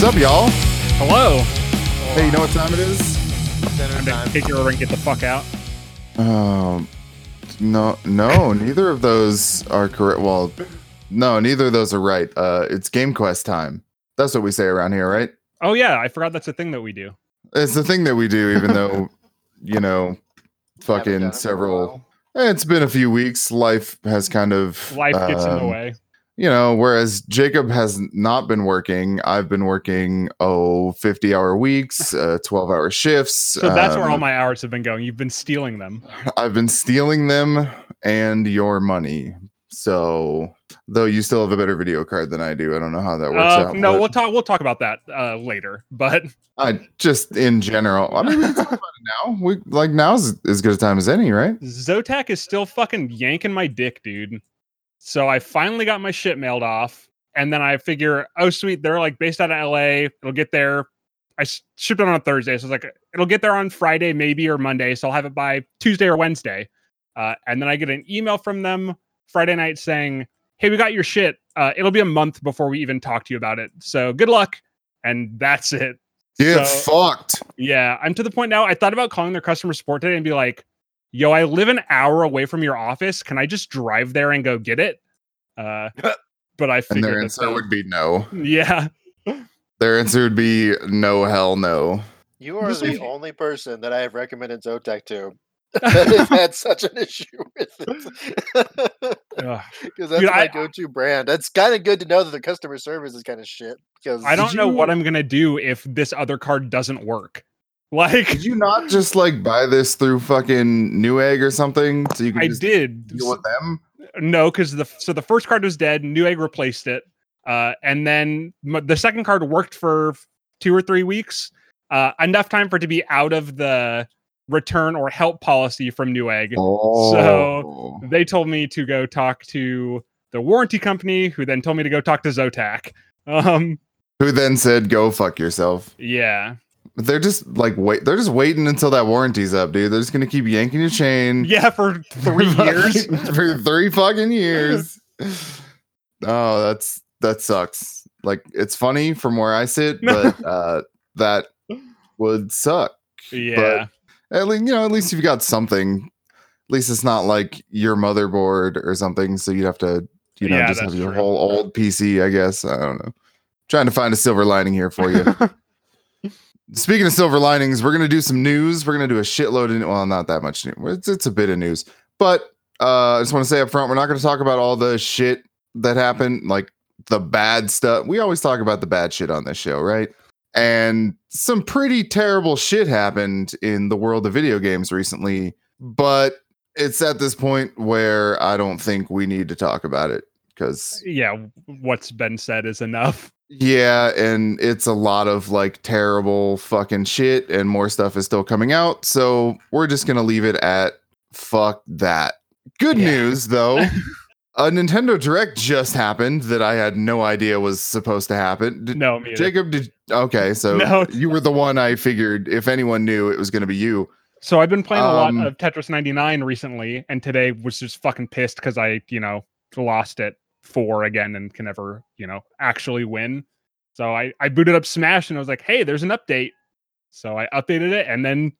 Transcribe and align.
What's 0.00 0.16
up, 0.16 0.22
y'all? 0.22 0.48
Hello. 0.96 1.40
Hey, 2.14 2.24
you 2.24 2.32
know 2.32 2.40
what 2.40 2.48
time 2.52 2.72
it 2.72 2.78
is? 2.78 3.16
Time 3.60 3.76
Dinner 3.76 3.98
to 3.98 4.10
time. 4.10 4.30
kick 4.30 4.48
you 4.48 4.56
over 4.56 4.70
and 4.70 4.78
get 4.78 4.88
the 4.88 4.96
fuck 4.96 5.22
out. 5.22 5.44
Um, 6.16 6.88
no, 7.60 7.98
no, 8.06 8.54
neither 8.54 8.88
of 8.88 9.02
those 9.02 9.66
are 9.66 9.90
correct. 9.90 10.22
Well, 10.22 10.52
no, 11.10 11.38
neither 11.38 11.66
of 11.66 11.74
those 11.74 11.92
are 11.92 12.00
right. 12.00 12.32
Uh, 12.34 12.66
it's 12.70 12.88
Game 12.88 13.12
Quest 13.12 13.44
time. 13.44 13.84
That's 14.16 14.32
what 14.32 14.42
we 14.42 14.52
say 14.52 14.64
around 14.64 14.92
here, 14.92 15.06
right? 15.06 15.34
Oh 15.60 15.74
yeah, 15.74 16.00
I 16.00 16.08
forgot 16.08 16.32
that's 16.32 16.48
a 16.48 16.54
thing 16.54 16.70
that 16.70 16.80
we 16.80 16.92
do. 16.94 17.14
It's 17.54 17.74
the 17.74 17.84
thing 17.84 18.04
that 18.04 18.16
we 18.16 18.26
do, 18.26 18.56
even 18.56 18.72
though, 18.72 19.10
you 19.62 19.80
know, 19.80 20.06
Haven't 20.06 20.24
done 20.78 20.80
fucking 20.80 21.12
it 21.12 21.22
a 21.24 21.32
several. 21.34 22.02
while. 22.34 22.48
It's 22.48 22.64
been 22.64 22.82
a 22.82 22.88
few 22.88 23.10
weeks. 23.10 23.50
Life 23.50 23.98
has 24.04 24.30
kind 24.30 24.54
of 24.54 24.96
Life 24.96 25.12
gets 25.28 25.44
in 25.44 25.50
the 25.50 25.60
um, 25.60 25.68
way. 25.68 25.92
You 26.40 26.48
know 26.48 26.74
whereas 26.74 27.20
jacob 27.22 27.68
has 27.70 28.00
not 28.12 28.48
been 28.48 28.64
working 28.64 29.20
i've 29.24 29.46
been 29.48 29.66
working 29.66 30.28
oh 30.40 30.92
50 30.92 31.34
hour 31.34 31.54
weeks 31.56 32.14
uh 32.14 32.38
12 32.46 32.70
hour 32.70 32.90
shifts 32.90 33.36
So 33.60 33.68
that's 33.74 33.94
where 33.94 34.08
all 34.08 34.14
um, 34.14 34.20
my 34.20 34.34
hours 34.36 34.62
have 34.62 34.70
been 34.70 34.82
going. 34.82 35.04
You've 35.04 35.18
been 35.18 35.28
stealing 35.30 35.78
them. 35.78 36.02
i've 36.38 36.54
been 36.54 36.68
stealing 36.68 37.28
them 37.28 37.68
and 38.04 38.46
your 38.46 38.80
money 38.80 39.34
so 39.68 40.52
though 40.88 41.04
you 41.04 41.20
still 41.22 41.42
have 41.42 41.52
a 41.52 41.56
better 41.56 41.76
video 41.76 42.04
card 42.04 42.30
than 42.30 42.40
i 42.40 42.54
do 42.54 42.74
i 42.74 42.78
don't 42.78 42.92
know 42.92 43.02
how 43.02 43.18
that 43.18 43.30
works 43.30 43.54
Uh, 43.54 43.68
out 43.68 43.76
no, 43.76 43.92
but 43.92 44.00
we'll 44.00 44.08
talk. 44.08 44.32
We'll 44.32 44.42
talk 44.42 44.60
about 44.62 44.78
that 44.80 45.00
uh, 45.14 45.36
later. 45.36 45.84
But 45.90 46.22
i 46.58 46.80
just 46.98 47.36
in 47.36 47.60
general 47.60 48.14
i 48.16 48.22
mean 48.22 48.38
we 48.38 48.44
can 48.46 48.54
talk 48.54 48.66
about 48.68 48.78
it 48.78 49.10
now 49.26 49.38
we 49.42 49.56
like 49.66 49.90
now's 49.90 50.38
as 50.46 50.60
good 50.62 50.72
a 50.72 50.76
time 50.76 50.96
as 50.98 51.08
any 51.08 51.30
right 51.32 51.58
Zotac 51.86 52.30
is 52.30 52.40
still 52.40 52.64
fucking 52.66 53.10
yanking 53.10 53.52
my 53.52 53.66
dick, 53.66 54.02
dude. 54.02 54.40
So 55.02 55.28
I 55.28 55.38
finally 55.38 55.86
got 55.86 56.00
my 56.02 56.10
shit 56.10 56.36
mailed 56.36 56.62
off, 56.62 57.08
and 57.34 57.50
then 57.50 57.62
I 57.62 57.78
figure, 57.78 58.26
oh 58.36 58.50
sweet, 58.50 58.82
they're 58.82 59.00
like 59.00 59.18
based 59.18 59.40
out 59.40 59.50
of 59.50 59.70
LA. 59.70 60.08
It'll 60.22 60.32
get 60.32 60.52
there. 60.52 60.86
I 61.38 61.44
shipped 61.76 62.02
it 62.02 62.06
on 62.06 62.14
a 62.14 62.20
Thursday, 62.20 62.58
so 62.58 62.66
it's 62.66 62.70
like 62.70 62.84
it'll 63.14 63.24
get 63.24 63.40
there 63.40 63.56
on 63.56 63.70
Friday, 63.70 64.12
maybe 64.12 64.46
or 64.46 64.58
Monday. 64.58 64.94
So 64.94 65.08
I'll 65.08 65.14
have 65.14 65.24
it 65.24 65.34
by 65.34 65.64
Tuesday 65.80 66.06
or 66.06 66.18
Wednesday. 66.18 66.68
Uh, 67.16 67.34
and 67.46 67.62
then 67.62 67.68
I 67.70 67.76
get 67.76 67.88
an 67.88 68.04
email 68.10 68.36
from 68.36 68.60
them 68.60 68.94
Friday 69.26 69.54
night 69.54 69.78
saying, 69.78 70.26
"Hey, 70.58 70.68
we 70.68 70.76
got 70.76 70.92
your 70.92 71.02
shit. 71.02 71.38
Uh, 71.56 71.72
it'll 71.78 71.90
be 71.90 72.00
a 72.00 72.04
month 72.04 72.42
before 72.42 72.68
we 72.68 72.78
even 72.80 73.00
talk 73.00 73.24
to 73.24 73.32
you 73.32 73.38
about 73.38 73.58
it. 73.58 73.70
So 73.80 74.12
good 74.12 74.28
luck." 74.28 74.56
And 75.02 75.30
that's 75.38 75.72
it. 75.72 75.96
get 76.38 76.66
So- 76.66 76.92
fucked 76.92 77.42
yeah, 77.56 77.98
I'm 78.02 78.12
to 78.14 78.22
the 78.22 78.30
point 78.30 78.50
now. 78.50 78.64
I 78.64 78.74
thought 78.74 78.92
about 78.92 79.10
calling 79.10 79.32
their 79.32 79.40
customer 79.42 79.72
support 79.72 80.02
today 80.02 80.14
and 80.16 80.24
be 80.24 80.32
like, 80.34 80.64
"Yo, 81.12 81.30
I 81.32 81.44
live 81.44 81.68
an 81.68 81.80
hour 81.90 82.22
away 82.22 82.46
from 82.46 82.62
your 82.62 82.76
office. 82.76 83.22
Can 83.22 83.38
I 83.38 83.46
just 83.46 83.70
drive 83.70 84.12
there 84.12 84.32
and 84.32 84.42
go 84.44 84.58
get 84.58 84.78
it?" 84.80 85.00
Uh, 85.56 85.90
but 86.56 86.70
I 86.70 86.76
and 86.76 86.84
figured 86.84 87.04
their 87.14 87.22
answer 87.22 87.46
the- 87.46 87.52
would 87.52 87.68
be 87.70 87.82
no 87.84 88.26
yeah, 88.32 88.88
their 89.78 89.98
answer 89.98 90.22
would 90.22 90.36
be 90.36 90.74
no 90.88 91.24
hell 91.24 91.56
no 91.56 92.02
You 92.38 92.58
are 92.58 92.68
This 92.68 92.80
the 92.80 92.90
week- 92.92 93.00
only 93.02 93.32
person 93.32 93.80
that 93.82 93.92
I 93.92 94.00
have 94.00 94.14
recommended 94.14 94.62
Zotac 94.62 95.04
to 95.06 95.32
that 95.82 96.08
has 96.08 96.28
had 96.28 96.54
such 96.54 96.82
an 96.82 96.96
issue 96.98 97.24
with 97.56 97.68
it. 97.78 99.18
Because 99.36 100.10
that's 100.10 100.20
Dude, 100.20 100.24
my 100.30 100.42
I- 100.42 100.46
go-to 100.48 100.88
brand. 100.88 101.28
That's 101.28 101.48
kind 101.48 101.74
of 101.74 101.84
good 101.84 102.00
to 102.00 102.06
know 102.06 102.24
that 102.24 102.30
the 102.30 102.40
customer 102.40 102.76
service 102.78 103.14
is 103.14 103.22
kind 103.22 103.38
of 103.38 103.46
shit. 103.46 103.76
Because 104.02 104.24
I 104.24 104.34
don't 104.34 104.54
know 104.54 104.66
what 104.68 104.90
I'm 104.90 105.02
gonna 105.04 105.22
do 105.22 105.58
if 105.58 105.84
this 105.84 106.12
other 106.12 106.38
card 106.38 106.70
doesn't 106.70 107.04
work. 107.04 107.44
Like 107.92 108.28
Did 108.28 108.44
you 108.44 108.54
not 108.54 108.88
just 108.88 109.16
like 109.16 109.42
buy 109.42 109.66
this 109.66 109.96
through 109.96 110.20
fucking 110.20 110.92
Newegg 110.92 111.40
or 111.42 111.50
something 111.50 112.06
so 112.14 112.22
you 112.24 112.32
can 112.32 112.42
I 112.42 112.46
did. 112.48 113.06
deal 113.08 113.28
with 113.30 113.42
them? 113.42 113.80
No, 114.20 114.50
because 114.50 114.72
the 114.72 114.84
so 114.98 115.12
the 115.12 115.22
first 115.22 115.48
card 115.48 115.64
was 115.64 115.76
dead. 115.76 116.02
Newegg 116.02 116.38
replaced 116.38 116.86
it, 116.86 117.02
uh, 117.46 117.72
and 117.82 118.06
then 118.06 118.52
m- 118.64 118.86
the 118.86 118.96
second 118.96 119.24
card 119.24 119.42
worked 119.42 119.74
for 119.74 120.14
two 120.60 120.74
or 120.74 120.82
three 120.82 121.02
weeks, 121.02 121.50
uh, 121.90 122.12
enough 122.20 122.48
time 122.48 122.68
for 122.68 122.76
it 122.76 122.80
to 122.80 122.86
be 122.86 123.02
out 123.08 123.32
of 123.32 123.56
the 123.56 124.06
return 124.48 124.94
or 124.96 125.08
help 125.10 125.40
policy 125.40 125.90
from 125.90 126.12
Newegg. 126.14 126.54
Oh, 126.58 127.12
So 127.12 128.00
They 128.08 128.24
told 128.24 128.48
me 128.48 128.66
to 128.68 128.84
go 128.86 129.06
talk 129.06 129.42
to 129.46 130.04
the 130.32 130.40
warranty 130.40 130.78
company, 130.78 131.28
who 131.28 131.44
then 131.46 131.60
told 131.62 131.76
me 131.76 131.82
to 131.82 131.88
go 131.90 132.00
talk 132.00 132.22
to 132.22 132.28
Zotac. 132.30 132.92
Um, 133.26 133.78
who 134.18 134.32
then 134.32 134.56
said 134.56 134.88
go 134.88 135.10
fuck 135.10 135.38
yourself? 135.38 135.94
yeah, 135.98 136.56
they're 136.96 137.20
just 137.20 137.46
like 137.46 137.74
wait, 137.76 138.04
they're 138.04 138.16
just 138.16 138.30
waiting 138.30 138.66
until 138.66 138.90
that 138.90 139.06
warranty's 139.06 139.54
up, 139.54 139.72
dude. 139.72 139.92
They're 139.92 140.00
just 140.00 140.12
gonna 140.12 140.26
keep 140.26 140.46
yanking 140.46 140.80
your 140.80 140.90
chain 140.90 141.44
yeah, 141.48 141.70
for 141.70 142.02
three 142.10 142.48
years. 142.64 143.06
for 143.34 143.58
three 143.58 143.90
fucking 143.90 144.32
years. 144.32 145.00
Oh, 146.26 146.62
that's 146.62 147.00
that 147.20 147.40
sucks. 147.40 148.06
Like 148.22 148.44
it's 148.52 148.76
funny 148.76 149.14
from 149.14 149.36
where 149.36 149.54
I 149.54 149.64
sit, 149.64 150.00
but 150.02 150.44
uh 150.44 150.82
that 151.16 151.46
would 152.18 152.52
suck. 152.52 152.92
Yeah, 153.32 153.86
At 154.32 154.48
least 154.48 154.64
you 154.66 154.72
know, 154.72 154.84
at 154.84 154.92
least 154.92 155.12
you've 155.12 155.22
got 155.22 155.42
something. 155.42 156.10
At 156.68 156.72
least 156.72 156.90
it's 156.90 157.04
not 157.04 157.20
like 157.20 157.64
your 157.70 157.96
motherboard 157.96 158.76
or 158.84 158.94
something, 158.94 159.36
so 159.38 159.50
you'd 159.50 159.64
have 159.64 159.78
to, 159.78 160.06
you 160.38 160.48
know, 160.48 160.56
Yeah, 160.58 160.68
just 160.68 160.80
have 160.80 160.94
your 160.94 161.12
true. 161.12 161.20
whole 161.20 161.36
old 161.38 161.74
PC. 161.74 162.22
I 162.24 162.28
guess 162.30 162.64
I 162.64 162.76
don't 162.78 163.04
know. 163.04 163.12
Trying 163.68 163.86
to 163.86 163.92
find 163.92 164.12
a 164.12 164.16
silver 164.16 164.44
lining 164.44 164.72
here 164.74 164.90
for 164.90 165.10
you. 165.10 165.24
Speaking 166.72 167.06
of 167.06 167.12
silver 167.12 167.38
linings, 167.38 167.82
we're 167.82 167.92
gonna 167.92 168.08
do 168.08 168.20
some 168.20 168.42
news. 168.42 168.86
We're 168.86 168.94
gonna 168.94 169.08
do 169.08 169.18
a 169.18 169.22
shitload 169.22 169.74
of 169.74 169.88
well, 169.88 170.06
not 170.06 170.26
that 170.28 170.42
much 170.42 170.64
news. 170.64 170.98
It's, 170.98 171.08
it's 171.08 171.26
a 171.26 171.30
bit 171.30 171.50
of 171.50 171.58
news, 171.58 171.84
but 172.18 172.54
uh, 172.80 173.16
I 173.16 173.20
just 173.20 173.32
want 173.32 173.44
to 173.44 173.48
say 173.48 173.60
up 173.60 173.70
front, 173.70 173.88
we're 173.88 173.96
not 173.96 174.06
gonna 174.06 174.20
talk 174.20 174.40
about 174.40 174.58
all 174.58 174.76
the 174.76 174.96
shit 174.98 175.42
that 175.74 175.96
happened, 175.96 176.48
like 176.48 176.70
the 177.06 177.18
bad 177.18 177.70
stuff. 177.70 178.06
We 178.06 178.18
always 178.18 178.40
talk 178.40 178.60
about 178.60 178.80
the 178.80 178.86
bad 178.86 179.12
shit 179.12 179.30
on 179.30 179.44
this 179.44 179.58
show, 179.58 179.80
right? 179.80 180.08
And 180.54 181.14
some 181.28 181.62
pretty 181.62 182.04
terrible 182.04 182.56
shit 182.56 182.86
happened 182.86 183.54
in 183.62 183.88
the 183.88 183.96
world 183.96 184.26
of 184.26 184.32
video 184.32 184.58
games 184.58 184.92
recently, 184.92 185.54
but 185.80 186.34
it's 186.76 187.02
at 187.02 187.18
this 187.18 187.34
point 187.34 187.76
where 187.78 188.40
I 188.42 188.56
don't 188.56 188.78
think 188.78 189.10
we 189.10 189.26
need 189.26 189.48
to 189.48 189.56
talk 189.56 189.84
about 189.84 190.10
it 190.10 190.24
because 190.48 191.02
yeah. 191.04 191.36
What's 191.66 192.10
been 192.10 192.38
said 192.38 192.66
is 192.66 192.80
enough. 192.80 193.32
Yeah, 193.50 194.12
and 194.16 194.58
it's 194.60 194.86
a 194.86 194.92
lot 194.92 195.26
of 195.28 195.48
like 195.50 195.82
terrible 195.82 196.56
fucking 196.58 197.04
shit, 197.04 197.48
and 197.50 197.68
more 197.68 197.88
stuff 197.88 198.16
is 198.16 198.24
still 198.24 198.44
coming 198.44 198.72
out. 198.72 199.04
So 199.04 199.58
we're 199.72 199.86
just 199.88 200.06
gonna 200.06 200.22
leave 200.22 200.44
it 200.44 200.56
at 200.56 200.94
fuck 201.32 201.82
that. 201.88 202.34
Good 202.78 202.98
Yeah. 202.98 203.10
news 203.10 203.48
though. 203.48 203.84
A 204.56 204.64
Nintendo 204.64 205.18
Direct 205.18 205.56
just 205.56 205.94
happened 205.94 206.42
that 206.42 206.60
I 206.60 206.74
had 206.74 206.96
no 206.96 207.22
idea 207.22 207.60
was 207.60 207.80
supposed 207.80 208.28
to 208.28 208.34
happen. 208.34 208.84
Did, 208.84 208.98
No, 208.98 209.20
me. 209.20 209.32
Jacob, 209.34 209.70
did 209.70 209.90
okay? 210.10 210.52
So 210.54 210.76
No. 210.78 211.06
you 211.10 211.30
were 211.30 211.40
the 211.40 211.52
one 211.52 211.78
I 211.78 211.94
figured 211.94 212.48
if 212.48 212.66
anyone 212.68 213.04
knew, 213.04 213.30
it 213.30 213.38
was 213.38 213.48
going 213.50 213.60
to 213.62 213.66
be 213.66 213.76
you. 213.76 214.08
So 214.42 214.60
I've 214.60 214.68
been 214.68 214.82
playing 214.82 215.04
a 215.04 215.06
Um, 215.06 215.38
lot 215.38 215.46
of 215.46 215.56
Tetris 215.56 215.88
99 215.88 216.42
recently, 216.42 217.04
and 217.08 217.22
today 217.22 217.52
was 217.52 217.78
just 217.78 218.02
fucking 218.02 218.28
pissed 218.28 218.56
because 218.56 218.76
I, 218.76 219.00
you 219.08 219.20
know, 219.20 219.44
lost 219.76 220.18
at 220.20 220.34
four 220.70 221.04
again 221.04 221.36
and 221.36 221.52
can 221.52 221.64
never, 221.66 222.02
you 222.16 222.26
know, 222.26 222.40
actually 222.60 223.04
win. 223.04 223.44
So 223.94 224.14
I, 224.14 224.32
I 224.40 224.48
booted 224.48 224.74
up 224.74 224.86
Smash 224.86 225.30
and 225.30 225.38
I 225.38 225.40
was 225.40 225.48
like, 225.48 225.62
hey, 225.62 225.82
there's 225.82 226.02
an 226.02 226.10
update. 226.10 226.52
So 227.10 227.36
I 227.36 227.48
updated 227.52 227.90
it, 227.90 228.06
and 228.08 228.24
then 228.24 228.52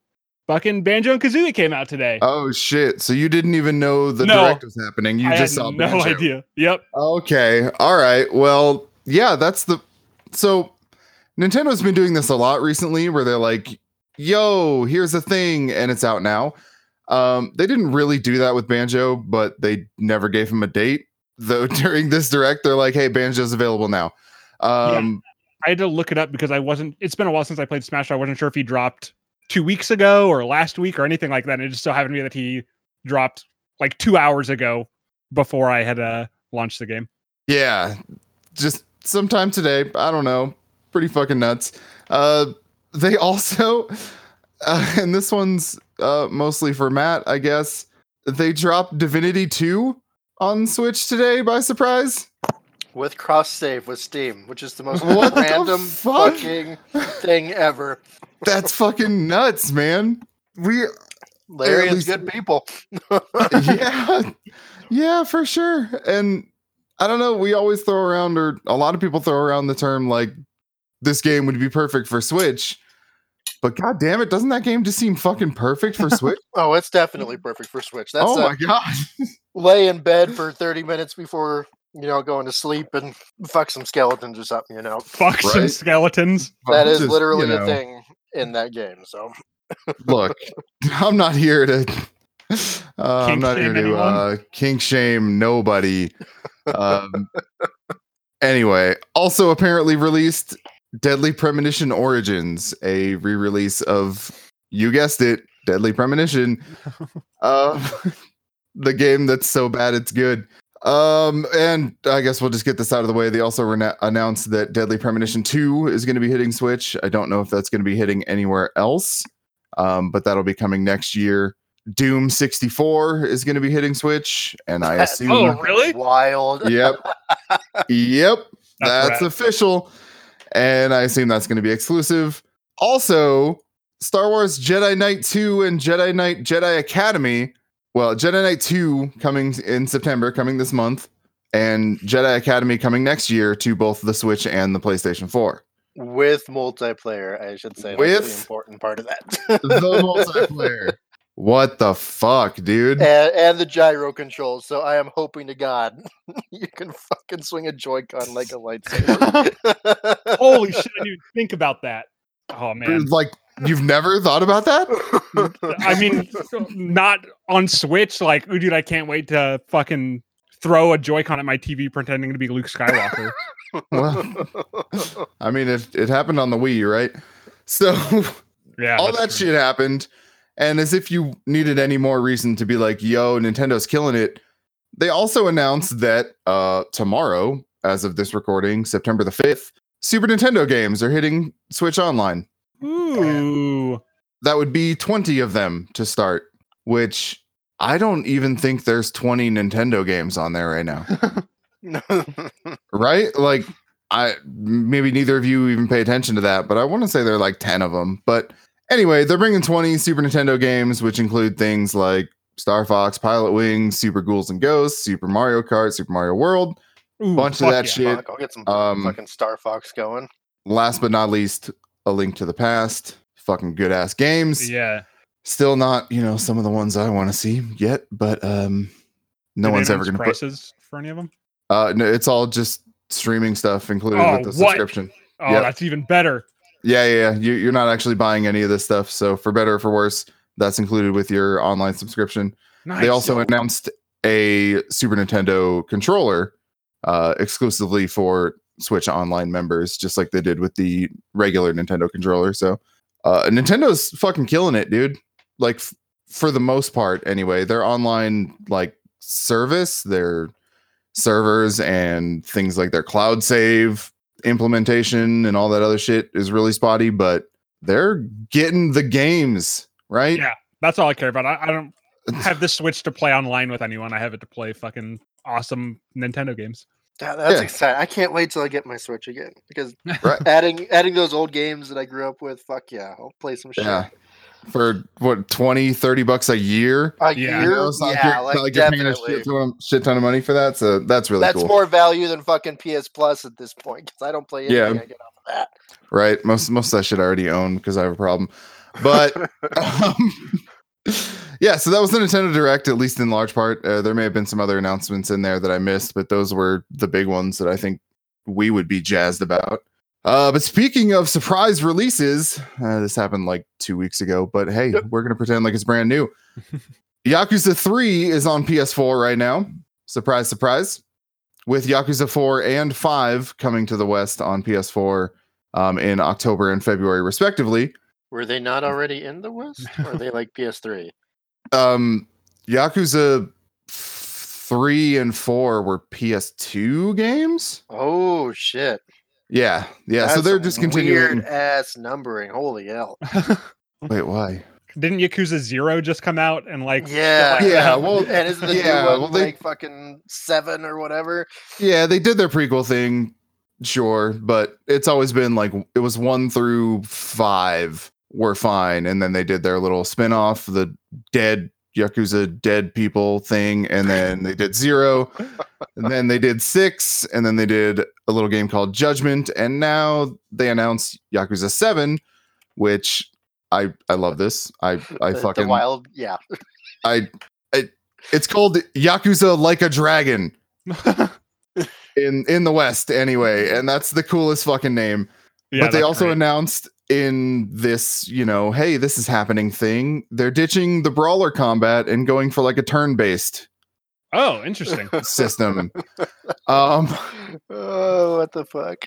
fucking 0.45 0.83
Banjo 0.83 1.13
and 1.13 1.21
Kazooie 1.21 1.53
came 1.53 1.71
out 1.71 1.87
today. 1.87 2.19
Oh 2.21 2.51
shit! 2.51 3.01
So 3.01 3.13
you 3.13 3.29
didn't 3.29 3.55
even 3.55 3.79
know 3.79 4.11
the 4.11 4.25
No. 4.25 4.43
Direct 4.43 4.63
was 4.65 4.77
happening. 4.85 5.19
You 5.19 5.29
I 5.29 5.37
just 5.37 5.55
saw 5.55 5.69
no 5.71 5.77
Banjo. 5.77 6.09
idea. 6.09 6.43
Yep. 6.57 6.83
Okay. 6.93 7.69
All 7.79 7.95
right. 7.95 8.31
Well, 8.33 8.89
yeah, 9.05 9.37
that's 9.37 9.63
the 9.63 9.79
so 10.33 10.73
Nintendo's 11.39 11.81
been 11.81 11.95
doing 11.95 12.13
this 12.13 12.27
a 12.27 12.35
lot 12.35 12.61
recently 12.61 13.07
where 13.07 13.23
they're 13.23 13.37
like, 13.37 13.79
"Yo, 14.17 14.83
here's 14.83 15.13
a 15.13 15.21
thing 15.21 15.71
and 15.71 15.89
it's 15.89 16.03
out 16.03 16.21
now." 16.21 16.53
Um 17.07 17.53
they 17.57 17.67
didn't 17.67 17.93
really 17.93 18.19
do 18.19 18.37
that 18.39 18.53
with 18.53 18.67
Banjo, 18.67 19.15
but 19.15 19.59
they 19.61 19.85
never 19.97 20.27
gave 20.27 20.49
him 20.49 20.61
a 20.61 20.67
date. 20.67 21.05
Though 21.41 21.65
during 21.83 22.09
this 22.09 22.29
direct 22.29 22.61
they're 22.63 22.75
like, 22.75 22.93
"Hey, 22.93 23.09
Banjo's 23.09 23.51
available 23.51 23.89
now." 23.89 24.11
Um 24.59 25.23
I 25.65 25.69
had 25.69 25.77
to 25.79 25.87
look 25.87 26.11
it 26.11 26.17
up 26.17 26.31
because 26.31 26.51
I 26.51 26.59
wasn't. 26.59 26.95
It's 26.99 27.15
been 27.15 27.27
a 27.27 27.31
while 27.31 27.43
since 27.43 27.59
I 27.59 27.65
played 27.65 27.83
Smash. 27.83 28.07
So 28.07 28.15
I 28.15 28.17
wasn't 28.17 28.37
sure 28.37 28.47
if 28.47 28.55
he 28.55 28.63
dropped 28.63 29.13
two 29.47 29.63
weeks 29.63 29.91
ago 29.91 30.29
or 30.29 30.45
last 30.45 30.79
week 30.79 30.97
or 30.97 31.05
anything 31.05 31.29
like 31.29 31.45
that. 31.45 31.53
And 31.53 31.63
it 31.63 31.69
just 31.69 31.83
so 31.83 31.91
happened 31.91 32.15
to 32.15 32.19
be 32.19 32.21
that 32.21 32.33
he 32.33 32.63
dropped 33.05 33.45
like 33.79 33.97
two 33.97 34.17
hours 34.17 34.49
ago 34.49 34.87
before 35.33 35.69
I 35.69 35.83
had 35.83 35.99
uh, 35.99 36.27
launched 36.51 36.79
the 36.79 36.85
game. 36.85 37.07
yeah, 37.47 37.95
just 38.53 38.85
sometime 39.03 39.51
today, 39.51 39.89
I 39.95 40.11
don't 40.11 40.25
know, 40.25 40.53
pretty 40.91 41.07
fucking 41.07 41.39
nuts. 41.39 41.79
Uh 42.09 42.53
they 42.93 43.15
also 43.17 43.87
uh, 44.65 44.95
and 44.99 45.13
this 45.13 45.31
one's 45.31 45.79
uh 45.99 46.27
mostly 46.31 46.73
for 46.73 46.89
Matt, 46.89 47.23
I 47.27 47.37
guess. 47.37 47.85
They 48.25 48.53
dropped 48.53 48.97
Divinity 48.97 49.47
2 49.47 50.00
on 50.41 50.67
Switch 50.67 51.07
today 51.07 51.41
by 51.41 51.61
surprise. 51.61 52.27
with 52.93 53.17
cross 53.17 53.47
save 53.47 53.87
with 53.87 53.99
Steam, 53.99 54.45
which 54.47 54.63
is 54.63 54.73
the 54.73 54.83
most 54.83 55.05
What 55.05 55.33
the 55.35 55.41
random 55.41 55.85
fuck? 55.85 56.33
fucking 56.35 56.77
thing 57.21 57.53
ever. 57.53 58.01
That's 58.43 58.73
fucking 58.73 59.27
nuts, 59.27 59.71
man. 59.71 60.21
We 60.57 60.83
Larry 61.47 61.87
is 61.87 61.93
least- 61.93 62.07
good 62.07 62.27
people. 62.27 62.67
yeah. 63.63 64.31
Yeah, 64.93 65.23
for 65.23 65.45
sure. 65.45 65.89
And 66.05 66.45
I 66.99 67.07
don't 67.07 67.19
know, 67.19 67.37
we 67.37 67.53
always 67.53 67.81
throw 67.81 67.95
around 67.95 68.37
or 68.37 68.59
a 68.67 68.75
lot 68.75 68.93
of 68.93 68.99
people 68.99 69.21
throw 69.21 69.37
around 69.37 69.67
the 69.67 69.73
term 69.75 70.09
like 70.09 70.31
this 71.01 71.21
game 71.21 71.45
would 71.45 71.57
be 71.61 71.69
perfect 71.69 72.09
for 72.09 72.19
Switch. 72.19 72.77
But 73.61 73.77
god 73.77 74.01
damn 74.01 74.19
it, 74.19 74.29
doesn't 74.29 74.49
that 74.49 74.63
game 74.63 74.83
just 74.83 74.99
seem 74.99 75.15
fucking 75.15 75.53
perfect 75.53 75.95
for 75.95 76.09
Switch? 76.17 76.37
Oh, 76.55 76.73
it's 76.73 76.89
definitely 76.89 77.37
perfect 77.37 77.69
for 77.69 77.81
Switch. 77.81 78.11
That's 78.11 78.25
oh 78.27 78.37
my 78.41 78.55
god. 78.55 78.83
Lay 79.55 79.87
in 79.87 79.99
bed 79.99 80.33
for 80.33 80.51
30 80.51 80.83
minutes 80.83 81.13
before 81.13 81.67
you 81.93 82.01
know 82.01 82.21
going 82.21 82.45
to 82.45 82.51
sleep 82.51 82.87
and 82.93 83.15
fuck 83.47 83.69
some 83.69 83.85
skeletons 83.85 84.39
or 84.39 84.43
something. 84.45 84.75
You 84.77 84.81
know 84.81 84.99
Fuck 85.01 85.41
some 85.41 85.67
skeletons. 85.67 86.53
that 86.67 86.87
is 86.87 86.99
Just, 86.99 87.07
you 87.09 87.13
literally 87.13 87.47
know, 87.47 87.63
a 87.63 87.65
thing 87.65 88.01
in 88.33 88.51
that 88.53 88.71
game. 88.71 88.97
So 89.05 89.31
Look, 90.07 90.35
I'm 90.91 91.17
not 91.17 91.35
here 91.35 91.65
to 91.65 91.85
uh, 92.97 93.25
I'm 93.29 93.39
not 93.39 93.57
here 93.57 93.73
to 93.73 93.79
anyone? 93.79 93.99
uh 93.99 94.37
kink 94.51 94.81
shame 94.81 95.39
nobody. 95.39 96.11
Um 96.75 97.27
anyway, 98.41 98.95
also 99.15 99.49
apparently 99.49 99.95
released 99.95 100.55
Deadly 100.99 101.31
Premonition 101.31 101.91
Origins, 101.91 102.73
a 102.83 103.15
re-release 103.15 103.81
of 103.83 104.31
you 104.71 104.91
guessed 104.91 105.21
it, 105.21 105.41
Deadly 105.65 105.93
Premonition. 105.93 106.61
Uh 107.41 107.79
the 108.75 108.93
game 108.93 109.25
that's 109.25 109.49
so 109.49 109.69
bad 109.69 109.93
it's 109.93 110.11
good. 110.11 110.47
Um, 110.83 111.45
and 111.55 111.95
I 112.05 112.21
guess 112.21 112.41
we'll 112.41 112.49
just 112.49 112.65
get 112.65 112.77
this 112.77 112.91
out 112.91 113.01
of 113.01 113.07
the 113.07 113.13
way. 113.13 113.29
They 113.29 113.39
also 113.39 113.63
rena- 113.63 113.97
announced 114.01 114.49
that 114.51 114.73
Deadly 114.73 114.97
Premonition 114.97 115.43
2 115.43 115.87
is 115.87 116.05
going 116.05 116.15
to 116.15 116.19
be 116.19 116.29
hitting 116.29 116.51
Switch. 116.51 116.97
I 117.03 117.09
don't 117.09 117.29
know 117.29 117.39
if 117.41 117.49
that's 117.51 117.69
going 117.69 117.81
to 117.81 117.85
be 117.85 117.95
hitting 117.95 118.23
anywhere 118.23 118.71
else, 118.75 119.23
um, 119.77 120.09
but 120.09 120.23
that'll 120.23 120.43
be 120.43 120.55
coming 120.55 120.83
next 120.83 121.15
year. 121.15 121.55
Doom 121.93 122.29
64 122.31 123.25
is 123.25 123.43
going 123.43 123.55
to 123.55 123.61
be 123.61 123.69
hitting 123.69 123.93
Switch, 123.93 124.55
and 124.67 124.83
I 124.83 124.95
assume. 125.03 125.31
Oh, 125.31 125.59
really? 125.61 125.93
wild. 125.93 126.63
Yep. 126.69 126.95
Yep. 127.89 128.37
That's 128.79 129.19
That's 129.19 129.21
official. 129.21 129.91
And 130.53 130.93
I 130.93 131.03
assume 131.03 131.27
that's 131.27 131.47
going 131.47 131.57
to 131.57 131.61
be 131.61 131.71
exclusive. 131.71 132.41
Also, 132.79 133.59
Star 133.99 134.29
Wars 134.29 134.59
Jedi 134.59 134.97
Knight 134.97 135.23
2 135.23 135.61
and 135.63 135.79
Jedi 135.79 136.13
Knight 136.13 136.43
Jedi 136.43 136.79
Academy. 136.79 137.53
Well, 137.93 138.15
Jedi 138.15 138.41
Knight 138.41 138.61
2 138.61 139.13
coming 139.19 139.53
in 139.65 139.85
September, 139.85 140.31
coming 140.31 140.57
this 140.57 140.71
month, 140.71 141.09
and 141.53 141.99
Jedi 141.99 142.37
Academy 142.37 142.77
coming 142.77 143.03
next 143.03 143.29
year 143.29 143.55
to 143.55 143.75
both 143.75 144.01
the 144.01 144.13
Switch 144.13 144.47
and 144.47 144.73
the 144.73 144.79
PlayStation 144.79 145.29
4. 145.29 145.63
With 145.97 146.45
multiplayer, 146.47 147.41
I 147.41 147.57
should 147.57 147.75
say. 147.77 147.89
That's 147.89 147.99
With 147.99 148.25
the 148.25 148.41
important 148.41 148.79
part 148.79 148.99
of 148.99 149.07
that. 149.07 149.19
The 149.61 149.79
multiplayer. 150.01 150.93
What 151.35 151.79
the 151.79 151.93
fuck, 151.93 152.55
dude? 152.55 153.01
and, 153.01 153.33
and 153.33 153.57
the 153.57 153.65
gyro 153.65 154.13
controls. 154.13 154.65
So 154.65 154.81
I 154.81 154.97
am 154.97 155.09
hoping 155.15 155.47
to 155.47 155.55
God 155.55 156.01
you 156.51 156.67
can 156.75 156.91
fucking 156.91 157.43
swing 157.43 157.67
a 157.67 157.71
Joy-Con 157.71 158.33
like 158.33 158.51
a 158.51 158.55
lightsaber. 158.55 159.55
Holy 160.37 160.71
shit! 160.71 160.85
I 160.85 161.03
didn't 161.03 161.07
even 161.07 161.19
think 161.33 161.53
about 161.53 161.81
that. 161.81 162.05
Oh 162.49 162.73
man. 162.73 163.05
Like, 163.05 163.31
you've 163.65 163.81
never 163.81 164.19
thought 164.21 164.43
about 164.43 164.65
that? 164.65 164.87
I 165.79 165.99
mean, 165.99 166.29
not 166.75 167.25
on 167.49 167.67
Switch. 167.67 168.21
Like, 168.21 168.49
ooh, 168.49 168.59
dude, 168.59 168.73
I 168.73 168.81
can't 168.81 169.07
wait 169.07 169.27
to 169.29 169.61
fucking 169.67 170.23
throw 170.61 170.93
a 170.93 170.97
Joy-Con 170.97 171.39
at 171.39 171.45
my 171.45 171.57
TV 171.57 171.91
pretending 171.91 172.31
to 172.33 172.39
be 172.39 172.47
Luke 172.47 172.67
Skywalker. 172.67 173.31
Well, 173.89 175.29
I 175.39 175.49
mean, 175.49 175.69
it, 175.69 175.95
it 175.95 176.09
happened 176.09 176.41
on 176.41 176.49
the 176.49 176.57
Wii, 176.57 176.89
right? 176.91 177.11
So 177.65 177.93
Yeah, 178.77 178.97
all 178.97 179.13
that 179.13 179.29
true. 179.29 179.47
shit 179.47 179.55
happened. 179.55 180.09
And 180.57 180.77
as 180.77 180.93
if 180.93 181.09
you 181.09 181.31
needed 181.47 181.79
any 181.79 181.95
more 181.97 182.19
reason 182.19 182.57
to 182.57 182.65
be 182.65 182.75
like, 182.75 183.01
yo, 183.01 183.39
Nintendo's 183.39 183.87
killing 183.87 184.13
it, 184.15 184.41
they 184.97 185.07
also 185.07 185.47
announced 185.47 186.01
that 186.01 186.33
uh, 186.47 186.83
tomorrow, 186.91 187.63
as 187.85 188.03
of 188.03 188.17
this 188.17 188.33
recording, 188.33 188.83
September 188.83 189.23
the 189.23 189.31
5th, 189.31 189.71
Super 190.01 190.27
Nintendo 190.27 190.67
games 190.67 191.01
are 191.01 191.09
hitting 191.09 191.53
Switch 191.71 191.97
Online. 191.97 192.45
Ooh, 192.83 194.01
That 194.43 194.57
would 194.57 194.73
be 194.73 194.95
20 194.95 195.39
of 195.39 195.53
them 195.53 195.87
to 195.93 196.05
start, 196.05 196.43
which 196.85 197.39
I 197.79 197.97
don't 197.97 198.25
even 198.25 198.57
think 198.57 198.83
there's 198.83 199.11
20 199.11 199.49
Nintendo 199.51 200.05
games 200.05 200.37
on 200.37 200.53
there 200.53 200.69
right 200.69 200.85
now. 200.85 201.05
right? 202.93 203.27
Like 203.37 203.65
I 204.11 204.35
maybe 204.45 205.11
neither 205.11 205.37
of 205.37 205.45
you 205.45 205.69
even 205.69 205.87
pay 205.87 206.01
attention 206.01 206.35
to 206.35 206.41
that, 206.41 206.67
but 206.67 206.77
I 206.77 206.83
want 206.83 207.03
to 207.03 207.07
say 207.07 207.23
there 207.23 207.33
are 207.35 207.39
like 207.39 207.59
10 207.59 207.81
of 207.81 207.91
them. 207.91 208.21
But 208.25 208.53
anyway, 208.89 209.25
they're 209.25 209.37
bringing 209.37 209.61
20 209.61 209.97
Super 209.97 210.21
Nintendo 210.21 210.59
games, 210.59 211.01
which 211.01 211.19
include 211.19 211.57
things 211.57 211.95
like 211.95 212.29
Star 212.57 212.85
Fox, 212.85 213.17
Pilot 213.17 213.51
Wings, 213.53 213.97
Super 213.97 214.21
Ghouls 214.21 214.49
and 214.49 214.61
Ghosts, 214.61 215.03
Super 215.03 215.27
Mario 215.27 215.61
Kart, 215.61 215.93
Super 215.93 216.11
Mario 216.11 216.33
World, 216.35 216.79
Ooh, 217.23 217.35
bunch 217.35 217.61
of 217.61 217.69
that 217.71 217.85
yeah. 217.85 217.91
shit. 217.91 218.15
Fuck, 218.17 218.29
I'll 218.29 218.37
get 218.37 218.53
some 218.53 218.67
Um, 218.67 219.03
fucking 219.03 219.27
Star 219.27 219.57
Fox 219.57 219.91
going. 219.91 220.27
Last 220.65 221.01
but 221.01 221.09
not 221.09 221.29
least, 221.29 221.71
A 222.05 222.11
Link 222.11 222.35
to 222.37 222.45
the 222.45 222.53
Past. 222.53 223.17
Fucking 223.35 223.75
good 223.75 223.91
ass 223.91 224.13
games. 224.13 224.69
Yeah, 224.69 225.03
Still 225.43 225.75
not, 225.75 226.11
you 226.11 226.21
know, 226.21 226.37
some 226.37 226.59
of 226.59 226.63
the 226.63 226.69
ones 226.69 226.95
I 226.95 227.09
want 227.09 227.29
to 227.29 227.33
see 227.33 227.61
yet, 227.77 228.03
but 228.11 228.43
um 228.43 228.89
no 229.55 229.69
Did 229.69 229.73
one's 229.73 229.89
ever 229.89 230.03
going 230.03 230.13
to 230.13 230.17
put 230.19 230.23
prices 230.25 230.73
for 230.79 230.99
any 230.99 231.09
of 231.09 231.17
them. 231.17 231.31
uh 231.69 231.93
no, 231.95 232.05
it's 232.05 232.27
all 232.27 232.45
just 232.47 232.81
streaming 233.09 233.55
stuff 233.55 233.89
included 233.89 234.19
Oh, 234.19 234.33
with 234.37 234.43
the 234.55 234.63
what? 234.63 234.69
subscription. 234.71 235.11
Oh, 235.39 235.51
Yep. 235.51 235.63
that's 235.63 235.81
even 235.81 236.03
better. 236.03 236.45
Yeah, 236.83 237.05
yeah, 237.05 237.31
yeah. 237.31 237.37
You, 237.37 237.53
you're 237.53 237.71
not 237.71 237.89
actually 237.89 238.15
buying 238.15 238.45
any 238.47 238.61
of 238.61 238.69
this 238.69 238.85
stuff. 238.85 239.09
So 239.09 239.35
for 239.35 239.51
better 239.51 239.73
or 239.75 239.79
for 239.79 239.91
worse, 239.91 240.25
that's 240.57 240.77
included 240.79 241.11
with 241.13 241.29
your 241.31 241.61
online 241.61 241.93
subscription. 241.95 242.55
Nice. 242.85 243.01
They 243.01 243.09
also 243.09 243.39
announced 243.39 243.89
a 244.25 244.83
Super 244.89 245.15
Nintendo 245.15 245.87
controller 245.87 246.53
uh, 247.03 247.33
exclusively 247.39 248.05
for 248.07 248.55
Switch 248.81 249.07
Online 249.07 249.51
members, 249.51 249.97
just 249.97 250.17
like 250.17 250.31
they 250.31 250.41
did 250.41 250.59
with 250.59 250.75
the 250.75 251.09
regular 251.33 251.73
Nintendo 251.73 252.09
controller. 252.09 252.53
So 252.53 252.79
uh, 253.23 253.43
Nintendo's 253.49 254.09
fucking 254.09 254.47
killing 254.47 254.75
it, 254.75 254.89
dude. 254.89 255.17
Like 255.59 255.77
f- 255.77 255.93
for 256.27 256.51
the 256.51 256.59
most 256.59 256.93
part, 256.93 257.23
anyway. 257.25 257.65
Their 257.65 257.83
online 257.83 258.55
like 258.69 258.95
service, 259.19 260.03
their 260.03 260.49
servers 261.13 261.79
and 261.79 262.45
things 262.45 262.77
like 262.77 262.91
their 262.91 263.03
cloud 263.03 263.43
save 263.43 264.11
implementation 264.43 265.45
and 265.45 265.55
all 265.55 265.69
that 265.69 265.81
other 265.81 265.97
shit 265.97 266.29
is 266.33 266.51
really 266.51 266.71
spotty, 266.71 267.09
but 267.09 267.45
they're 267.81 268.17
getting 268.49 268.93
the 268.93 269.03
games 269.03 269.87
right. 270.09 270.37
Yeah. 270.37 270.53
That's 270.81 270.97
all 270.97 271.07
I 271.07 271.13
care 271.13 271.29
about. 271.29 271.45
I, 271.45 271.59
I 271.61 271.65
don't 271.67 271.93
have 272.41 272.59
this 272.59 272.73
Switch 272.73 273.03
to 273.03 273.11
play 273.11 273.33
online 273.33 273.71
with 273.71 273.81
anyone. 273.81 274.13
I 274.13 274.19
have 274.19 274.33
it 274.33 274.39
to 274.41 274.47
play 274.47 274.73
fucking 274.73 275.19
awesome 275.45 275.99
Nintendo 276.17 276.55
games. 276.57 276.87
Yeah, 277.21 277.35
that's 277.35 277.55
Yeah. 277.55 277.61
exciting. 277.61 278.01
I 278.01 278.05
can't 278.05 278.33
wait 278.33 278.51
till 278.51 278.61
I 278.61 278.67
get 278.67 278.85
my 278.85 278.97
Switch 278.97 279.27
again 279.27 279.51
because 279.67 279.93
Right. 280.23 280.45
adding 280.47 280.87
adding 280.91 281.13
those 281.15 281.33
old 281.33 281.51
games 281.51 281.89
that 281.89 281.97
I 281.97 282.05
grew 282.05 282.27
up 282.27 282.41
with, 282.41 282.61
fuck 282.61 282.91
yeah, 282.91 283.15
I'll 283.19 283.33
play 283.39 283.55
some 283.55 283.71
shit. 283.71 283.85
Yeah. 283.85 284.07
For 284.71 285.03
what 285.17 285.47
20, 285.49 285.91
30 285.91 286.21
bucks 286.23 286.47
a 286.49 286.57
year? 286.57 287.15
A 287.19 287.33
Yeah. 287.35 287.61
year, 287.61 287.69
You 287.71 287.75
know, 287.75 287.89
like 287.99 288.15
yeah, 288.15 288.35
you're, 288.35 288.43
like, 288.43 288.55
not 288.55 288.63
like 288.63 288.75
you're 288.75 288.89
paying 288.91 289.01
a 289.07 289.15
shit 289.15 289.43
ton, 289.43 289.55
of, 289.55 289.73
shit 289.83 290.03
ton 290.03 290.17
of 290.17 290.23
money 290.23 290.39
for 290.41 290.53
that. 290.53 290.77
So 290.77 290.99
that's 290.99 291.31
really 291.31 291.41
That's 291.41 291.57
cool. 291.57 291.67
more 291.67 291.85
value 291.87 292.27
than 292.27 292.43
fucking 292.43 292.77
PS 292.77 293.07
Plus 293.07 293.43
at 293.43 293.57
this 293.57 293.73
point 293.73 294.05
because 294.05 294.27
I 294.27 294.31
don't 294.31 294.47
play 294.47 294.65
anything 294.67 294.95
Yeah. 294.95 295.01
I 295.01 295.05
get 295.05 295.17
off 295.21 295.33
of 295.47 295.53
that. 295.55 295.67
right. 296.11 296.43
Most 296.45 296.69
most 296.69 296.93
of 296.93 296.97
that 296.99 297.03
shit 297.03 297.17
I 297.19 297.23
already 297.23 297.49
own 297.49 297.77
because 297.77 297.97
I 297.97 298.03
have 298.03 298.13
a 298.13 298.15
problem. 298.15 298.49
But 299.01 299.35
um, 299.77 300.31
yeah, 301.61 301.77
so 301.77 301.89
that 301.91 302.01
was 302.01 302.11
the 302.11 302.17
Nintendo 302.19 302.51
Direct, 302.53 302.87
at 302.89 302.97
least 302.97 303.19
in 303.19 303.29
large 303.29 303.53
part. 303.53 303.85
Uh, 303.85 304.01
there 304.01 304.13
may 304.13 304.23
have 304.23 304.33
been 304.33 304.45
some 304.45 304.59
other 304.59 304.77
announcements 304.77 305.29
in 305.29 305.41
there 305.43 305.59
that 305.59 305.71
I 305.71 305.77
missed, 305.77 306.13
but 306.13 306.27
those 306.29 306.53
were 306.53 306.83
the 306.91 307.07
big 307.07 307.27
ones 307.27 307.57
that 307.59 307.69
I 307.69 307.77
think 307.77 308.01
we 308.47 308.69
would 308.71 308.87
be 308.87 308.99
jazzed 308.99 309.41
about. 309.41 309.83
Uh, 310.25 310.51
but 310.51 310.61
speaking 310.61 311.13
of 311.13 311.29
surprise 311.29 311.83
releases, 311.83 312.59
uh, 312.83 312.99
this 312.99 313.15
happened 313.15 313.45
like 313.45 313.65
two 313.79 313.95
weeks 313.95 314.19
ago, 314.21 314.45
but 314.51 314.67
hey, 314.67 314.89
Yep. 314.89 315.05
we're 315.11 315.21
going 315.21 315.29
to 315.29 315.35
pretend 315.35 315.63
like 315.63 315.73
it's 315.73 315.83
brand 315.83 316.09
new. 316.09 316.27
Yakuza 317.25 317.77
3 317.77 318.25
is 318.29 318.45
on 318.47 318.65
PS4 318.65 319.21
right 319.21 319.37
now. 319.37 319.65
Surprise, 320.07 320.49
surprise. 320.49 321.01
With 321.67 321.85
Yakuza 321.87 322.27
4 322.27 322.63
and 322.63 322.95
5 322.95 323.57
coming 323.57 323.85
to 323.85 323.95
the 323.95 324.05
West 324.05 324.41
on 324.41 324.63
PS4 324.63 325.29
um, 325.75 325.99
in 325.99 326.19
October 326.19 326.71
and 326.71 326.83
February, 326.83 327.21
respectively. 327.21 327.93
Were 328.31 328.45
they 328.45 328.59
not 328.59 328.83
already 328.83 329.23
in 329.23 329.41
the 329.41 329.51
West? 329.51 329.87
Or 329.99 330.13
are 330.13 330.17
they 330.17 330.31
like 330.31 330.53
PS3? 330.53 331.11
Um 331.71 332.27
Yakuza 332.67 333.51
3 333.87 335.17
and 335.17 335.35
4 335.35 335.81
were 335.83 335.99
PS2 336.11 337.15
games. 337.15 337.83
Oh 337.89 338.51
shit! 338.53 339.01
Yeah. 339.49 339.85
Yeah, 340.07 340.27
so 340.27 340.41
they're 340.41 340.59
just 340.59 340.79
continuing. 340.79 341.13
Weird 341.37 341.45
ass 341.45 341.97
numbering. 341.97 342.51
Holy 342.51 342.87
hell! 342.87 343.17
Wait, 344.01 344.23
why? 344.23 344.63
Didn't 344.99 345.19
Yakuza 345.19 345.57
Zero 345.59 346.01
just 346.01 346.21
come 346.21 346.37
out 346.37 346.69
and 346.69 346.83
like 346.85 347.07
Yeah, 347.07 347.57
like- 347.61 347.71
Yeah, 347.71 347.95
well, 347.95 348.19
and 348.19 348.47
isn't 348.47 348.67
the 348.67 348.75
yeah, 348.75 349.03
new 349.03 349.09
one 349.09 349.21
well, 349.21 349.27
they- 349.29 349.45
like 349.45 349.59
fucking 349.59 350.21
seven 350.27 350.83
or 350.83 350.97
whatever? 350.97 351.47
Yeah, 351.79 352.07
they 352.07 352.19
did 352.19 352.37
their 352.37 352.49
prequel 352.49 352.85
thing, 352.85 353.33
sure, 353.83 354.33
but 354.33 354.77
it's 354.87 355.07
always 355.07 355.31
been 355.31 355.55
like 355.55 355.71
it 355.95 355.99
was 355.99 356.17
1 356.17 356.49
through 356.49 357.03
5 357.03 358.11
were 358.33 358.55
fine 358.55 359.05
and 359.05 359.21
then 359.21 359.33
they 359.33 359.43
did 359.43 359.63
their 359.63 359.79
little 359.79 360.03
spin-off, 360.03 360.65
the 360.65 360.95
Dead 361.31 361.69
Yakuza 361.97 362.59
dead 362.61 362.93
people 362.95 363.39
thing, 363.39 363.85
and 363.87 364.09
then 364.09 364.43
they 364.43 364.55
did 364.55 364.73
zero, 364.73 365.29
and 365.97 366.09
then 366.09 366.27
they 366.29 366.39
did 366.39 366.61
six, 366.61 367.25
and 367.33 367.45
then 367.45 367.57
they 367.57 367.65
did 367.65 367.99
a 367.99 368.31
little 368.31 368.47
game 368.47 368.69
called 368.69 368.93
Judgment, 368.93 369.49
and 369.57 369.79
now 369.81 370.31
they 370.53 370.69
announced 370.69 371.19
Yakuza 371.35 371.69
Seven, 371.69 372.17
which 372.75 373.29
I 373.73 373.91
I 374.07 374.13
love 374.13 374.37
this. 374.37 374.71
I 374.81 374.91
I 375.21 375.31
The- 375.31 375.33
the 375.33 375.39
fucking 375.41 375.67
wild, 375.67 376.07
yeah. 376.13 376.37
I, 377.03 377.27
I 377.73 377.89
it's 378.31 378.47
called 378.47 378.77
Yakuza 378.95 379.57
Like 379.59 379.81
a 379.81 379.89
Dragon 379.89 380.55
in 382.15 382.45
in 382.47 382.63
the 382.63 382.71
West 382.71 383.11
anyway, 383.11 383.69
and 383.69 383.87
that's 383.87 384.11
the 384.11 384.23
coolest 384.23 384.63
fucking 384.63 384.95
name. 384.95 385.27
Yeah, 385.71 385.81
but 385.81 385.91
they 385.91 386.01
also 386.03 386.25
great. 386.25 386.33
announced 386.33 386.87
in 387.11 387.67
this, 387.71 388.27
you 388.27 388.45
know, 388.45 388.71
hey, 388.71 388.95
this 388.97 389.17
is 389.17 389.27
happening 389.27 389.69
thing. 389.69 390.23
They're 390.31 390.49
ditching 390.51 391.03
the 391.03 391.11
brawler 391.11 391.51
combat 391.51 392.07
and 392.07 392.25
going 392.25 392.49
for 392.51 392.61
like 392.61 392.77
a 392.77 392.81
turn-based 392.83 393.67
Oh, 394.33 394.63
interesting. 394.63 395.09
system. 395.23 395.91
um, 396.67 397.07
oh, 397.69 398.37
what 398.37 398.53
the 398.53 398.63
fuck? 398.65 398.97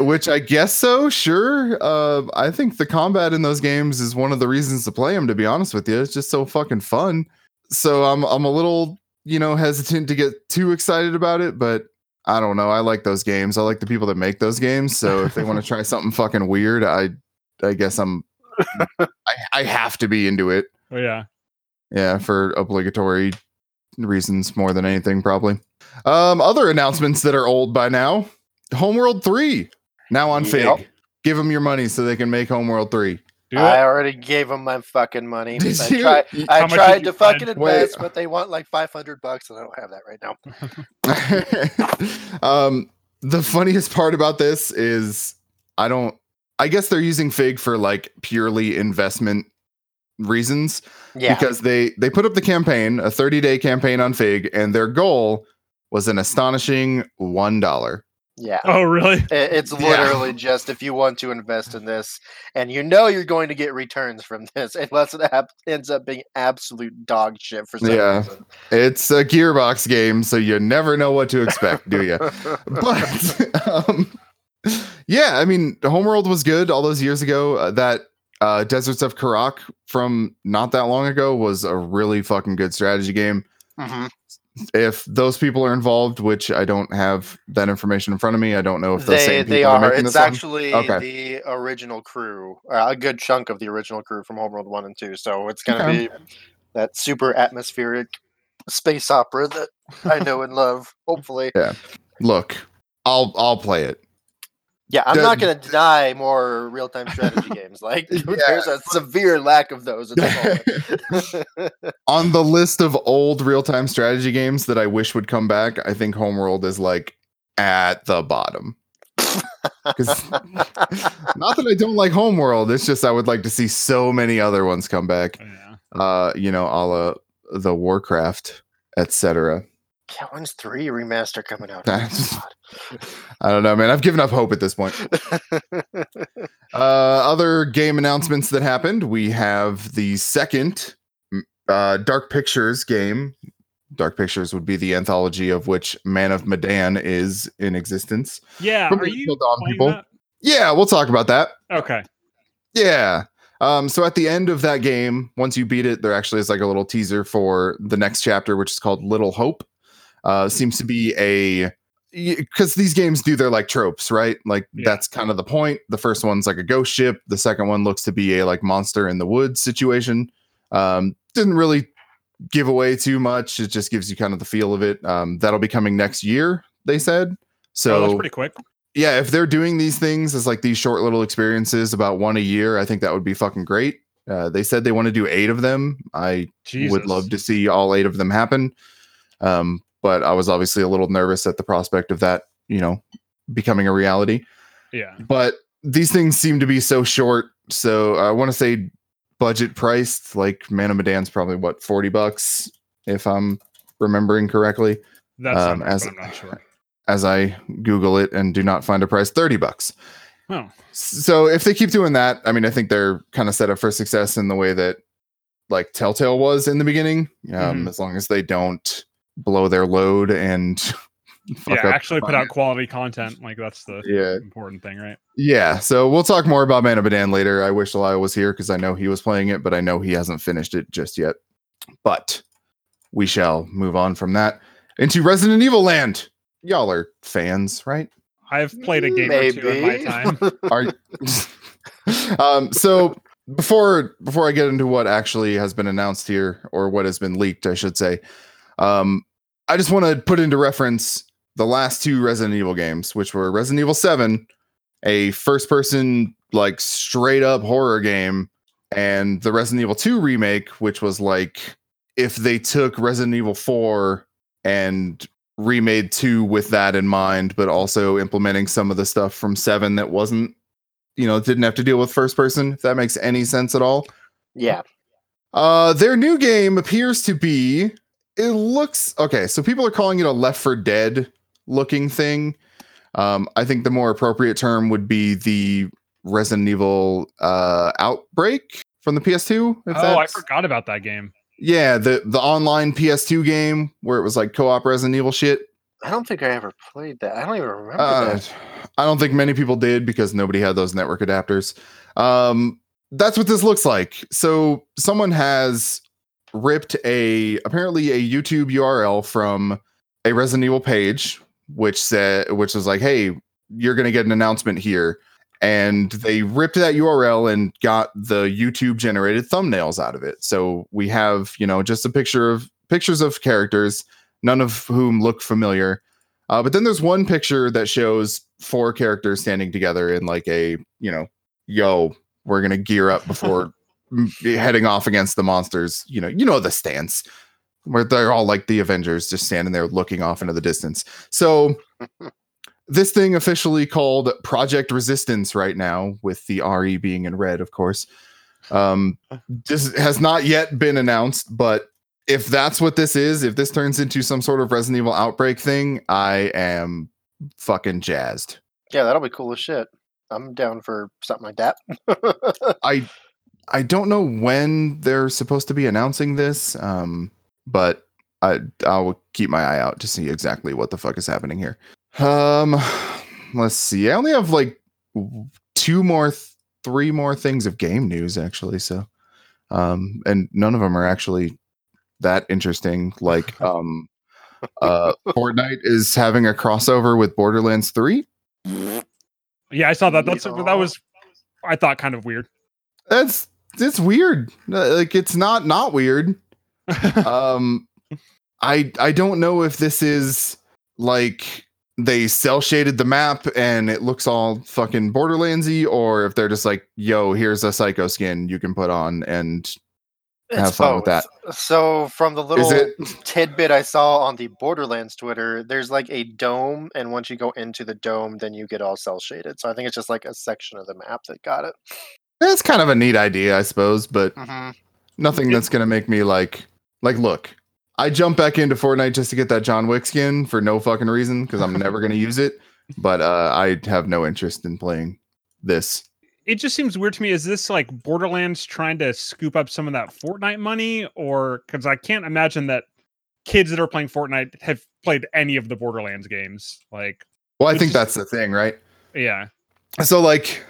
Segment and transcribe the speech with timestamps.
[0.00, 1.78] which I guess so, sure.
[1.80, 5.14] Uh, I think the combat in those games is one of the reasons to play
[5.14, 5.28] them.
[5.28, 7.26] To be honest with you, it's just so fucking fun.
[7.70, 11.84] So I'm I'm a little, you know, hesitant to get too excited about it, but
[12.24, 12.70] I don't know.
[12.70, 13.58] I like those games.
[13.58, 14.96] I like the people that make those games.
[14.96, 17.10] So if they want to try something fucking weird, I
[17.62, 18.24] I guess I'm
[18.98, 19.06] I,
[19.54, 20.66] I have to be into it.
[20.90, 21.24] Oh, yeah.
[21.90, 23.32] Yeah, for obligatory
[23.98, 25.58] reasons more than anything, probably.
[26.04, 28.26] Um, other announcements that are old by now.
[28.74, 29.68] Homeworld 3
[30.10, 30.64] now on Fig.
[30.64, 30.86] Yep.
[31.24, 33.18] Give them your money so they can make Homeworld 3.
[33.54, 35.58] I already gave them my fucking money.
[35.58, 36.00] Did I you?
[36.02, 37.58] tried, Y- I How did tried you to fucking spend?
[37.58, 37.74] Wait.
[37.74, 40.18] invest, but they want like 500 bucks, and I don't have that right
[42.42, 42.42] now.
[42.66, 42.88] um,
[43.20, 45.34] the funniest part about this is
[45.76, 46.16] I don't.
[46.58, 49.46] I guess they're using Fig for like purely investment
[50.18, 50.82] reasons
[51.16, 51.34] Yeah.
[51.34, 54.86] because they they put up the campaign, a 30 day campaign on Fig, and their
[54.88, 55.44] goal
[55.90, 58.04] was an astonishing one dollar.
[58.38, 58.60] yeah.
[58.64, 59.22] Oh, really?
[59.30, 59.88] I- It's Yeah.
[59.90, 62.18] literally just if you want to invest in this
[62.54, 66.06] and you know you're going to get returns from this, unless it ap- ends up
[66.06, 68.18] being absolute dog shit for some Yeah.
[68.18, 68.44] reason.
[68.70, 72.18] It's a Gearbox game, so you never know what to expect, do you?
[72.66, 74.10] but um,
[75.06, 77.56] yeah, I mean, Homeworld was good all those years ago.
[77.56, 78.02] Uh, that
[78.40, 83.12] uh, Deserts of Kharak from not that long ago was a really fucking good strategy
[83.12, 83.44] game.
[83.78, 84.08] Mhm.
[84.74, 88.54] If those people are involved, which I don't have that information in front of me,
[88.54, 89.92] I don't know if those They same people they are are.
[89.94, 90.98] It's actually Okay.
[90.98, 94.96] the original crew, uh, a good chunk of the original crew from Homeworld One and
[94.98, 95.16] Two.
[95.16, 96.08] So it's gonna Okay.
[96.08, 96.10] be
[96.74, 98.08] that super atmospheric
[98.68, 99.68] space opera that
[100.04, 100.94] I know and love.
[101.08, 101.72] Hopefully, yeah.
[102.20, 102.54] Look,
[103.06, 104.04] I'll I'll play it.
[104.92, 105.02] Yeah.
[105.06, 107.82] I'm The- not gonna deny more real time strategy games.
[107.82, 108.08] Like
[108.46, 111.94] there's a severe lack of those at the moment.
[112.06, 115.92] on the list of old real-time strategy games that I wish would come back, I
[115.94, 117.16] think Homeworld is like
[117.58, 118.76] at the bottom.
[119.96, 124.12] 'Cause- Not that I don't like Homeworld, it's just I would like to see so
[124.12, 125.38] many other ones come back.
[125.40, 125.76] Yeah.
[126.00, 127.14] Uh, you know, a la
[127.52, 128.62] the Warcraft,
[128.96, 129.64] etc.
[130.20, 131.84] yeah, when's three remaster coming out?
[131.84, 132.36] That's-
[133.40, 133.90] I don't know, man.
[133.90, 134.94] I've given up hope at this point.
[136.74, 136.78] Uh,
[137.30, 139.02] other game announcements that happened.
[139.04, 140.94] We have the second
[141.68, 143.34] uh, Dark Pictures game.
[143.94, 148.40] Dark Pictures would be the anthology of which Man of Medan is in existence.
[148.58, 148.88] Yeah.
[148.88, 149.88] From Are the you Dawn people.
[149.88, 150.06] that?
[150.40, 151.50] Yeah, we'll talk about that.
[151.70, 152.02] Okay.
[152.72, 153.24] Yeah.
[153.60, 156.48] Um, so at the end of that game, once you beat it, there actually is
[156.48, 159.62] like a little teaser for the next chapter, which is called Little Hope.
[160.24, 161.70] Uh, seems to be a
[162.12, 164.36] because these games do their like tropes, right?
[164.44, 164.82] Like Yeah.
[164.84, 165.80] that's kind of the point.
[165.88, 167.20] The first one's like a ghost ship.
[167.28, 170.30] The second one looks to be a like monster in the woods situation.
[170.72, 171.86] Um, didn't really
[172.50, 173.58] give away too much.
[173.60, 175.02] It just gives you kind of the feel of it.
[175.06, 177.34] Um, that'll be coming next year, they said.
[177.72, 178.52] So oh, that's pretty quick.
[178.94, 182.40] yeah, if they're doing these things as like these short little experiences, about one a
[182.40, 184.00] year, I think that would be fucking great.
[184.28, 185.98] Uh, they said they want to do eight of them.
[186.12, 186.92] I Jesus.
[186.92, 188.72] would love to see all eight of them happen.
[189.40, 193.02] Um, but I was obviously a little nervous at the prospect of that, you know,
[193.52, 194.44] becoming a reality.
[194.92, 195.14] Yeah.
[195.20, 197.46] But these things seem to be so short.
[197.70, 198.90] So I want to say
[199.38, 202.70] budget priced, like Man of Medan's probably what, 40 bucks,
[203.06, 203.58] if I'm
[204.00, 204.98] remembering correctly
[205.38, 206.62] That's Um, um, as- not sure.
[207.08, 209.92] as I Google it and do not find a price, 30 bucks.
[210.50, 210.68] Oh.
[210.92, 213.78] So if they keep doing that, I mean, I think they're kind of set up
[213.78, 214.98] for success in the way that
[215.70, 217.28] like Telltale was in the beginning.
[217.52, 217.88] Um, Mhm.
[217.88, 219.04] as long as they don't
[219.36, 220.80] blow their load and
[221.56, 222.34] fuck Yeah, actually put fun.
[222.36, 223.42] out quality content.
[223.42, 225.16] Like that's the Yeah, important thing, right?
[225.36, 225.78] yeah.
[225.78, 227.62] So we'll talk more about Man of Medan later.
[227.62, 230.00] I wish Lyle was here because I know he was playing it, but I know
[230.00, 231.36] he hasn't finished it just yet.
[232.04, 232.42] But
[233.12, 234.60] we shall move on from that
[234.98, 236.28] into Resident Evil Land.
[236.62, 238.08] Y'all are fans, right?
[238.50, 240.38] I've played a game or two in my time.
[240.70, 240.86] are
[242.38, 243.16] um so
[243.56, 247.34] before before i get into what actually has been announced here or what has been
[247.34, 248.18] leaked i should say
[248.78, 249.24] um
[249.68, 251.24] i just want to put into reference
[251.56, 254.46] the last two resident evil games which were resident evil 7
[255.04, 258.48] a first person like straight up horror game
[258.94, 261.76] and the resident evil 2 remake which was like
[262.16, 264.26] if they took Resident Evil 4
[264.64, 265.26] and
[265.56, 269.96] remade 2 with that in mind, but also implementing some of the stuff from 7
[269.96, 270.54] that wasn't,
[271.16, 273.82] you know, didn't have to deal with first person, if that makes any sense at
[273.82, 274.06] all.
[274.54, 274.82] Yeah.
[275.54, 277.92] Uh, their new game appears to be.
[278.36, 279.46] It looks okay.
[279.46, 281.30] So people are calling it a Left 4 Dead
[281.66, 282.56] looking thing.
[283.14, 285.88] Um, I think the more appropriate term would be the
[286.24, 289.76] Resident Evil uh, Outbreak from the PS2.
[289.86, 291.32] If Oh, I that's- forgot about that game.
[291.58, 295.60] Yeah, the the online PS2 game where it was like co-op Resident Evil shit.
[296.02, 297.36] I don't think I ever played that.
[297.36, 298.52] I don't even remember Uh, that.
[298.98, 301.74] I don't think many people did because nobody had those network adapters.
[302.16, 302.80] Um,
[303.12, 304.24] that's what this looks like.
[304.32, 306.00] So someone has
[306.52, 309.80] ripped a apparently a YouTube URL from
[310.24, 311.40] a Resident Evil page,
[311.74, 313.36] which said which was like, "Hey,
[313.70, 315.18] you're gonna get an announcement here."
[315.60, 320.42] And they ripped that URL and got the YouTube generated thumbnails out of it.
[320.42, 324.04] So we have, you know, just a picture of pictures of characters,
[324.42, 326.02] none of whom look familiar.
[326.48, 330.76] Uh, but then there's one picture that shows four characters standing together in like a,
[330.98, 331.26] you know,
[331.68, 333.72] yo, we're gonna gear up before
[334.42, 336.04] heading off against the monsters.
[336.06, 337.24] You know, you know the stance
[337.84, 341.04] where they're all like the Avengers, just standing there looking off into the distance.
[341.30, 341.74] So
[342.88, 347.70] this thing officially called Project Resistance right now, with the RE being in red, of
[347.70, 348.06] course.
[348.70, 349.18] Um,
[349.66, 351.88] just has not yet been announced, but
[352.26, 355.58] if that's what this is, if this turns into some sort of Resident Evil outbreak
[355.58, 357.10] thing, I am
[357.58, 358.58] fucking jazzed.
[358.92, 359.88] Yeah, that'll be cool as shit.
[360.30, 361.76] I'm down for something like that.
[362.82, 363.08] I
[363.68, 367.30] I don't know when they're supposed to be announcing this, um,
[367.66, 368.06] but
[368.42, 371.78] I I'll keep my eye out to see exactly what the fuck is happening here.
[372.18, 372.76] Um,
[373.54, 374.10] let's see.
[374.10, 374.80] I only have like
[375.74, 376.50] two more, th-
[376.84, 378.80] three more things of game news actually.
[378.80, 379.06] So,
[379.70, 381.56] um, and none of them are actually
[382.20, 383.14] that interesting.
[383.20, 384.08] Like, um,
[384.80, 388.26] uh, Fortnite is having a crossover with Borderlands Three.
[388.64, 390.26] Yeah, I saw that.
[390.26, 391.00] That's that was
[391.64, 392.48] I thought kind of weird.
[393.08, 394.52] That's it's weird.
[394.68, 396.38] Like, it's not not weird.
[397.26, 397.86] um
[398.60, 400.56] i i don't know if this is
[400.98, 401.64] like
[401.96, 406.64] they cel shaded the map and it looks all fucking borderlandsy or if they're just
[406.64, 409.76] like yo here's a psycho skin you can put on and
[410.50, 411.24] Have It's fun with both.
[411.56, 416.24] So from the little it tidbit I saw on the Borderlands Twitter, there's like a
[416.24, 419.60] dome, and once you go into the dome, then you get all cel shaded.
[419.60, 421.74] So I think it's just like a section of the map that got it.
[422.48, 424.70] That's kind of a neat idea i suppose but Mm-hmm.
[425.18, 426.64] nothing that's gonna make me like
[427.02, 427.54] like look
[427.98, 431.08] i jump back into fortnite just to get that john wick skin for no fucking
[431.08, 432.54] reason because i'm never gonna use it
[432.98, 435.18] but uh i have no interest in playing
[435.62, 436.04] this
[436.44, 437.30] it just seems weird to me.
[437.30, 441.86] Is this like Borderlands trying to scoop up some of that Fortnite money, or because
[441.86, 442.82] I can't imagine that
[443.44, 446.80] kids that are playing Fortnite have played any of the Borderlands games.
[446.90, 447.24] Like,
[447.60, 448.76] well i think is- that's the thing right
[449.14, 449.46] yeah,
[450.02, 450.64] so like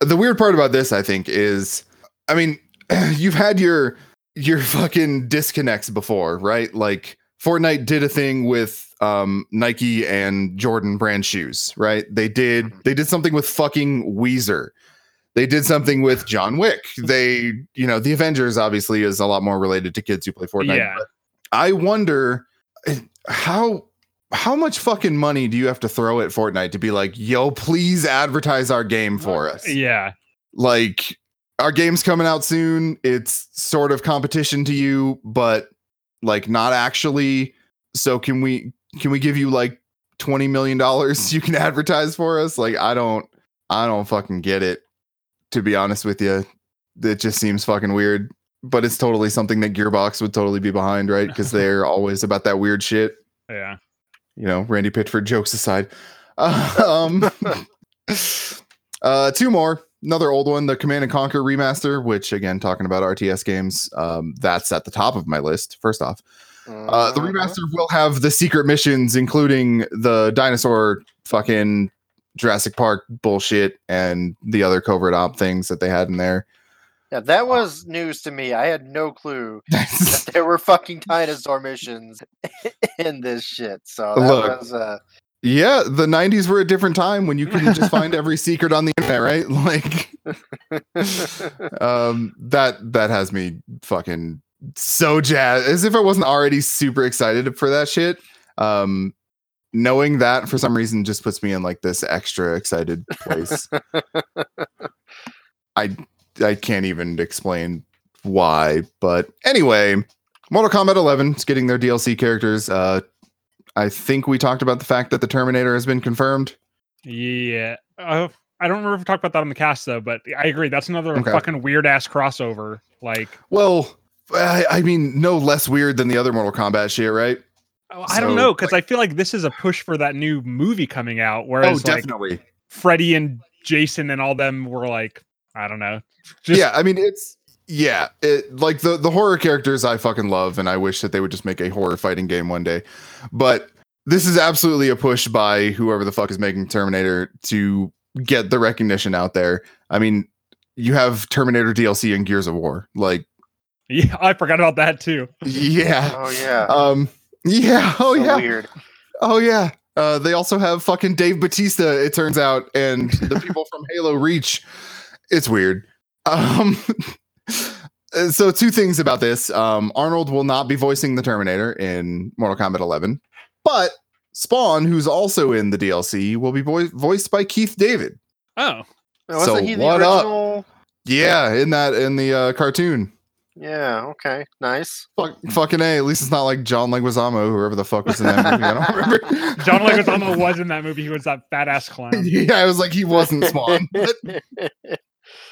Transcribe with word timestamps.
the 0.00 0.16
weird 0.16 0.38
part 0.38 0.54
about 0.54 0.72
this 0.72 0.92
i 0.92 1.02
think 1.02 1.28
is 1.28 1.84
i 2.28 2.34
mean 2.34 2.58
you've 3.16 3.34
had 3.34 3.58
your 3.60 3.96
your 4.34 4.60
fucking 4.60 5.26
disconnects 5.28 5.90
before 5.90 6.38
right? 6.38 6.72
Like 6.72 7.18
fortnite 7.42 7.86
did 7.86 8.02
a 8.04 8.08
thing 8.08 8.44
with 8.44 8.88
um 9.00 9.44
nike 9.52 10.06
and 10.06 10.56
jordan 10.58 10.96
brand 10.96 11.26
shoes 11.26 11.72
right? 11.76 12.04
They 12.10 12.28
did 12.28 12.72
they 12.84 12.94
did 12.94 13.08
something 13.08 13.32
with 13.34 13.48
fucking 13.48 14.14
weezer. 14.16 14.68
They 15.34 15.46
did 15.46 15.64
something 15.64 16.02
with 16.02 16.24
john 16.26 16.56
wick. 16.56 16.84
They 17.02 17.52
you 17.74 17.86
know 17.86 17.98
the 17.98 18.12
avengers 18.12 18.56
obviously 18.56 19.02
is 19.02 19.18
a 19.18 19.26
lot 19.26 19.42
more 19.42 19.58
related 19.58 19.94
to 19.96 20.02
kids 20.02 20.24
who 20.24 20.32
play 20.32 20.46
fortnite 20.46 20.76
Yeah. 20.78 20.94
but 20.96 21.06
i 21.50 21.72
wonder 21.72 22.44
eh, 22.86 23.00
how 23.28 23.87
how 24.32 24.54
much 24.54 24.78
fucking 24.78 25.16
money 25.16 25.48
do 25.48 25.56
you 25.56 25.66
have 25.66 25.80
to 25.80 25.88
throw 25.88 26.20
at 26.20 26.30
Fortnite 26.30 26.72
to 26.72 26.78
be 26.78 26.90
like, 26.90 27.12
yo, 27.16 27.50
please 27.50 28.04
advertise 28.04 28.70
our 28.70 28.84
game 28.84 29.18
for 29.18 29.48
us? 29.48 29.66
yeah, 29.68 30.12
Like, 30.52 31.16
our 31.58 31.72
game's 31.72 32.02
coming 32.02 32.26
out 32.26 32.44
soon. 32.44 32.98
It's 33.02 33.48
sort 33.52 33.90
of 33.90 34.02
competition 34.02 34.64
to 34.66 34.74
you, 34.74 35.20
but 35.24 35.68
like 36.22 36.48
not 36.48 36.72
actually. 36.72 37.54
So 37.94 38.18
can 38.18 38.42
we 38.42 38.72
can 39.00 39.10
we 39.10 39.18
give 39.18 39.36
you 39.36 39.50
like 39.50 39.80
20 40.18 40.46
million 40.46 40.78
dollars 40.78 41.32
you 41.34 41.40
can 41.40 41.56
advertise 41.56 42.14
for 42.14 42.38
us? 42.38 42.58
Like, 42.58 42.76
I 42.76 42.94
don't 42.94 43.26
I 43.70 43.86
don't 43.86 44.06
fucking 44.06 44.42
get 44.42 44.62
it. 44.62 44.82
To 45.52 45.62
be 45.62 45.74
honest 45.74 46.04
with 46.04 46.20
you, 46.20 46.44
it 47.02 47.18
just 47.18 47.40
seems 47.40 47.64
fucking 47.64 47.94
weird. 47.94 48.30
But 48.62 48.84
it's 48.84 48.98
totally 48.98 49.30
something 49.30 49.60
that 49.60 49.72
Gearbox 49.72 50.20
would 50.20 50.34
totally 50.34 50.60
be 50.60 50.70
behind, 50.70 51.08
right? 51.10 51.26
Because 51.28 51.50
they're 51.52 51.86
always 51.86 52.22
about 52.22 52.44
that 52.44 52.58
weird 52.58 52.82
shit 52.82 53.16
yeah. 53.48 53.76
You 54.38 54.46
know, 54.46 54.60
Randy 54.62 54.90
Pitchford 54.90 55.24
jokes 55.24 55.52
aside. 55.52 55.88
Um, 56.38 57.28
uh, 59.02 59.30
two 59.32 59.50
more. 59.50 59.82
Another 60.02 60.30
old 60.30 60.46
one, 60.46 60.66
the 60.66 60.76
Command 60.76 61.02
and 61.02 61.12
Conquer 61.12 61.40
remaster, 61.40 62.04
which 62.04 62.32
again, 62.32 62.60
talking 62.60 62.86
about 62.86 63.02
RTS 63.02 63.44
games, 63.44 63.90
um, 63.96 64.34
that's 64.40 64.70
at 64.70 64.84
the 64.84 64.92
top 64.92 65.16
of 65.16 65.26
my 65.26 65.40
list. 65.40 65.76
First 65.80 66.00
off, 66.00 66.20
uh, 66.68 67.10
the 67.12 67.20
Mhm. 67.20 67.32
remaster 67.32 67.62
will 67.72 67.88
have 67.88 68.20
the 68.20 68.30
secret 68.30 68.64
missions, 68.64 69.16
including 69.16 69.86
the 69.90 70.30
dinosaur 70.34 71.02
fucking 71.24 71.90
Jurassic 72.36 72.76
Park 72.76 73.04
bullshit 73.08 73.80
and 73.88 74.36
the 74.46 74.62
other 74.62 74.80
covert 74.80 75.14
op 75.14 75.36
things 75.36 75.66
that 75.66 75.80
they 75.80 75.88
had 75.88 76.08
in 76.08 76.16
there. 76.18 76.46
Yeah, 77.10 77.20
that 77.20 77.48
was 77.48 77.86
news 77.86 78.20
to 78.22 78.30
me. 78.30 78.52
I 78.52 78.66
had 78.66 78.86
no 78.86 79.12
clue 79.12 79.62
that 79.70 80.30
there 80.32 80.44
were 80.44 80.58
fucking 80.58 81.02
dinosaur 81.08 81.58
missions 81.60 82.22
in 82.98 83.20
this 83.20 83.44
shit. 83.44 83.80
So 83.84 84.14
that 84.16 84.26
Look. 84.26 84.60
was 84.60 84.72
uh 84.72 84.98
yeah, 85.40 85.84
the 85.86 86.06
90s 86.06 86.48
were 86.48 86.58
a 86.58 86.66
different 86.66 86.96
time 86.96 87.28
when 87.28 87.38
you 87.38 87.46
couldn't 87.46 87.74
just 87.74 87.92
find 87.92 88.12
every 88.14 88.36
secret 88.36 88.72
on 88.72 88.86
the 88.86 88.92
internet, 88.98 89.22
right? 89.22 89.48
Like, 89.48 90.10
um 91.80 92.34
that 92.38 92.76
that 92.92 93.08
has 93.08 93.32
me 93.32 93.62
fucking 93.82 94.42
so 94.76 95.20
jazzed 95.20 95.66
as 95.68 95.84
if 95.84 95.94
i 95.94 96.00
wasn't 96.00 96.26
already 96.26 96.60
super 96.60 97.04
excited 97.04 97.56
for 97.56 97.70
that 97.70 97.88
shit 97.88 98.18
um 98.58 99.14
knowing 99.72 100.18
that 100.18 100.48
for 100.48 100.58
some 100.58 100.76
reason 100.76 101.04
just 101.04 101.22
puts 101.22 101.42
me 101.42 101.52
in 101.52 101.62
like 101.62 101.80
this 101.80 102.02
extra 102.02 102.56
excited 102.56 103.06
place 103.22 103.68
i 105.76 105.96
i 106.42 106.54
can't 106.54 106.86
even 106.86 107.18
explain 107.18 107.82
why 108.22 108.82
but 109.00 109.28
anyway 109.44 109.96
Mortal 110.50 110.70
Kombat 110.70 110.96
11 110.96 111.34
is 111.34 111.44
getting 111.44 111.66
their 111.66 111.78
DLC 111.78 112.16
characters. 112.18 112.68
Uh, 112.70 113.00
I 113.76 113.88
think 113.88 114.26
we 114.26 114.38
talked 114.38 114.62
about 114.62 114.78
the 114.78 114.84
fact 114.84 115.10
that 115.10 115.20
the 115.20 115.26
Terminator 115.26 115.74
has 115.74 115.84
been 115.84 116.00
confirmed. 116.00 116.56
Yeah. 117.04 117.76
Uh, 117.98 118.28
I 118.60 118.66
don't 118.66 118.78
remember 118.78 118.94
if 118.94 119.00
we 119.00 119.04
talked 119.04 119.20
about 119.22 119.32
that 119.34 119.40
on 119.40 119.48
the 119.48 119.54
cast 119.54 119.84
though, 119.86 120.00
but 120.00 120.22
I 120.36 120.46
agree. 120.46 120.68
That's 120.68 120.88
another 120.88 121.16
Okay. 121.18 121.30
fucking 121.30 121.62
weird 121.62 121.86
ass 121.86 122.08
crossover. 122.08 122.80
Like, 123.02 123.28
Well, 123.50 123.96
I, 124.32 124.64
I 124.70 124.80
mean, 124.80 125.20
no 125.20 125.36
less 125.38 125.68
weird 125.68 125.96
than 125.96 126.08
the 126.08 126.16
other 126.16 126.32
Mortal 126.32 126.52
Kombat 126.52 126.90
shit, 126.90 127.12
right? 127.12 127.38
oh, 127.90 128.04
I 128.08 128.20
don't 128.20 128.34
know 128.34 128.52
because 128.54 128.72
I 128.72 128.80
feel 128.80 128.98
like 128.98 129.16
this 129.16 129.32
is 129.34 129.44
a 129.44 129.50
push 129.50 129.82
for 129.82 129.96
that 129.98 130.14
new 130.14 130.42
movie 130.42 130.86
coming 130.86 131.20
out. 131.20 131.46
Whereas 131.46 131.84
oh, 131.84 131.90
like 131.92 132.02
definitely. 132.02 132.38
Freddy 132.68 133.14
and 133.14 133.40
Jason 133.64 134.10
and 134.10 134.20
all 134.20 134.34
them 134.34 134.64
were 134.64 134.88
like, 134.88 135.24
I 135.58 135.68
don't 135.68 135.78
know. 135.78 136.00
Just, 136.42 136.58
yeah, 136.58 136.70
I 136.74 136.82
mean, 136.82 136.98
it's 136.98 137.36
yeah, 137.66 138.08
it 138.22 138.54
like 138.56 138.80
the 138.80 138.96
the 138.96 139.10
horror 139.10 139.36
characters 139.38 139.84
I 139.84 139.96
fucking 139.98 140.28
love, 140.28 140.58
and 140.58 140.68
I 140.68 140.76
wish 140.76 141.00
that 141.02 141.12
they 141.12 141.20
would 141.20 141.30
just 141.30 141.44
make 141.44 141.60
a 141.60 141.68
horror 141.68 141.96
fighting 141.96 142.26
game 142.26 142.48
one 142.48 142.64
day. 142.64 142.82
But 143.32 143.70
this 144.06 144.26
is 144.26 144.38
absolutely 144.38 144.88
a 144.88 144.96
push 144.96 145.28
by 145.28 145.70
whoever 145.70 146.04
the 146.04 146.12
fuck 146.12 146.30
is 146.30 146.38
making 146.38 146.68
Terminator 146.68 147.30
to 147.44 147.92
get 148.24 148.50
the 148.50 148.58
recognition 148.58 149.14
out 149.14 149.34
there. 149.34 149.62
I 149.90 149.98
mean, 149.98 150.26
you 150.76 150.94
have 150.94 151.28
Terminator 151.28 151.74
DLC 151.74 152.14
and 152.14 152.24
Gears 152.24 152.46
of 152.46 152.54
War, 152.54 152.88
like 152.94 153.26
yeah, 153.90 154.16
I 154.20 154.32
forgot 154.34 154.60
about 154.60 154.76
that 154.76 155.00
too. 155.00 155.28
yeah, 155.44 156.12
Oh 156.14 156.30
yeah. 156.30 156.66
um, 156.68 157.08
yeah, 157.44 157.94
oh 158.00 158.14
So 158.14 158.24
yeah, 158.24 158.36
Weird. 158.36 158.68
oh 159.20 159.38
yeah. 159.38 159.70
Uh, 159.96 160.16
they 160.18 160.32
also 160.32 160.58
have 160.58 160.80
fucking 160.82 161.16
Dave 161.16 161.40
Batista, 161.40 161.90
it 161.90 162.14
turns 162.14 162.38
out, 162.38 162.70
and 162.74 163.10
the 163.14 163.40
people 163.40 163.64
from 163.68 163.82
Halo 163.90 164.12
Reach. 164.14 164.62
It's 165.30 165.48
weird. 165.48 165.84
Um, 166.26 166.76
so 168.30 168.50
two 168.50 168.70
things 168.70 168.98
about 168.98 169.20
this. 169.20 169.50
Um, 169.50 169.92
Arnold 169.94 170.30
will 170.30 170.44
not 170.44 170.68
be 170.68 170.74
voicing 170.74 171.14
the 171.14 171.22
Terminator 171.22 171.72
in 171.74 172.32
Mortal 172.36 172.56
Kombat 172.56 172.80
11, 172.80 173.20
but 173.64 173.90
Spawn, 174.32 174.84
who's 174.84 175.06
also 175.06 175.52
in 175.52 175.70
the 175.70 175.78
DLC, 175.78 176.36
will 176.36 176.52
be 176.52 176.60
vo- 176.62 176.88
voiced 176.88 177.30
by 177.30 177.44
Keith 177.44 177.76
David. 177.76 178.18
Oh, 178.56 178.82
Wasn't 179.28 179.46
So 179.46 179.56
he 179.64 179.74
the 179.74 179.84
what 179.84 180.02
up? 180.02 180.24
original? 180.24 180.64
Yeah, 181.04 181.54
in 181.54 181.70
that 181.70 181.94
in 181.94 182.16
the 182.16 182.34
uh, 182.34 182.52
cartoon. 182.52 183.12
Yeah. 183.56 184.04
Okay. 184.10 184.44
Nice. 184.60 185.08
Fuck, 185.16 185.36
fucking 185.50 185.80
a. 185.80 185.96
At 185.96 186.04
least 186.04 186.22
it's 186.22 186.30
not 186.30 186.42
like 186.44 186.62
John 186.62 186.90
Leguizamo, 186.90 187.48
whoever 187.50 187.74
the 187.74 187.84
fuck 187.84 188.06
was 188.06 188.20
in 188.20 188.26
that 188.26 188.52
movie. 188.52 188.62
I 188.64 188.74
don't 188.74 188.94
remember. 188.94 189.18
John 189.64 189.80
Leguizamo 189.80 190.36
was 190.38 190.60
in 190.60 190.68
that 190.68 190.84
movie. 190.84 191.02
He 191.02 191.08
was 191.08 191.24
that 191.24 191.40
fat 191.50 191.66
ass 191.66 191.88
clown. 191.88 192.12
yeah, 192.24 192.54
I 192.54 192.64
was 192.66 192.78
like, 192.78 192.92
he 192.92 193.04
wasn't 193.04 193.44
Spawn. 193.46 193.88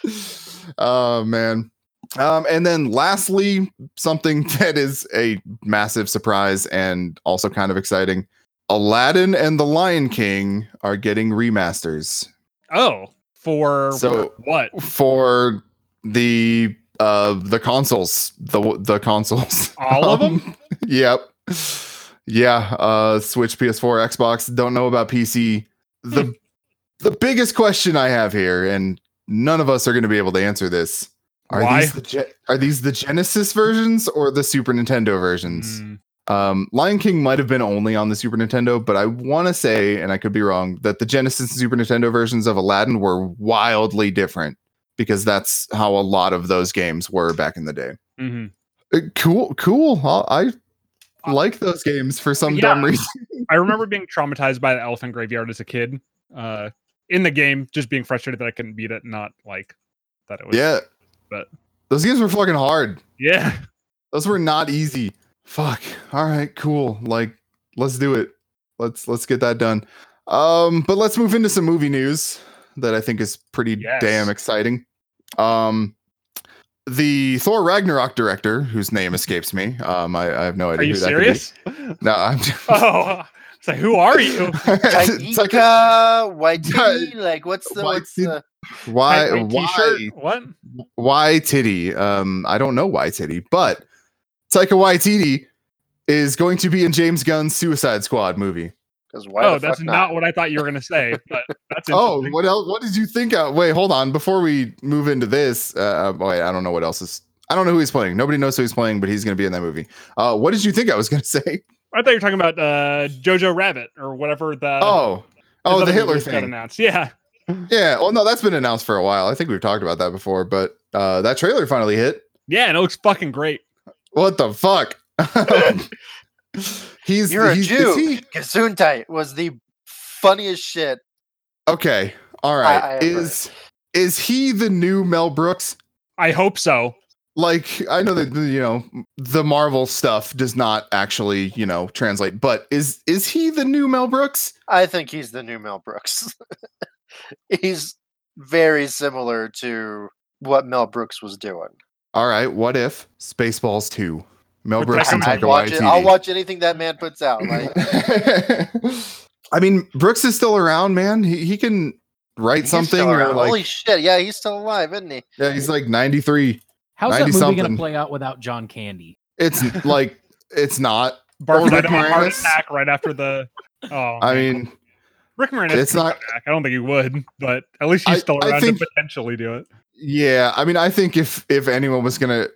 oh 0.79 1.25
man. 1.25 1.71
Um, 2.19 2.47
and 2.49 2.65
then 2.65 2.91
lastly, 2.93 3.73
something 3.97 4.43
that 4.59 4.79
is 4.79 5.07
a 5.15 5.41
massive 5.65 6.09
surprise 6.09 6.67
and 6.67 7.19
also 7.25 7.49
kind 7.49 7.71
of 7.71 7.77
exciting. 7.77 8.27
Aladdin 8.69 9.35
and 9.35 9.61
the 9.61 9.67
Lion 9.67 10.09
King 10.09 10.67
are 10.83 10.97
getting 10.97 11.31
remasters 11.31 12.27
Oh, 12.73 13.07
for 13.35 13.93
So- 13.93 14.33
what? 14.39 14.71
for 14.83 15.63
the 16.05 16.75
uh 16.99 17.35
the 17.35 17.61
consoles, 17.61 18.33
the 18.41 18.79
the 18.81 18.99
consoles. 18.99 19.73
All 19.79 20.09
of 20.09 20.21
them? 20.21 20.41
Um, 20.47 20.57
yep. 20.87 21.21
Yeah, 22.27 22.75
uh 22.79 23.21
Switch, 23.21 23.59
PS4, 23.59 24.09
Xbox, 24.09 24.53
don't 24.53 24.75
know 24.75 24.87
about 24.87 25.09
PC. 25.09 25.67
The 26.03 26.33
the 27.01 27.11
biggest 27.11 27.55
question 27.55 27.97
I 27.97 28.09
have 28.09 28.33
here 28.33 28.65
and 28.67 29.01
none 29.29 29.61
of 29.61 29.69
us 29.69 29.87
are 29.89 29.93
going 29.93 30.03
to 30.03 30.09
be 30.09 30.19
able 30.19 30.33
to 30.33 30.43
answer 30.45 30.69
this. 30.69 31.09
Are 31.51 31.63
Why? 31.63 31.81
these 31.83 31.93
the 31.93 32.01
Ge- 32.03 32.33
are 32.49 32.59
these 32.59 32.83
the 32.83 32.93
Genesis 32.93 33.53
versions 33.53 34.09
or 34.09 34.31
the 34.33 34.43
Super 34.43 34.73
Nintendo 34.73 35.21
versions? 35.21 35.81
Mm, 35.81 35.99
Um, 36.29 36.69
Lion 36.73 36.99
King 36.99 37.23
might 37.23 37.39
have 37.39 37.47
been 37.47 37.63
only 37.63 37.95
on 37.95 38.09
the 38.09 38.17
Super 38.17 38.37
Nintendo, 38.37 38.85
but 38.85 38.97
I 38.97 39.07
want 39.07 39.47
to 39.47 39.55
say, 39.55 40.01
and 40.03 40.11
I 40.11 40.19
could 40.19 40.33
be 40.33 40.43
wrong, 40.43 40.79
that 40.83 40.99
the 40.99 41.07
Genesis 41.07 41.51
and 41.53 41.61
Super 41.61 41.77
Nintendo 41.77 42.11
versions 42.11 42.49
of 42.49 42.57
Aladdin 42.57 42.99
were 42.99 43.27
wildly 43.29 44.11
different 44.11 44.59
because 44.97 45.25
that's 45.25 45.69
how 45.73 45.91
a 45.95 46.01
lot 46.03 46.33
of 46.33 46.49
those 46.49 46.73
games 46.73 47.09
were 47.11 47.33
back 47.35 47.57
in 47.57 47.65
the 47.65 47.73
day. 47.73 47.93
mhm. 48.19 48.51
Uh, 48.93 49.01
cool, 49.17 49.53
cool. 49.55 50.01
I, 50.29 50.53
I 51.25 51.33
like 51.33 51.59
those 51.59 51.83
games 51.83 52.19
for 52.21 52.35
some 52.35 52.57
dumb 52.57 52.85
reason. 52.85 53.05
I 53.51 53.57
remember 53.57 53.85
being 53.87 54.07
traumatized 54.07 54.61
by 54.61 54.75
the 54.75 54.81
Elephant 54.81 55.13
Graveyard 55.13 55.51
as 55.51 55.59
a 55.61 55.65
kid. 55.65 56.01
Uh, 56.35 56.71
in 57.09 57.23
the 57.23 57.31
game, 57.31 57.69
just 57.73 57.89
being 57.89 58.05
frustrated 58.05 58.39
that 58.41 58.47
I 58.47 58.51
couldn't 58.51 58.75
beat 58.75 58.91
it, 58.91 59.05
not 59.05 59.33
like 59.45 59.75
that 60.29 60.41
it 60.41 60.47
was. 60.47 60.57
yeah, 60.57 60.81
but- 61.31 61.49
those 61.89 62.05
games 62.05 62.19
were 62.21 62.29
fucking 62.29 62.55
hard. 62.55 63.01
Yeah. 63.19 63.57
Those 64.13 64.27
were 64.27 64.39
not 64.41 64.69
easy. 64.71 65.13
Fuck. 65.45 65.81
All 66.13 66.27
right, 66.27 66.53
cool. 66.57 66.99
Like, 67.03 67.33
let's 67.77 67.97
do 67.99 68.15
it. 68.15 68.31
Let's 68.81 69.07
let's 69.07 69.25
get 69.25 69.39
that 69.41 69.59
done. 69.59 69.85
Um, 70.27 70.81
but 70.81 70.97
let's 70.99 71.17
move 71.17 71.35
into 71.35 71.49
some 71.49 71.65
movie 71.65 71.89
news 71.89 72.41
that 72.79 72.95
I 72.95 73.01
think 73.01 73.21
is 73.21 73.37
pretty 73.53 73.77
Yes. 73.81 74.01
damn 74.03 74.29
exciting. 74.29 74.85
Um 75.39 75.95
the 76.89 77.39
Thor 77.39 77.63
Ragnarok 77.65 78.15
director, 78.17 78.63
whose 78.63 78.93
name 78.93 79.13
escapes 79.15 79.53
me. 79.53 79.77
Um, 79.79 80.15
I, 80.15 80.27
I 80.41 80.45
have 80.45 80.57
no 80.57 80.71
idea 80.71 80.81
Are 80.81 80.85
you 80.85 80.95
who 80.95 81.01
that 81.01 81.09
could 81.11 81.19
be. 81.19 81.25
serious? 81.35 82.01
No, 82.01 82.13
I'm 82.15 82.39
Just, 82.39 82.61
oh, 82.69 83.23
it's 83.67 83.69
like, 83.69 83.79
who 83.79 83.97
are 83.97 84.21
you? 84.21 84.51
it's 84.67 85.39
like 85.39 85.51
Taika 85.51 86.37
Waititi. 86.39 87.15
Like, 87.17 87.45
what's 87.45 87.73
the 87.73 87.83
what's 87.83 88.15
the? 88.15 88.45
why 88.87 89.29
Tight 89.29 89.43
white 89.43 89.69
t-shirt? 89.69 90.15
why 90.15 90.41
What? 90.75 90.87
why 90.95 91.39
titty? 91.41 91.95
Um, 91.95 92.45
I 92.47 92.59
don't 92.59 92.75
know 92.75 92.87
why 92.87 93.11
titty, 93.11 93.45
but 93.51 93.85
Taika 94.53 94.73
Waititi 94.73 95.47
is 96.07 96.37
going 96.37 96.59
to 96.59 96.71
be 96.71 96.85
in 96.85 96.93
James 96.93 97.25
Gunn's 97.25 97.57
Suicide 97.57 98.05
Squad 98.05 98.39
movie. 98.39 98.73
Because 99.09 99.27
why? 99.29 99.45
oh, 99.45 99.59
that's 99.59 99.79
fuck 99.79 99.87
not 99.87 100.15
what 100.15 100.25
I 100.25 100.31
thought 100.31 100.51
you 100.51 100.61
were 100.61 100.65
gonna 100.65 100.83
say. 100.83 101.17
But 101.29 101.45
that's 101.71 101.89
Oh, 101.93 102.23
what 102.31 102.45
else? 102.45 102.69
What 102.69 102.83
did 102.83 102.95
you 102.95 103.07
think? 103.07 103.35
Of? 103.35 103.55
Wait, 103.55 103.71
hold 103.71 103.91
on. 103.91 104.13
Before 104.13 104.41
we 104.41 104.75
move 104.83 105.09
into 105.09 105.27
this, 105.27 105.75
uh, 105.77 106.13
wait, 106.19 106.43
I 106.43 106.53
don't 106.53 106.63
know 106.65 106.73
what 106.73 106.85
else 106.85 107.03
is. 107.03 107.23
I 107.49 107.55
don't 107.55 107.67
know 107.67 107.73
who 107.73 107.79
he's 107.79 107.93
playing. 107.93 108.17
Nobody 108.17 108.39
knows 108.39 108.57
who 108.57 108.63
he's 108.63 108.73
playing, 108.73 108.99
but 109.01 109.09
he's 109.09 109.25
going 109.25 109.37
to 109.37 109.41
be 109.41 109.47
in 109.47 109.53
that 109.53 109.61
movie. 109.61 109.87
Uh, 110.17 110.37
what 110.37 110.51
did 110.53 110.65
you 110.65 110.73
think 110.73 110.91
I 110.91 110.97
was 110.97 111.09
going 111.09 111.23
to 111.23 111.29
say? 111.29 111.63
I 111.97 112.03
thought 112.03 112.11
you 112.11 112.17
were 112.17 112.21
talking 112.21 112.35
about 112.35 112.59
uh, 112.59 113.09
Jojo 113.09 113.55
Rabbit 113.55 113.91
or 113.97 114.15
whatever 114.15 114.55
the 114.55 114.81
oh, 114.83 115.25
oh, 115.65 115.85
the 115.85 115.93
Hitler 115.93 116.15
just 116.15 116.27
got 116.27 116.33
thing. 116.33 116.45
announced. 116.45 116.79
Yeah. 116.79 117.11
Yeah. 117.71 117.99
Well, 117.99 118.13
no, 118.13 118.25
that's 118.25 118.43
been 118.43 118.55
announced 118.55 118.85
for 118.85 118.97
a 118.97 119.03
while. 119.03 119.29
I 119.29 119.35
think 119.35 119.49
we've 119.49 119.61
talked 119.61 119.83
about 119.83 119.99
that 119.99 120.11
before, 120.11 120.45
but 120.45 120.77
uh, 120.93 121.23
that 121.23 121.39
trailer 121.39 121.67
finally 121.67 121.97
hit. 121.97 122.23
Yeah, 122.49 122.67
and 122.67 122.77
it 122.77 122.81
looks 122.81 122.97
fucking 122.97 123.33
great. 123.33 123.63
What 124.11 124.37
the 124.37 124.53
fuck? 124.53 124.99
he's 127.07 127.33
You're 127.33 127.51
a 127.51 127.55
Jew. 127.55 127.91
Is 127.91 127.97
he, 127.97 128.17
Gesundheit 128.35 129.09
was 129.09 129.35
the 129.35 129.53
funniest 129.85 130.63
shit. 130.63 130.99
okay. 131.69 132.13
All 132.43 132.57
right. 132.57 132.83
I 132.83 132.93
agree. 132.95 133.09
is 133.09 133.51
is 133.95 134.19
he 134.19 134.53
the 134.53 134.69
new 134.69 135.05
Mel 135.05 135.31
Brooks? 135.31 135.77
I 136.19 136.33
hope 136.33 136.59
so. 136.59 136.95
Like 137.37 137.83
I 137.91 138.03
know 138.03 138.15
that 138.15 138.35
you 138.35 138.61
know 138.61 138.83
the 139.19 139.45
Marvel 139.45 139.87
stuff 139.87 140.35
does 140.35 140.57
not 140.57 140.87
actually 140.93 141.49
you 141.55 141.67
know 141.67 141.89
translate, 141.89 142.41
but 142.41 142.67
is 142.71 143.01
is 143.07 143.29
he 143.29 143.51
the 143.51 143.65
new 143.65 143.89
Mel 143.89 144.09
Brooks? 144.09 144.55
I 144.69 144.87
think 144.87 145.11
he's 145.11 145.33
the 145.33 145.43
new 145.43 145.59
Mel 145.59 145.79
Brooks. 145.79 146.35
he's 147.61 147.95
very 148.39 148.87
similar 148.87 149.51
to 149.61 150.09
what 150.41 150.67
Mel 150.67 150.87
Brooks 150.87 151.23
was 151.23 151.37
doing. 151.37 151.69
All 152.15 152.27
right, 152.29 152.51
what 152.51 152.75
if 152.75 153.07
Spaceballs 153.21 153.91
two? 153.91 154.25
Mel 154.65 154.85
Brooks 154.85 155.13
and 155.13 155.23
Taika 155.23 155.41
Waititi. 155.41 155.83
I'll 155.83 156.03
watch 156.03 156.29
anything 156.29 156.61
that 156.61 156.77
man 156.77 156.97
puts 156.97 157.23
out. 157.23 157.43
Like 157.47 157.71
I 159.53 159.61
mean, 159.61 159.89
Brooks 159.95 160.25
is 160.25 160.35
still 160.35 160.57
around, 160.57 160.95
man. 160.95 161.23
He 161.23 161.45
he 161.45 161.57
can 161.57 161.93
write 162.39 162.63
he's 162.63 162.71
something 162.71 163.01
or 163.01 163.33
like 163.35 163.47
holy 163.47 163.63
shit, 163.63 164.01
yeah, 164.01 164.19
he's 164.19 164.37
still 164.37 164.59
alive, 164.59 164.93
isn't 164.93 165.11
he? 165.11 165.23
yeah, 165.39 165.53
he's 165.53 165.69
like 165.69 165.87
ninety 165.87 166.21
three. 166.21 166.61
How's 166.97 167.13
that 167.13 167.21
movie 167.27 167.33
90-something. 167.33 167.57
going 167.57 167.71
to 167.73 167.77
play 167.77 167.95
out 167.95 168.11
without 168.11 168.41
John 168.41 168.67
Candy? 168.69 169.19
It's 169.39 169.63
like 169.85 170.21
it's 170.51 170.79
not. 170.79 171.15
Barf 171.43 171.63
Rick 171.65 171.71
died 171.73 171.85
of 171.87 171.93
a 171.93 172.09
heart 172.09 172.29
attack 172.29 172.71
right 172.71 172.89
after 172.89 173.13
the. 173.13 173.49
Oh, 173.91 174.19
I 174.23 174.35
man. 174.35 174.53
mean, 174.55 174.73
Rick 175.37 175.51
Moranis. 175.51 175.73
it's 175.77 175.95
not- 175.95 176.15
Back. 176.33 176.43
I 176.47 176.51
don't 176.51 176.63
think 176.63 176.73
he 176.73 176.79
would, 176.79 177.25
but 177.39 177.65
at 177.81 177.89
least 177.89 178.09
he's 178.09 178.21
still 178.21 178.39
I 178.43 178.51
around 178.51 178.61
think- 178.63 178.79
to 178.79 178.87
potentially 178.95 179.37
do 179.37 179.55
it. 179.55 179.67
yeah. 179.95 180.53
I 180.57 180.65
mean, 180.65 180.77
I 180.79 180.89
think 180.91 181.17
if 181.17 181.45
if 181.51 181.69
anyone 181.69 182.03
was 182.03 182.17
gonna 182.19 182.47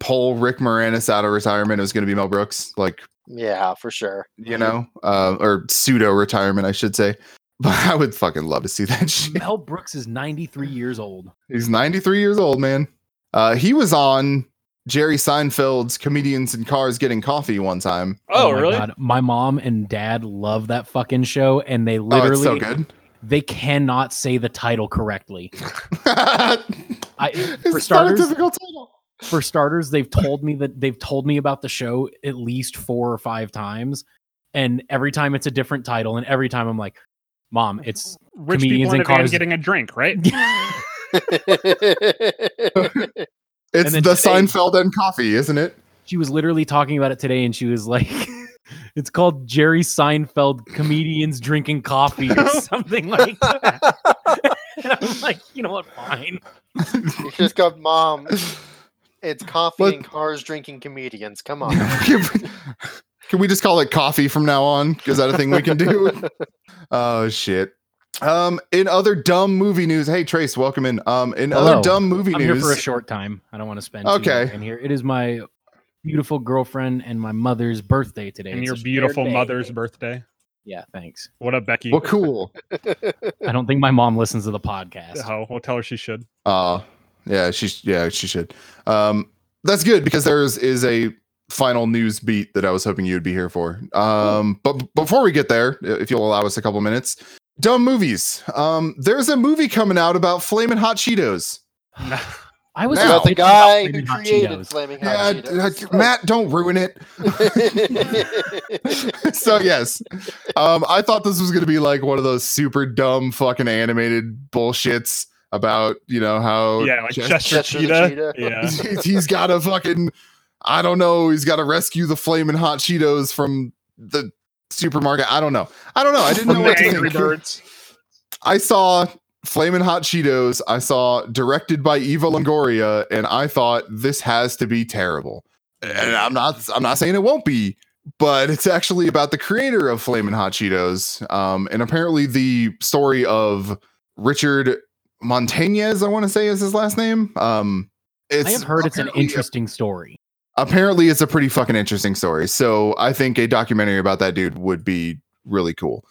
pull 0.00 0.34
Rick 0.34 0.58
Moranis 0.58 1.08
out 1.08 1.24
of 1.24 1.30
retirement, 1.30 1.78
it 1.78 1.82
was 1.82 1.92
gonna 1.92 2.06
be 2.06 2.14
Mel 2.14 2.26
Brooks. 2.28 2.72
Like 2.76 3.00
Yeah, 3.28 3.74
for 3.74 3.90
sure. 3.92 4.26
you 4.36 4.58
know, 4.58 4.84
uh, 5.04 5.36
or 5.38 5.66
pseudo 5.70 6.10
retirement, 6.10 6.66
I 6.66 6.72
should 6.72 6.96
say. 6.96 7.14
But 7.60 7.72
I 7.86 7.94
would 7.94 8.16
fucking 8.16 8.42
love 8.46 8.64
to 8.64 8.68
see 8.68 8.84
that 8.86 9.08
shit. 9.10 9.34
Mel 9.34 9.56
Brooks 9.56 9.94
is 9.94 10.08
93 10.08 10.66
years 10.66 10.98
old. 10.98 11.30
He's 11.48 11.68
93 11.68 12.18
years 12.18 12.36
old, 12.36 12.60
man. 12.60 12.88
Uh, 13.34 13.56
he 13.56 13.72
was 13.74 13.92
on 13.92 14.46
Jerry 14.86 15.16
Seinfeld's 15.16 15.98
Comedians 15.98 16.54
in 16.54 16.64
Cars 16.64 16.98
Getting 16.98 17.20
Coffee 17.20 17.58
one 17.58 17.80
time. 17.80 18.18
Oh, 18.30 18.52
my 18.52 18.60
really? 18.60 18.76
God. 18.76 18.92
My 18.96 19.20
mom 19.20 19.58
and 19.58 19.88
dad 19.88 20.24
love 20.24 20.68
that 20.68 20.86
fucking 20.86 21.24
show, 21.24 21.60
and 21.62 21.86
they 21.86 21.98
Oh, 21.98 22.06
it's 22.06 22.14
literally 22.14 22.42
so 22.44 22.58
good. 22.58 22.92
they 23.24 23.40
cannot 23.40 24.12
say 24.12 24.36
the 24.38 24.48
title 24.48 24.86
correctly. 24.86 25.50
I, 26.06 27.30
it's 27.34 27.62
for 27.62 27.68
not 27.70 27.76
a 27.76 27.80
starters, 27.80 28.20
difficult 28.20 28.52
title. 28.60 28.90
for 29.18 29.26
for 29.26 29.42
starters, 29.42 29.90
they've 29.90 30.10
told 30.10 30.44
me 30.44 30.54
that 30.56 30.80
they've 30.80 30.98
told 30.98 31.26
me 31.26 31.38
about 31.38 31.60
the 31.62 31.68
show 31.68 32.08
at 32.24 32.36
least 32.36 32.76
four 32.76 33.12
or 33.12 33.18
five 33.18 33.50
times, 33.50 34.04
and 34.52 34.82
every 34.90 35.10
time 35.10 35.34
it's 35.34 35.46
a 35.46 35.50
different 35.50 35.84
title, 35.84 36.18
and 36.18 36.26
every 36.26 36.48
time 36.48 36.68
I'm 36.68 36.78
like, 36.78 36.98
"Mom, 37.50 37.80
it's 37.84 38.16
Rich 38.36 38.60
Comedians 38.60 38.90
people 38.90 38.94
in 38.94 39.00
in 39.00 39.00
a 39.00 39.08
van 39.08 39.16
cars. 39.16 39.30
getting 39.30 39.52
a 39.52 39.56
drink, 39.56 39.96
right? 39.96 40.18
It's 43.76 43.90
the 43.90 44.00
today- 44.00 44.10
Seinfeld 44.14 44.80
and 44.80 44.94
coffee, 44.94 45.34
isn't 45.34 45.58
it? 45.58 45.76
she 46.06 46.16
was 46.18 46.28
literally 46.30 46.64
talking 46.66 46.98
about 46.98 47.10
it 47.12 47.18
today 47.18 47.46
and 47.46 47.56
she 47.56 47.64
was 47.64 47.86
like 47.86 48.06
it's 48.94 49.08
called 49.08 49.46
jerry 49.46 49.80
seinfeld 49.80 50.66
comedians 50.66 51.40
drinking 51.40 51.80
coffee 51.80 52.30
or 52.30 52.46
something 52.60 53.08
like 53.08 53.40
that 53.40 53.96
and 54.82 54.92
i'm 55.00 55.20
like 55.22 55.38
you 55.54 55.62
know 55.62 55.72
what 55.72 55.86
fine 55.86 56.38
you 56.94 57.30
just 57.38 57.56
got 57.56 57.78
mom. 57.80 58.28
It's 59.22 59.42
coffee 59.44 59.82
What- 59.82 59.94
and 59.94 60.04
cars 60.04 60.42
drinking 60.42 60.80
comedians. 60.80 61.40
Come 61.40 61.62
on. 61.62 61.74
Can 62.00 62.20
we- 62.20 62.48
can 63.30 63.38
we 63.38 63.48
just 63.48 63.62
call 63.62 63.80
it 63.80 63.90
coffee 63.90 64.28
from 64.28 64.44
now 64.44 64.62
on? 64.62 65.00
Is 65.06 65.16
that 65.16 65.30
a 65.30 65.36
thing 65.38 65.50
we 65.50 65.62
can 65.62 65.78
do? 65.78 66.28
oh 66.90 67.30
shit. 67.30 67.72
Um, 68.22 68.60
in 68.72 68.86
other 68.88 69.14
dumb 69.14 69.54
movie 69.56 69.86
news, 69.86 70.06
hey 70.06 70.24
Trace, 70.24 70.56
welcome 70.56 70.86
in. 70.86 71.00
Um, 71.06 71.34
in 71.34 71.50
Hello. 71.50 71.72
other 71.78 71.82
dumb 71.82 72.04
movie 72.08 72.34
i'm 72.34 72.40
here 72.40 72.56
for 72.56 72.72
a 72.72 72.76
short 72.76 73.06
time 73.08 73.40
i 73.52 73.58
don't 73.58 73.66
want 73.66 73.78
to 73.78 73.82
spend 73.82 74.06
too 74.06 74.12
Okay. 74.12 74.44
long 74.46 74.54
in 74.54 74.62
here 74.62 74.78
it 74.78 74.90
is 74.92 75.02
my 75.02 75.40
beautiful 76.04 76.38
girlfriend 76.38 77.02
and 77.06 77.20
my 77.20 77.32
mother's 77.32 77.80
birthday 77.80 78.30
today 78.30 78.50
and 78.52 78.60
It's 78.60 78.66
your 78.66 78.74
a 78.74 78.76
shared 78.76 78.84
beautiful 78.84 79.24
day. 79.24 79.32
mother's 79.32 79.70
birthday. 79.70 80.22
yeah 80.64 80.84
thanks 80.92 81.28
What 81.38 81.54
up, 81.54 81.66
Becky? 81.66 81.90
well, 81.90 82.00
cool. 82.02 82.52
i 83.46 83.52
don't 83.52 83.66
think 83.66 83.80
my 83.80 83.90
mom 83.90 84.16
listens 84.16 84.44
to 84.44 84.50
the 84.50 84.60
podcast 84.60 85.28
Oh, 85.28 85.46
we'll 85.50 85.60
tell 85.60 85.76
her 85.76 85.82
she 85.82 85.96
should. 85.96 86.24
Uh 86.46 86.80
yeah, 87.26 87.50
she 87.50 87.68
yeah, 87.82 88.08
she 88.10 88.26
should. 88.26 88.54
Um 88.86 89.30
that's 89.64 89.82
good 89.82 90.04
because 90.04 90.24
there's 90.24 90.56
is 90.58 90.84
a 90.84 91.12
final 91.50 91.86
news 91.86 92.20
beat 92.20 92.52
that 92.54 92.64
I 92.64 92.70
was 92.70 92.84
hoping 92.84 93.04
you'd 93.06 93.22
be 93.22 93.32
here 93.32 93.48
for. 93.48 93.80
Um 93.92 94.60
but 94.62 94.74
b- 94.74 94.88
before 94.94 95.22
we 95.22 95.32
get 95.32 95.48
there, 95.48 95.78
if 95.82 96.10
you'll 96.10 96.26
allow 96.26 96.42
us 96.42 96.56
a 96.58 96.62
couple 96.62 96.80
minutes, 96.80 97.16
dumb 97.60 97.84
movies. 97.84 98.42
Um 98.54 98.94
there's 98.98 99.28
a 99.28 99.36
movie 99.36 99.68
coming 99.68 99.98
out 99.98 100.16
about 100.16 100.42
flaming 100.42 100.78
hot 100.78 100.96
Cheetos. 100.96 101.60
i 102.76 102.88
was 102.88 102.98
About 102.98 103.22
the 103.22 103.36
guy 103.36 103.84
who 103.84 103.90
Flaming 103.92 104.06
Hot 104.06 104.18
created 104.24 104.50
Cheetos. 104.50 104.70
Flaming 104.70 104.98
Yeah, 105.00 105.16
Hot 105.16 105.34
d- 105.36 105.42
Cheetos. 105.42 105.92
Matt, 105.96 106.26
don't 106.26 106.50
ruin 106.50 106.76
it. 106.76 106.98
so 109.34 109.58
yes, 109.58 110.02
um, 110.56 110.84
I 110.88 111.00
thought 111.02 111.22
this 111.22 111.40
was 111.40 111.52
gonna 111.52 111.66
be 111.66 111.78
like 111.78 112.02
one 112.02 112.18
of 112.18 112.24
those 112.24 112.42
super 112.42 112.84
dumb 112.86 113.30
fucking 113.32 113.68
animated 113.68 114.50
bullshits 114.50 115.26
about 115.52 115.96
you 116.08 116.18
know 116.18 116.40
how 116.40 116.82
yeah, 116.82 117.00
like 117.02 117.12
Chester, 117.12 117.38
Chester 117.38 117.78
Cheetah. 117.78 118.08
Cheetah. 118.08 118.32
Yeah. 118.36 118.62
he's- 118.70 119.04
he's 119.04 119.26
got 119.28 119.52
a 119.52 119.60
fucking 119.60 120.10
I 120.66 120.80
don't 120.82 120.98
know. 120.98 121.28
He's 121.28 121.44
got 121.44 121.56
to 121.56 121.64
rescue 121.64 122.06
the 122.06 122.16
flaming 122.16 122.56
hot 122.56 122.78
Cheetos 122.80 123.32
from 123.32 123.72
the 123.98 124.32
supermarket. 124.70 125.30
I 125.30 125.40
don't 125.40 125.52
know. 125.52 125.68
I 125.94 126.02
don't 126.04 126.12
know. 126.12 126.22
I 126.22 126.32
didn't 126.32 126.48
know 126.48 126.54
From 126.54 126.62
what 126.64 126.78
to 126.78 126.84
Angry 126.84 127.10
think. 127.10 127.20
Birds. 127.20 127.62
I 128.42 128.58
saw 128.58 129.06
Flamin' 129.44 129.82
Hot 129.82 130.02
Cheetos. 130.02 130.60
I 130.68 130.78
saw 130.78 131.24
directed 131.26 131.82
by 131.82 131.98
Eva 131.98 132.26
Longoria, 132.26 133.06
and 133.10 133.26
I 133.26 133.46
thought 133.46 133.84
this 133.90 134.20
has 134.20 134.56
to 134.56 134.66
be 134.66 134.84
terrible. 134.84 135.44
And 135.82 136.16
I'm 136.16 136.32
not. 136.32 136.68
I'm 136.74 136.82
not 136.82 136.98
saying 136.98 137.14
it 137.14 137.22
won't 137.22 137.44
be, 137.44 137.76
but 138.18 138.50
it's 138.50 138.66
actually 138.66 139.08
about 139.08 139.30
the 139.30 139.38
creator 139.38 139.88
of 139.88 140.00
Flamin' 140.00 140.34
Hot 140.34 140.52
Cheetos. 140.52 141.30
Um, 141.32 141.68
and 141.70 141.82
apparently 141.82 142.26
the 142.26 142.72
story 142.80 143.24
of 143.26 143.78
Richard 144.16 144.78
Montañez, 145.22 146.04
I 146.04 146.08
want 146.08 146.24
to 146.24 146.28
say 146.28 146.46
is 146.46 146.60
his 146.60 146.74
last 146.74 146.96
name. 146.96 147.32
Um, 147.36 147.90
it's 148.30 148.48
i 148.48 148.52
have 148.52 148.62
heard 148.62 148.86
it's 148.86 148.96
an 148.96 149.08
apparently 149.08 149.20
a- 149.20 149.24
interesting 149.26 149.68
story 149.68 150.16
apparently 150.56 151.08
it's 151.08 151.20
a 151.20 151.26
pretty 151.26 151.48
fucking 151.48 151.76
interesting 151.76 152.14
story. 152.14 152.48
So 152.48 152.94
I 152.98 153.12
think 153.12 153.38
a 153.38 153.46
documentary 153.46 153.98
about 153.98 154.18
that 154.20 154.34
dude 154.34 154.58
would 154.58 154.84
be 154.84 155.18
really 155.44 155.74
cool. 155.74 156.04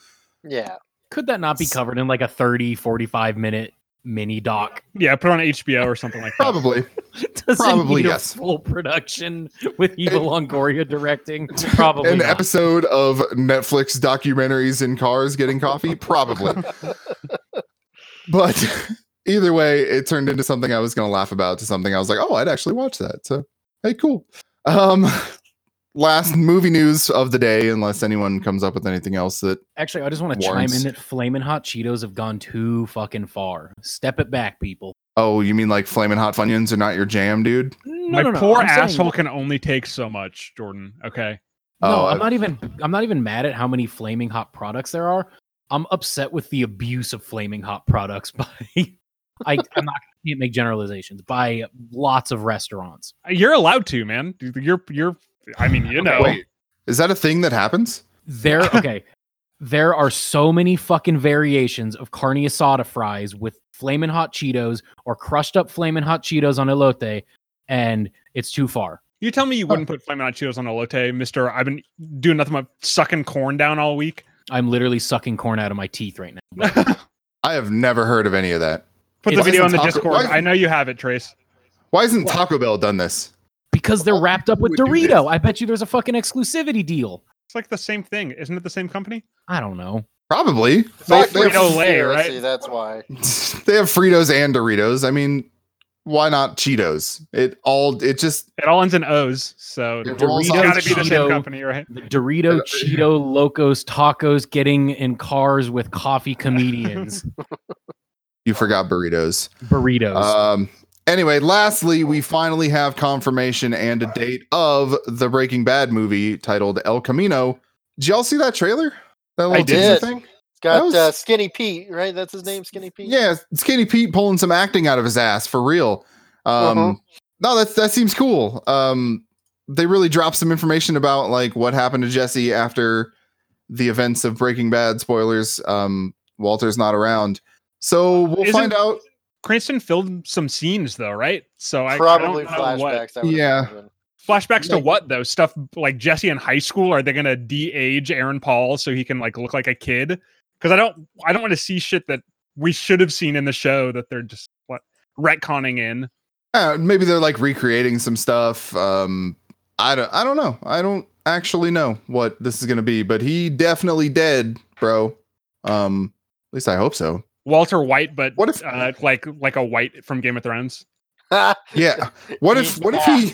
yeah. 0.43 0.75
could 1.12 1.27
that 1.27 1.39
not 1.39 1.58
be 1.58 1.65
covered 1.65 1.97
in 1.97 2.08
like 2.08 2.21
a 2.21 2.27
30 2.27 2.75
45 2.75 3.38
minute 3.38 3.73
mini 4.06 4.39
doc 4.41 4.84
Yeah, 4.95 5.15
put 5.15 5.32
on 5.32 5.39
HBO 5.39 5.86
or 5.86 5.95
something 5.95 6.21
like 6.21 6.34
that. 6.38 6.43
Probably. 6.43 6.84
Does 7.45 7.58
Probably, 7.58 8.01
it 8.01 8.03
need 8.03 8.10
yes. 8.10 8.36
a 8.36 8.38
full 8.38 8.60
production 8.60 9.49
with 9.77 9.97
Eva 9.97 10.17
And- 10.17 10.25
Longoria 10.25 10.88
directing? 10.88 11.47
Probably 11.75 12.12
An 12.12 12.17
not. 12.17 12.27
episode 12.27 12.84
of 12.86 13.19
Netflix 13.34 13.97
documentaries 13.99 14.82
in 14.82 14.97
cars 14.97 15.36
getting 15.36 15.60
coffee? 15.60 15.95
Probably. 15.95 16.53
but 18.29 18.91
either 19.25 19.53
way, 19.53 19.82
it 19.82 20.08
turned 20.08 20.27
into 20.29 20.43
something 20.43 20.73
I 20.73 20.79
was 20.79 20.93
going 20.93 21.08
to 21.08 21.12
laugh 21.12 21.32
about 21.32 21.60
to 21.60 21.65
something 21.65 21.93
I 21.95 21.99
was 21.99 22.10
like, 22.10 22.19
oh, 22.19 22.36
I'd 22.36 22.47
actually 22.47 22.73
watch 22.73 22.97
that. 22.97 23.25
So, 23.25 23.45
hey, 23.83 23.93
cool. 23.93 24.25
Um, 24.65 25.05
last 25.95 26.35
movie 26.35 26.69
news 26.69 27.09
of 27.09 27.31
the 27.31 27.39
day, 27.39 27.69
unless 27.69 28.01
anyone 28.03 28.39
comes 28.39 28.63
up 28.63 28.73
with 28.73 28.87
anything 28.87 29.15
else 29.15 29.39
that 29.41 29.59
Actually, 29.77 30.03
I 30.03 30.09
just 30.09 30.21
want 30.21 30.39
to 30.39 30.47
chime 30.47 30.71
in 30.73 30.83
that 30.83 30.97
Flamin' 30.97 31.41
Hot 31.41 31.63
Cheetos 31.63 32.01
have 32.01 32.13
gone 32.15 32.39
too 32.39 32.87
fucking 32.87 33.27
far. 33.27 33.73
Step 33.81 34.19
it 34.19 34.31
back, 34.31 34.59
people. 34.59 34.93
Oh, 35.15 35.41
you 35.41 35.53
mean 35.53 35.69
like 35.69 35.85
flaming 35.85 36.17
hot 36.17 36.33
funyuns 36.35 36.71
are 36.73 36.77
not 36.77 36.95
your 36.95 37.05
jam, 37.05 37.43
dude? 37.43 37.75
No, 37.85 38.09
My 38.09 38.21
no, 38.23 38.31
no, 38.31 38.39
poor 38.39 38.57
I'm 38.61 38.67
saying- 38.67 38.79
asshole 38.79 39.11
can 39.11 39.27
only 39.27 39.59
take 39.59 39.85
so 39.85 40.09
much, 40.09 40.53
Jordan. 40.57 40.93
Okay. 41.05 41.39
No, 41.81 41.87
Oh, 41.89 42.05
I'm 42.07 42.15
I- 42.21 42.23
not 42.25 42.33
even. 42.33 42.57
I'm 42.81 42.89
not 42.91 43.03
even 43.03 43.21
mad 43.21 43.45
at 43.45 43.53
how 43.53 43.67
many 43.67 43.85
flaming 43.85 44.29
hot 44.29 44.53
products 44.53 44.91
there 44.91 45.07
are. 45.09 45.27
I'm 45.69 45.85
upset 45.91 46.31
with 46.31 46.49
the 46.49 46.63
abuse 46.63 47.13
of 47.13 47.23
flaming 47.23 47.61
hot 47.61 47.85
products 47.87 48.31
by. 48.31 48.47
I, 49.45 49.57
I'm 49.75 49.85
not. 49.85 49.95
I 50.23 50.29
can't 50.29 50.39
make 50.39 50.53
generalizations 50.53 51.21
by 51.21 51.65
lots 51.91 52.31
of 52.31 52.43
restaurants. 52.43 53.13
You're 53.27 53.53
allowed 53.53 53.86
to, 53.88 54.05
man. 54.05 54.36
You're 54.39 54.81
you're 54.89 55.17
I 55.57 55.67
mean, 55.67 55.86
you 55.88 56.01
know. 56.01 56.21
Wait, 56.21 56.45
is 56.88 56.97
that 56.97 57.12
a 57.12 57.15
thing 57.15 57.41
that 57.41 57.51
happens? 57.51 58.03
There, 58.25 58.62
okay. 58.75 59.03
there 59.59 59.93
are 59.93 60.09
so 60.09 60.53
many 60.53 60.75
fucking 60.75 61.17
variations 61.17 61.95
of 61.95 62.12
carne 62.12 62.38
asada 62.38 62.86
fries 62.86 63.36
with 63.36 63.57
flamin' 63.73 64.09
hot 64.09 64.33
Cheetos 64.33 64.81
or 65.05 65.15
crushed 65.15 65.57
up 65.57 65.69
flamin' 65.69 66.03
hot 66.03 66.23
Cheetos 66.23 66.57
on 66.59 66.67
elote, 66.67 67.23
and 67.67 68.09
it's 68.33 68.51
too 68.51 68.67
far. 68.67 69.01
You 69.19 69.31
tell 69.31 69.45
me 69.45 69.55
you 69.55 69.67
wouldn't 69.67 69.88
put 69.88 70.01
flaming 70.03 70.25
hot 70.25 70.33
Cheetos 70.33 70.57
on 70.57 70.65
elote, 70.65 71.13
Mister. 71.13 71.51
I've 71.51 71.65
been 71.65 71.81
doing 72.19 72.38
nothing 72.38 72.53
but 72.53 72.67
sucking 72.81 73.25
corn 73.25 73.57
down 73.57 73.79
all 73.79 73.97
week. 73.97 74.25
I'm 74.51 74.69
literally 74.69 74.99
sucking 74.99 75.38
corn 75.38 75.59
out 75.59 75.71
of 75.71 75.77
my 75.77 75.88
teeth 75.88 76.19
right 76.19 76.38
now. 76.55 76.95
I 77.43 77.53
have 77.53 77.71
never 77.71 78.05
heard 78.05 78.25
of 78.25 78.33
any 78.33 78.51
of 78.51 78.62
that. 78.62 78.86
The 79.23 79.41
video 79.43 79.63
on 79.63 79.71
the 79.71 79.77
Taco- 79.77 79.91
Discord. 79.91 80.13
why- 80.13 80.38
I 80.38 80.39
know 80.39 80.51
you 80.51 80.67
have 80.67 80.89
it, 80.89 80.97
Trace. 80.97 81.36
Why 81.91 82.03
hasn't 82.03 82.27
Taco 82.27 82.57
Bell 82.57 82.77
done 82.77 82.97
this? 82.97 83.31
Because 83.71 84.03
they're 84.03 84.19
wrapped 84.19 84.49
up 84.49 84.59
with 84.59 84.71
Would 84.71 84.77
do 84.77 84.86
this. 84.86 85.07
Dorito. 85.12 85.31
I 85.31 85.38
bet 85.38 85.59
you 85.62 85.67
there's 85.67 85.81
a 85.81 85.86
fucking 85.88 86.15
exclusivity 86.15 86.86
deal. 86.86 87.23
It's 87.47 87.55
like 87.55 87.67
the 87.69 87.77
same 87.77 88.03
thing, 88.03 88.31
isn't 88.31 88.55
it? 88.55 88.63
The 88.63 88.69
same 88.69 88.88
company? 88.89 89.23
I 89.47 89.59
don't 89.59 89.77
know. 89.77 90.05
Probably. 90.29 90.79
It's 90.79 91.09
like 91.09 91.29
They- 91.31 91.41
they 91.41 91.49
have- 91.49 91.62
Frito-Lay, 91.62 92.01
right? 92.01 92.15
Conspiracy, 92.15 92.39
That's 92.39 92.67
why. 92.69 93.01
they 93.65 93.75
have 93.75 93.86
Fritos 93.86 94.33
and 94.33 94.55
Doritos. 94.55 95.07
I 95.07 95.12
mean, 95.12 95.49
why 96.05 96.29
not 96.29 96.57
Cheetos? 96.57 97.25
It 97.31 97.59
all 97.63 98.01
it 98.03 98.17
just 98.19 98.49
It 98.57 98.65
all 98.65 98.81
ends 98.81 98.93
in 98.93 99.03
O's, 99.03 99.53
so 99.57 100.03
Doritos, 100.03 100.47
got 100.49 100.81
to 100.81 100.88
be 100.89 100.93
the 100.95 101.05
same 101.05 101.29
company, 101.29 101.62
right? 101.63 101.86
The 101.89 102.01
Dorito 102.01 102.62
Cheeto 102.67 103.19
Locos 103.23 103.83
tacos 103.86 104.49
getting 104.49 104.89
in 104.91 105.15
cars 105.15 105.69
with 105.69 105.91
coffee 105.91 106.36
comedians. 106.36 107.25
you 108.45 108.53
forgot 108.53 108.89
burritos. 108.89 109.49
Burritos. 109.65 110.15
Um 110.15 110.69
anyway, 111.08 111.39
lastly, 111.39 112.03
we 112.03 112.21
finally 112.21 112.69
have 112.69 112.95
confirmation 112.95 113.73
and 113.73 114.03
a 114.03 114.08
date 114.15 114.43
of 114.51 114.95
the 115.08 115.29
Breaking 115.29 115.63
Bad 115.63 115.91
movie 115.91 116.38
titled 116.38 116.79
El 116.86 117.01
Camino. 117.01 117.60
Did 117.99 118.08
y'all 118.08 118.23
see 118.23 118.38
that 118.38 118.56
trailer? 118.56 118.93
That 119.38 119.47
little 119.49 119.65
teaser 119.65 119.79
did. 119.93 120.01
thing? 120.01 120.23
Got 120.62 120.86
was- 120.86 120.95
uh, 120.95 121.12
Skinny 121.12 121.49
Pete, 121.49 121.88
right? 121.91 122.13
That's 122.15 122.32
his 122.32 122.45
name, 122.45 122.63
Skinny 122.63 122.89
Pete. 122.89 123.08
Yeah, 123.10 123.36
Skinny 123.53 123.86
Pete 123.86 124.13
pulling 124.13 124.38
some 124.38 124.51
acting 124.51 124.88
out 124.88 124.97
of 124.99 125.06
his 125.06 125.17
ass 125.17 125.45
for 125.47 125.62
real. 125.63 126.06
Um, 126.45 126.77
Uh-huh. 126.77 126.93
no, 127.41 127.56
that's 127.56 127.73
that 127.75 127.91
seems 127.91 128.13
cool. 128.13 128.63
Um, 128.67 129.25
they 129.67 129.86
really 129.86 130.10
dropped 130.10 130.36
some 130.36 130.51
information 130.51 130.95
about 130.97 131.29
like 131.29 131.56
what 131.56 131.73
happened 131.73 132.03
to 132.03 132.10
Jesse 132.10 132.53
after 132.53 133.13
the 133.69 133.89
events 133.89 134.23
of 134.25 134.38
Breaking 134.38 134.69
Bad. 134.69 134.99
Spoilers. 135.01 135.60
Um, 135.65 136.13
Walter's 136.38 136.77
not 136.77 136.95
around, 136.95 137.39
so 137.83 138.21
we'll 138.23 138.43
Isn't- 138.43 138.53
find 138.53 138.73
out. 138.73 138.99
Cranston 139.43 139.81
filmed 139.81 140.25
some 140.25 140.47
scenes 140.47 140.95
though, 140.95 141.11
right? 141.11 141.43
So 141.57 141.85
I, 141.85 141.95
I 141.95 141.97
Probably 141.97 142.45
don't 142.45 142.53
what 142.79 142.79
flashbacks. 142.79 143.17
I 143.17 143.27
Yeah. 143.29 143.59
imagine. 143.69 143.89
flashbacks 144.25 144.69
to 144.69 144.79
what 144.79 145.09
though? 145.09 145.21
Stuff 145.23 145.53
like 145.75 145.97
Jesse 145.97 146.29
in 146.29 146.37
high 146.37 146.59
school. 146.59 146.93
Are 146.93 147.01
they 147.01 147.11
gonna 147.11 147.35
de-age 147.35 148.09
Aaron 148.09 148.39
Paul 148.39 148.77
so 148.77 148.93
he 148.95 149.03
can 149.03 149.19
like 149.19 149.37
look 149.37 149.53
like 149.53 149.67
a 149.67 149.75
kid? 149.75 150.21
Because 150.57 150.71
I 150.71 150.77
don't, 150.77 151.05
I 151.25 151.33
don't 151.33 151.41
want 151.41 151.51
to 151.51 151.57
see 151.57 151.77
shit 151.77 152.07
that 152.07 152.21
we 152.55 152.71
should 152.71 153.01
have 153.01 153.11
seen 153.11 153.35
in 153.35 153.43
the 153.43 153.51
show 153.51 153.91
that 153.91 154.09
they're 154.09 154.21
just 154.21 154.49
what 154.67 154.81
retconning 155.19 155.77
in. 155.77 156.09
Uh, 156.53 156.77
maybe 156.79 157.03
they're 157.03 157.19
like 157.19 157.41
recreating 157.41 157.99
some 157.99 158.15
stuff. 158.15 158.73
Um, 158.77 159.35
I 159.77 159.93
don't. 159.95 160.13
I 160.13 160.23
don't 160.23 160.37
know. 160.37 160.57
I 160.63 160.81
don't 160.81 161.05
actually 161.25 161.71
know 161.71 161.97
what 162.07 162.41
this 162.41 162.61
is 162.61 162.67
gonna 162.67 162.81
be, 162.81 163.03
but 163.03 163.21
he 163.21 163.49
definitely 163.49 164.07
dead, 164.07 164.57
bro. 164.79 165.17
Um, 165.65 166.13
at 166.51 166.55
least 166.55 166.69
I 166.69 166.77
hope 166.77 166.95
so. 166.95 167.25
Walter 167.45 167.82
White, 167.84 168.15
but 168.15 168.34
What 168.36 168.49
if- 168.49 168.63
uh, 168.63 168.91
like 169.01 169.25
like 169.39 169.56
a 169.56 169.63
white 169.63 170.06
from 170.06 170.21
Game 170.21 170.38
of 170.38 170.43
Thrones? 170.43 170.86
Yeah. 171.73 172.10
What 172.41 172.58
if 172.58 172.77
what 172.79 172.93
if 172.93 173.03
he 173.06 173.34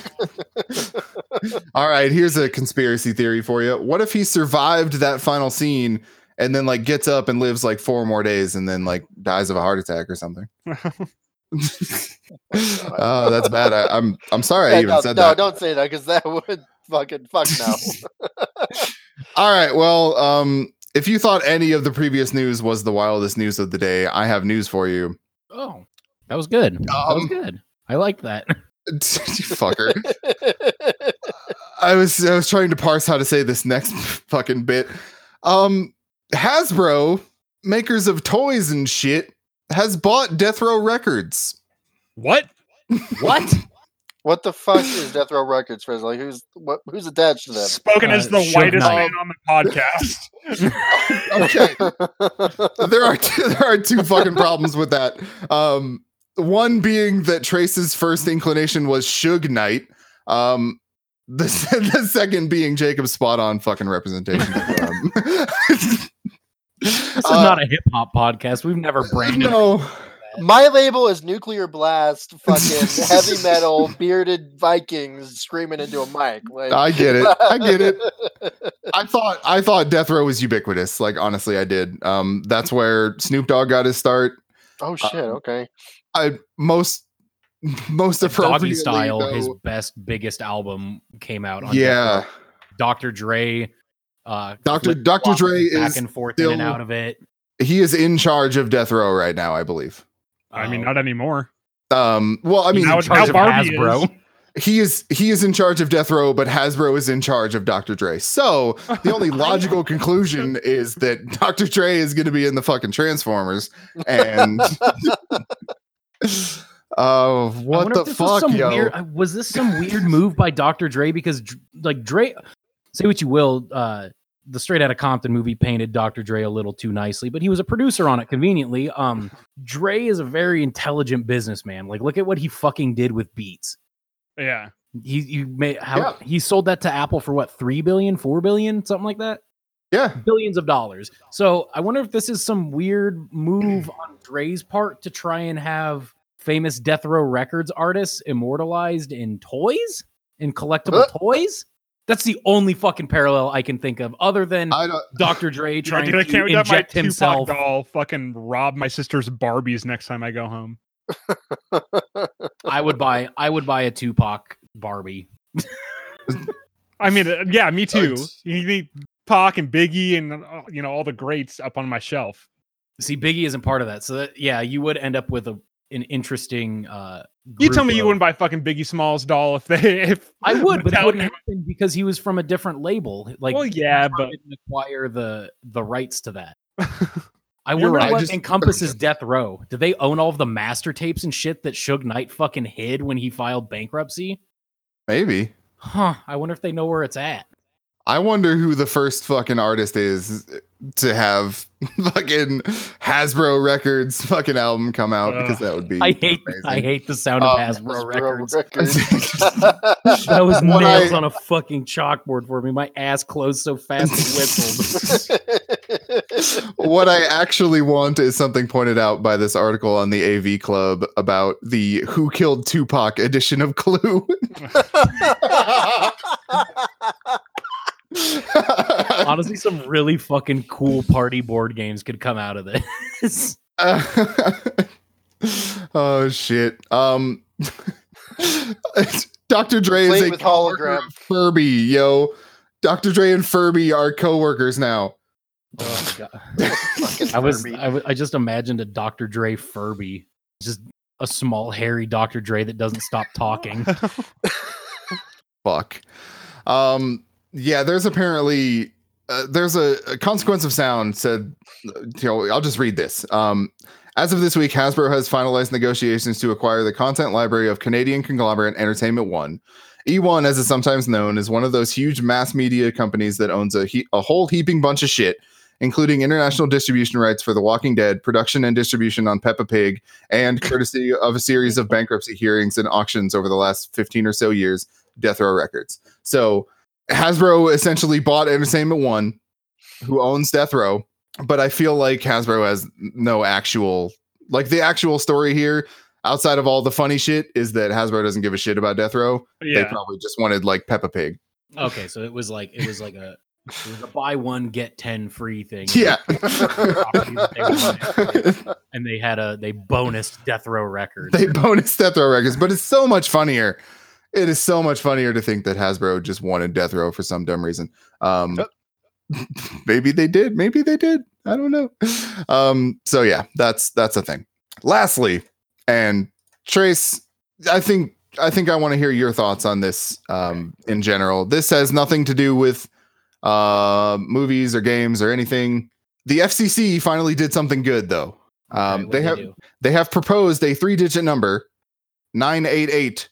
All 1.76 1.90
right, 1.90 2.12
here's 2.12 2.38
a 2.38 2.50
conspiracy 2.50 3.12
theory 3.12 3.42
for 3.42 3.62
you. 3.62 3.78
What 3.78 4.00
if 4.00 4.14
he 4.14 4.24
survived 4.24 4.94
that 4.94 5.20
final 5.20 5.50
scene 5.50 6.00
and 6.38 6.56
then 6.56 6.66
like 6.66 6.86
gets 6.86 7.10
up 7.10 7.28
and 7.28 7.42
lives 7.42 7.64
like 7.66 7.80
four 7.80 8.06
more 8.06 8.24
days 8.24 8.56
and 8.56 8.70
then 8.70 8.86
like 8.86 9.04
dies 9.22 9.50
of 9.50 9.58
a 9.58 9.62
heart 9.62 9.80
attack 9.80 10.10
or 10.10 10.16
something? 10.16 10.46
oh, 12.54 13.30
that's 13.30 13.50
bad. 13.50 13.74
I, 13.74 13.88
I'm 13.90 14.18
I'm 14.32 14.44
sorry 14.44 14.74
I 14.76 14.78
even 14.80 14.90
no, 14.90 15.02
said 15.02 15.16
no, 15.18 15.24
that. 15.24 15.38
No, 15.38 15.50
don't 15.50 15.58
say 15.58 15.74
that 15.74 15.90
because 15.90 16.06
that 16.06 16.26
would 16.26 16.64
fucking 16.90 17.26
fuck 17.28 17.48
no. 17.60 17.76
All 19.36 19.52
right. 19.52 19.76
Well, 19.76 20.16
um, 20.16 20.72
if 20.96 21.08
you 21.08 21.20
thought 21.20 21.42
any 21.46 21.72
of 21.72 21.84
the 21.84 21.92
previous 21.92 22.34
news 22.34 22.62
was 22.64 22.84
the 22.84 22.92
wildest 22.92 23.38
news 23.38 23.60
of 23.60 23.72
the 23.72 23.78
day, 23.78 24.08
I 24.08 24.26
have 24.28 24.44
news 24.46 24.68
for 24.68 24.88
you. 24.88 25.18
Oh, 25.52 25.86
that 26.28 26.36
was 26.36 26.48
good. 26.48 26.76
that 26.80 26.88
was 26.88 27.22
Um, 27.24 27.28
good. 27.28 27.62
I 27.88 27.96
like 27.96 28.22
that. 28.22 28.46
you 28.88 28.98
fucker. 28.98 29.94
I 31.82 31.94
was 31.96 32.26
I 32.26 32.36
was 32.36 32.50
trying 32.50 32.70
to 32.72 32.76
parse 32.76 33.06
how 33.06 33.18
to 33.18 33.26
say 33.26 33.44
this 33.44 33.64
next 33.66 33.92
fucking 34.28 34.64
bit. 34.64 34.88
Um 35.44 35.94
Hasbro, 36.34 37.22
makers 37.64 38.08
of 38.08 38.24
toys 38.24 38.72
and 38.72 38.90
shit, 38.90 39.34
has 39.72 39.96
bought 39.98 40.38
Death 40.38 40.62
Row 40.62 40.80
Records. 40.82 41.60
what? 42.16 42.46
what? 43.22 43.54
What 44.24 44.44
the 44.44 44.52
fuck 44.54 44.84
is 44.84 45.12
Death 45.14 45.32
Row 45.32 45.46
Records, 45.46 45.84
Frizz? 45.84 46.02
Like, 46.02 46.20
who's 46.20 46.44
what? 46.54 46.80
Who's 46.88 47.08
attached 47.08 47.46
to 47.46 47.54
them? 47.54 47.68
Spoken 47.68 48.12
Uh, 48.12 48.16
as 48.16 48.30
the 48.30 48.44
whitest 48.54 48.86
Knight. 48.86 48.96
man 48.96 49.12
on 49.20 49.28
the 49.30 49.36
podcast. 49.50 50.16
Okay. 51.32 51.76
there 52.90 53.04
are 53.06 53.16
two, 53.18 53.44
there 53.50 53.66
are 53.66 53.78
two 53.78 54.04
fucking 54.04 54.36
problems 54.36 54.76
with 54.76 54.90
that. 54.92 55.16
Um, 55.52 56.04
one 56.36 56.80
being 56.80 57.24
that 57.24 57.44
Trace's 57.44 57.94
first 57.94 58.28
inclination 58.28 58.88
was 58.88 59.06
Suge 59.06 59.50
Knight. 59.50 59.88
Um, 60.28 60.80
the, 61.28 61.44
the 61.94 62.08
second 62.08 62.50
being 62.50 62.76
Jacob's 62.76 63.12
spot 63.12 63.40
on 63.40 63.60
fucking 63.60 63.88
representation. 63.88 64.52
Um, 64.54 65.12
This 66.82 67.18
is 67.18 67.26
uh, 67.26 67.44
not 67.44 67.62
a 67.62 67.66
hip 67.68 67.84
hop 67.92 68.14
podcast. 68.16 68.64
We've 68.64 68.78
never 68.78 69.04
branded. 69.10 69.52
no. 69.52 69.86
My 70.40 70.68
label 70.68 71.08
is 71.08 71.24
Nuclear 71.24 71.68
Blast, 71.68 72.34
fucking 72.42 72.88
heavy 73.08 73.42
metal, 73.44 73.90
bearded 73.98 74.54
Vikings 74.58 75.40
screaming 75.40 75.80
into 75.80 76.02
a 76.02 76.06
mic. 76.08 76.50
Like, 76.50 76.72
I 76.72 76.92
get 76.92 77.16
it. 77.16 77.28
I 77.40 77.58
get 77.58 77.82
it. 77.82 77.98
I 78.94 79.06
thought 79.06 79.40
I 79.44 79.62
thought 79.62 79.90
Death 79.90 80.10
Row 80.10 80.26
was 80.26 80.42
ubiquitous. 80.42 81.00
Like 81.00 81.18
honestly, 81.18 81.58
I 81.58 81.64
did. 81.64 82.02
Um, 82.04 82.44
that's 82.48 82.72
where 82.72 83.16
Snoop 83.20 83.48
Dogg 83.48 83.70
got 83.70 83.86
his 83.86 83.98
start. 83.98 84.34
oh 84.82 84.96
shit. 84.96 85.14
Um, 85.16 85.38
Okay. 85.38 85.68
I 86.16 86.38
most 86.58 87.06
most 87.90 88.22
Doggy 88.22 88.34
appropriately. 88.34 88.76
Style, 88.76 89.20
though- 89.20 89.34
his 89.34 89.50
best, 89.64 89.94
biggest 90.06 90.42
album 90.42 91.02
came 91.20 91.46
out 91.46 91.64
on 91.64 91.74
yeah. 91.76 92.24
Dr. 92.78 93.12
Dre. 93.12 93.72
Uh, 94.26 94.56
Dr. 94.64 94.94
Dr. 94.94 95.34
Dre 95.34 95.64
back 95.64 95.72
is 95.74 95.80
back 95.80 95.98
and 95.98 96.10
forth 96.12 96.40
in 96.40 96.52
and 96.52 96.62
out 96.62 96.82
of 96.82 96.92
it. 96.92 97.18
he 97.62 97.80
is 97.80 97.94
in 97.94 98.18
charge 98.18 98.58
of 98.58 98.70
Death 98.70 98.92
Row 98.92 99.12
right 99.14 99.36
now, 99.36 99.56
I 99.56 99.64
believe. 99.64 100.06
I 100.52 100.68
mean, 100.68 100.82
Uh, 100.82 100.86
not 100.86 100.98
anymore. 100.98 101.52
Um, 101.92 102.40
well, 102.44 102.64
I 102.64 102.72
mean, 102.72 102.86
Now- 102.86 102.98
in 102.98 103.02
charge 103.04 103.20
now 103.20 103.26
of 103.26 103.34
Barbie 103.34 103.70
Hasbro. 103.72 104.16
he 104.60 104.80
is 104.80 105.06
he 105.10 105.30
is 105.32 105.44
in 105.44 105.54
charge 105.54 105.82
of 105.82 105.90
Death 105.90 106.12
Row, 106.12 106.34
but 106.34 106.48
Hasbro 106.48 106.98
is 106.98 107.10
in 107.10 107.22
charge 107.22 107.56
of 107.56 107.66
Dr. 107.66 107.96
Dre. 107.96 108.20
So 108.20 108.78
the 109.04 109.14
only 109.14 109.30
logical 109.32 109.84
conclusion 109.84 110.58
is 110.64 110.96
that 110.96 111.26
Dr. 111.40 111.68
Dre 111.68 111.98
is 111.98 112.14
going 112.14 112.26
to 112.26 112.32
be 112.32 112.46
in 112.46 112.56
the 112.56 112.62
fucking 112.64 112.92
Transformers, 112.92 113.70
and 114.08 114.62
oh, 116.98 117.50
I 117.50 117.62
what 117.64 117.94
the 117.94 118.04
was 118.04 118.16
fuck, 118.16 118.44
yo? 118.52 118.70
Weird, 118.70 118.94
uh, 118.94 119.04
was 119.14 119.34
this 119.34 119.50
some 119.50 119.80
weird 119.80 120.04
move 120.04 120.36
by 120.36 120.50
Dr. 120.50 120.90
Dre? 120.90 121.12
Because 121.12 121.42
like 121.82 122.04
Dre, 122.04 122.34
say 122.94 123.08
what 123.08 123.22
you 123.22 123.28
will, 123.28 123.68
uh, 123.72 124.10
the 124.50 124.60
Straight 124.60 124.82
Outta 124.82 124.96
Compton 124.96 125.32
movie 125.32 125.56
painted 125.56 125.92
Dr. 125.92 126.24
Dre 126.24 126.44
a 126.44 126.50
little 126.50 126.74
too 126.74 126.92
nicely, 126.92 127.30
but 127.30 127.42
he 127.42 127.50
was 127.50 127.60
a 127.60 127.64
producer 127.64 128.10
on 128.10 128.20
it 128.20 128.28
conveniently. 128.28 128.90
Um, 128.92 129.30
Dre 129.64 130.06
is 130.08 130.20
a 130.20 130.24
very 130.26 130.64
intelligent 130.64 131.28
businessman. 131.28 131.88
Like, 131.88 132.02
look 132.02 132.18
at 132.18 132.26
what 132.26 132.38
he 132.38 132.48
fucking 132.48 132.96
did 132.96 133.12
with 133.12 133.34
Beats. 133.36 133.78
Yeah. 134.38 134.70
He 135.04 135.20
you 135.20 135.46
may 135.48 135.78
how 135.80 135.98
Yeah. 136.00 136.14
he 136.26 136.40
sold 136.40 136.66
that 136.66 136.82
to 136.82 136.92
Apple 136.92 137.20
for 137.20 137.34
what 137.34 137.52
three 137.60 137.82
billion, 137.82 138.18
four 138.18 138.42
billion, 138.42 138.84
something 138.86 139.04
like 139.06 139.20
that. 139.20 139.42
Yeah, 139.92 140.16
billions 140.26 140.58
of 140.58 140.66
dollars. 140.68 141.10
So 141.32 141.70
I 141.74 141.80
wonder 141.80 142.00
if 142.02 142.12
this 142.12 142.30
is 142.30 142.44
some 142.46 142.72
weird 142.72 143.28
move 143.32 143.90
on 144.08 144.18
Dre's 144.24 144.64
part 144.64 145.02
to 145.04 145.10
try 145.10 145.40
and 145.42 145.58
have 145.60 146.14
famous 146.40 146.80
Death 146.80 147.06
Row 147.06 147.22
Records 147.24 147.70
artists 147.72 148.22
immortalized 148.22 149.12
in 149.12 149.38
toys, 149.40 150.04
in 150.40 150.54
collectible 150.54 151.02
Uh. 151.04 151.18
toys. 151.20 151.66
That's 152.10 152.24
the 152.26 152.38
only 152.44 152.74
fucking 152.74 153.08
parallel 153.08 153.52
I 153.52 153.62
can 153.62 153.78
think 153.78 154.00
of, 154.02 154.14
other 154.20 154.46
than 154.46 154.74
I 154.74 154.88
don't. 154.88 155.02
Dr. 155.18 155.50
Dre 155.52 155.76
Yeah, 155.76 155.82
trying 155.82 156.06
dude, 156.06 156.16
I 156.16 156.24
to 156.24 156.32
can't 156.32 156.44
wait 156.46 156.52
to 156.52 156.58
have 156.58 156.68
my 156.68 156.76
inject 156.78 156.92
Tupac 156.92 157.04
himself. 157.06 157.48
doll 157.48 157.84
fucking 157.84 158.34
rob 158.36 158.76
my 158.76 158.88
sister's 158.88 159.30
Barbies 159.30 159.86
next 159.86 160.08
time 160.08 160.24
I 160.24 160.32
go 160.32 160.48
home. 160.48 160.78
I 162.66 162.82
would 162.82 162.98
buy. 162.98 163.30
I 163.38 163.50
would 163.50 163.66
buy 163.66 163.84
a 163.84 163.92
Tupac 163.92 164.58
Barbie. 164.76 165.30
I 167.00 167.10
mean, 167.10 167.28
uh, 167.28 167.46
yeah, 167.50 167.70
me 167.70 167.86
too. 167.86 168.14
It's- 168.14 168.42
You 168.44 168.66
need 168.66 168.90
Pac 169.28 169.58
and 169.58 169.72
Biggie 169.72 170.18
and 170.18 170.34
uh, 170.44 170.64
you 170.70 170.82
know 170.82 170.92
all 170.92 171.04
the 171.04 171.14
greats 171.14 171.60
up 171.60 171.78
on 171.78 171.88
my 171.88 172.00
shelf. 172.00 172.48
See, 173.00 173.16
Biggie 173.16 173.46
isn't 173.46 173.62
part 173.62 173.82
of 173.82 173.88
that, 173.88 174.04
so 174.04 174.16
that 174.16 174.38
yeah, 174.38 174.62
you 174.62 174.82
would 174.82 174.98
end 174.98 175.16
up 175.16 175.30
with 175.30 175.48
a 175.48 175.60
an 175.92 176.04
interesting. 176.04 176.86
uh 176.88 177.24
You 177.60 177.70
tell 177.70 177.84
group 177.84 177.88
me 177.88 177.96
you 177.96 178.06
wouldn't 178.06 178.20
buy 178.20 178.34
fucking 178.34 178.64
Biggie 178.64 178.86
Smalls 178.86 179.26
doll 179.26 179.56
if 179.56 179.66
they 179.66 180.02
if 180.12 180.32
I 180.44 180.54
would, 180.54 180.84
but 180.84 180.94
that 180.94 181.06
wouldn't 181.06 181.24
happen 181.24 181.64
because 181.68 181.94
he 181.94 182.04
was 182.04 182.18
from 182.20 182.38
a 182.40 182.44
different 182.44 182.82
label. 182.82 183.34
Like, 183.40 183.56
Well, 183.56 183.66
yeah, 183.66 184.08
but- 184.08 184.30
didn't 184.30 184.54
acquire 184.68 185.10
the 185.10 185.52
the 185.64 185.84
rights 185.84 186.22
to 186.22 186.32
that. 186.34 186.58
I 187.66 187.74
You're 187.74 187.92
wonder 187.92 187.98
right. 187.98 188.12
what 188.12 188.20
Just- 188.22 188.34
encompasses 188.34 188.96
Death 188.96 189.22
Row. 189.22 189.62
Do 189.70 189.78
they 189.78 189.94
own 189.96 190.20
all 190.20 190.30
of 190.30 190.38
the 190.38 190.46
master 190.46 190.92
tapes 190.94 191.24
and 191.24 191.34
shit 191.34 191.64
that 191.64 191.76
Suge 191.76 192.04
Knight 192.04 192.32
fucking 192.32 192.66
hid 192.66 193.02
when 193.02 193.18
he 193.18 193.30
filed 193.30 193.70
bankruptcy? 193.70 194.40
Maybe. 195.08 195.54
Huh. 195.76 196.16
I 196.28 196.36
wonder 196.38 196.54
if 196.54 196.62
they 196.62 196.72
know 196.72 196.86
where 196.88 197.04
it's 197.04 197.18
at. 197.18 197.46
I 198.08 198.18
wonder 198.20 198.56
who 198.58 198.74
the 198.76 198.86
first 198.88 199.24
fucking 199.26 199.60
artist 199.60 199.96
is 199.96 200.48
to 200.96 201.14
have 201.14 201.66
fucking 202.04 202.62
Hasbro 203.02 203.64
Records 203.64 204.24
fucking 204.26 204.58
album 204.58 204.92
come 204.94 205.12
out 205.14 205.34
because 205.34 205.60
that 205.60 205.74
would 205.76 205.88
be. 205.90 206.00
I 206.02 206.12
hate 206.14 206.42
I 206.66 206.80
hate 206.82 207.08
the 207.08 207.16
sound 207.16 207.44
of 207.44 207.58
Um, 207.58 207.66
Hasbro 207.86 208.06
records. 208.06 208.54
Records. 208.54 208.96
That 210.28 210.42
was 210.46 210.62
What 210.64 210.82
nails 210.82 211.12
I- 211.12 211.16
on 211.18 211.24
a 211.24 211.30
fucking 211.30 211.86
chalkboard 211.86 212.48
for 212.48 212.62
me. 212.62 212.72
My 212.72 212.92
ass 212.96 213.24
closed 213.24 213.62
so 213.62 213.78
fast 213.78 214.12
it 214.14 215.30
whistled. 215.30 215.40
what 216.78 217.08
I 217.10 217.24
actually 217.26 217.82
want 217.82 218.20
is 218.20 218.36
something 218.36 218.68
pointed 218.68 218.98
out 218.98 219.22
by 219.24 219.38
this 219.38 219.56
article 219.56 219.96
on 219.96 220.10
the 220.10 220.24
AV 220.38 220.60
Club 220.62 221.06
about 221.18 221.56
the 221.62 222.02
Who 222.10 222.30
Killed 222.32 222.66
Tupac 222.68 223.20
edition 223.20 223.62
of 223.62 223.76
Clue. 223.76 224.28
Honestly, 229.28 229.56
some 229.56 229.80
really 229.88 230.18
fucking 230.18 230.64
cool 230.64 231.04
party 231.04 231.42
board 231.42 231.76
games 231.76 232.04
could 232.04 232.20
come 232.20 232.38
out 232.38 232.58
of 232.58 232.66
this. 232.66 233.58
oh 235.96 236.30
shit. 236.30 236.80
Um 236.92 237.44
Dr. 239.48 239.82
Dre 239.82 240.06
is 240.06 240.22
a 240.22 240.30
with 240.32 240.40
hologram. 240.40 241.06
of 241.06 241.14
Furby, 241.14 241.64
yo. 241.64 242.34
Dr. 242.82 243.12
Dre 243.12 243.32
and 243.32 243.46
Furby 243.46 243.92
are 243.92 244.14
co-workers 244.14 244.80
now. 244.80 245.16
Oh, 245.80 246.16
God. 246.18 246.30
I 247.34 247.40
was 247.40 247.64
Furby. 247.64 247.76
I, 247.76 247.86
w- 247.86 248.04
I 248.06 248.14
just 248.14 248.34
imagined 248.34 248.80
a 248.80 248.86
Dr. 248.86 249.28
Dre 249.28 249.56
Furby, 249.56 250.26
just 250.62 250.82
a 251.20 251.28
small 251.28 251.72
hairy 251.72 252.06
Dr. 252.06 252.42
Dre 252.42 252.64
that 252.64 252.78
doesn't 252.78 253.02
stop 253.02 253.28
talking. 253.36 253.86
Fuck. 255.64 256.02
Um 256.66 257.24
yeah, 257.54 257.84
there's 257.84 258.06
apparently 258.06 258.92
uh, 259.30 259.46
there's 259.50 259.76
a, 259.76 259.98
a 260.08 260.18
consequence 260.18 260.64
of 260.64 260.74
sound 260.74 261.16
said 261.18 261.54
you 261.84 262.24
know, 262.24 262.50
I'll 262.50 262.62
just 262.62 262.80
read 262.80 262.96
this. 262.96 263.26
Um 263.32 263.72
as 264.18 264.34
of 264.34 264.42
this 264.42 264.58
week, 264.58 264.72
Hasbro 264.72 265.10
has 265.14 265.30
finalized 265.30 265.72
negotiations 265.72 266.40
to 266.40 266.52
acquire 266.52 266.84
the 266.84 266.92
content 266.92 267.32
library 267.32 267.70
of 267.70 267.80
Canadian 267.80 268.22
conglomerate 268.22 268.76
Entertainment 268.76 269.30
One. 269.30 269.62
E1, 270.08 270.46
as 270.46 270.60
it's 270.60 270.68
sometimes 270.68 271.08
known, 271.08 271.38
is 271.38 271.50
one 271.50 271.64
of 271.64 271.72
those 271.72 271.92
huge 271.92 272.22
mass 272.22 272.54
media 272.54 272.92
companies 272.92 273.38
that 273.38 273.50
owns 273.50 273.76
a, 273.76 273.86
he- 273.86 274.08
a 274.12 274.20
whole 274.20 274.48
heaping 274.48 274.82
bunch 274.82 275.04
of 275.04 275.10
shit, 275.10 275.38
including 275.80 276.22
international 276.22 276.68
distribution 276.68 277.20
rights 277.20 277.42
for 277.42 277.54
The 277.54 277.62
Walking 277.62 277.96
Dead, 277.96 278.22
production 278.22 278.66
and 278.66 278.76
distribution 278.76 279.28
on 279.28 279.40
Peppa 279.40 279.66
Pig, 279.66 280.02
and 280.30 280.62
courtesy 280.70 281.14
of 281.14 281.36
a 281.36 281.40
series 281.40 281.78
of 281.78 281.88
bankruptcy 281.88 282.36
hearings 282.36 282.78
and 282.78 282.90
auctions 282.90 283.34
over 283.34 283.48
the 283.48 283.56
last 283.56 283.96
15 283.96 284.26
or 284.28 284.34
so 284.34 284.50
years, 284.50 284.86
Death 285.20 285.40
Row 285.40 285.54
Records. 285.54 286.00
So 286.24 286.68
Hasbro 287.10 287.74
essentially 287.74 288.20
bought 288.20 288.48
Entertainment 288.48 289.02
One, 289.02 289.40
who 290.06 290.22
owns 290.22 290.52
Death 290.52 290.74
Row, 290.74 291.06
but 291.46 291.60
I 291.60 291.70
feel 291.70 291.96
like 291.96 292.22
Hasbro 292.22 292.66
has 292.68 292.88
no 292.98 293.44
actual 293.44 294.12
like 294.50 294.70
the 294.70 294.82
actual 294.82 295.20
story 295.20 295.54
here. 295.54 295.88
outside 296.26 296.58
of 296.58 296.68
all 296.68 296.82
the 296.82 296.92
funny 296.92 297.18
shit 297.18 297.48
is 297.56 297.72
that 297.74 297.92
Hasbro 297.92 298.24
doesn't 298.24 298.42
give 298.42 298.54
a 298.54 298.58
shit 298.58 298.78
about 298.78 298.98
Death 298.98 299.16
Row. 299.16 299.46
Yeah. 299.62 299.84
They 299.84 299.90
probably 299.90 300.18
just 300.18 300.36
wanted 300.40 300.66
like 300.66 300.86
Peppa 300.88 301.08
Pig. 301.10 301.38
Okay, 301.78 302.08
so 302.08 302.24
it 302.24 302.34
was 302.34 302.50
like 302.50 302.72
it 302.74 302.86
was 302.88 303.00
like 303.00 303.14
a 303.16 303.36
it 303.68 303.88
was 303.88 304.02
a 304.04 304.08
buy 304.08 304.36
one 304.36 304.70
get 304.70 304.98
ten 304.98 305.30
free 305.30 305.64
thing. 305.64 305.88
Yeah. 305.94 306.18
and 308.94 309.06
they 309.06 309.20
had 309.20 309.40
a 309.40 309.58
they 309.58 309.72
bonus 309.72 310.38
Death 310.46 310.68
Row 310.68 310.84
records. 310.84 311.38
they 311.38 311.48
bonus 311.48 311.96
Death 311.96 312.18
Row 312.18 312.30
records, 312.30 312.56
but 312.58 312.72
it's 312.72 312.82
so 312.82 313.08
much 313.08 313.30
funnier. 313.30 313.78
It 314.34 314.48
is 314.48 314.60
so 314.60 314.84
much 314.84 315.02
funnier 315.02 315.34
to 315.34 315.42
think 315.42 315.66
that 315.66 315.78
Hasbro 315.78 316.22
just 316.22 316.42
wanted 316.42 316.74
Death 316.74 316.94
Row 316.94 317.12
for 317.12 317.24
some 317.24 317.46
dumb 317.46 317.66
reason. 317.66 317.90
Um, 318.22 318.60
maybe 319.88 320.12
they 320.12 320.28
did. 320.28 320.56
Maybe 320.56 320.82
they 320.82 320.98
did. 320.98 321.22
I 321.46 321.56
don't 321.58 321.72
know. 321.72 321.92
Um, 322.48 323.00
so 323.06 323.24
yeah, 323.24 323.46
that's 323.56 323.90
that's 323.92 324.16
a 324.16 324.22
thing. 324.22 324.46
Lastly, 324.84 325.42
and 325.88 326.28
Trace, 326.68 327.22
I 327.72 327.80
think 327.80 328.16
I 328.40 328.50
think 328.50 328.70
I 328.70 328.76
want 328.76 328.94
to 328.94 328.98
hear 328.98 329.12
your 329.12 329.34
thoughts 329.34 329.66
on 329.66 329.80
this 329.80 330.20
um, 330.30 330.74
in 330.88 331.02
general. 331.02 331.46
This 331.46 331.70
has 331.72 331.92
nothing 331.92 332.26
to 332.26 332.34
do 332.34 332.56
with 332.56 332.88
uh, 333.44 334.18
movies 334.20 334.76
or 334.76 334.82
games 334.82 335.22
or 335.22 335.32
anything. 335.32 335.90
The 336.26 336.40
FCC 336.40 337.02
finally 337.02 337.34
did 337.34 337.54
something 337.54 337.82
good 337.82 338.10
though. 338.10 338.38
Um, 338.72 339.06
what'd 339.06 339.12
they 339.12 339.22
have 339.24 339.38
do? 339.38 339.56
they 339.82 339.92
have 339.92 340.12
proposed 340.12 340.64
a 340.64 340.76
three 340.76 340.96
digit 340.96 341.24
number 341.24 341.66
988 342.36 343.30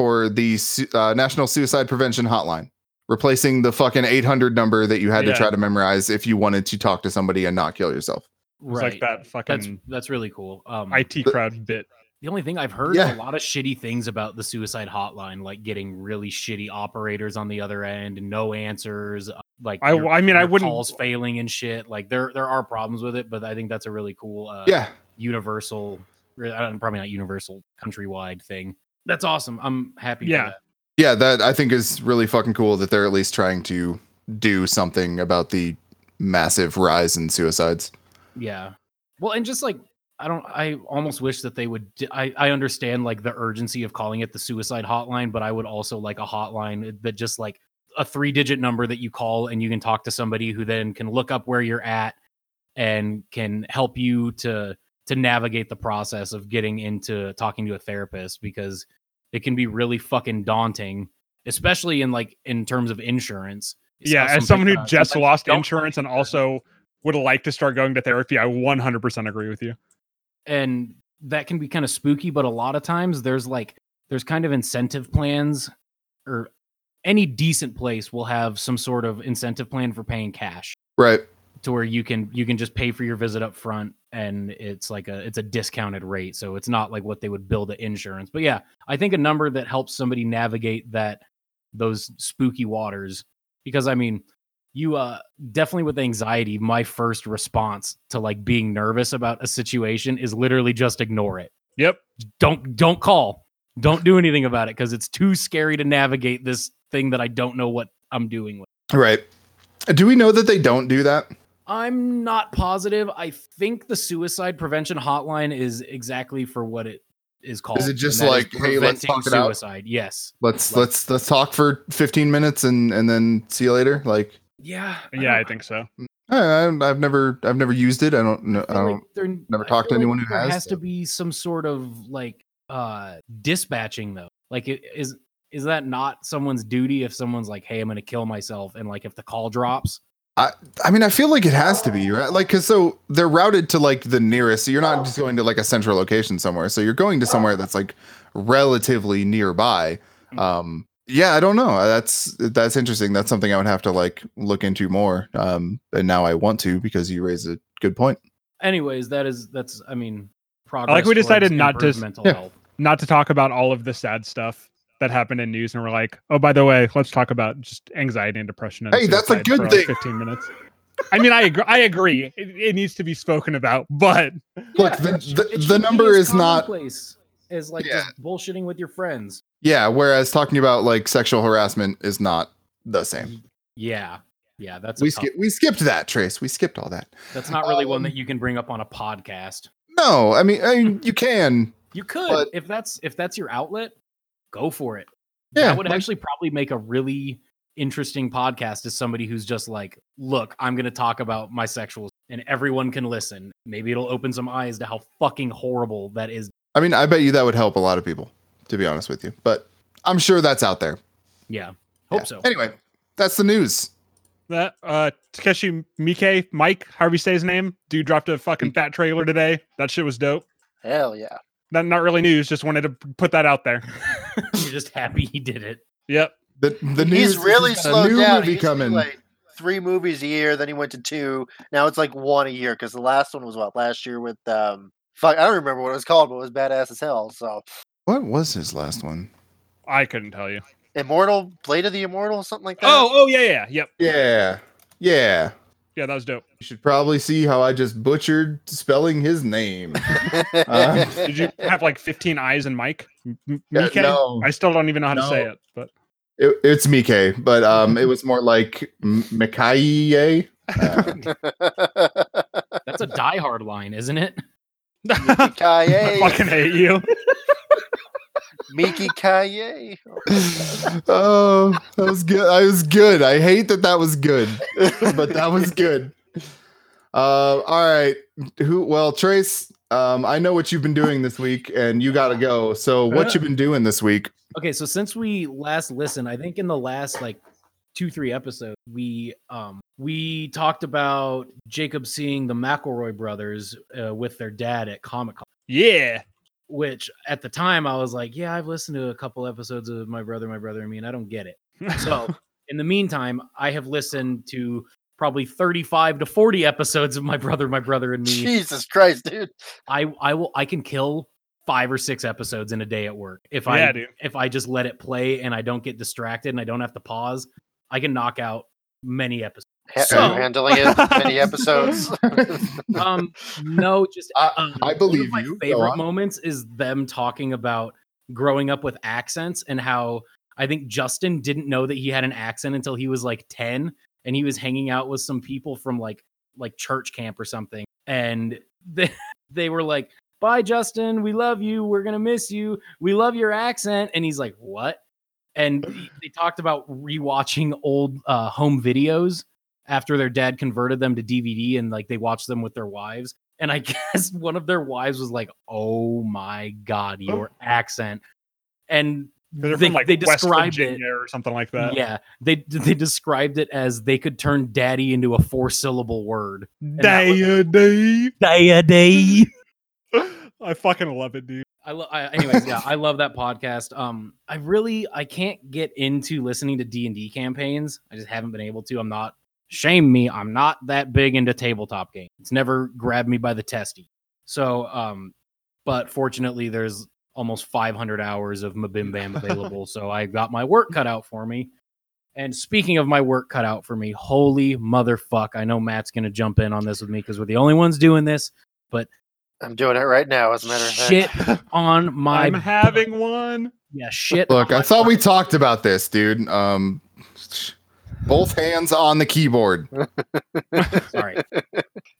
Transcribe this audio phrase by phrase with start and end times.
[0.00, 0.58] for the
[0.94, 2.70] uh, national suicide prevention hotline
[3.10, 6.64] replacing the fucking 800 number that you had to try to memorize if you wanted
[6.64, 8.26] to talk to somebody and not kill yourself
[8.62, 8.92] right.
[8.92, 10.62] like that That's fucking that's really cool.
[10.64, 11.84] Um, IT the- crowd bit.
[12.22, 13.14] the only thing I've heard Yeah.
[13.14, 17.46] a lot of shitty things about the suicide hotline, like getting really shitty operators on
[17.48, 19.28] the other end and no answers.
[19.28, 21.90] uh, Like I- I mean, I wouldn't- calls failing and shit.
[21.90, 24.48] Like there there are problems with it, but I think that's a really cool.
[24.48, 24.88] Uh, yeah
[25.18, 25.98] universal
[26.36, 28.74] re- probably not universal countrywide thing
[29.06, 30.44] that's awesome i'm happy for Yeah.
[30.46, 30.54] that.
[30.96, 33.98] yeah that i think is really fucking cool that they're at least trying to
[34.38, 35.74] do something about the
[36.18, 37.90] massive rise in suicides
[38.36, 38.72] yeah
[39.20, 39.76] well and just like
[40.18, 43.92] i don't i almost wish that they would I I understand like the urgency of
[43.92, 47.58] calling it the suicide hotline but i would also like a hotline that just like
[47.98, 50.94] a three digit number that you call and you can talk to somebody who then
[50.94, 52.14] can look up where you're at
[52.76, 54.76] and can help you to
[55.10, 58.86] to navigate the process of getting into talking to a therapist because
[59.32, 61.08] it can be really fucking daunting
[61.46, 63.76] especially in like in terms of insurance.
[64.00, 66.60] Yeah, as someone who uh, just sometimes lost insurance and also
[67.02, 69.74] would like to start going to therapy, I 100% agree with you.
[70.46, 73.76] and that can be kind of spooky but a lot of times there's like
[74.08, 75.68] there's kind of incentive plans
[76.26, 76.48] or
[77.04, 80.74] any decent place will have some sort of incentive plan for paying cash.
[80.96, 81.20] Right.
[81.62, 84.90] To where you can you can just pay for your visit up front and it's
[84.90, 87.82] like a it's a discounted rate so it's not like what they would bill the
[87.82, 88.30] insurance.
[88.30, 91.22] But yeah i think a number that helps somebody navigate that
[91.72, 93.24] those spooky waters
[93.64, 94.22] because i mean
[94.72, 95.18] you uh
[95.52, 100.72] definitely with anxiety my first response to like being nervous about a situation is literally
[100.72, 101.52] just ignore it.
[101.76, 101.98] Yep.
[102.38, 103.46] don't don't call.
[103.78, 107.28] Don't do anything about it because it's too scary to navigate this thing that i
[107.28, 108.68] don't know what i'm doing with.
[108.92, 109.24] Right.
[109.94, 111.30] Do we know that they don't do that
[111.70, 113.08] I'm not positive.
[113.16, 117.02] I think the suicide prevention hotline is exactly for what it
[117.42, 117.78] is called.
[117.78, 119.46] Is it just and that is like, hey, let's preventing talk it out?
[119.46, 119.84] suicide?
[119.86, 120.32] Yes.
[120.42, 124.38] let's Like- let's let's talk for 15 minutes and and then see you later like
[124.58, 124.98] Yeah.
[125.12, 125.86] Yeah, I don't- think so.
[126.28, 128.14] I, I've never I've never used it.
[128.14, 128.64] I don't know.
[128.68, 128.92] I feel don't.
[128.92, 130.70] like there- never talked to feel anyone who there has, has so.
[130.70, 134.28] to be some sort of like uh dispatching though.
[134.50, 135.16] Like it is
[135.52, 138.88] is that not someone's duty if someone's like, "Hey, I'm going to kill myself," and
[138.88, 140.00] like if the call drops?
[140.36, 140.52] I
[140.84, 142.32] I mean, I feel like it has to be right.
[142.32, 144.64] Like, cause so they're routed to like the nearest.
[144.64, 146.68] So you're not just going to like a central location somewhere.
[146.68, 147.94] So you're going to somewhere that's like
[148.34, 149.98] relatively nearby.
[150.38, 151.84] Um, yeah, I don't know.
[151.86, 153.12] That's that's interesting.
[153.12, 155.28] That's something I would have to like look into more.
[155.34, 158.18] Um, and now I want to because you raise a good point.
[158.62, 160.30] Anyways, that is that's I mean,
[160.66, 160.94] progress.
[160.94, 162.34] like we decided not to mental Yeah.
[162.34, 162.52] health.
[162.78, 164.69] Not to talk about all of the sad stuff
[165.00, 167.90] that happened in news, and we're like, oh, by the way, let's talk about just
[167.96, 168.86] anxiety and depression.
[168.86, 169.86] And Hey, that's a good for, like, thing.
[169.86, 170.48] 15 minutes.
[171.12, 171.64] I mean, I agree.
[171.66, 172.24] I agree.
[172.36, 174.34] It, it needs to be spoken about, but
[174.76, 177.16] Look, the- it the- the number is not- commonplace
[177.50, 178.02] as like Yeah.
[178.04, 179.42] just bullshitting with your friends.
[179.62, 179.88] Yeah.
[179.88, 182.52] Whereas talking about like sexual harassment is not
[182.84, 183.42] the same.
[183.76, 184.18] Yeah,
[184.58, 186.40] yeah, that's We tough- skip we skipped that, Trace.
[186.42, 187.08] We skipped all that.
[187.32, 189.68] That's not really one Um, that you can bring up on a podcast.
[189.98, 191.72] No, I mean, I mean you can.
[191.94, 193.92] You could but- if that's if that's your outlet,
[194.50, 195.06] go for it.
[195.52, 197.40] Yeah, that would like- actually probably make a really
[197.76, 202.10] interesting podcast as somebody who's just like, look, I'm going to talk about my sexual
[202.28, 203.50] and everyone can listen.
[203.64, 206.50] Maybe it'll open some eyes to how fucking horrible that is.
[206.74, 208.30] I mean, I bet you that would help a lot of people,
[208.68, 209.32] to be honest with you.
[209.44, 209.68] But
[210.04, 210.98] I'm sure that's out there.
[211.48, 211.72] Yeah.
[212.10, 212.24] Hope Yeah.
[212.24, 212.40] so.
[212.44, 212.72] Anyway,
[213.16, 213.90] that's the news.
[214.48, 218.92] that uh Takeshi Mike, Mike, however you say his name, dude dropped a fucking fat
[218.92, 219.60] trailer today.
[219.78, 220.44] That shit was dope.
[220.82, 221.38] Hell yeah.
[221.72, 223.82] Not not really news, just wanted to put that out there.
[224.54, 225.78] You're just happy he did it.
[226.08, 226.32] Yep.
[226.60, 228.40] The the news He's is really he's slowed a new down.
[228.40, 228.90] movie He used to coming.
[228.92, 229.18] like
[229.56, 231.46] three movies a year, then he went to two.
[231.72, 234.36] Now it's like one a year because the last one was what last year with
[234.46, 237.30] um fuck I don't remember what it was called, but it was badass as hell.
[237.30, 237.62] So
[238.04, 239.30] what was his last one?
[239.86, 240.60] I couldn't tell you.
[240.94, 242.88] Immortal, Blade of the Immortal, something like that.
[242.88, 243.90] Oh, oh yeah, yeah, yep.
[243.98, 244.58] Yeah,
[244.98, 245.50] yeah.
[245.96, 246.44] Yeah, that was dope.
[246.58, 249.94] You should probably see how I just butchered spelling his name.
[250.54, 253.06] Uh, Did you have like 15 eyes and Mike?
[253.26, 253.94] M- M- Yeah, Mike?
[253.96, 254.40] no.
[254.44, 255.90] I still don't even know how to say it, but
[256.38, 260.48] it, it's Mike, but um, it was more like M- Mikaye.
[260.68, 261.34] Uh,
[262.86, 264.34] That's a Die Hard line, isn't it?
[265.10, 267.02] I fucking hate you.
[268.72, 269.98] Miki Kaye.
[271.08, 272.48] oh, that was good.
[272.48, 273.22] I was good.
[273.22, 276.12] I hate that that was good, but that was good.
[277.12, 278.16] Uh, all right.
[278.58, 278.84] Who?
[278.84, 279.72] Well, Trace.
[279.90, 282.74] Um, I know what you've been doing this week, and you got to go.
[282.74, 284.30] So, what you been doing this week?
[284.56, 287.40] Okay, so since we last listened, I think in the last like
[287.94, 294.38] two, three episodes, we um we talked about Jacob seeing the McElroy brothers uh, with
[294.38, 295.44] their dad at Comic Con.
[295.66, 296.22] Yeah.
[296.70, 300.08] Which at the time I was like, yeah, I've listened to a couple episodes of
[300.08, 301.56] My Brother, My Brother and Me, and I don't get it.
[302.00, 302.32] So
[302.68, 304.84] in the meantime, I have listened to
[305.18, 308.30] probably 35 to 40 episodes of My Brother, My Brother and Me.
[308.30, 309.50] Jesus Christ, dude.
[309.88, 311.28] I I will I can kill
[311.66, 314.08] five or six episodes in a day at work if yeah, I dude.
[314.20, 316.94] if I just let it play and I don't get distracted and I don't have
[316.94, 317.46] to pause.
[317.90, 318.64] I can knock out
[319.02, 319.66] many episodes.
[319.94, 322.10] Ha- So- are you handling it many episodes.
[322.98, 323.32] Um,
[323.62, 325.56] no, just I- um, I one of believe my you.
[325.60, 327.94] Favorite moments is them talking about
[328.32, 330.22] growing up with accents and how
[330.56, 333.92] I think Justin didn't know that he had an accent until he was like ten,
[334.24, 336.24] and he was hanging out with some people from like
[336.58, 338.58] like church camp or something, and
[338.92, 339.10] they
[339.50, 340.10] they were like,
[340.40, 341.22] "Bye, Justin.
[341.22, 341.84] We love you.
[341.84, 342.78] We're gonna miss you.
[343.00, 344.98] We love your accent." And he's like, "What?"
[345.56, 345.82] And
[346.22, 349.44] they talked about rewatching old uh, home videos
[349.90, 353.34] after their dad converted them to DVD and like they watched them with their wives.
[353.58, 353.78] And I
[354.14, 358.22] guess one of their wives was like, "Oh my god, your accent!"
[358.88, 361.02] And They're they, from like they West described it.
[361.02, 361.94] Or something like that.
[361.94, 366.68] Yeah, they they described it as they could turn "daddy" into a four syllable word.
[366.80, 368.30] that was- Day day.
[368.40, 369.46] Day day.
[370.62, 371.64] I fucking love it, dude.
[371.84, 372.08] I love.
[372.12, 373.96] Anyways, yeah, I love that podcast.
[373.98, 378.00] Um, I really I can't get into listening to D and D campaigns.
[378.12, 378.98] I just haven't been able to.
[379.00, 379.34] I'm not.
[379.70, 380.28] Shame me.
[380.28, 382.30] I'm not that big into tabletop games.
[382.40, 384.10] It's never grabbed me by the testy.
[384.44, 385.32] So, um,
[385.84, 389.86] but fortunately, there's almost 500 hours of MBMBaM available.
[389.86, 391.70] so I got my work cut out for me.
[392.34, 395.48] And speaking of my work cut out for me, holy motherfuck!
[395.54, 397.98] I know Matt's gonna jump in on this with me because we're the only ones
[397.98, 398.52] doing this.
[398.90, 399.08] But
[399.60, 401.08] I'm doing it right now, as a matter of fact.
[401.46, 403.72] Shit on my I'm having one.
[403.92, 404.48] yeah shit.
[404.48, 406.48] Look, on I my thought we talked about this, dude.
[406.48, 407.00] Um,
[408.26, 409.88] both hands on the keyboard.
[411.10, 411.36] Sorry.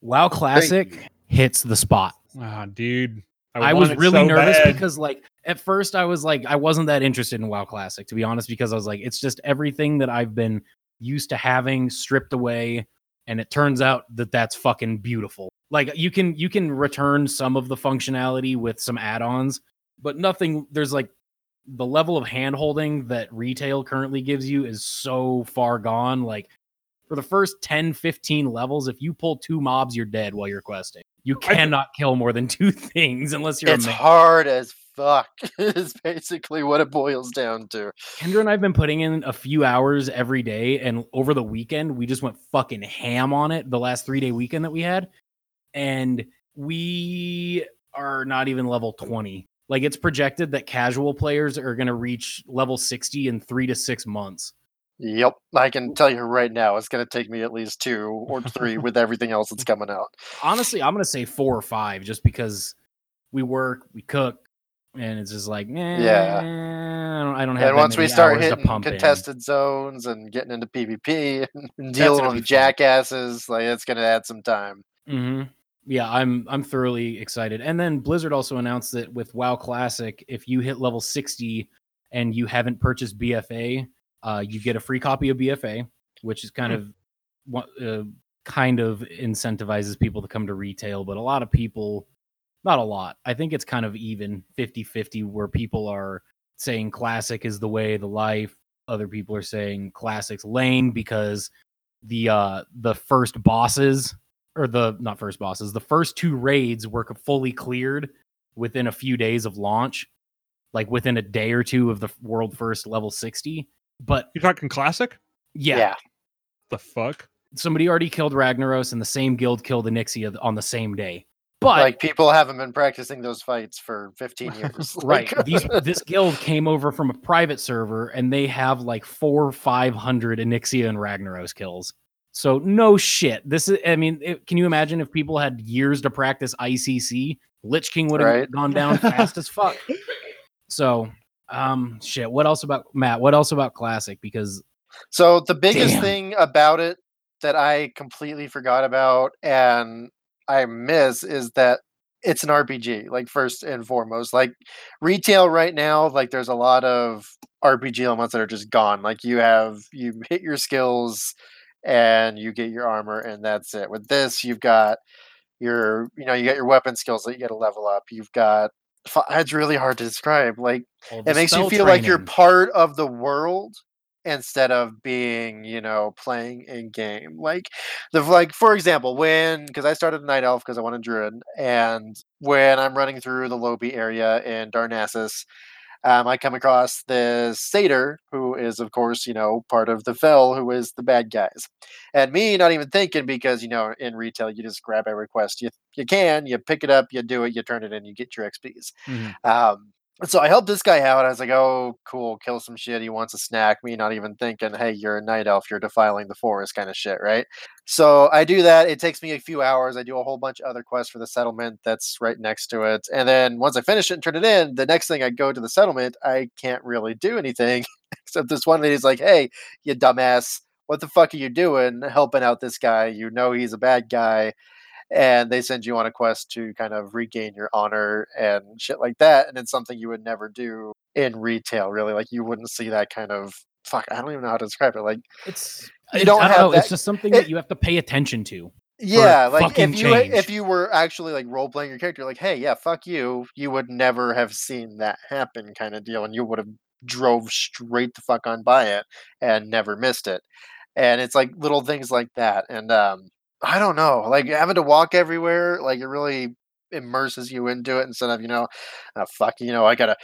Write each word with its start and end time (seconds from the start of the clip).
WoW 0.01 0.29
Classic 0.29 1.11
hits 1.27 1.63
the 1.63 1.77
spot. 1.77 2.15
Ah, 2.41 2.67
dude. 2.67 3.23
I, 3.55 3.73
want 3.75 3.89
was 3.89 3.99
really 3.99 4.13
so 4.13 4.25
nervous 4.27 4.59
bad. 4.59 4.73
because, 4.73 4.97
like, 4.97 5.25
at 5.45 5.59
first 5.59 5.97
I 5.97 6.05
was 6.05 6.25
like, 6.25 6.47
I 6.47 6.57
wasn't 6.57 6.87
that 6.87 7.03
interested 7.03 7.41
in 7.41 7.49
WoW 7.49 7.65
Classic, 7.65 8.07
to 8.07 8.15
be 8.15 8.23
honest, 8.23 8.49
because 8.49 8.73
I 8.73 8.77
was 8.77 8.87
like, 8.87 9.01
it's 9.03 9.21
just 9.21 9.41
everything 9.43 9.99
that 9.99 10.09
I've 10.09 10.35
been 10.35 10.63
used 11.01 11.31
to 11.31 11.37
having 11.37 11.91
stripped 11.91 12.33
away. 12.33 12.87
And 13.27 13.41
it 13.41 13.51
turns 13.51 13.81
out 13.81 14.05
that 14.17 14.31
that's 14.31 14.55
fucking 14.55 14.99
beautiful. 14.99 15.51
Like, 15.71 15.97
you 15.97 16.11
can 16.11 16.35
you 16.37 16.49
can 16.49 16.71
return 16.71 17.29
some 17.29 17.57
of 17.57 17.69
the 17.69 17.77
functionality 17.77 18.57
with 18.57 18.81
some 18.81 18.99
add-ons, 18.99 19.61
but 20.01 20.17
nothing. 20.17 20.67
There's 20.71 20.93
like 20.93 21.11
the 21.67 21.87
level 21.87 22.17
of 22.17 22.27
handholding 22.27 23.09
that 23.09 23.33
retail 23.33 23.85
currently 23.85 24.23
gives 24.23 24.49
you 24.49 24.65
is 24.65 24.85
so 24.85 25.45
far 25.45 25.79
gone. 25.79 26.23
Like 26.23 26.49
for 27.09 27.17
the 27.17 27.23
first 27.23 27.57
10, 27.63 27.93
15 27.93 28.47
levels, 28.47 28.89
if 28.89 29.01
you 29.01 29.15
pull 29.15 29.37
two 29.37 29.61
mobs, 29.61 29.97
you're 29.97 30.07
dead 30.07 30.35
while 30.35 30.49
you're 30.49 30.63
questing. 30.63 31.03
You 31.23 31.37
cannot 31.37 31.89
kill 31.97 32.17
more 32.17 32.33
than 32.33 32.49
two 32.49 32.71
things 32.71 33.33
unless 33.33 33.63
you're 33.63 33.75
It's 33.75 33.87
hard 33.87 34.47
as 34.47 34.75
fuck. 35.01 35.29
is 35.59 35.95
basically 36.05 36.63
what 36.63 36.81
it 36.81 36.91
boils 36.91 37.31
down 37.31 37.69
to. 37.69 37.93
Kendra 38.19 38.41
and 38.41 38.51
I've 38.51 38.61
been 38.61 38.73
putting 38.73 39.01
in 39.01 39.25
a 39.25 39.33
few 39.33 39.65
hours 39.65 40.09
every 40.09 40.43
day, 40.43 40.79
and 40.81 41.05
over 41.13 41.35
the 41.35 41.43
weekend 41.43 41.97
we 41.97 42.07
just 42.07 42.23
went 42.23 42.37
fucking 42.53 42.83
ham 42.83 43.33
on 43.33 43.51
it. 43.51 43.71
The 43.71 43.79
last 43.79 44.07
three 44.07 44.21
day 44.21 44.33
weekend 44.33 44.65
that 44.65 44.71
we 44.71 44.83
had, 44.83 45.09
and 45.75 46.25
we 46.55 47.67
are 47.95 48.25
not 48.25 48.49
even 48.49 48.67
level 48.67 48.93
twenty. 48.93 49.49
Like 49.71 49.85
it's 49.85 49.97
projected 49.97 50.51
that 50.53 50.67
casual 50.67 51.15
players 51.15 51.57
are 51.57 51.75
going 51.77 51.87
to 51.87 51.95
reach 51.95 52.43
level 52.47 52.77
sixty 52.77 53.29
in 53.29 53.41
three 53.41 53.67
to 53.69 53.75
six 53.75 54.05
months. 54.05 54.53
Yep, 54.99 55.35
I 55.55 55.71
can 55.71 55.95
tell 55.95 56.11
you 56.11 56.21
right 56.21 56.53
now, 56.53 56.77
it's 56.77 56.89
going 56.89 57.03
to 57.03 57.09
take 57.09 57.31
me 57.31 57.41
at 57.41 57.55
least 57.55 57.81
two 57.81 58.05
or 58.29 58.43
three 58.43 58.77
with 58.77 58.97
everything 58.99 59.31
else 59.31 59.49
that's 59.49 59.65
coming 59.65 59.89
out. 59.89 60.09
honestly, 60.43 60.83
I'm 60.83 60.93
gonna 60.93 61.05
say 61.07 61.25
four 61.25 61.57
or 61.57 61.63
five, 61.63 62.03
just 62.03 62.23
because 62.23 62.75
we 63.33 63.43
work, 63.43 63.87
we 63.95 64.03
cook, 64.03 64.41
and 64.95 65.21
it's 65.21 65.31
just 65.31 65.47
like, 65.49 65.69
eh, 65.71 66.03
Yeah. 66.03 66.41
I 66.41 67.23
don't, 67.23 67.37
I 67.37 67.47
don't 67.47 67.57
have. 67.57 67.69
And 67.69 67.77
once 67.77 67.97
we 67.97 68.09
start 68.09 68.41
hitting 68.41 68.65
pump 68.65 68.87
in. 68.87 68.93
contested 68.93 69.41
zones 69.43 70.07
and 70.07 70.33
getting 70.33 70.51
into 70.51 70.67
PvP 70.67 71.47
and 71.79 71.95
dealing 71.95 72.21
be 72.23 72.27
fun. 72.27 72.35
with 72.37 72.45
jackasses, 72.45 73.49
like 73.49 73.63
it's 73.63 73.85
going 73.85 73.99
to 73.99 74.03
add 74.05 74.27
some 74.27 74.43
time. 74.43 74.83
hmm 75.07 75.43
Yeah, 75.87 76.11
I'm 76.11 76.47
I'm 76.49 76.63
thoroughly 76.63 77.19
excited. 77.19 77.61
And 77.61 77.79
then 77.79 77.99
Blizzard 77.99 78.33
also 78.33 78.59
announced 78.59 78.93
that 78.93 79.13
with 79.13 79.35
WoW 79.35 79.57
Classic, 79.57 80.25
if 80.29 80.47
you 80.47 80.61
hit 80.61 80.79
level 80.79 81.01
60 81.01 81.69
and 82.13 82.35
you 82.35 82.47
haven't 82.47 82.81
purchased 82.81 83.19
BFA, 83.19 83.87
uh, 84.23 84.45
you 84.47 84.61
get 84.61 84.77
a 84.77 84.81
free 84.81 85.01
copy 85.01 85.31
of 85.31 85.39
BFA, 85.39 85.89
which 86.23 86.45
is 86.45 86.51
kind 86.51 86.73
of 86.73 86.93
what 87.47 87.69
uh, 87.83 88.03
kind 88.45 88.81
of 88.81 89.01
incentivizes 89.01 89.99
people 89.99 90.21
to 90.21 90.29
come 90.29 90.47
to 90.47 90.55
retail. 90.55 91.05
But 91.05 91.17
a 91.17 91.21
lot 91.21 91.43
of 91.43 91.51
people, 91.51 92.07
not 92.65 92.79
a 92.79 92.83
lot, 92.83 93.17
I 93.25 93.35
think 93.35 93.53
it's 93.53 93.65
kind 93.65 93.87
of 93.87 93.97
even 93.97 94.45
50 94.57 94.85
50 94.85 95.23
where 95.25 95.49
people 95.49 95.89
are 95.89 96.23
saying 96.57 96.91
Classic 96.91 97.45
is 97.45 97.59
the 97.59 97.69
way, 97.69 97.97
the 97.97 98.07
life. 98.07 98.57
Other 98.87 99.09
people 99.09 99.35
are 99.35 99.43
saying 99.43 99.93
Classic's 99.93 100.45
lame 100.45 100.91
because 100.91 101.51
the 102.03 102.29
uh 102.29 102.65
the 102.81 102.95
first 102.95 103.43
bosses 103.43 104.15
or 104.61 104.67
the 104.67 104.97
not 105.01 105.19
first 105.19 105.39
bosses, 105.39 105.73
the 105.73 105.81
first 105.81 106.17
two 106.17 106.37
raids 106.37 106.87
were 106.87 107.05
fully 107.25 107.53
cleared 107.53 108.11
within 108.55 108.87
a 108.87 108.93
few 108.93 109.17
days 109.17 109.47
of 109.47 109.57
launch, 109.57 110.07
like 110.75 110.91
within 110.91 111.17
a 111.17 111.23
day 111.23 111.53
or 111.53 111.65
two 111.65 111.91
of 111.91 111.99
the 112.01 112.09
world 112.21 112.57
first 112.57 112.87
level 112.87 113.11
60. 113.11 113.67
But 114.01 114.31
you're 114.35 114.43
talking 114.43 114.69
classic? 114.69 115.19
yeah, 115.55 115.95
The 116.71 116.79
fuck? 116.79 117.27
somebody 117.57 117.89
already 117.89 118.09
killed 118.09 118.33
Ragnaros 118.33 118.93
and 118.93 119.01
the 119.01 119.07
same 119.07 119.35
guild 119.35 119.65
killed 119.65 119.87
Onyxia 119.87 120.37
on 120.41 120.55
the 120.55 120.63
same 120.63 120.95
day. 120.95 121.27
But 121.61 121.81
like 121.81 121.99
people 121.99 122.31
haven't 122.31 122.57
been 122.57 122.73
practicing 122.73 123.21
those 123.21 123.43
fights 123.43 123.79
for 123.79 124.13
15 124.17 124.53
years. 124.59 124.97
right, 125.03 125.33
these 125.45 125.65
this 125.83 126.03
guild 126.03 126.37
came 126.37 126.67
over 126.69 126.93
from 126.93 127.11
a 127.11 127.15
private 127.15 127.61
server 127.61 128.09
and 128.09 128.33
they 128.33 128.47
have 128.47 128.81
like 128.81 129.05
four, 129.05 129.53
five 129.53 129.95
hundred 129.95 130.39
Onyxia 130.39 130.89
and 130.89 130.97
Ragnaros 130.99 131.55
kills. 131.55 131.93
So 132.33 132.59
no 132.59 132.97
shit. 132.97 133.49
This 133.49 133.69
is. 133.69 133.79
I 133.87 133.97
mean, 133.97 134.19
it, 134.23 134.47
can 134.47 134.57
you 134.57 134.67
imagine 134.67 135.01
if 135.01 135.11
people 135.11 135.39
had 135.39 135.61
years 135.61 136.01
to 136.03 136.11
practice 136.11 136.55
ICC? 136.61 137.39
Lich 137.63 137.91
King 137.93 138.09
would 138.09 138.21
have 138.21 138.29
Right. 138.31 138.51
gone 138.51 138.71
down 138.71 138.99
fast 138.99 139.37
as 139.37 139.49
fuck. 139.49 139.77
So, 140.69 141.11
um, 141.49 141.99
shit. 142.03 142.31
What 142.31 142.47
else 142.47 142.63
about 142.63 142.87
Matt? 142.95 143.21
What 143.21 143.35
else 143.35 143.53
about 143.53 143.75
Classic? 143.75 144.19
Because 144.23 144.63
So 145.11 145.41
the 145.41 145.55
biggest 145.55 145.95
Damn. 145.95 146.03
thing 146.03 146.35
about 146.39 146.81
it 146.81 146.99
that 147.43 147.57
I 147.57 147.93
completely 147.97 148.47
forgot 148.49 148.85
about 148.85 149.33
and 149.43 150.11
I 150.49 150.67
miss 150.67 151.23
is 151.23 151.51
that 151.53 151.81
it's 152.23 152.43
an 152.45 152.51
RPG, 152.51 153.09
like 153.09 153.29
first 153.29 153.63
and 153.63 153.87
foremost. 153.87 154.33
Like 154.33 154.53
retail 155.01 155.49
right 155.49 155.75
now, 155.75 156.09
like 156.09 156.31
there's 156.31 156.49
a 156.49 156.55
lot 156.55 156.85
of 156.85 157.27
RPG 157.65 158.01
elements 158.01 158.33
that 158.33 158.41
are 158.43 158.47
just 158.47 158.71
gone. 158.71 159.01
Like 159.03 159.25
you 159.25 159.39
have 159.39 159.79
you 159.93 160.21
hit 160.29 160.43
your 160.43 160.57
skills 160.59 161.35
and 161.85 162.39
you 162.39 162.53
get 162.53 162.71
your 162.71 162.89
armor 162.89 163.19
and 163.21 163.45
that's 163.45 163.75
it. 163.75 163.91
With 163.91 164.09
this, 164.09 164.45
you've 164.45 164.61
got 164.61 164.99
your 165.61 166.09
you 166.17 166.25
know, 166.25 166.35
you 166.35 166.45
got 166.45 166.57
your 166.57 166.67
weapon 166.67 166.97
skills 166.97 167.23
that 167.25 167.35
you 167.35 167.41
got 167.41 167.49
to 167.49 167.57
level 167.57 167.87
up. 167.87 168.05
You've 168.11 168.33
got 168.33 168.71
it's 169.31 169.53
really 169.53 169.77
hard 169.77 169.99
to 169.99 170.05
describe. 170.05 170.59
Like 170.59 170.85
the 171.11 171.31
it 171.31 171.35
makes 171.35 171.53
you 171.53 171.69
feel 171.71 171.87
like 171.87 172.05
you're 172.05 172.19
part 172.19 172.71
of 172.71 172.97
the 172.97 173.07
world 173.07 173.75
instead 174.25 174.71
of 174.71 175.03
being 175.03 175.65
you 175.65 175.81
know 175.81 176.13
playing 176.23 176.63
in 176.69 176.91
game 176.91 177.39
like 177.41 177.71
the 178.13 178.21
like 178.21 178.53
for 178.53 178.75
example 178.75 179.17
when 179.17 179.65
because 179.65 179.87
i 179.87 179.95
started 179.95 180.21
a 180.21 180.27
night 180.27 180.45
elf 180.45 180.63
because 180.63 180.77
i 180.77 180.81
wanted 180.83 181.01
druid 181.01 181.33
and 181.57 182.23
when 182.41 182.79
i'm 182.79 182.95
running 182.95 183.19
through 183.19 183.49
the 183.49 183.57
lobby 183.57 183.95
area 183.95 184.43
in 184.43 184.71
darnassus 184.71 185.47
um, 186.05 186.27
i 186.27 186.37
come 186.37 186.55
across 186.55 187.03
this 187.09 187.61
satyr 187.61 188.19
who 188.33 188.55
is 188.55 188.81
of 188.81 188.91
course 188.91 189.27
you 189.27 189.35
know 189.35 189.65
part 189.69 189.89
of 189.89 190.05
the 190.05 190.15
fell 190.15 190.55
who 190.55 190.71
is 190.71 190.93
the 190.93 191.03
bad 191.03 191.31
guys 191.31 191.69
and 192.15 192.33
me 192.33 192.57
not 192.57 192.73
even 192.73 192.89
thinking 192.89 193.27
because 193.27 193.63
you 193.63 193.69
know 193.69 193.95
in 193.99 194.15
retail 194.17 194.51
you 194.51 194.63
just 194.63 194.83
grab 194.83 195.07
every 195.07 195.29
quest 195.29 195.61
you, 195.63 195.69
you 195.97 196.05
can 196.07 196.47
you 196.47 196.59
pick 196.59 196.83
it 196.85 196.91
up 196.91 197.07
you 197.13 197.23
do 197.23 197.45
it 197.45 197.55
you 197.55 197.63
turn 197.63 197.85
it 197.85 197.93
in 197.93 198.05
you 198.05 198.15
get 198.15 198.37
your 198.37 198.51
xps 198.51 198.93
Mhm. 199.09 199.35
um, 199.45 199.93
so 200.25 200.41
I 200.41 200.49
helped 200.49 200.67
this 200.67 200.83
guy 200.83 201.01
out. 201.01 201.25
I 201.25 201.29
was 201.29 201.41
like, 201.41 201.51
"Oh, 201.51 201.99
cool, 202.05 202.37
kill 202.39 202.61
some 202.61 202.77
shit. 202.77 203.03
He 203.03 203.09
wants 203.09 203.35
a 203.35 203.39
snack." 203.39 203.79
Me 203.83 203.97
not 203.97 204.13
even 204.13 204.35
thinking, 204.37 204.75
"Hey, 204.75 204.93
you're 204.93 205.19
a 205.19 205.23
night 205.23 205.47
elf. 205.47 205.71
You're 205.71 205.81
defiling 205.81 206.29
the 206.29 206.35
forest," 206.35 206.75
kind 206.75 206.91
of 206.91 206.97
shit, 206.97 207.19
right? 207.23 207.47
So 207.87 208.29
I 208.33 208.45
do 208.45 208.63
that. 208.63 208.89
It 208.89 209.01
takes 209.01 209.23
me 209.23 209.33
a 209.33 209.41
few 209.41 209.63
hours. 209.63 209.97
I 209.97 210.03
do 210.03 210.19
a 210.19 210.23
whole 210.25 210.39
bunch 210.39 210.61
of 210.61 210.67
other 210.67 210.83
quests 210.83 211.11
for 211.11 211.19
the 211.19 211.27
settlement 211.27 211.81
that's 211.85 212.17
right 212.21 212.39
next 212.39 212.69
to 212.69 212.83
it, 212.83 213.07
and 213.13 213.29
then 213.29 213.59
once 213.59 213.77
I 213.77 213.81
finish 213.83 214.11
it 214.11 214.15
and 214.15 214.23
turn 214.23 214.37
it 214.37 214.45
in, 214.45 214.75
the 214.75 214.87
next 214.87 215.09
thing 215.09 215.23
I 215.23 215.31
go 215.31 215.53
to 215.53 215.61
the 215.61 215.69
settlement, 215.69 216.17
I 216.25 216.51
can't 216.61 216.85
really 216.85 217.15
do 217.15 217.39
anything 217.39 217.85
except 218.27 218.49
this 218.49 218.67
one 218.67 218.81
lady's 218.83 219.05
like, 219.05 219.19
"Hey, 219.21 219.51
you 219.85 219.95
dumbass." 219.95 220.61
What 220.87 220.99
the 221.01 221.09
fuck 221.09 221.33
are 221.35 221.37
you 221.37 221.49
doing 221.51 222.03
helping 222.03 222.43
out 222.43 222.59
this 222.61 222.77
guy? 222.79 223.07
You 223.07 223.31
know 223.31 223.53
he's 223.53 223.73
a 223.73 223.79
bad 223.79 224.09
guy 224.11 224.55
and 225.11 225.51
they 225.51 225.61
send 225.63 225.85
you 225.85 225.97
on 225.97 226.07
a 226.07 226.11
quest 226.13 226.51
to 226.53 226.73
kind 226.75 226.95
of 226.95 227.15
regain 227.15 227.53
your 227.57 227.69
honor 227.73 228.27
and 228.39 228.63
shit 228.81 229.01
like 229.01 229.19
that 229.19 229.49
and 229.49 229.59
it's 229.59 229.71
something 229.71 229.99
you 229.99 230.09
would 230.09 230.23
never 230.25 230.49
do 230.49 230.93
in 231.15 231.37
retail 231.37 231.91
really 231.91 232.13
like 232.13 232.29
you 232.31 232.45
wouldn't 232.45 232.71
see 232.71 232.89
that 232.91 233.11
kind 233.11 233.31
of 233.33 233.53
fuck 233.85 234.05
i 234.11 234.21
don't 234.21 234.31
even 234.31 234.43
know 234.43 234.49
how 234.51 234.57
to 234.57 234.65
describe 234.67 234.95
it 234.95 235.03
like 235.03 235.19
It's 235.47 235.91
You 236.15 236.25
don't 236.25 236.43
have 236.43 236.57
know, 236.59 236.73
It's 236.73 236.89
just 236.89 237.05
something 237.05 237.33
it- 237.35 237.37
that 237.43 237.49
you 237.49 237.57
have 237.57 237.69
to 237.69 237.77
pay 237.77 237.97
attention 237.99 238.45
to. 238.45 238.71
yeah 238.99 239.47
like 239.47 239.79
if 239.79 239.95
you 239.97 240.11
change. 240.11 240.35
if 240.35 240.51
you 240.51 240.63
were 240.63 240.93
actually 240.95 241.33
like 241.33 241.47
role 241.49 241.69
playing 241.71 241.91
your 241.91 241.99
character 241.99 242.25
like 242.25 242.37
hey 242.39 242.55
yeah 242.57 242.75
fuck 242.75 243.07
you 243.07 243.47
you 243.57 243.71
would 243.71 243.89
never 243.89 244.35
have 244.35 244.53
seen 244.53 244.99
that 244.99 245.19
happen 245.29 245.73
kind 245.75 245.95
of 245.95 246.05
deal 246.05 246.25
and 246.25 246.35
you 246.35 246.45
would 246.45 246.59
have 246.59 246.69
drove 247.07 247.49
straight 247.51 248.13
the 248.15 248.21
fuck 248.21 248.47
on 248.47 248.63
by 248.63 248.85
it 248.87 249.05
and 249.41 249.69
never 249.71 249.97
missed 249.97 250.27
it 250.27 250.43
and 250.97 251.21
it's 251.21 251.35
like 251.35 251.51
little 251.57 251.81
things 251.81 252.11
like 252.11 252.29
that 252.37 252.67
and 252.69 252.93
um 252.93 253.27
i 253.63 253.79
don't 253.79 253.97
know 253.97 254.25
like 254.29 254.47
having 254.47 254.75
to 254.75 254.83
walk 254.83 255.15
everywhere 255.15 255.81
like 255.81 256.01
it 256.01 256.07
really 256.07 256.55
immerses 256.93 257.51
you 257.53 257.69
into 257.69 258.01
it 258.01 258.05
instead 258.05 258.31
of 258.31 258.41
you 258.41 258.49
know 258.49 258.67
uh, 259.17 259.27
fuck 259.39 259.55
you 259.61 259.73
know 259.73 259.87
i 259.87 259.95
gotta 259.95 260.17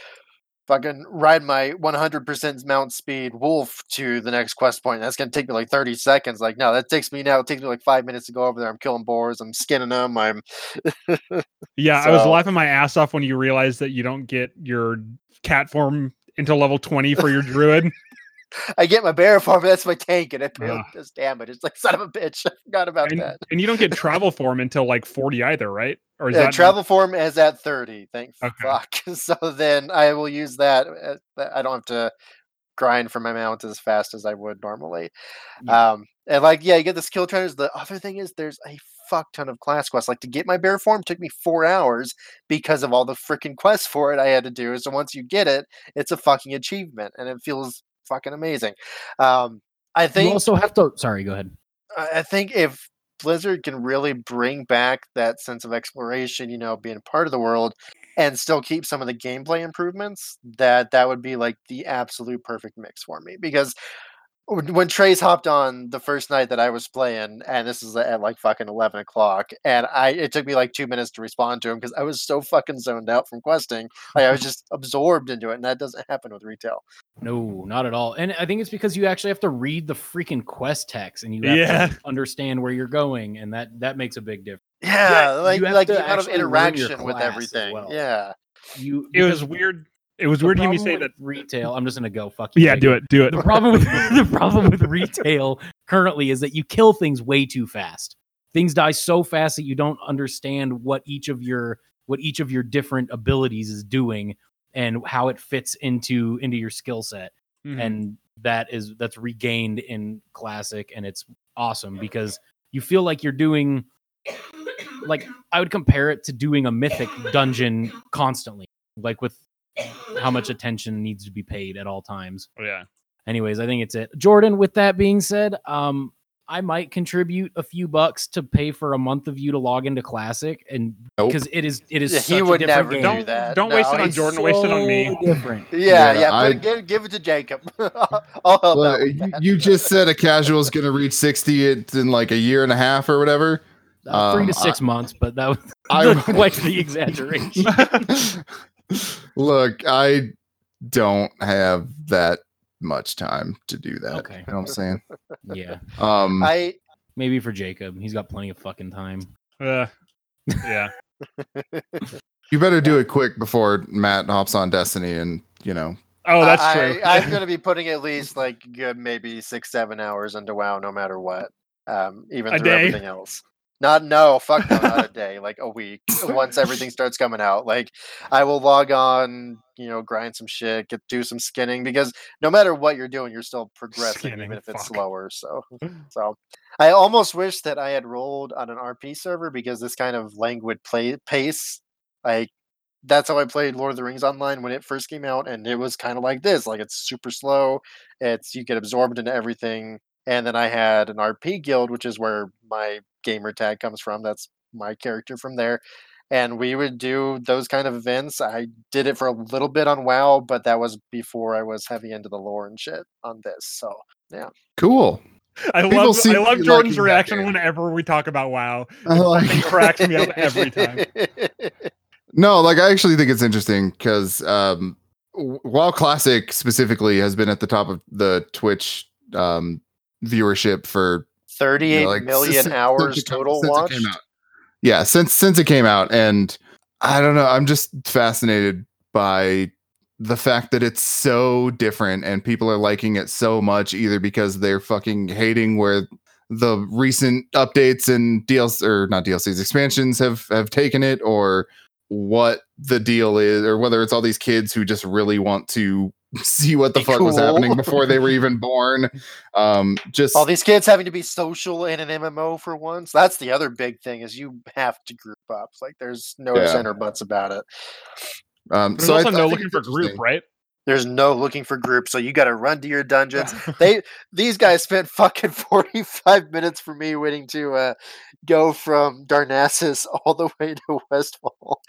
fucking 0.67 1.05
ride 1.09 1.43
my 1.43 1.71
100% 1.81 2.65
mount 2.65 2.91
speed 2.91 3.33
wolf 3.33 3.81
to 3.89 4.19
the 4.19 4.31
next 4.31 4.55
quest 4.55 4.83
point 4.83 4.99
that's 4.99 5.15
gonna 5.15 5.31
take 5.31 5.47
me 5.47 5.53
like 5.53 5.69
30 5.69 5.95
seconds 5.95 6.41
like 6.41 6.57
no 6.57 6.73
that 6.73 6.89
takes 6.89 7.09
me 7.13 7.23
now 7.23 7.39
it 7.39 7.47
takes 7.47 7.61
me 7.61 7.69
like 7.69 7.81
five 7.83 8.03
minutes 8.03 8.25
to 8.25 8.33
go 8.33 8.43
over 8.43 8.59
there 8.59 8.69
i'm 8.69 8.77
killing 8.77 9.05
boars 9.05 9.39
i'm 9.39 9.53
skinning 9.53 9.87
them 9.87 10.17
i'm 10.17 10.41
Yeah, 11.77 12.01
I 12.01 12.09
was 12.09 12.25
laughing 12.25 12.55
my 12.55 12.65
ass 12.65 12.97
off 12.97 13.13
when 13.13 13.21
you 13.21 13.37
realized 13.37 13.79
that 13.79 13.91
you 13.91 14.01
don't 14.01 14.25
get 14.25 14.51
your 14.61 14.97
cat 15.43 15.69
form 15.69 16.11
until 16.37 16.57
level 16.57 16.79
20 16.79 17.13
for 17.13 17.29
your 17.29 17.43
druid. 17.43 17.91
I 18.77 18.85
get 18.85 19.03
my 19.03 19.11
bear 19.11 19.39
form 19.39 19.61
that's 19.63 19.85
my 19.85 19.93
tank 19.95 20.33
and 20.33 20.43
it 20.43 20.57
Ugh. 20.61 20.85
does 20.93 21.11
damage 21.11 21.49
it's 21.49 21.63
like 21.63 21.75
son 21.75 21.95
of 21.95 22.01
a 22.01 22.07
bitch 22.07 22.45
i 22.47 22.51
forgot 22.65 22.87
about 22.87 23.11
and, 23.11 23.21
that 23.21 23.37
and 23.51 23.59
you 23.59 23.67
don't 23.67 23.79
get 23.79 23.91
travel 23.93 24.31
form 24.31 24.59
until 24.59 24.85
like 24.85 25.05
40 25.05 25.43
either, 25.43 25.71
right? 25.71 25.97
Or 26.19 26.29
is 26.29 26.35
yeah, 26.35 26.45
that 26.45 26.53
travel 26.53 26.83
form 26.83 27.13
is 27.13 27.37
at 27.37 27.59
30 27.61 28.07
thank 28.13 28.31
Okay. 28.43 28.53
fuck 28.61 28.95
so 29.13 29.35
then 29.51 29.91
i 29.91 30.13
will 30.13 30.29
use 30.29 30.57
that 30.57 30.87
uh, 30.87 31.15
that- 31.35 31.55
i 31.55 31.61
don't 31.61 31.73
have 31.73 31.85
to 31.85 32.11
grind 32.77 33.11
for 33.11 33.19
my 33.19 33.33
mount 33.33 33.63
as 33.63 33.79
fast 33.79 34.13
as 34.13 34.25
i 34.25 34.33
would 34.33 34.61
normally 34.61 35.09
Yeah. 35.63 35.91
um 35.93 36.05
and 36.27 36.43
like 36.43 36.63
yeah 36.63 36.75
you 36.77 36.83
get 36.83 36.95
the 36.95 37.01
skill 37.01 37.27
trainers 37.27 37.55
the 37.55 37.71
other 37.75 37.99
thing 37.99 38.17
is 38.17 38.33
there's 38.37 38.59
a 38.67 38.77
fuck 39.09 39.31
ton 39.33 39.47
of 39.49 39.59
class 39.59 39.87
quests 39.89 40.07
like 40.09 40.19
to 40.19 40.27
get 40.27 40.45
my 40.45 40.57
bear 40.57 40.77
form 40.77 41.01
took 41.03 41.19
me 41.19 41.29
four 41.43 41.65
hours 41.65 42.13
because 42.49 42.83
of 42.83 42.91
all 42.93 43.05
the 43.05 43.13
freaking 43.13 43.55
quests 43.55 43.87
for 43.87 44.13
it 44.13 44.19
i 44.19 44.27
had 44.27 44.43
to 44.43 44.51
do 44.51 44.77
so 44.77 44.91
once 44.91 45.15
you 45.15 45.23
get 45.23 45.47
it 45.47 45.65
it's 45.95 46.11
a 46.11 46.17
fucking 46.17 46.53
achievement 46.53 47.13
and 47.17 47.27
it 47.29 47.37
feels 47.43 47.83
fucking 48.07 48.33
amazing 48.33 48.73
um 49.19 49.61
i 49.95 50.03
You 50.03 50.09
think 50.09 50.33
also 50.33 50.55
have 50.55 50.73
to. 50.75 50.91
Sorry, 50.95 51.23
go 51.23 51.33
ahead. 51.33 51.51
I 51.97 52.19
I 52.19 52.23
think 52.23 52.55
if 52.55 52.89
Blizzard 53.23 53.63
can 53.63 53.81
really 53.81 54.13
bring 54.13 54.63
back 54.65 55.01
that 55.15 55.39
sense 55.41 55.65
of 55.65 55.73
exploration, 55.73 56.49
you 56.51 56.57
know, 56.57 56.77
being 56.77 57.01
part 57.01 57.25
of 57.27 57.31
the 57.31 57.39
world, 57.39 57.73
and 58.15 58.37
still 58.37 58.61
keep 58.61 58.85
some 58.85 59.01
of 59.01 59.07
the 59.07 59.13
gameplay 59.13 59.61
improvements, 59.63 60.37
that 60.57 60.91
that 60.91 61.07
would 61.07 61.21
be 61.21 61.35
like 61.35 61.55
the 61.67 61.85
absolute 61.85 62.43
perfect 62.43 62.77
mix 62.77 63.03
for 63.03 63.19
me. 63.21 63.37
Because 63.39 63.73
when 64.47 64.73
when 64.73 64.87
Trace 64.87 65.19
hopped 65.19 65.45
on 65.45 65.89
the 65.89 65.99
first 65.99 66.29
night 66.29 66.49
that 66.49 66.59
I 66.59 66.69
was 66.69 66.87
playing, 66.87 67.41
and 67.47 67.67
this 67.67 67.83
is 67.83 67.95
at 67.95 68.21
like 68.21 68.37
fucking 68.39 68.67
eleven 68.67 68.99
o'clock, 69.01 69.51
and 69.65 69.85
I 69.93 70.09
it 70.09 70.31
took 70.31 70.45
me 70.45 70.55
like 70.55 70.73
two 70.73 70.87
minutes 70.87 71.11
to 71.11 71.21
respond 71.21 71.61
to 71.61 71.69
him 71.69 71.77
because 71.77 71.93
I 71.97 72.03
was 72.03 72.21
so 72.21 72.41
fucking 72.41 72.79
zoned 72.79 73.09
out 73.09 73.27
from 73.27 73.41
questing, 73.41 73.89
like 74.15 74.23
I 74.25 74.31
was 74.31 74.41
just 74.41 74.65
absorbed 74.71 75.29
into 75.29 75.49
it, 75.49 75.55
and 75.55 75.65
that 75.65 75.79
doesn't 75.79 76.05
happen 76.09 76.33
with 76.33 76.43
retail. 76.43 76.83
No, 77.21 77.65
not 77.67 77.85
at 77.85 77.93
all. 77.93 78.13
And 78.13 78.33
I 78.39 78.45
think 78.45 78.61
it's 78.61 78.69
because 78.69 78.95
you 78.95 79.05
actually 79.05 79.29
have 79.31 79.39
to 79.41 79.49
read 79.49 79.85
the 79.85 79.95
freaking 79.95 80.43
quest 80.45 80.87
text 80.89 81.23
and 81.23 81.35
you 81.35 81.41
have 81.47 81.57
Yeah. 81.57 81.87
to 81.87 81.99
understand 82.05 82.61
where 82.61 82.71
you're 82.71 82.87
going, 82.87 83.37
and 83.37 83.53
that 83.53 83.77
that 83.79 83.97
makes 83.97 84.17
a 84.17 84.21
big 84.21 84.45
difference. 84.45 84.63
Yeah, 84.81 85.31
like 85.31 85.59
you 85.59 85.65
have 85.65 85.75
like 85.75 85.87
to 85.87 85.93
the 85.93 85.99
amount 86.05 86.19
of 86.19 86.27
actually 86.27 86.43
learn 86.43 86.75
your 86.75 86.85
interaction 86.87 87.03
with 87.03 87.17
everything. 87.17 87.73
well. 87.73 87.87
Yeah. 87.91 88.33
You 88.77 89.09
it 89.13 89.23
was 89.23 89.43
weird. 89.43 89.87
It 90.17 90.27
was 90.27 90.39
the 90.39 90.45
weird 90.45 90.57
to 90.57 90.63
hear 90.63 90.69
me 90.71 90.77
say 90.77 90.95
that. 90.95 91.11
retail. 91.19 91.75
I'm 91.75 91.85
just 91.85 91.97
gonna 91.97 92.09
go 92.09 92.29
fuck 92.29 92.55
you. 92.55 92.65
Yeah, 92.65 92.75
do 92.75 92.93
it. 92.93 93.03
Do 93.09 93.25
it. 93.25 93.31
The 93.31 93.41
problem 93.41 93.73
with 93.73 93.83
the 93.83 94.27
problem 94.31 94.69
with 94.69 94.81
retail 94.83 95.59
currently 95.87 96.31
is 96.31 96.39
that 96.39 96.55
you 96.55 96.63
kill 96.63 96.93
things 96.93 97.21
way 97.21 97.45
too 97.45 97.67
fast. 97.67 98.15
Things 98.53 98.73
die 98.73 98.91
so 98.91 99.23
fast 99.23 99.55
that 99.57 99.63
you 99.63 99.75
don't 99.75 99.99
understand 100.07 100.83
what 100.83 101.03
each 101.05 101.29
of 101.29 101.41
your 101.43 101.79
what 102.07 102.19
each 102.19 102.39
of 102.39 102.51
your 102.51 102.63
different 102.63 103.09
abilities 103.11 103.69
is 103.69 103.83
doing 103.83 104.35
and 104.73 104.97
how 105.05 105.27
it 105.27 105.39
fits 105.39 105.75
into 105.75 106.39
into 106.41 106.57
your 106.57 106.69
skill 106.69 107.03
set. 107.03 107.31
Mhm. 107.65 107.81
and 107.83 108.17
that 108.41 108.71
is 108.71 108.93
that's 108.97 109.17
regained 109.17 109.79
in 109.79 110.21
classic 110.33 110.93
and 110.95 111.05
it's 111.05 111.25
awesome 111.57 111.97
because 111.97 112.39
you 112.71 112.79
feel 112.81 113.01
like 113.01 113.23
you're 113.23 113.33
doing 113.33 113.83
like 115.05 115.27
i 115.51 115.59
would 115.59 115.71
compare 115.71 116.11
it 116.11 116.23
to 116.23 116.31
doing 116.31 116.65
a 116.67 116.71
mythic 116.71 117.09
dungeon 117.31 117.91
constantly 118.11 118.65
like 118.95 119.21
with 119.23 119.37
how 120.21 120.31
much 120.31 120.49
attention 120.49 121.01
needs 121.03 121.25
to 121.25 121.31
be 121.31 121.43
paid 121.43 121.77
at 121.77 121.87
all 121.87 122.01
times 122.01 122.49
yeah. 122.59 122.83
anyways 123.27 123.59
i 123.59 123.65
think 123.65 123.81
it's 123.83 123.95
it 123.95 124.09
jordan 124.17 124.57
with 124.57 124.73
that 124.73 124.97
being 124.97 125.21
said 125.21 125.55
um 125.65 126.11
i 126.49 126.61
might 126.61 126.89
contribute 126.91 127.51
a 127.57 127.61
few 127.63 127.87
bucks 127.87 128.25
to 128.27 128.41
pay 128.41 128.71
for 128.71 128.93
a 128.93 128.97
month 128.97 129.27
of 129.27 129.37
you 129.37 129.51
to 129.51 129.59
log 129.59 129.85
into 129.85 130.01
classic 130.01 130.65
and 130.71 130.95
Nope. 131.17 131.27
because 131.29 131.47
it 131.51 131.65
is 131.65 131.81
it 131.89 132.01
is 132.01 132.13
Yeah, 132.13 132.19
such 132.19 132.33
he 132.35 132.39
a 132.39 132.45
would 132.45 132.59
different 132.59 132.77
never 132.77 132.89
game. 132.91 133.01
do 133.01 133.03
Don't- 133.17 133.25
that. 133.27 133.55
don't 133.55 133.69
waste 133.73 133.93
it 133.93 133.99
on 133.99 134.05
he's 134.05 134.15
Jordan, 134.15 134.41
waste 134.41 134.63
it 134.63 134.71
on 134.71 134.87
me. 134.87 135.17
Different 135.25 135.67
Yeah, 135.73 136.13
Yeah, 136.13 136.19
yeah. 136.21 136.33
I- 136.33 136.53
give, 136.53 136.87
give 136.87 137.05
it 137.05 137.11
to 137.11 137.19
Jacob. 137.19 137.61
I'll 137.79 138.59
help 138.61 138.63
Well, 138.63 138.85
out. 138.85 139.01
you, 139.01 139.31
you 139.41 139.57
just 139.57 139.87
said 139.87 140.07
a 140.07 140.15
casual 140.15 140.59
is 140.61 140.69
going 140.69 140.85
to 140.85 140.91
reach 140.91 141.11
60 141.13 141.69
in 141.71 141.85
in 141.93 142.07
like 142.07 142.31
a 142.31 142.37
year 142.37 142.63
and 142.63 142.71
a 142.71 142.77
half 142.77 143.09
or 143.09 143.19
whatever. 143.19 143.61
Uh, 144.07 144.33
three 144.35 144.43
Um, 144.43 144.47
to 144.47 144.53
six 144.53 144.79
months, 144.79 145.11
but 145.11 145.35
that 145.35 145.49
was 145.49 145.57
I- 145.89 146.13
quite 146.21 146.53
the 146.53 146.79
exaggeration. 146.79 147.65
Look, 149.35 149.85
I 149.87 150.29
don't 150.89 151.31
have 151.41 151.87
that 152.07 152.39
much 152.81 153.15
time 153.15 153.55
to 153.67 153.77
do 153.77 153.99
that. 153.99 154.13
Okay. 154.19 154.43
You 154.47 154.53
know 154.53 154.59
what 154.59 154.67
I'm 154.69 154.73
saying? 154.73 155.01
yeah, 155.53 155.79
Um, 155.97 156.41
I 156.43 156.75
maybe 157.15 157.39
for 157.39 157.51
Jacob, 157.51 157.99
he's 157.99 158.13
got 158.13 158.29
plenty 158.29 158.49
of 158.49 158.57
fucking 158.57 158.91
time. 158.91 159.21
Uh, 159.59 159.87
yeah. 160.63 160.89
you 162.51 162.59
better 162.59 162.79
do 162.81 162.99
it 162.99 163.05
quick 163.07 163.37
before 163.39 163.85
Matt 163.89 164.27
hops 164.27 164.55
on 164.55 164.69
Destiny 164.69 165.13
and, 165.13 165.41
you 165.63 165.73
know, 165.73 165.95
Oh, 166.29 166.43
that's 166.43 166.61
I, 166.61 166.73
true. 166.73 167.01
I'm 167.05 167.29
going 167.29 167.39
to 167.41 167.47
be 167.47 167.57
putting 167.57 167.87
at 167.87 168.01
least 168.03 168.35
like 168.35 168.61
good 168.73 168.97
maybe 168.97 169.39
six 169.39 169.71
seven 169.71 169.99
hours 170.01 170.35
into 170.35 170.53
WoW, 170.53 170.77
no 170.79 170.91
matter 170.91 171.17
what. 171.19 171.49
um, 171.87 172.25
even 172.31 172.53
A 172.53 172.57
through 172.59 172.65
day? 172.65 172.75
everything 172.87 173.05
else. 173.05 173.41
Not 173.79 174.03
no, 174.03 174.39
fuck 174.39 174.69
no, 174.69 174.77
not 174.79 175.05
a 175.05 175.07
day, 175.13 175.39
like 175.39 175.57
a 175.59 175.69
week. 175.69 176.01
Once 176.23 176.57
everything 176.57 176.89
starts 176.89 177.15
coming 177.15 177.39
out, 177.39 177.67
like 177.67 177.91
I 178.31 178.43
will 178.43 178.59
log 178.59 178.91
on, 178.91 179.59
you 179.77 179.87
know, 179.87 180.01
grind 180.01 180.35
some 180.35 180.47
shit, 180.47 180.89
get 180.89 181.01
do 181.07 181.21
some 181.23 181.37
skinning 181.37 181.83
because 181.83 182.11
no 182.41 182.49
matter 182.49 182.73
what 182.73 182.97
you're 182.97 183.07
doing, 183.07 183.31
you're 183.31 183.43
still 183.43 183.71
progressing, 183.75 184.31
Skinning, 184.31 184.45
even 184.45 184.57
if 184.57 184.67
it's 184.67 184.87
fuck. 184.87 184.95
slower. 184.95 185.29
So, 185.31 185.61
so 186.09 186.35
I 186.79 186.89
almost 186.89 187.35
wish 187.35 187.61
that 187.61 187.77
I 187.77 187.91
had 187.91 188.05
rolled 188.05 188.51
on 188.53 188.71
an 188.71 188.77
RP 188.77 189.15
server 189.15 189.51
because 189.51 189.79
this 189.79 189.95
kind 189.95 190.15
of 190.15 190.35
languid 190.35 190.83
play 190.83 191.15
pace, 191.27 191.79
like 192.25 192.49
that's 193.03 193.29
how 193.29 193.37
I 193.37 193.45
played 193.45 193.75
Lord 193.75 193.91
of 193.91 193.95
the 193.95 194.03
Rings 194.03 194.23
online 194.23 194.63
when 194.63 194.71
it 194.71 194.83
first 194.83 195.07
came 195.07 195.23
out, 195.23 195.47
and 195.47 195.67
it 195.67 195.75
was 195.75 195.95
kind 195.95 196.17
of 196.17 196.23
like 196.23 196.41
this. 196.41 196.65
Like 196.65 196.79
it's 196.79 197.07
super 197.07 197.29
slow. 197.29 197.81
It's 198.19 198.55
you 198.55 198.63
get 198.63 198.77
absorbed 198.77 199.19
into 199.19 199.33
everything. 199.33 199.99
And 200.25 200.45
then 200.45 200.57
I 200.57 200.67
had 200.67 201.09
an 201.09 201.17
RP 201.17 201.63
guild, 201.63 201.89
which 201.89 202.03
is 202.05 202.19
where 202.19 202.47
my 202.69 202.99
gamer 203.27 203.51
tag 203.51 203.79
comes 203.79 203.99
from. 204.01 204.23
That's 204.23 204.49
my 204.73 204.95
character 204.95 205.37
from 205.37 205.57
there. 205.57 205.79
And 206.31 206.57
we 206.57 206.75
would 206.75 206.97
do 206.97 207.39
those 207.45 207.67
kind 207.67 207.87
of 207.87 207.95
events. 207.95 208.41
I 208.41 208.67
did 208.91 209.07
it 209.07 209.17
for 209.17 209.27
a 209.27 209.31
little 209.31 209.69
bit 209.69 209.87
on 209.87 210.03
WoW, 210.03 210.41
but 210.45 210.63
that 210.63 210.79
was 210.79 210.97
before 211.11 211.55
I 211.55 211.63
was 211.63 211.85
heavy 211.87 212.11
into 212.11 212.29
the 212.29 212.37
lore 212.37 212.67
and 212.67 212.79
shit 212.79 213.03
on 213.23 213.41
this. 213.43 213.59
So 213.61 213.93
yeah. 214.31 214.49
Cool. 214.77 215.21
I 215.73 215.81
People 215.83 215.97
love 215.97 216.17
I 216.25 216.37
love 216.37 216.61
Jordan's 216.63 216.99
reaction 216.99 217.45
whenever 217.45 217.91
we 217.91 218.03
talk 218.03 218.27
about 218.27 218.51
WoW. 218.51 218.87
I 219.07 219.17
like- 219.19 219.49
It 219.49 219.63
cracks 219.63 220.07
me 220.07 220.15
up 220.15 220.29
every 220.37 220.69
time. 220.69 221.05
No, 222.33 222.59
like 222.61 222.77
I 222.77 222.91
actually 222.91 223.15
think 223.15 223.31
it's 223.31 223.41
interesting 223.41 223.89
because 223.91 224.43
um, 224.43 224.95
w- 225.33 225.59
WoW 225.63 225.91
Classic 225.91 226.51
specifically 226.53 227.17
has 227.19 227.35
been 227.35 227.49
at 227.49 227.59
the 227.59 227.67
top 227.67 227.87
of 227.89 228.01
the 228.11 228.45
Twitch 228.51 229.09
um, 229.33 229.81
viewership 230.25 230.85
for 230.85 231.27
Thirty-eight 231.57 231.99
you 231.99 232.05
know, 232.05 232.09
like, 232.11 232.23
since- 232.45 232.63
since 232.63 232.73
hours 232.73 233.23
come- 233.23 233.37
total 233.37 233.61
since 233.61 233.71
watched. 233.71 234.07
Yeah, 234.81 235.03
since 235.03 235.33
since 235.33 235.57
it 235.59 235.65
came 235.65 235.85
out, 235.85 236.11
and 236.13 236.55
I 237.01 237.19
don't 237.21 237.35
know, 237.35 237.45
I'm 237.47 237.65
just 237.65 237.89
fascinated 238.05 238.85
by 239.13 239.71
the 240.19 240.37
fact 240.37 240.71
that 240.71 240.81
it's 240.81 241.01
so 241.01 241.69
different 241.71 242.23
and 242.25 242.43
people 242.43 242.69
are 242.71 242.77
liking 242.77 243.15
it 243.17 243.29
so 243.29 243.61
much, 243.61 243.93
either 243.93 244.19
because 244.19 244.59
they're 244.59 244.79
fucking 244.79 245.27
hating 245.27 245.77
where 245.77 246.07
the 246.49 246.87
recent 246.91 247.45
updates 247.53 248.07
and 248.13 248.45
DLC 248.47 248.81
or 248.83 249.07
not 249.07 249.25
DLCs 249.25 249.59
expansions 249.59 250.17
have 250.19 250.45
have 250.49 250.69
taken 250.69 251.03
it, 251.03 251.19
or 251.23 251.67
what 252.09 252.61
the 252.77 252.99
deal 252.99 253.37
is, 253.37 253.63
or 253.65 253.77
whether 253.77 254.01
it's 254.01 254.13
all 254.13 254.21
these 254.21 254.37
kids 254.37 254.73
who 254.73 254.85
just 254.85 255.03
really 255.03 255.39
want 255.39 255.67
to 255.69 256.13
see 256.43 256.75
what 256.75 256.93
the 256.93 256.99
Be 257.01 257.05
fuck 257.05 257.19
was 257.19 257.37
happening 257.37 257.75
before 257.75 258.05
they 258.05 258.19
were 258.19 258.29
even 258.29 258.57
born. 258.59 259.09
Um, 259.53 259.97
just 260.11 260.35
All 260.35 260.45
these 260.45 260.63
kids 260.63 260.85
having 260.85 261.05
to 261.05 261.11
be 261.11 261.21
social 261.21 261.85
in 261.85 261.99
an 261.99 262.09
MMO 262.09 262.59
for 262.59 262.75
once. 262.75 263.11
That's 263.11 263.37
the 263.37 263.51
other 263.51 263.69
big 263.69 263.99
thing 264.01 264.21
is 264.21 264.37
you 264.37 264.59
have 264.75 264.97
to 265.05 265.13
group 265.13 265.37
up. 265.49 265.71
Like 265.81 265.95
there's 265.99 266.35
no 266.37 266.55
Yeah. 266.55 266.63
ifs 266.63 266.73
and 266.73 266.87
or 266.87 266.93
buts 266.93 267.21
about 267.21 267.51
it. 267.51 267.63
um, 268.71 268.95
There's 268.95 269.07
so 269.07 269.13
I- 269.13 269.17
also 269.17 269.29
I 269.29 269.31
no 269.31 269.37
think 269.49 269.51
looking 269.51 269.69
for 269.69 269.81
group, 269.81 270.19
right? 270.19 270.41
There's 270.87 271.05
no 271.05 271.33
looking 271.33 271.65
for 271.65 271.75
groups, 271.75 272.13
so 272.13 272.17
you 272.17 272.31
got 272.31 272.45
to 272.45 272.55
run 272.55 272.79
to 272.79 272.87
your 272.87 273.03
dungeons. 273.03 273.53
they 273.79 274.01
these 274.31 274.55
guys 274.55 274.83
spent 274.83 275.09
fucking 275.09 275.49
45 275.51 276.49
minutes 276.49 276.79
for 276.79 276.95
me 276.95 277.17
waiting 277.17 277.45
to 277.47 277.73
uh, 277.73 277.93
go 278.45 278.71
from 278.71 279.25
Darnassus 279.25 280.05
all 280.25 280.33
the 280.33 280.49
way 280.61 280.75
to 280.75 280.99
Westfall. 281.11 281.81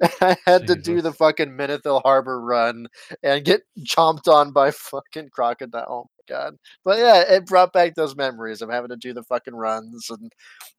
And 0.00 0.12
I 0.22 0.36
had 0.46 0.66
to 0.68 0.74
do 0.74 1.02
the 1.02 1.12
fucking 1.12 1.50
Menethil 1.50 2.00
Harbor 2.02 2.40
run 2.40 2.86
and 3.22 3.44
get 3.44 3.60
chomped 3.86 4.26
on 4.26 4.52
by 4.52 4.70
fucking 4.70 5.28
crocodile. 5.32 5.84
Oh 5.88 6.06
my 6.18 6.34
god. 6.34 6.54
But 6.82 6.98
yeah, 6.98 7.20
it 7.36 7.44
brought 7.44 7.74
back 7.74 7.94
those 7.94 8.16
memories 8.16 8.62
of 8.62 8.70
having 8.70 8.88
to 8.88 8.96
do 8.96 9.12
the 9.12 9.24
fucking 9.24 9.54
runs 9.54 10.08
and 10.08 10.32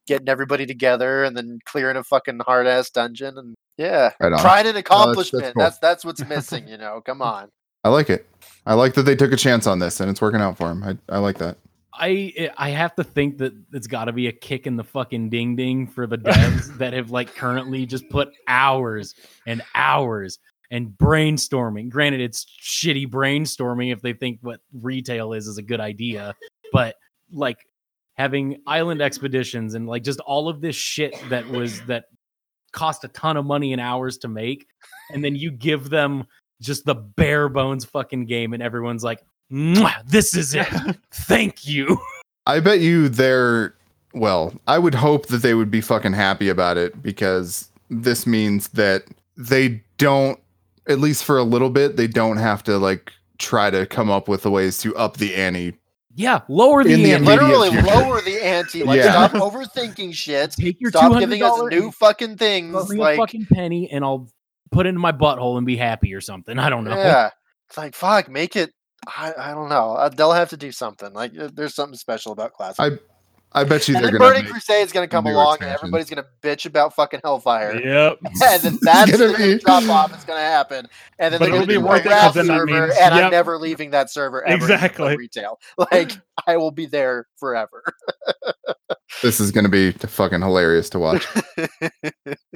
getting 0.07 0.29
everybody 0.29 0.65
together 0.65 1.23
and 1.23 1.37
then 1.37 1.59
clearing 1.65 1.97
a 1.97 2.03
fucking 2.03 2.39
hard 2.39 2.65
ass 2.65 2.89
dungeon 2.89 3.37
and 3.37 3.55
yeah. 3.77 4.13
Right. 4.19 4.41
Pride 4.41 4.65
and 4.65 4.75
that's 4.75 4.89
accomplishment. 4.89 5.53
cool. 5.53 5.63
that's 5.63 5.77
that's 5.77 6.03
what's 6.03 6.25
missing, 6.27 6.67
you 6.67 6.77
know. 6.77 7.01
Come 7.05 7.21
on. 7.21 7.49
I 7.87 7.89
like 7.89 8.09
it. 8.09 8.27
I 8.65 8.73
like 8.73 8.95
that 8.95 9.03
they 9.03 9.15
took 9.15 9.31
a 9.31 9.37
chance 9.37 9.65
on 9.65 9.79
this 9.79 10.01
and 10.01 10.11
it's 10.11 10.19
working 10.19 10.41
out 10.41 10.57
for 10.57 10.67
them. 10.67 10.83
I, 10.83 10.97
I 11.15 11.19
like 11.19 11.37
that. 11.37 11.57
I 11.93 12.51
I 12.57 12.69
have 12.71 12.93
to 12.95 13.03
think 13.03 13.37
that 13.37 13.53
it's 13.71 13.87
got 13.87 14.05
to 14.05 14.11
be 14.11 14.27
a 14.27 14.31
kick 14.33 14.67
in 14.67 14.75
the 14.75 14.83
fucking 14.83 15.29
ding 15.29 15.55
ding 15.55 15.87
for 15.87 16.05
the 16.05 16.17
devs 16.17 16.77
that 16.79 16.91
have 16.91 17.11
like 17.11 17.33
currently 17.33 17.85
just 17.85 18.07
put 18.09 18.27
hours 18.49 19.15
and 19.47 19.61
hours 19.73 20.37
and 20.69 20.89
brainstorming. 20.89 21.89
Granted, 21.89 22.19
it's 22.19 22.45
shitty 22.61 23.07
brainstorming 23.07 23.93
if 23.93 24.01
they 24.01 24.11
think 24.11 24.39
what 24.41 24.59
retail 24.73 25.31
is 25.31 25.47
is 25.47 25.57
a 25.57 25.63
good 25.63 25.79
idea, 25.79 26.35
but 26.73 26.95
like 27.31 27.57
having 28.15 28.61
island 28.67 29.01
expeditions 29.01 29.75
and 29.75 29.87
like 29.87 30.03
just 30.03 30.19
all 30.19 30.49
of 30.49 30.59
this 30.59 30.75
shit 30.75 31.15
that 31.29 31.47
was 31.47 31.79
that 31.85 32.05
cost 32.73 33.05
a 33.05 33.07
ton 33.07 33.37
of 33.37 33.45
money 33.45 33.71
and 33.71 33.81
hours 33.81 34.17
to 34.17 34.27
make, 34.27 34.67
and 35.13 35.23
then 35.23 35.37
you 35.37 35.51
give 35.51 35.89
them 35.89 36.25
just 36.61 36.85
the 36.85 36.95
bare 36.95 37.49
bones 37.49 37.85
fucking 37.85 38.25
game, 38.25 38.53
and 38.53 38.61
everyone's 38.63 39.03
like, 39.03 39.21
"This 40.05 40.35
is 40.35 40.55
it." 40.55 40.67
Thank 41.11 41.67
you. 41.67 41.97
I 42.45 42.59
bet 42.59 42.79
you 42.79 43.09
they're 43.09 43.75
well, 44.13 44.53
I 44.67 44.79
would 44.79 44.95
hope 44.95 45.27
that 45.27 45.41
they 45.41 45.53
would 45.53 45.69
be 45.69 45.81
fucking 45.81 46.13
happy 46.13 46.49
about 46.49 46.77
it 46.77 47.01
because 47.01 47.69
this 47.89 48.25
means 48.25 48.69
that 48.69 49.03
they 49.35 49.81
don't 49.97 50.39
at 50.87 50.99
least 50.99 51.23
for 51.23 51.37
a 51.37 51.43
little 51.43 51.69
bit, 51.69 51.97
they 51.97 52.07
don't 52.07 52.37
have 52.37 52.63
to 52.63 52.77
like 52.77 53.11
try 53.37 53.69
to 53.69 53.85
come 53.85 54.09
up 54.09 54.27
with 54.27 54.43
the 54.43 54.51
ways 54.51 54.77
to 54.79 54.95
up 54.95 55.17
the 55.17 55.35
ante. 55.35 55.75
Yeah, 56.15 56.41
lower 56.47 56.83
the, 56.83 56.95
the 56.95 57.13
ante. 57.13 57.25
Literally 57.25 57.69
future. 57.69 57.85
lower 57.85 58.21
the 58.21 58.43
ante. 58.43 58.83
Like 58.83 58.97
Yeah. 58.97 59.27
stop 59.27 59.31
overthinking 59.33 60.13
shit. 60.13 60.51
Take 60.51 60.81
your 60.81 60.89
two 60.89 60.97
Stop 60.97 61.19
giving 61.19 61.43
us 61.43 61.61
new 61.69 61.91
fucking 61.91 62.37
things. 62.37 62.73
a 62.75 63.15
fucking 63.15 63.45
penny, 63.45 63.91
and 63.91 64.03
I'll 64.03 64.27
put 64.71 64.85
it 64.85 64.89
in 64.89 64.97
my 64.99 65.11
butthole 65.11 65.57
and 65.57 65.65
be 65.65 65.77
happy 65.77 66.13
or 66.13 66.21
something. 66.21 66.57
I 66.59 66.69
don't 66.69 66.83
know. 66.83 66.95
yeah, 66.95 67.29
it's 67.67 67.77
like 67.77 67.95
fuck. 67.95 68.29
Make 68.29 68.55
it. 68.55 68.71
I, 69.07 69.33
I 69.37 69.51
don't 69.53 69.69
know. 69.69 69.93
Uh, 69.93 70.09
They'll 70.09 70.31
have 70.33 70.49
to 70.49 70.57
do 70.57 70.71
something. 70.71 71.13
Like 71.13 71.37
uh, 71.37 71.49
there's 71.53 71.75
something 71.75 71.97
special 71.97 72.31
about 72.31 72.53
classic. 72.53 72.79
I 72.79 72.97
I 73.61 73.63
bet 73.63 73.87
you 73.87 73.95
and 73.95 74.03
they're 74.03 74.11
gonna 74.11 74.23
Burning 74.33 74.51
make, 74.51 74.69
is 74.69 74.91
gonna 74.91 75.07
come 75.07 75.23
new 75.23 75.31
along, 75.31 75.59
and 75.61 75.71
everybody's 75.71 76.09
gonna 76.09 76.25
bitch 76.43 76.65
about 76.65 76.93
fucking 76.95 77.21
Hellfire. 77.23 77.79
Yep. 77.79 78.17
and 78.43 78.61
then 78.61 78.77
that's 78.81 79.11
gonna 79.11 79.31
the 79.31 79.37
be- 79.37 79.59
drop 79.63 79.83
off 79.87 80.11
that's 80.11 80.25
gonna 80.25 80.41
happen. 80.41 80.85
And 81.17 81.33
then 81.33 81.39
But 81.39 81.45
they're 81.45 81.55
it'll 81.55 81.59
gonna 81.59 81.67
be 81.67 81.73
do 81.75 81.79
worth 81.81 82.05
a 82.05 82.09
it 82.09 82.11
'cause 82.11 82.23
RAF 82.25 82.33
then 82.33 82.47
that 82.47 82.53
server, 82.59 82.65
means- 82.87 82.97
and 82.99 83.13
I'm 83.15 83.31
never 83.31 83.57
leaving 83.57 83.91
that 83.91 84.11
server 84.11 84.45
ever. 84.45 84.65
Exactly. 84.65 85.15
Retail. 85.15 85.59
Like 85.91 86.11
I 86.45 86.57
will 86.57 86.71
be 86.71 86.85
there 86.87 87.27
forever. 87.37 87.83
this 89.21 89.39
is 89.39 89.51
gonna 89.51 89.69
be 89.69 89.91
fucking 89.91 90.41
hilarious 90.41 90.89
to 90.91 90.99
watch. 90.99 91.25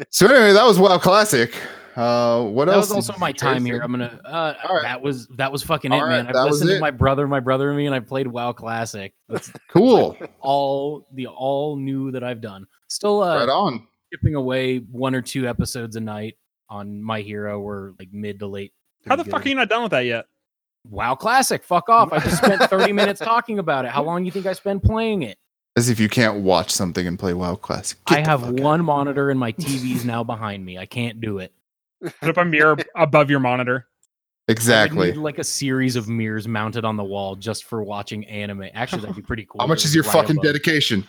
so 0.10 0.28
anyway, 0.28 0.52
that 0.54 0.66
was 0.66 0.78
WoW 0.78 0.98
Classic. 0.98 1.54
Uh 1.96 2.44
what 2.46 2.66
That 2.66 2.76
else? 2.76 2.90
That 2.90 2.96
was 2.96 3.10
also 3.10 3.20
my 3.20 3.32
time 3.32 3.66
here. 3.66 3.82
I'm 3.82 3.92
gonna. 3.92 4.20
Uh, 4.24 4.54
All 4.68 4.76
right. 4.76 4.84
That 4.84 5.02
was 5.02 5.28
that 5.38 5.52
was 5.52 5.62
fucking 5.64 5.92
All 5.92 6.04
it, 6.06 6.08
man. 6.10 6.28
I've 6.28 6.34
that 6.34 6.44
was 6.46 6.62
listened 6.62 6.70
to 6.78 6.80
my 6.80 6.92
brother, 6.92 7.28
my 7.28 7.40
brother, 7.40 7.70
and 7.70 7.78
me, 7.78 7.86
and 7.86 7.94
I 7.96 8.00
played 8.00 8.28
WoW 8.28 8.54
Classic. 8.54 9.14
That's 9.30 9.52
Cool. 9.70 10.18
all 10.40 11.08
the 11.14 11.28
all 11.28 11.76
new 11.76 12.12
that 12.12 12.24
I've 12.24 12.42
done. 12.42 12.66
Still 12.88 13.22
uh, 13.22 13.40
right 13.40 13.50
on. 13.50 13.88
chipping 14.14 14.36
away 14.36 14.78
one 14.78 15.16
or 15.16 15.22
two 15.22 15.48
episodes 15.48 15.96
a 15.96 16.02
night 16.02 16.38
on 16.70 17.02
My 17.02 17.22
Hero. 17.22 17.60
We're 17.60 17.92
like 18.00 18.10
mid 18.14 18.40
to 18.40 18.48
late. 18.48 18.74
How 19.08 19.16
the 19.16 19.24
pretty 19.24 19.32
fuck 19.32 19.46
are 19.46 19.50
you 19.50 19.56
not 19.56 19.70
done 19.70 19.84
with 19.84 19.92
that 19.92 20.06
yet? 20.06 20.26
WoW 20.90 21.16
Classic? 21.16 21.64
Fuck 21.64 21.90
off! 21.90 22.12
I 22.14 22.20
just 22.20 22.38
spent 22.38 22.62
30 22.64 22.94
minutes 22.94 23.20
talking 23.20 23.60
about 23.60 23.86
it. 23.86 23.92
How 23.92 24.04
long 24.04 24.22
do 24.22 24.26
you 24.26 24.32
think 24.32 24.46
I 24.46 24.54
spent 24.54 24.84
playing 24.84 25.24
it? 25.24 25.38
As 25.78 25.90
if 25.90 26.00
you 26.00 26.10
can't 26.10 26.42
watch 26.42 26.70
something 26.72 27.06
and 27.08 27.18
play 27.20 27.34
WoW 27.34 27.56
Classic. 27.56 27.98
I 28.08 28.16
Get 28.16 28.24
the 28.26 28.30
have 28.32 28.42
fuck 28.42 28.50
out. 28.50 28.60
one 28.60 28.84
monitor 28.86 29.30
and 29.30 29.40
my 29.40 29.52
TV's 29.54 30.04
now 30.06 30.24
behind 30.24 30.66
me. 30.66 30.78
I 30.78 30.86
can't 30.86 31.22
do 31.22 31.38
it. 31.40 31.54
Put 32.20 32.30
up 32.30 32.38
a 32.38 32.46
mirror 32.46 32.78
above 32.96 33.30
your 33.30 33.40
monitor. 33.40 33.88
Exactly. 34.48 35.12
need, 35.12 35.18
like 35.18 35.38
a 35.40 35.44
series 35.44 35.96
of 35.96 36.10
mirrors 36.10 36.48
mounted 36.48 36.84
on 36.84 36.98
the 36.98 37.04
wall 37.04 37.36
just 37.36 37.64
for 37.66 37.84
watching 37.84 38.26
anime. 38.26 38.66
Actually, 38.74 39.02
that'd 39.02 39.16
be 39.16 39.22
pretty 39.22 39.46
cool. 39.50 39.62
How 39.62 39.68
much 39.68 39.86
is 39.86 39.94
your 39.96 40.04
right 40.06 40.14
fucking 40.14 40.38
above. 40.38 40.44
dedication? 40.44 41.06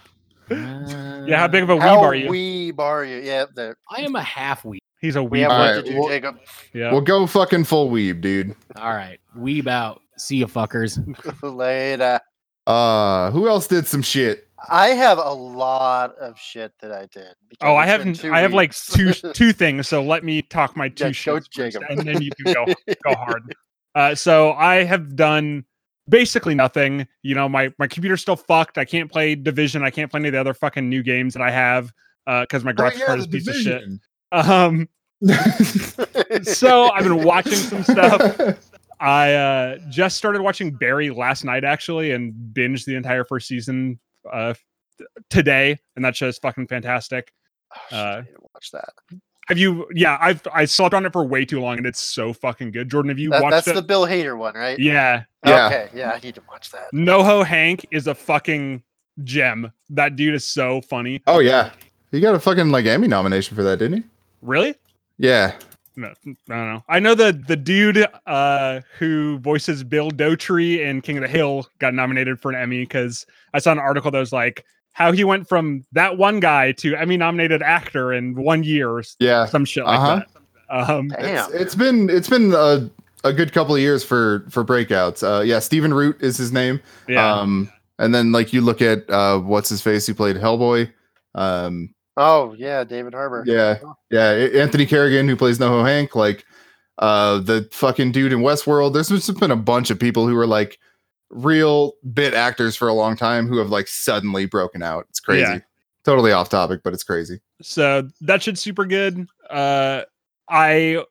Yeah, 0.51 1.39
how 1.39 1.49
big 1.49 1.63
of 1.63 1.71
a 1.71 1.77
weeb 1.77 1.99
are 2.03 2.15
you? 2.15 2.29
weeb 2.31 2.79
are 2.79 3.05
you? 3.05 3.19
Yeah, 3.19 3.47
there. 3.55 3.77
I 3.91 4.03
am 4.03 4.17
a 4.17 4.23
half 4.23 4.63
weeb. 4.65 4.79
He's 5.01 5.17
a 5.17 5.23
We 5.23 5.39
weeb. 5.39 5.43
have 5.43 5.51
All 5.53 5.59
work 5.61 5.77
right, 5.77 5.85
to 5.85 5.91
do, 5.93 5.99
well- 5.99 6.09
Jacob. 6.09 6.39
yeah. 6.73 6.93
Well, 6.93 7.01
go 7.01 7.27
fucking 7.27 7.65
full 7.65 7.91
weeb, 7.91 8.21
dude. 8.21 8.55
All 8.77 8.93
right, 8.95 9.19
weeb 9.37 9.67
out. 9.67 10.01
See 10.19 10.37
you, 10.37 10.47
fuckers. 10.47 10.99
Later. 11.43 12.21
Uh, 12.67 13.31
who 13.33 13.49
else 13.49 13.67
did 13.67 13.87
some 13.89 14.03
shit? 14.03 14.47
I 14.69 14.89
have 14.89 15.19
a 15.19 15.33
lot 15.33 16.17
of 16.17 16.39
shit 16.39 16.73
that 16.81 16.93
I 16.93 17.07
did. 17.07 17.35
Oh, 17.61 17.75
I 17.75 17.87
have 17.87 18.13
two 18.15 18.33
I 18.33 18.41
have 18.41 18.53
like 18.53 18.75
two 18.75 19.13
two 19.35 19.53
things. 19.53 19.89
So 19.89 20.03
let 20.03 20.25
me 20.25 20.43
talk 20.43 20.77
my 20.77 20.89
two 20.89 21.07
Yeah, 21.07 21.11
go, 21.25 21.39
shits 21.39 21.51
Jacob. 21.51 21.83
and 21.89 22.01
then 22.01 22.23
you 22.23 22.31
can 22.31 22.53
go 22.55 22.67
go 22.67 23.15
hard. 23.15 23.55
Uh, 23.95 24.15
so 24.15 24.53
I 24.53 24.85
have 24.85 25.17
done 25.17 25.65
basically 26.09 26.55
nothing. 26.55 27.07
You 27.23 27.35
know, 27.35 27.49
my 27.49 27.73
my 27.79 27.87
computer's 27.87 28.21
still 28.21 28.37
fucked. 28.37 28.79
I 28.79 28.85
can't 28.85 29.11
play 29.11 29.35
Division. 29.35 29.83
I 29.83 29.91
can't 29.91 30.11
play 30.11 30.19
any 30.21 30.29
of 30.29 30.33
the 30.33 30.41
other 30.41 30.55
fucking 30.55 30.89
new 30.89 31.03
games 31.03 31.35
that 31.35 31.43
I 31.43 31.51
have 31.51 31.93
because 32.27 32.65
my 32.65 32.73
graphics 32.73 33.05
card 33.05 33.19
is 33.19 33.27
a 33.27 33.29
piece 33.29 33.49
of 33.49 33.57
shit. 33.57 33.83
Um, 34.31 34.89
so 36.43 36.91
I've 36.91 37.05
been 37.05 37.25
watching 37.25 37.55
some 37.55 37.83
stuff. 37.83 38.57
I 39.01 39.35
uh, 39.35 39.79
just 39.91 40.17
started 40.17 40.43
watching 40.43 40.71
Barry 40.71 41.11
last 41.11 41.45
night 41.45 41.65
actually, 41.65 42.13
and 42.13 42.33
binged 42.53 42.85
the 42.85 42.95
entire 42.95 43.25
first 43.25 43.49
season 43.49 43.99
uh, 44.31 44.55
today, 45.31 45.79
and 45.97 46.05
that 46.05 46.17
show's 46.17 46.39
fucking 46.39 46.67
fantastic. 46.69 47.33
Oh, 47.75 47.79
shit, 47.91 47.99
Uh, 47.99 48.03
I 48.03 48.21
need 48.21 48.27
to 48.35 48.49
watch 48.55 48.71
that. 48.73 48.89
Have 49.49 49.59
you? 49.59 49.87
Yeah, 49.95 50.19
I've 50.21 50.41
I 50.53 50.65
slept 50.67 50.95
on 50.95 51.05
it 51.05 51.13
for 51.13 51.25
way 51.25 51.45
too 51.45 51.61
long, 51.61 51.77
and 51.79 51.87
it's 51.87 52.01
so 52.01 52.33
fucking 52.33 52.71
good. 52.71 52.89
Jordan, 52.91 53.09
have 53.09 53.19
you 53.19 53.31
That- 53.31 53.43
watched 53.43 53.53
that's 53.53 53.69
it? 53.69 53.75
the 53.75 53.83
Bill 53.83 54.07
Hader 54.07 54.37
one, 54.39 54.55
right? 54.55 54.79
yeah, 54.79 55.25
Yeah. 55.45 55.67
Okay, 55.67 55.89
yeah, 55.95 56.13
I 56.13 56.21
need 56.21 56.37
to 56.37 56.43
watch 56.49 56.71
that. 56.71 56.93
NoHo 56.95 57.45
Hank 57.45 57.85
is 57.91 58.07
a 58.07 58.15
fucking 58.15 58.83
gem. 59.25 59.73
That 59.91 60.15
dude 60.17 60.35
is 60.35 60.47
so 60.47 60.81
funny. 60.83 61.23
Oh 61.27 61.41
yeah, 61.41 61.71
he 62.13 62.21
got 62.21 62.35
a 62.37 62.41
fucking 62.41 62.71
like 62.71 62.87
Emmy 62.87 63.09
nomination 63.09 63.57
for 63.57 63.63
that, 63.65 63.79
didn't 63.79 63.99
he? 63.99 64.05
Really? 64.43 64.75
Yeah. 65.19 65.55
No, 65.97 66.09
I 66.09 66.15
don't 66.25 66.35
know. 66.75 66.85
I 66.89 66.99
know 67.01 67.15
the 67.15 67.33
the 67.47 67.57
dude 67.57 68.07
uh, 68.27 68.81
who 68.99 69.39
voices 69.39 69.85
Bill 69.85 70.11
Dauterive 70.11 70.81
in 70.81 71.01
King 71.03 71.19
of 71.19 71.23
the 71.23 71.29
Hill 71.29 71.67
got 71.79 71.93
nominated 71.95 72.41
for 72.41 72.51
an 72.51 72.57
Emmy 72.61 72.81
because 72.81 73.27
I 73.55 73.59
saw 73.59 73.73
an 73.73 73.79
article 73.79 74.11
that 74.11 74.19
was 74.19 74.33
like 74.33 74.65
how 74.95 75.13
he 75.13 75.25
went 75.25 75.49
from 75.49 75.85
that 75.93 76.19
one 76.19 76.41
guy 76.41 76.73
to 76.73 76.95
Emmy 76.97 77.17
nominated 77.17 77.63
actor 77.63 78.13
in 78.13 78.35
one 78.35 78.63
year, 78.63 78.91
or 78.91 79.03
Yeah. 79.19 79.47
some 79.47 79.65
shit 79.65 79.85
like 79.85 79.99
Uh-huh. 79.99 80.17
that. 80.71 80.91
Um, 80.91 81.09
Damn. 81.09 81.47
It's, 81.47 81.55
it's 81.55 81.75
been 81.75 82.09
it's 82.11 82.29
been 82.29 82.55
a, 82.55 82.89
a 83.25 83.33
good 83.33 83.53
couple 83.53 83.75
of 83.75 83.81
years 83.81 84.03
for 84.05 84.47
for 84.51 84.65
breakouts. 84.65 85.23
Uh, 85.23 85.43
yeah, 85.43 85.59
Stephen 85.59 85.93
Root 85.93 86.17
is 86.23 86.37
his 86.39 86.53
name. 86.53 86.81
yeah, 87.09 87.35
Um, 87.41 87.71
and 87.99 88.15
then 88.15 88.33
like 88.33 88.53
you 88.55 88.63
look 88.63 88.81
at 88.81 89.09
uh, 89.11 89.39
what's 89.41 89.69
his 89.69 89.83
face 89.83 90.07
who 90.07 90.15
played 90.15 90.37
Hellboy. 90.37 90.91
Um, 91.35 91.95
Oh 92.17 92.55
yeah, 92.55 92.85
David 92.85 93.15
Harbour. 93.15 93.45
yeah, 93.47 93.79
yeah, 94.11 94.31
Anthony 94.61 94.87
Carrigan 94.87 95.29
who 95.29 95.37
plays 95.37 95.59
NoHo 95.59 95.85
Hank. 95.85 96.15
Like 96.15 96.45
uh, 96.99 97.39
the 97.39 97.69
fucking 97.73 98.13
dude 98.13 98.33
in 98.33 98.41
Westworld. 98.41 98.93
There's 98.93 99.09
just 99.09 99.39
been 99.41 99.51
a 99.51 99.57
bunch 99.57 99.91
of 99.91 99.99
people 99.99 100.27
who 100.29 100.35
were 100.35 100.47
like 100.47 100.79
real 101.31 101.95
bit 102.13 102.35
actors 102.35 102.77
for 102.77 102.89
a 102.89 102.93
long 102.93 103.17
time 103.17 103.47
who 103.49 103.57
have 103.59 103.71
like 103.71 103.89
suddenly 103.89 104.45
broken 104.47 104.83
out. 104.83 105.07
It's 105.09 105.21
crazy. 105.21 105.41
Yeah. 105.41 105.59
Totally 106.05 106.33
off 106.33 106.49
topic, 106.49 106.81
but 106.83 106.93
it's 106.93 107.05
crazy. 107.05 107.41
so 107.63 108.09
that 108.21 108.43
shit's 108.43 108.61
super 108.61 108.85
good. 108.85 109.27
Uh, 109.49 110.03
I 110.51 111.05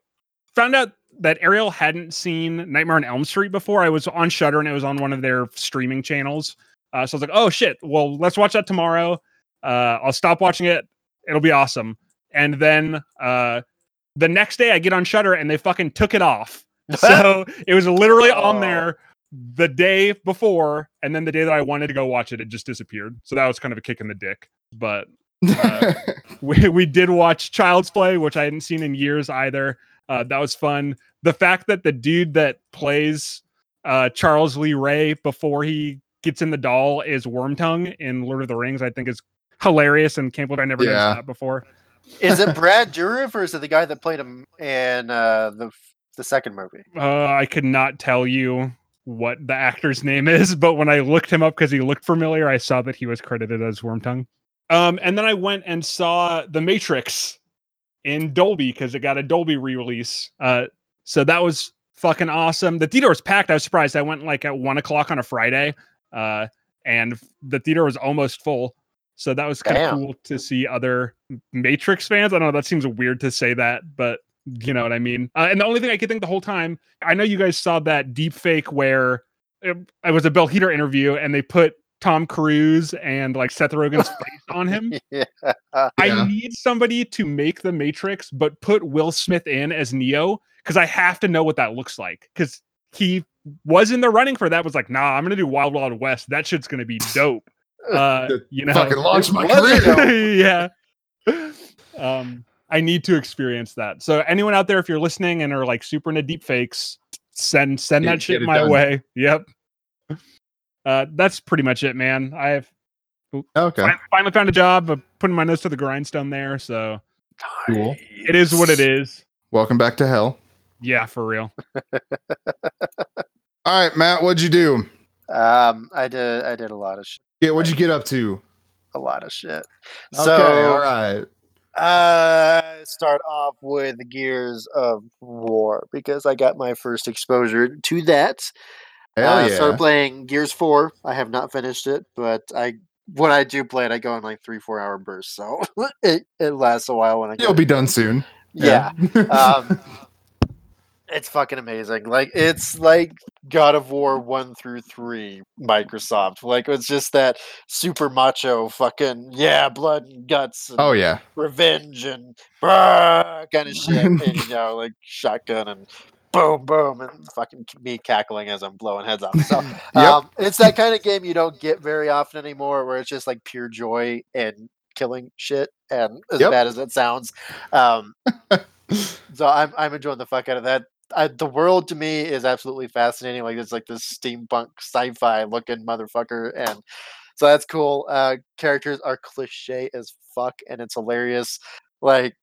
found 0.53 0.75
out 0.75 0.91
that 1.21 1.37
Ariel 1.41 1.71
hadn't 1.71 2.13
seen 2.13 2.57
Nightmare 2.71 2.97
on 2.97 3.03
Elm 3.03 3.23
Street 3.23 3.51
before. 3.51 3.83
I 3.83 3.89
was 3.89 4.07
on 4.07 4.29
Shudder 4.29 4.59
and 4.59 4.67
it 4.67 4.73
was 4.73 4.83
on 4.83 4.97
one 4.97 5.13
of 5.13 5.21
their 5.21 5.47
streaming 5.55 6.03
channels. 6.03 6.57
Uh, 6.93 7.05
so 7.07 7.15
I 7.15 7.17
was 7.17 7.21
like, 7.21 7.29
oh 7.33 7.49
shit, 7.49 7.77
well 7.81 8.17
let's 8.17 8.37
watch 8.37 8.53
that 8.53 8.67
tomorrow. 8.67 9.21
Uh, 9.64 9.99
I'll 10.03 10.14
stop 10.14 10.41
watching 10.41 10.66
it. 10.68 10.88
It'll 11.28 11.41
be 11.41 11.51
awesome. 11.51 11.97
And 12.34 12.55
then 12.55 13.01
uh, 13.20 13.62
the 14.16 14.30
next 14.30 14.57
day 14.57 14.72
I 14.72 14.80
get 14.80 14.93
on 14.93 15.03
Shudder 15.03 15.34
and 15.34 15.49
they 15.49 15.57
fucking 15.57 15.91
took 15.91 16.14
it 16.14 16.22
off. 16.22 16.66
So 16.97 17.45
it 17.68 17.74
was 17.74 17.88
literally 17.88 18.32
on 18.32 18.59
there 18.59 18.97
the 19.55 19.70
day 19.70 20.12
before, 20.12 20.89
and 21.01 21.16
then 21.16 21.24
the 21.24 21.32
day 21.32 21.45
that 21.45 21.53
I 21.53 21.62
wanted 21.62 21.88
to 21.88 21.93
go 21.93 22.05
watch 22.05 22.34
it, 22.34 22.41
it 22.41 22.49
just 22.49 22.66
disappeared. 22.66 23.18
So 23.24 23.36
that 23.36 23.47
was 23.47 23.59
kind 23.59 23.72
of 23.72 23.78
a 23.78 23.82
kick 23.82 24.01
in 24.01 24.09
the 24.09 24.16
dick. 24.16 24.49
But 24.74 25.07
Uh, 25.47 25.93
we, 26.41 26.68
we 26.68 26.86
did 26.86 27.09
watch 27.09 27.51
Child's 27.51 27.89
Play, 27.89 28.18
which 28.18 28.36
I 28.36 28.43
hadn't 28.43 28.62
seen 28.62 28.84
in 28.84 28.93
years 28.93 29.30
either. 29.30 29.78
Uh, 30.09 30.24
that 30.26 30.38
was 30.38 30.53
fun. 30.53 30.97
The 31.24 31.32
fact 31.34 31.68
that 31.68 31.84
the 31.84 31.93
dude 31.93 32.34
that 32.34 32.59
plays 32.74 33.41
uh, 33.86 34.09
Charles 34.09 34.57
Lee 34.57 34.74
Ray 34.74 35.14
before 35.14 35.64
he 35.64 36.01
gets 36.24 36.41
in 36.41 36.49
the 36.49 36.57
doll 36.57 36.99
is 37.01 37.26
Wormtongue 37.26 37.95
in 37.99 38.24
Lord 38.24 38.41
of 38.41 38.49
the 38.49 38.55
Rings, 38.57 38.82
I 38.82 38.89
think 38.89 39.07
is 39.07 39.22
hilarious 39.62 40.18
and 40.18 40.32
can't 40.34 40.47
believe 40.47 40.59
I 40.59 40.66
never 40.66 40.84
Yeah. 40.84 40.91
noticed 40.91 41.16
that 41.18 41.26
before. 41.26 41.66
Is 42.20 42.39
it 42.39 42.55
Brad 42.55 42.93
Dourif 42.93 43.36
or 43.36 43.43
is 43.43 43.53
it 43.53 43.62
the 43.62 43.68
guy 43.68 43.86
that 43.86 44.01
played 44.01 44.20
him 44.20 44.45
in 44.59 45.09
uh, 45.09 45.51
the 45.51 45.72
the 46.18 46.24
second 46.24 46.55
movie? 46.55 46.84
Uh, 46.95 47.26
I 47.26 47.45
could 47.45 47.64
not 47.64 47.97
tell 47.99 48.28
you 48.28 48.72
what 49.05 49.45
the 49.47 49.53
actor's 49.53 50.03
name 50.03 50.28
is, 50.28 50.55
but 50.55 50.74
when 50.74 50.89
I 50.89 50.99
looked 50.99 51.30
him 51.32 51.41
up 51.41 51.55
because 51.55 51.72
he 51.72 51.80
looked 51.80 52.05
familiar, 52.05 52.47
I 52.49 52.57
saw 52.57 52.82
that 52.84 52.95
he 52.95 53.05
was 53.05 53.22
credited 53.22 53.62
as 53.62 53.80
Wormtongue. 53.80 54.28
Um, 54.70 54.99
and 55.01 55.18
then 55.18 55.26
I 55.26 55.34
went 55.34 55.64
and 55.66 55.84
saw 55.86 56.45
The 56.47 56.62
Matrix 56.62 57.39
in 58.03 58.34
Dolby 58.34 58.72
because 58.72 58.93
it 58.95 58.99
got 58.99 59.18
a 59.18 59.24
Dolby 59.24 59.57
re-release. 59.57 60.32
Uh, 60.39 60.66
so 61.03 61.24
that 61.24 61.41
was 61.43 61.74
fucking 61.93 62.30
awesome. 62.30 62.78
The 62.78 62.88
theater 62.88 63.09
was 63.09 63.22
packed. 63.22 63.49
I 63.49 63.53
was 63.55 63.64
surprised. 63.64 63.95
I 63.95 64.01
went 64.01 64.24
like 64.24 64.45
at 64.45 64.57
one 64.57 64.78
o'clock 64.78 65.12
on 65.12 65.20
a 65.20 65.24
Friday, 65.24 65.74
uh, 66.14 66.47
and 66.86 67.20
the 67.41 67.59
theater 67.59 67.84
was 67.84 67.97
almost 67.97 68.43
full. 68.43 68.76
So 69.16 69.34
that 69.34 69.45
was 69.45 69.62
kind 69.62 69.78
of 69.78 69.91
cool 69.93 70.16
to 70.24 70.39
see 70.39 70.66
other 70.66 71.16
Matrix 71.53 72.07
fans. 72.07 72.34
I 72.34 72.39
don't 72.39 72.47
know. 72.47 72.57
That 72.57 72.66
seems 72.66 72.88
weird 72.88 73.20
to 73.22 73.32
say 73.32 73.53
that, 73.53 73.84
but 73.95 74.20
you 74.45 74.74
know 74.74 74.82
what 74.84 74.93
I 74.93 74.99
mean. 74.99 75.30
Uh, 75.36 75.47
and 75.51 75.62
the 75.62 75.66
only 75.66 75.80
thing 75.80 75.91
I 75.91 75.97
could 75.97 76.09
think 76.09 76.22
the 76.22 76.28
whole 76.28 76.41
time, 76.41 76.80
I 77.03 77.14
know 77.14 77.24
you 77.24 77.38
guys 77.38 77.57
saw 77.57 77.80
that 77.82 78.14
deep 78.14 78.34
fake 78.34 78.72
where 78.72 79.24
it, 79.62 79.78
it 80.03 80.12
was 80.12 80.26
a 80.26 80.32
Bill 80.32 80.47
Hader 80.47 80.74
interview, 80.74 81.16
and 81.16 81.34
they 81.36 81.43
put 81.43 81.74
Tom 81.99 82.26
Cruise 82.26 82.95
and 82.95 83.36
like 83.36 83.51
Seth 83.51 83.72
Rogen's 83.72 84.07
face 84.09 84.41
on 84.49 84.68
him. 84.68 84.91
yeah. 85.12 85.24
I 85.74 86.05
Yeah. 86.07 86.26
need 86.26 86.51
somebody 86.53 87.05
to 87.05 87.26
make 87.26 87.62
the 87.62 87.72
Matrix, 87.72 88.32
but 88.32 88.59
put 88.62 88.84
Will 88.84 89.12
Smith 89.12 89.45
in 89.45 89.72
as 89.72 89.93
Neo 89.93 90.39
because 90.64 90.78
I 90.78 90.86
have 90.88 91.20
to 91.20 91.28
know 91.28 91.43
what 91.43 91.57
that 91.57 91.74
looks 91.76 91.99
like. 91.99 92.28
Because 92.34 92.59
he 92.93 93.24
was 93.66 93.91
in 93.91 94.01
the 94.01 94.09
running 94.09 94.36
for 94.36 94.49
that. 94.49 94.64
Was 94.66 94.74
like, 94.74 94.89
nah, 94.89 95.14
I'm 95.14 95.24
gonna 95.24 95.36
do 95.36 95.45
Wild 95.45 95.76
Wild 95.76 95.99
West. 95.99 96.28
That 96.32 96.47
shit's 96.47 96.68
gonna 96.68 96.86
be 96.86 96.97
dope. 97.14 97.47
Uh, 97.91 98.27
you 98.51 98.63
know, 98.65 98.73
fucking 98.73 98.97
launched 98.97 99.34
my 99.34 99.45
career. 99.47 100.36
yeah. 100.36 100.67
Um, 101.97 102.45
I 102.69 102.79
need 102.79 103.03
to 103.05 103.15
experience 103.17 103.73
that. 103.73 104.01
So 104.03 104.21
anyone 104.27 104.53
out 104.53 104.67
there, 104.67 104.77
if 104.79 104.88
you're 104.88 104.99
listening 104.99 105.41
and 105.41 105.51
are 105.51 105.65
like 105.65 105.84
super 105.84 106.09
into 106.09 106.21
deep 106.21 106.43
fakes, 106.43 106.99
send 107.32 107.79
send 107.79 108.05
Get- 108.05 108.11
that 108.11 108.21
shit 108.21 108.41
my 108.43 108.59
done. 108.59 108.69
way. 108.69 109.01
Yep. 109.15 109.45
Uh, 110.86 111.05
that's 111.13 111.39
pretty 111.39 111.63
much 111.63 111.84
it, 111.84 111.95
man. 111.95 112.34
I've 112.36 112.71
Okay. 113.57 113.84
fin- 113.86 113.97
finally 114.11 114.32
found 114.32 114.47
a 114.49 114.51
job. 114.51 114.89
I'm 114.89 115.03
putting 115.19 115.36
my 115.36 115.43
nose 115.43 115.61
to 115.61 115.69
the 115.69 115.77
grindstone 115.77 116.29
there. 116.29 116.59
So 116.59 117.01
Cool. 117.67 117.95
it 117.99 118.36
is 118.36 118.53
what 118.53 118.69
it 118.69 118.79
is. 118.79 119.25
Welcome 119.51 119.77
back 119.77 119.97
to 119.97 120.07
hell. 120.07 120.38
Yeah, 120.82 121.05
for 121.07 121.25
real. 121.25 121.51
All 123.65 123.84
right, 123.88 123.95
Matt, 123.97 124.21
what'd 124.23 124.41
you 124.41 124.49
do? 124.49 124.86
Um, 125.29 125.89
I 125.93 126.07
did. 126.07 126.43
I 126.43 126.55
did 126.55 126.71
a 126.71 126.75
lot 126.75 126.99
of 126.99 127.05
shit. 127.07 127.21
Yeah, 127.41 127.51
what'd 127.51 127.69
you 127.71 127.75
get 127.77 127.89
up 127.89 128.05
to? 128.05 128.41
A 128.93 128.99
lot 128.99 129.23
of 129.23 129.31
shit. 129.33 129.65
Okay, 130.15 130.23
So 130.23 130.71
all 130.73 130.79
right. 130.79 131.25
Uh, 131.75 132.83
start 132.83 133.21
off 133.27 133.55
with 133.61 133.97
Gears 134.09 134.67
of 134.75 135.03
War 135.21 135.87
because 135.91 136.25
I 136.25 136.35
got 136.35 136.57
my 136.57 136.73
first 136.73 137.07
exposure 137.07 137.77
to 137.77 138.01
that. 138.03 138.39
Hell 139.17 139.37
uh, 139.37 139.47
yeah. 139.47 139.55
Started 139.55 139.77
playing 139.77 140.25
Gears 140.25 140.51
Four. 140.51 140.91
I 141.05 141.13
have 141.13 141.29
not 141.29 141.51
finished 141.51 141.87
it, 141.87 142.05
but 142.15 142.43
I 142.55 142.75
when 143.13 143.31
I 143.31 143.43
do 143.43 143.63
play 143.63 143.85
it, 143.85 143.91
I 143.91 143.97
go 143.99 144.15
in 144.17 144.23
like 144.23 144.41
three 144.43 144.59
four 144.59 144.79
hour 144.79 144.97
bursts, 144.97 145.35
so 145.35 145.61
it 146.03 146.25
it 146.39 146.51
lasts 146.51 146.89
a 146.89 146.93
while 146.93 147.21
when 147.21 147.31
I. 147.31 147.35
get 147.37 147.43
You'll 147.43 147.53
be 147.53 147.63
into 147.63 147.73
done 147.73 147.83
it. 147.85 147.89
soon. 147.89 148.25
Yeah, 148.53 148.91
um, 149.29 149.79
it's 151.12 151.30
fucking 151.30 151.59
amazing. 151.59 152.05
Like 152.05 152.32
it's 152.34 152.78
like 152.80 153.12
God 153.49 153.76
of 153.76 153.91
War 153.91 154.20
one 154.20 154.55
through 154.55 154.82
three, 154.82 155.41
Microsoft. 155.59 156.43
Like 156.43 156.68
it's 156.68 156.88
just 156.88 157.14
that 157.14 157.38
super 157.68 158.09
macho 158.09 158.70
fucking 158.70 159.32
yeah, 159.34 159.70
blood 159.70 160.05
and 160.05 160.28
guts. 160.28 160.70
And 160.70 160.80
oh 160.80 160.93
yeah. 160.93 161.20
revenge 161.36 162.05
and 162.05 162.38
brah, 162.62 163.45
kind 163.53 163.70
of 163.70 163.76
shit. 163.76 164.05
and, 164.05 164.36
you 164.36 164.47
know, 164.47 164.76
like 164.76 164.93
shotgun 165.01 165.68
and 165.68 165.88
boom, 166.32 166.66
boom, 166.66 167.01
and 167.01 167.28
fucking 167.36 167.66
me 167.82 167.97
cackling 167.97 168.49
as 168.49 168.64
I'm 168.64 168.78
blowing 168.78 169.05
heads 169.05 169.24
off. 169.24 169.43
So 169.45 169.59
Yep. 169.95 170.14
um, 170.14 170.30
it's 170.39 170.57
that 170.57 170.76
kind 170.76 170.95
of 170.95 171.03
game 171.03 171.26
you 171.26 171.34
don't 171.34 171.59
get 171.59 171.80
very 171.82 172.09
often 172.09 172.43
anymore, 172.43 172.86
where 172.86 172.97
it's 172.97 173.09
just 173.09 173.28
like 173.28 173.43
pure 173.43 173.68
joy 173.68 174.22
and 174.34 174.70
killing 174.95 175.32
shit. 175.38 175.70
And 175.89 176.24
as 176.32 176.39
Yep. 176.39 176.51
bad 176.51 176.68
as 176.68 176.78
it 176.78 176.91
sounds, 176.91 177.34
um, 177.74 178.14
so 179.34 179.47
I'm 179.47 179.74
I'm 179.78 179.93
enjoying 179.93 180.18
the 180.18 180.26
fuck 180.26 180.47
out 180.47 180.57
of 180.57 180.64
that. 180.64 180.84
I, 181.16 181.28
the 181.28 181.45
world 181.45 181.88
to 181.89 181.95
me 181.95 182.22
is 182.22 182.45
absolutely 182.45 182.88
fascinating. 182.88 183.43
Like 183.43 183.57
it's 183.57 183.72
like 183.72 183.86
this 183.86 184.01
steampunk 184.03 184.68
sci-fi 184.80 185.43
looking 185.45 185.86
motherfucker, 185.86 186.51
and 186.55 186.82
so 187.36 187.47
that's 187.47 187.66
cool. 187.66 188.05
Uh, 188.09 188.38
characters 188.57 188.99
are 189.01 189.18
cliche 189.18 189.89
as 189.93 190.14
fuck, 190.36 190.59
and 190.70 190.82
it's 190.82 190.95
hilarious. 190.95 191.59
Like 192.01 192.36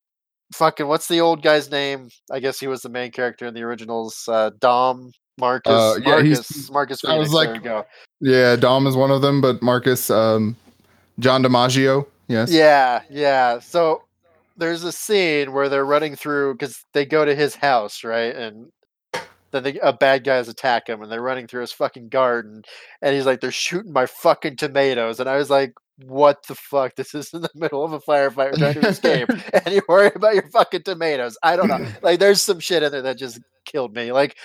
fucking, 0.54 0.86
what's 0.86 1.08
the 1.08 1.20
old 1.20 1.42
guy's 1.42 1.70
name? 1.70 2.08
I 2.30 2.40
guess 2.40 2.58
he 2.58 2.66
was 2.66 2.82
the 2.82 2.88
main 2.88 3.10
character 3.10 3.46
in 3.46 3.54
the 3.54 3.62
originals. 3.62 4.24
Uh, 4.28 4.50
Dom 4.58 5.12
Marcus. 5.38 5.72
Uh, 5.72 5.98
yeah, 6.04 6.22
he's- 6.22 6.70
Marcus. 6.70 6.70
Marcus. 6.70 7.04
I 7.04 7.18
was 7.18 7.28
Phoenix, 7.30 7.52
like- 7.52 7.62
go. 7.62 7.84
Yeah, 8.20 8.56
Dom 8.56 8.86
is 8.86 8.96
one 8.96 9.10
of 9.10 9.22
them, 9.22 9.40
but 9.40 9.62
Marcus, 9.62 10.10
um, 10.10 10.56
John 11.18 11.42
DiMaggio. 11.42 12.06
Yes. 12.26 12.50
Yeah, 12.50 13.02
yeah. 13.08 13.58
So 13.60 14.02
there's 14.58 14.84
a 14.84 14.92
scene 14.92 15.52
where 15.52 15.68
they're 15.68 15.86
running 15.86 16.16
through 16.16 16.54
because 16.54 16.84
they 16.92 17.06
go 17.06 17.24
to 17.24 17.34
his 17.34 17.54
house, 17.54 18.04
right? 18.04 18.34
And 18.34 18.70
then 19.52 19.62
they, 19.62 19.78
a 19.78 19.92
bad 19.92 20.24
guys 20.24 20.48
attack 20.48 20.88
him, 20.88 21.00
and 21.00 21.10
they're 21.10 21.22
running 21.22 21.46
through 21.46 21.62
his 21.62 21.72
fucking 21.72 22.08
garden, 22.08 22.62
and 23.00 23.14
he's 23.14 23.24
like, 23.24 23.40
"They're 23.40 23.50
shooting 23.50 23.92
my 23.92 24.06
fucking 24.06 24.56
tomatoes," 24.56 25.20
and 25.20 25.28
I 25.28 25.36
was 25.36 25.50
like. 25.50 25.72
What 26.06 26.46
the 26.46 26.54
fuck? 26.54 26.94
This 26.94 27.12
is 27.12 27.34
in 27.34 27.42
the 27.42 27.50
middle 27.56 27.82
of 27.82 27.92
a 27.92 27.98
firefight. 27.98 28.56
Trying 28.56 28.74
to 28.74 28.86
escape, 28.86 29.28
and 29.52 29.74
you 29.74 29.82
worry 29.88 30.12
about 30.14 30.34
your 30.34 30.48
fucking 30.50 30.84
tomatoes. 30.84 31.36
I 31.42 31.56
don't 31.56 31.66
know. 31.66 31.84
Like, 32.02 32.20
there's 32.20 32.40
some 32.40 32.60
shit 32.60 32.84
in 32.84 32.92
there 32.92 33.02
that 33.02 33.18
just 33.18 33.40
killed 33.64 33.96
me. 33.96 34.12
Like, 34.12 34.36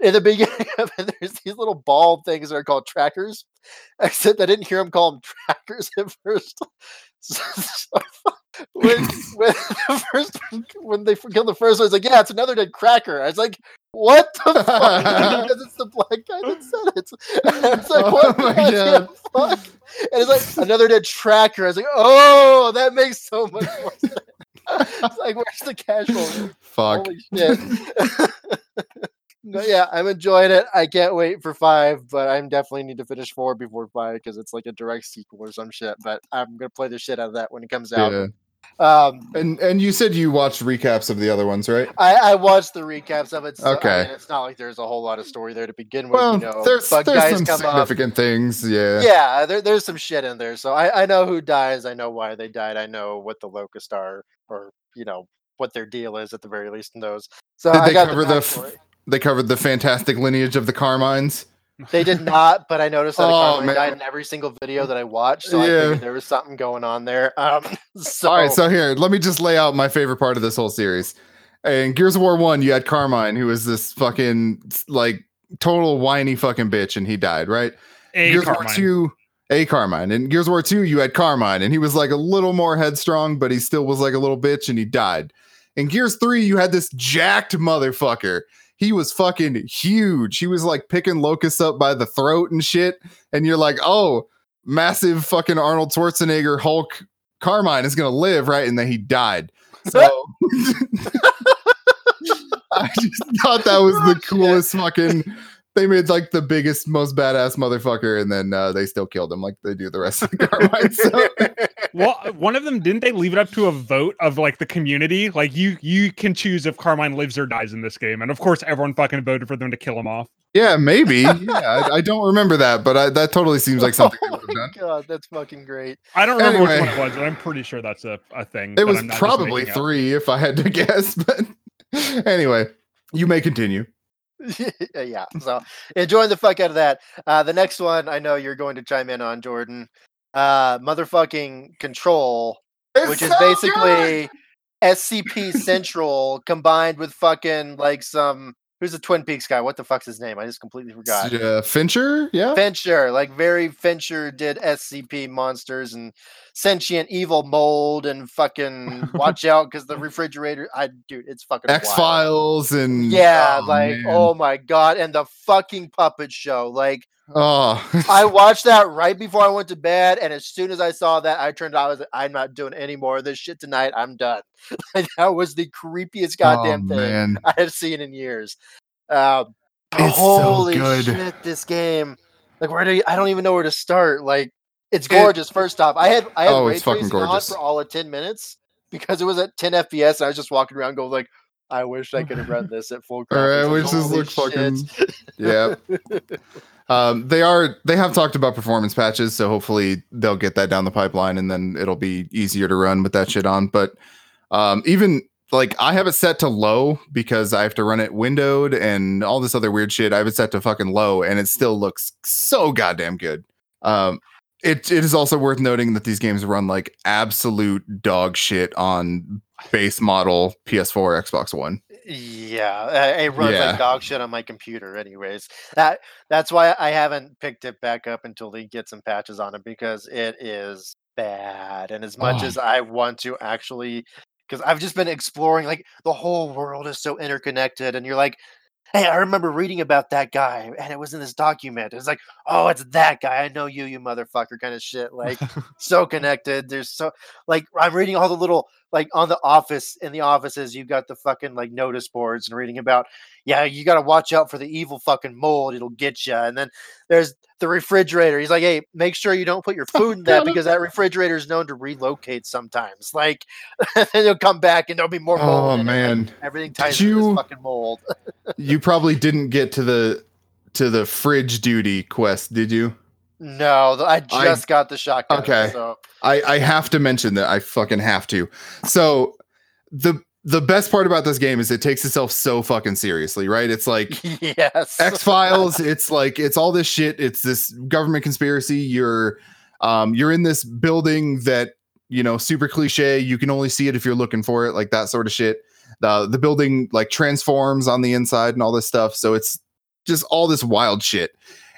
in 0.00 0.14
the 0.14 0.22
beginning 0.22 0.66
of 0.78 0.90
it, 0.96 1.14
there's 1.20 1.34
these 1.44 1.58
little 1.58 1.74
ball 1.74 2.22
things 2.22 2.48
that 2.48 2.56
are 2.56 2.64
called 2.64 2.86
trackers. 2.86 3.44
Except 4.00 4.40
I 4.40 4.46
didn't 4.46 4.66
hear 4.66 4.80
him 4.80 4.90
call 4.90 5.10
them 5.12 5.20
trackers 5.46 5.90
at 5.98 6.16
first. 6.24 6.58
So, 7.20 7.42
so 7.54 8.00
when, 8.72 8.96
when 9.34 9.52
the 9.88 10.04
first 10.12 10.38
when 10.80 11.04
they 11.04 11.14
killed 11.14 11.48
the 11.48 11.54
first 11.54 11.80
one, 11.80 11.86
it's 11.86 11.92
like, 11.92 12.04
yeah, 12.04 12.20
it's 12.20 12.30
another 12.30 12.54
dead 12.54 12.72
cracker. 12.72 13.22
I 13.22 13.26
was 13.26 13.36
like, 13.36 13.58
what 13.92 14.28
the 14.34 14.54
fuck? 14.64 15.42
because 15.42 15.62
it's 15.62 15.74
the 15.74 15.86
black 15.86 16.26
guy 16.28 16.40
that 16.42 16.62
said 16.62 16.96
it. 16.96 17.10
It's 17.78 17.90
like, 17.90 18.04
Oh 18.04 18.12
what 18.12 18.38
my 18.38 18.54
goddamn 18.54 19.08
fuck? 19.32 19.58
And 20.12 20.22
it's 20.22 20.56
like 20.56 20.66
another 20.66 20.88
dead 20.88 21.04
tracker. 21.04 21.64
I 21.64 21.68
was 21.68 21.76
like, 21.76 21.86
oh, 21.94 22.72
that 22.74 22.94
makes 22.94 23.22
so 23.22 23.46
much 23.46 23.66
more 23.82 23.92
sense. 23.98 24.14
it's 24.70 25.18
like, 25.18 25.36
where's 25.36 25.60
the 25.64 25.74
casual? 25.74 26.50
Fuck. 26.60 27.06
Holy 27.06 27.18
shit. 27.32 27.60
no, 29.44 29.60
yeah, 29.60 29.86
I'm 29.92 30.08
enjoying 30.08 30.50
it. 30.50 30.64
I 30.74 30.86
can't 30.86 31.14
wait 31.14 31.42
for 31.42 31.54
five, 31.54 32.08
but 32.10 32.28
I'm 32.28 32.48
definitely 32.48 32.84
need 32.84 32.98
to 32.98 33.04
finish 33.04 33.32
four 33.32 33.54
before 33.54 33.86
five 33.88 34.14
because 34.14 34.38
it's 34.38 34.52
like 34.52 34.66
a 34.66 34.72
direct 34.72 35.04
sequel 35.04 35.38
or 35.40 35.52
some 35.52 35.70
shit. 35.70 35.94
But 36.02 36.20
I'm 36.32 36.56
gonna 36.56 36.70
play 36.70 36.88
the 36.88 36.98
shit 36.98 37.20
out 37.20 37.28
of 37.28 37.34
that 37.34 37.52
when 37.52 37.62
it 37.62 37.70
comes 37.70 37.92
out. 37.92 38.10
Yeah. 38.10 38.26
Um, 38.78 39.20
And 39.34 39.58
and 39.60 39.80
you 39.80 39.92
said 39.92 40.14
you 40.14 40.30
watched 40.30 40.62
recaps 40.64 41.08
of 41.10 41.18
the 41.18 41.30
other 41.30 41.46
ones, 41.46 41.68
right? 41.68 41.88
I, 41.98 42.14
I 42.32 42.34
watched 42.34 42.74
the 42.74 42.80
recaps 42.80 43.32
of 43.32 43.44
it. 43.44 43.56
So, 43.56 43.74
Okay. 43.76 44.00
I 44.00 44.04
mean, 44.04 44.12
it's 44.14 44.28
not 44.28 44.42
like 44.42 44.56
there's 44.56 44.78
a 44.78 44.86
whole 44.86 45.02
lot 45.02 45.18
of 45.18 45.26
story 45.26 45.54
there 45.54 45.66
to 45.66 45.72
begin 45.74 46.08
with. 46.08 46.20
Well, 46.20 46.34
you 46.34 46.40
know, 46.40 46.62
there's 46.64 46.90
but 46.90 47.06
there's 47.06 47.36
some 47.36 47.44
come 47.46 47.54
up. 47.66 47.72
significant 47.88 48.16
things. 48.16 48.68
Yeah. 48.68 49.00
Yeah, 49.02 49.46
there, 49.46 49.62
there's 49.62 49.84
some 49.84 49.96
shit 49.96 50.24
in 50.24 50.38
there. 50.38 50.56
So 50.56 50.72
I, 50.72 51.02
I 51.02 51.06
know 51.06 51.24
who 51.26 51.40
dies. 51.40 51.84
I 51.84 51.94
know 51.94 52.10
why 52.10 52.34
they 52.34 52.48
died. 52.48 52.76
I 52.76 52.86
know 52.86 53.18
what 53.18 53.38
the 53.40 53.46
locusts 53.48 53.92
are, 53.92 54.24
or 54.48 54.70
you 54.96 55.04
know 55.04 55.26
what 55.56 55.72
their 55.72 55.86
deal 55.86 56.16
is 56.16 56.32
at 56.32 56.42
the 56.42 56.48
very 56.48 56.68
least 56.70 56.92
in 56.96 57.00
those. 57.00 57.28
So 57.56 57.72
Did 57.72 57.80
I 57.82 57.86
they 57.86 57.92
got 57.92 58.08
cover 58.08 58.24
the 58.24 58.36
f- 58.36 58.72
They 59.06 59.18
covered 59.20 59.46
the 59.48 59.56
fantastic 59.56 60.16
lineage 60.16 60.56
of 60.56 60.66
the 60.66 60.72
Carmines. 60.72 61.44
They 61.90 62.04
did 62.04 62.20
not, 62.24 62.68
but 62.68 62.80
I 62.80 62.88
noticed 62.88 63.18
that 63.18 63.24
Oh, 63.28 63.64
died 63.66 63.92
in 63.92 64.02
every 64.02 64.24
single 64.24 64.54
video 64.60 64.86
that 64.86 64.96
I 64.96 65.04
watched, 65.04 65.48
so 65.48 65.60
I 65.60 65.66
Yeah. 65.66 65.80
figured 65.80 66.00
there 66.00 66.12
was 66.12 66.24
something 66.24 66.56
going 66.56 66.84
on 66.84 67.04
there. 67.04 67.32
Um, 67.38 67.64
so, 67.96 68.30
All 68.30 68.36
right, 68.36 68.52
so 68.52 68.68
here, 68.68 68.94
let 68.94 69.10
me 69.10 69.18
just 69.18 69.40
lay 69.40 69.56
out 69.58 69.74
my 69.74 69.88
favorite 69.88 70.16
part 70.18 70.36
of 70.36 70.42
this 70.42 70.56
whole 70.56 70.70
series. 70.70 71.14
In 71.64 71.92
Gears 71.92 72.16
of 72.16 72.22
War 72.22 72.36
One, 72.36 72.62
you 72.62 72.72
had 72.72 72.84
Carmine, 72.86 73.36
who 73.36 73.46
was 73.46 73.64
this 73.64 73.92
fucking 73.92 74.62
like 74.88 75.24
total 75.60 75.98
whiny 75.98 76.34
fucking 76.36 76.70
bitch, 76.70 76.96
and 76.96 77.06
he 77.06 77.16
died. 77.16 77.48
Right? 77.48 77.72
A 78.14 78.30
Gears 78.30 78.42
of 78.42 78.48
War 78.48 78.54
Carmine. 78.56 78.74
Two, 78.74 79.12
a 79.50 79.64
Carmine. 79.66 80.10
In 80.12 80.28
Gears 80.28 80.46
of 80.46 80.50
War 80.52 80.62
Two, 80.62 80.82
you 80.82 80.98
had 80.98 81.14
Carmine, 81.14 81.62
and 81.62 81.72
he 81.72 81.78
was 81.78 81.94
like 81.94 82.10
a 82.10 82.16
little 82.16 82.52
more 82.52 82.76
headstrong, 82.76 83.38
but 83.38 83.50
he 83.50 83.58
still 83.58 83.86
was 83.86 83.98
like 84.00 84.14
a 84.14 84.18
little 84.18 84.38
bitch, 84.38 84.68
and 84.68 84.78
he 84.78 84.84
died. 84.84 85.32
In 85.76 85.88
Gears 85.88 86.16
Three, 86.16 86.44
you 86.44 86.56
had 86.58 86.70
this 86.72 86.88
jacked 86.90 87.56
motherfucker. 87.56 88.42
He 88.76 88.92
was 88.92 89.12
fucking 89.12 89.66
huge. 89.68 90.38
He 90.38 90.46
was 90.46 90.64
like 90.64 90.88
picking 90.88 91.20
locusts 91.20 91.60
up 91.60 91.78
by 91.78 91.94
the 91.94 92.06
throat 92.06 92.50
and 92.50 92.64
shit. 92.64 93.00
And 93.32 93.46
you're 93.46 93.56
like, 93.56 93.78
oh, 93.82 94.28
massive 94.64 95.24
fucking 95.24 95.58
Arnold 95.58 95.92
Schwarzenegger 95.92 96.60
Hulk 96.60 97.04
Carmine 97.40 97.84
is 97.84 97.94
gonna 97.94 98.10
live, 98.10 98.48
right? 98.48 98.66
And 98.66 98.78
then 98.78 98.88
he 98.90 98.98
died. 98.98 99.52
So 99.88 100.00
I 102.72 102.88
just 103.00 103.22
thought 103.42 103.64
that 103.64 103.78
was 103.78 103.94
Oh, 104.00 104.14
the 104.14 104.20
coolest 104.20 104.72
fucking. 104.72 105.24
They 105.74 105.86
made 105.88 106.08
like 106.08 106.30
the 106.30 106.40
biggest, 106.42 106.86
most 106.88 107.16
badass 107.16 107.56
motherfucker, 107.56 108.20
and 108.20 108.30
then 108.30 108.52
uh, 108.52 108.72
they 108.72 108.86
still 108.86 109.06
killed 109.06 109.32
him 109.32 109.40
like 109.42 109.56
they 109.64 109.74
do 109.74 109.90
the 109.90 109.98
rest 109.98 110.22
of 110.22 110.30
the 110.30 110.46
Carmine. 110.46 110.92
So 110.94 111.28
Well, 111.92 112.16
one 112.36 112.56
of 112.56 112.64
them 112.64 112.80
didn't 112.80 113.00
they 113.00 113.12
leave 113.12 113.32
it 113.32 113.38
up 113.38 113.50
to 113.52 113.66
a 113.66 113.72
vote 113.72 114.16
of 114.20 114.38
like 114.38 114.58
the 114.58 114.66
community? 114.66 115.30
Like 115.30 115.54
you 115.56 115.76
you 115.80 116.12
can 116.12 116.34
choose 116.34 116.66
if 116.66 116.76
Carmine 116.76 117.14
lives 117.14 117.36
or 117.38 117.46
dies 117.46 117.72
in 117.72 117.82
this 117.82 117.98
game, 117.98 118.22
and 118.22 118.30
of 118.30 118.38
course 118.40 118.62
everyone 118.66 118.94
fucking 118.94 119.22
voted 119.24 119.48
for 119.48 119.56
them 119.56 119.70
to 119.70 119.76
kill 119.76 119.98
him 119.98 120.06
off. 120.06 120.28
yeah, 120.54 120.76
maybe. 120.76 121.22
Yeah, 121.22 121.38
I, 121.90 121.96
I 121.96 122.00
don't 122.00 122.24
remember 122.26 122.56
that, 122.56 122.84
but 122.84 122.96
I, 122.96 123.10
that 123.10 123.32
totally 123.32 123.58
seems 123.58 123.82
like 123.82 123.94
something 124.00 124.18
they 124.22 124.28
oh 124.28 124.32
would 124.32 124.40
have 124.42 124.48
my 124.48 124.54
done. 124.54 124.70
god, 124.78 125.04
that's 125.08 125.26
fucking 125.28 125.64
great. 125.64 125.98
I 126.14 126.24
don't 126.26 126.36
remember 126.36 126.60
which 126.62 126.80
one 126.80 126.88
it 126.88 126.98
was, 126.98 127.12
but 127.14 127.24
I'm 127.24 127.36
pretty 127.36 127.62
sure 127.64 127.82
that's 127.82 128.04
a, 128.04 128.18
a 128.32 128.44
thing. 128.44 128.74
It 128.78 128.86
was 128.86 128.98
I'm 128.98 129.08
not 129.08 129.18
probably 129.18 129.62
making 129.62 129.70
up. 129.70 129.76
three 129.76 130.12
if 130.14 130.28
I 130.28 130.38
had 130.38 130.56
to 130.58 130.70
guess, 130.70 131.14
but 131.16 131.40
anyway, 132.26 132.66
you 133.12 133.26
may 133.26 133.40
continue. 133.40 133.86
yeah, 134.94 135.26
so 135.40 135.60
enjoying 135.96 136.28
the 136.28 136.36
fuck 136.36 136.60
out 136.60 136.70
of 136.70 136.74
that. 136.74 137.00
Uh, 137.26 137.42
the 137.42 137.52
next 137.52 137.80
one 137.80 138.08
I 138.08 138.18
know 138.18 138.36
you're 138.36 138.56
going 138.56 138.76
to 138.76 138.82
chime 138.82 139.10
in 139.10 139.20
on, 139.20 139.40
Jordan. 139.40 139.88
Uh, 140.32 140.78
motherfucking 140.80 141.78
Control, 141.78 142.58
which 143.06 143.22
is 143.22 143.32
basically 143.38 144.28
SCP 144.82 145.52
Central 145.52 146.42
combined 146.46 146.98
with 146.98 147.12
fucking 147.12 147.76
like 147.76 148.02
some 148.02 148.54
who's 148.80 148.92
the 148.92 148.98
Twin 148.98 149.24
Peaks 149.24 149.46
guy? 149.46 149.60
What 149.60 149.76
the 149.76 149.84
fuck's 149.84 150.06
his 150.06 150.20
name? 150.20 150.38
I 150.38 150.44
just 150.44 150.60
completely 150.60 150.92
forgot. 150.92 151.32
uh, 151.32 151.62
Fincher. 151.62 152.28
Yeah, 152.32 152.54
Fincher, 152.54 153.10
like 153.10 153.34
very 153.36 153.68
Fincher 153.68 154.30
did 154.30 154.58
SCP 154.58 155.28
monsters 155.28 155.94
and 155.94 156.12
sentient 156.54 157.10
evil 157.10 157.42
mold 157.42 158.06
and 158.06 158.30
fucking 158.30 159.10
watch 159.14 159.44
out 159.44 159.70
because 159.70 159.86
the 159.86 159.98
refrigerator. 159.98 160.68
I 160.74 160.88
dude, 161.08 161.26
it's 161.28 161.44
fucking 161.44 161.70
X 161.70 161.92
Files 161.92 162.72
and 162.72 163.10
Yeah, 163.12 163.60
oh, 163.60 163.66
like 163.66 163.98
man. 163.98 164.06
oh 164.08 164.32
my 164.32 164.56
god, 164.56 164.96
and 164.96 165.14
the 165.14 165.26
fucking 165.46 165.90
puppet 165.90 166.32
show. 166.32 166.70
Like 166.70 167.06
oh, 167.34 168.04
I 168.08 168.24
watched 168.24 168.64
that 168.64 168.88
right 168.88 169.18
before 169.18 169.42
I 169.42 169.48
went 169.48 169.68
to 169.68 169.76
bed, 169.76 170.18
and 170.18 170.32
as 170.32 170.46
soon 170.46 170.70
as 170.70 170.80
I 170.80 170.92
saw 170.92 171.20
that, 171.20 171.40
I 171.40 171.52
turned. 171.52 171.76
I 171.76 171.88
was 171.88 171.98
like, 171.98 172.08
I'm 172.12 172.32
not 172.32 172.54
doing 172.54 172.72
any 172.72 172.96
more 172.96 173.18
of 173.18 173.24
this 173.24 173.38
shit 173.38 173.60
tonight. 173.60 173.92
I'm 173.96 174.16
done. 174.16 174.42
Like, 174.94 175.08
that 175.18 175.34
was 175.34 175.54
the 175.54 175.68
creepiest 175.68 176.36
oh, 176.40 176.44
goddamn 176.44 176.84
oh, 176.86 176.96
thing 176.96 177.10
man. 177.10 177.38
I 177.44 177.52
have 177.58 177.72
seen 177.72 178.00
in 178.00 178.14
years. 178.14 178.56
Um, 179.10 179.54
so 179.92 180.08
holy 180.08 180.76
good. 180.76 181.04
shit, 181.04 181.42
this 181.42 181.64
game! 181.66 182.16
Like, 182.60 182.70
where 182.70 182.84
do 182.84 182.92
you, 182.92 183.02
I 183.06 183.14
don't 183.16 183.28
even 183.28 183.44
know 183.44 183.52
where 183.52 183.62
to 183.62 183.70
start. 183.70 184.24
Like, 184.24 184.54
it's 184.90 185.06
It- 185.06 185.10
gorgeous. 185.10 185.50
first 185.50 185.80
off, 185.80 185.96
I 185.96 186.08
had 186.08 186.26
I 186.36 186.44
had 186.44 186.52
Oh, 186.52 186.66
ray 186.66 186.78
tracing 186.78 187.12
on 187.14 187.40
for 187.40 187.58
all 187.58 187.80
of 187.80 187.88
ten 187.88 188.10
minutes 188.10 188.56
because 188.90 189.20
it 189.20 189.24
was 189.24 189.38
at 189.38 189.56
10 189.56 189.72
FPS. 189.72 190.20
And 190.20 190.26
I 190.26 190.28
was 190.28 190.36
just 190.36 190.50
walking 190.52 190.76
around 190.76 190.94
going 190.94 191.10
like, 191.10 191.28
I 191.68 191.82
wish 191.84 192.14
I 192.14 192.22
could 192.22 192.38
have 192.38 192.48
run 192.48 192.68
this 192.70 192.92
at 192.92 193.04
full 193.04 193.24
All 193.32 193.48
right, 193.48 193.66
which 193.66 193.92
is 193.92 194.10
look 194.12 194.30
fucking 194.30 194.88
yeah. 195.36 195.74
Um, 196.88 197.28
they 197.28 197.40
are 197.40 197.78
they 197.86 197.96
have 197.96 198.12
talked 198.12 198.36
about 198.36 198.54
performance 198.54 198.92
patches, 198.92 199.34
so 199.34 199.48
hopefully 199.48 200.02
they'll 200.12 200.36
get 200.36 200.54
that 200.56 200.68
down 200.68 200.84
the 200.84 200.90
pipeline, 200.90 201.38
and 201.38 201.50
then 201.50 201.76
it'll 201.80 201.96
be 201.96 202.28
easier 202.30 202.68
to 202.68 202.74
run 202.76 203.02
with 203.02 203.12
that 203.14 203.30
shit 203.30 203.46
on. 203.46 203.68
But 203.68 203.94
um, 204.50 204.82
even 204.84 205.22
like 205.50 205.74
I 205.80 205.94
have 205.94 206.06
it 206.06 206.12
set 206.12 206.38
to 206.40 206.48
low 206.48 207.00
because 207.10 207.54
I 207.54 207.62
have 207.62 207.74
to 207.76 207.84
run 207.84 208.00
it 208.00 208.12
windowed 208.12 208.74
and 208.74 209.24
all 209.24 209.40
this 209.40 209.54
other 209.54 209.70
weird 209.70 209.92
shit. 209.92 210.12
I 210.12 210.18
have 210.18 210.26
it 210.26 210.36
set 210.36 210.50
to 210.52 210.60
fucking 210.60 210.88
low, 210.88 211.22
and 211.22 211.38
it 211.38 211.48
still 211.48 211.78
looks 211.80 212.12
so 212.22 212.70
goddamn 212.70 213.16
good. 213.16 213.44
Um, 213.80 214.20
it 214.64 214.90
it 214.90 215.04
is 215.04 215.14
also 215.14 215.36
worth 215.38 215.60
noting 215.60 215.94
that 215.94 216.04
these 216.04 216.18
games 216.18 216.44
run 216.44 216.66
like 216.66 216.94
absolute 217.04 217.84
dog 218.02 218.36
shit 218.36 218.74
on 218.76 219.42
base 219.70 220.00
model 220.00 220.54
PS4, 220.66 221.22
Xbox 221.22 221.54
One. 221.54 221.80
Yeah, 222.06 223.16
it 223.18 223.28
runs 223.30 223.52
Yeah. 223.54 223.66
like 223.70 223.78
dog 223.78 224.02
shit 224.02 224.20
on 224.20 224.30
my 224.30 224.42
computer. 224.42 224.96
Anyways, 224.96 225.48
that 225.74 226.00
that's 226.28 226.50
why 226.52 226.74
I 226.78 226.90
haven't 226.90 227.38
picked 227.40 227.64
it 227.64 227.80
back 227.80 228.06
up 228.06 228.24
until 228.24 228.50
they 228.50 228.64
get 228.66 228.88
some 228.88 229.00
patches 229.02 229.40
on 229.40 229.54
it 229.54 229.62
because 229.64 230.06
it 230.08 230.36
is 230.40 230.96
bad. 231.16 231.90
And 231.90 232.04
as 232.04 232.18
much 232.18 232.42
Oh. 232.42 232.46
as 232.46 232.58
I 232.58 232.80
want 232.80 233.18
to 233.20 233.38
actually, 233.40 234.04
because 234.48 234.60
I've 234.62 234.80
just 234.80 234.96
been 234.96 235.08
exploring, 235.08 235.66
like 235.66 235.84
the 236.04 236.12
whole 236.12 236.52
world 236.52 236.86
is 236.86 237.00
so 237.00 237.18
interconnected, 237.18 237.94
and 237.94 238.04
you're 238.04 238.16
like, 238.16 238.36
hey, 238.94 239.08
I 239.08 239.16
remember 239.16 239.50
reading 239.50 239.80
about 239.80 240.10
that 240.10 240.30
guy, 240.30 240.70
and 240.78 240.92
it 240.92 240.98
was 240.98 241.12
in 241.14 241.20
this 241.20 241.34
document. 241.34 241.92
It's 241.92 242.06
like, 242.06 242.20
oh, 242.46 242.68
it's 242.68 242.84
that 242.90 243.20
guy. 243.20 243.42
I 243.42 243.48
know 243.48 243.66
you, 243.66 243.86
you 243.86 243.98
motherfucker, 243.98 244.58
kind 244.60 244.72
of 244.72 244.80
shit. 244.80 245.12
Like 245.12 245.38
so 245.78 246.06
connected. 246.06 246.68
There's 246.68 246.90
so 246.90 247.10
like 247.48 247.66
I'm 247.78 247.92
reading 247.92 248.14
all 248.14 248.28
the 248.28 248.36
little 248.36 248.68
like 248.94 249.08
on 249.12 249.28
the 249.28 249.38
office 249.44 249.96
in 249.96 250.12
the 250.12 250.20
offices 250.22 250.74
you've 250.74 250.88
got 250.88 251.06
the 251.08 251.16
fucking 251.16 251.54
like 251.54 251.70
notice 251.72 252.08
boards 252.08 252.48
and 252.48 252.56
reading 252.56 252.78
about 252.78 253.06
yeah 253.44 253.64
you 253.64 253.84
got 253.84 253.96
to 253.96 254.00
watch 254.00 254.32
out 254.32 254.50
for 254.50 254.56
the 254.56 254.78
evil 254.78 254.98
fucking 255.00 255.36
mold 255.36 255.74
it'll 255.74 255.90
get 255.90 256.26
you 256.26 256.34
and 256.34 256.56
then 256.56 256.70
there's 257.08 257.34
the 257.58 257.68
refrigerator 257.68 258.38
he's 258.40 258.48
like 258.50 258.62
hey 258.62 258.80
make 258.94 259.14
sure 259.14 259.34
you 259.34 259.44
don't 259.44 259.64
put 259.64 259.76
your 259.76 259.84
food 259.86 260.18
in 260.18 260.24
that 260.24 260.44
because 260.46 260.64
that 260.64 260.80
refrigerator 260.80 261.36
is 261.36 261.48
known 261.48 261.66
to 261.66 261.74
relocate 261.74 262.46
sometimes 262.46 263.12
like 263.12 263.44
and 263.96 264.08
then 264.14 264.24
you'll 264.24 264.38
come 264.38 264.60
back 264.60 264.88
and 264.88 264.98
there'll 264.98 265.10
be 265.10 265.18
more 265.18 265.36
mold 265.38 265.80
Oh 265.80 265.82
man. 265.82 266.30
everything 266.42 266.72
ties 266.72 266.98
into 267.00 267.10
you- 267.10 267.28
this 267.30 267.34
fucking 267.36 267.60
mold 267.60 268.00
you 268.56 268.78
probably 268.80 269.16
didn't 269.16 269.50
get 269.50 269.72
to 269.72 269.82
the 269.82 270.24
to 270.74 270.90
the 270.90 271.06
fridge 271.06 271.60
duty 271.60 272.02
quest, 272.02 272.52
did 272.52 272.72
you? 272.72 272.94
No 273.44 273.96
i 274.06 274.14
I- 274.14 274.20
just 274.20 274.66
got 274.66 274.88
the 274.88 274.96
shotgun 274.96 275.40
Okay. 275.40 275.70
so 275.72 275.98
I 276.22 276.40
I 276.42 276.58
have 276.58 276.88
to 276.90 276.98
mention 276.98 277.34
that 277.34 277.48
I 277.48 277.60
fucking 277.60 277.98
have 277.98 278.26
to. 278.28 278.48
So 278.84 279.36
the 279.92 280.20
the 280.46 280.60
best 280.60 280.90
part 280.90 281.06
about 281.06 281.24
this 281.24 281.38
game 281.38 281.60
is 281.60 281.70
it 281.70 281.80
takes 281.82 282.04
itself 282.04 282.30
so 282.32 282.62
fucking 282.62 282.96
seriously, 282.96 283.46
right? 283.48 283.68
It's 283.70 283.86
like 283.86 284.22
yes 284.40 284.98
X 284.98 285.22
Files. 285.22 285.78
It's 285.92 286.10
like 286.10 286.38
it's 286.38 286.56
all 286.56 286.72
this 286.72 286.86
shit. 286.86 287.20
It's 287.20 287.42
this 287.42 287.70
government 287.88 288.24
conspiracy. 288.24 288.78
You're 288.78 289.38
um 289.82 290.14
you're 290.14 290.32
in 290.32 290.42
this 290.44 290.64
building 290.64 291.40
that 291.44 291.72
you 292.08 292.22
know 292.22 292.38
super 292.38 292.68
cliche. 292.68 293.18
You 293.18 293.36
can 293.36 293.50
only 293.50 293.68
see 293.68 293.88
it 293.88 293.94
if 293.96 294.04
you're 294.06 294.14
looking 294.14 294.42
for 294.42 294.66
it, 294.66 294.72
like 294.72 294.90
that 294.90 295.08
sort 295.10 295.26
of 295.26 295.32
shit. 295.32 295.58
The 296.00 296.26
the 296.26 296.38
building 296.38 296.88
like 296.92 297.10
transforms 297.10 297.86
on 297.86 298.00
the 298.00 298.14
inside 298.14 298.54
and 298.54 298.62
all 298.62 298.72
this 298.72 298.86
stuff. 298.86 299.14
So 299.14 299.34
it's 299.34 299.60
just 300.06 300.24
all 300.30 300.46
this 300.48 300.64
wild 300.64 301.02
shit. 301.02 301.32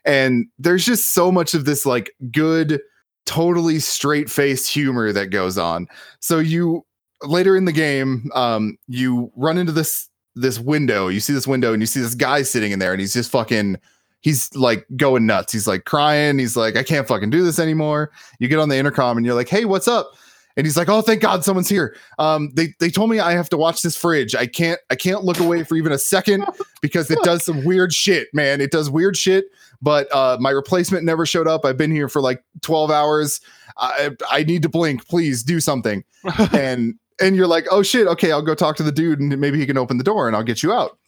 And 0.07 0.47
there's 0.59 0.85
just 0.85 1.13
so 1.13 1.33
much 1.33 1.53
of 1.55 1.65
this 1.65 1.85
like 1.85 2.13
good, 2.31 2.81
totally 3.27 3.81
straight 3.81 4.31
faced 4.31 4.73
humor 4.73 5.13
that 5.13 5.27
goes 5.31 5.59
on. 5.59 5.89
So 6.21 6.39
you 6.39 6.87
later 7.23 7.57
in 7.57 7.65
the 7.65 7.73
game, 7.73 8.31
um, 8.35 8.79
you 8.87 9.33
run 9.37 9.59
into 9.59 9.73
this 9.73 10.09
this 10.35 10.59
window. 10.59 11.09
You 11.09 11.21
see 11.21 11.33
this 11.33 11.47
window, 11.47 11.73
and 11.73 11.83
you 11.83 11.87
see 11.87 12.01
this 12.01 12.15
guy 12.15 12.43
sitting 12.43 12.73
in 12.73 12.79
there, 12.79 12.93
and 12.93 13.01
he's 13.01 13.15
just 13.15 13.31
fucking. 13.31 13.79
He's 14.23 14.53
like 14.57 14.87
going 14.97 15.25
nuts. 15.25 15.53
He's 15.53 15.69
like 15.69 15.85
crying. 15.85 16.39
He's 16.39 16.57
like, 16.57 16.77
I 16.77 16.83
can't 16.83 17.07
fucking 17.07 17.31
do 17.31 17.45
this 17.45 17.61
anymore. 17.61 18.11
You 18.41 18.49
get 18.49 18.59
on 18.59 18.69
the 18.69 18.77
intercom, 18.77 19.17
and 19.17 19.25
you're 19.25 19.37
like, 19.37 19.49
Hey, 19.49 19.65
what's 19.65 19.87
up? 19.87 20.13
And 20.57 20.67
he's 20.67 20.77
like, 20.77 20.89
Oh, 20.89 21.03
thank 21.03 21.21
God, 21.21 21.45
someone's 21.45 21.69
here. 21.69 21.97
Um, 22.19 22.51
they 22.55 22.75
they 22.81 22.91
told 22.91 23.11
me 23.11 23.19
I 23.19 23.33
have 23.33 23.49
to 23.51 23.57
watch 23.57 23.83
this 23.83 23.97
fridge. 23.97 24.35
I 24.35 24.47
can't 24.47 24.81
I 24.91 24.95
can't 24.95 25.25
look 25.25 25.39
away 25.39 25.65
for 25.65 25.77
even 25.77 25.93
a 25.93 25.99
second 25.99 26.47
because 26.81 27.11
it 27.11 27.19
does 27.23 27.45
some 27.45 27.65
weird 27.65 27.93
shit, 27.93 28.29
man. 28.33 28.61
It 28.61 28.71
does 28.71 28.91
weird 28.91 29.17
shit. 29.17 29.47
But 29.83 30.13
uh, 30.15 30.39
my 30.41 30.51
replacement 30.51 31.05
never 31.05 31.27
showed 31.27 31.47
up. 31.47 31.65
I've 31.65 31.77
been 31.77 31.91
here 31.91 32.09
for 32.09 32.21
like 32.23 32.43
12 32.63 32.91
hours. 32.91 33.41
I 33.77 34.11
I 34.31 34.45
need 34.45 34.63
to 34.63 34.69
blink. 34.69 35.07
Please 35.07 35.43
do 35.43 35.61
something. 35.61 36.05
and 36.53 36.95
and 37.21 37.37
you're 37.37 37.47
like, 37.47 37.67
oh 37.71 37.83
shit, 37.83 38.07
okay, 38.07 38.33
I'll 38.33 38.43
go 38.43 38.55
talk 38.55 38.77
to 38.77 38.83
the 38.83 38.93
dude 38.93 39.21
and 39.21 39.39
maybe 39.39 39.59
he 39.59 39.67
can 39.67 39.79
open 39.79 39.99
the 39.99 40.05
door 40.05 40.27
and 40.27 40.37
I'll 40.37 40.43
get 40.43 40.63
you 40.63 40.73
out. 40.73 40.99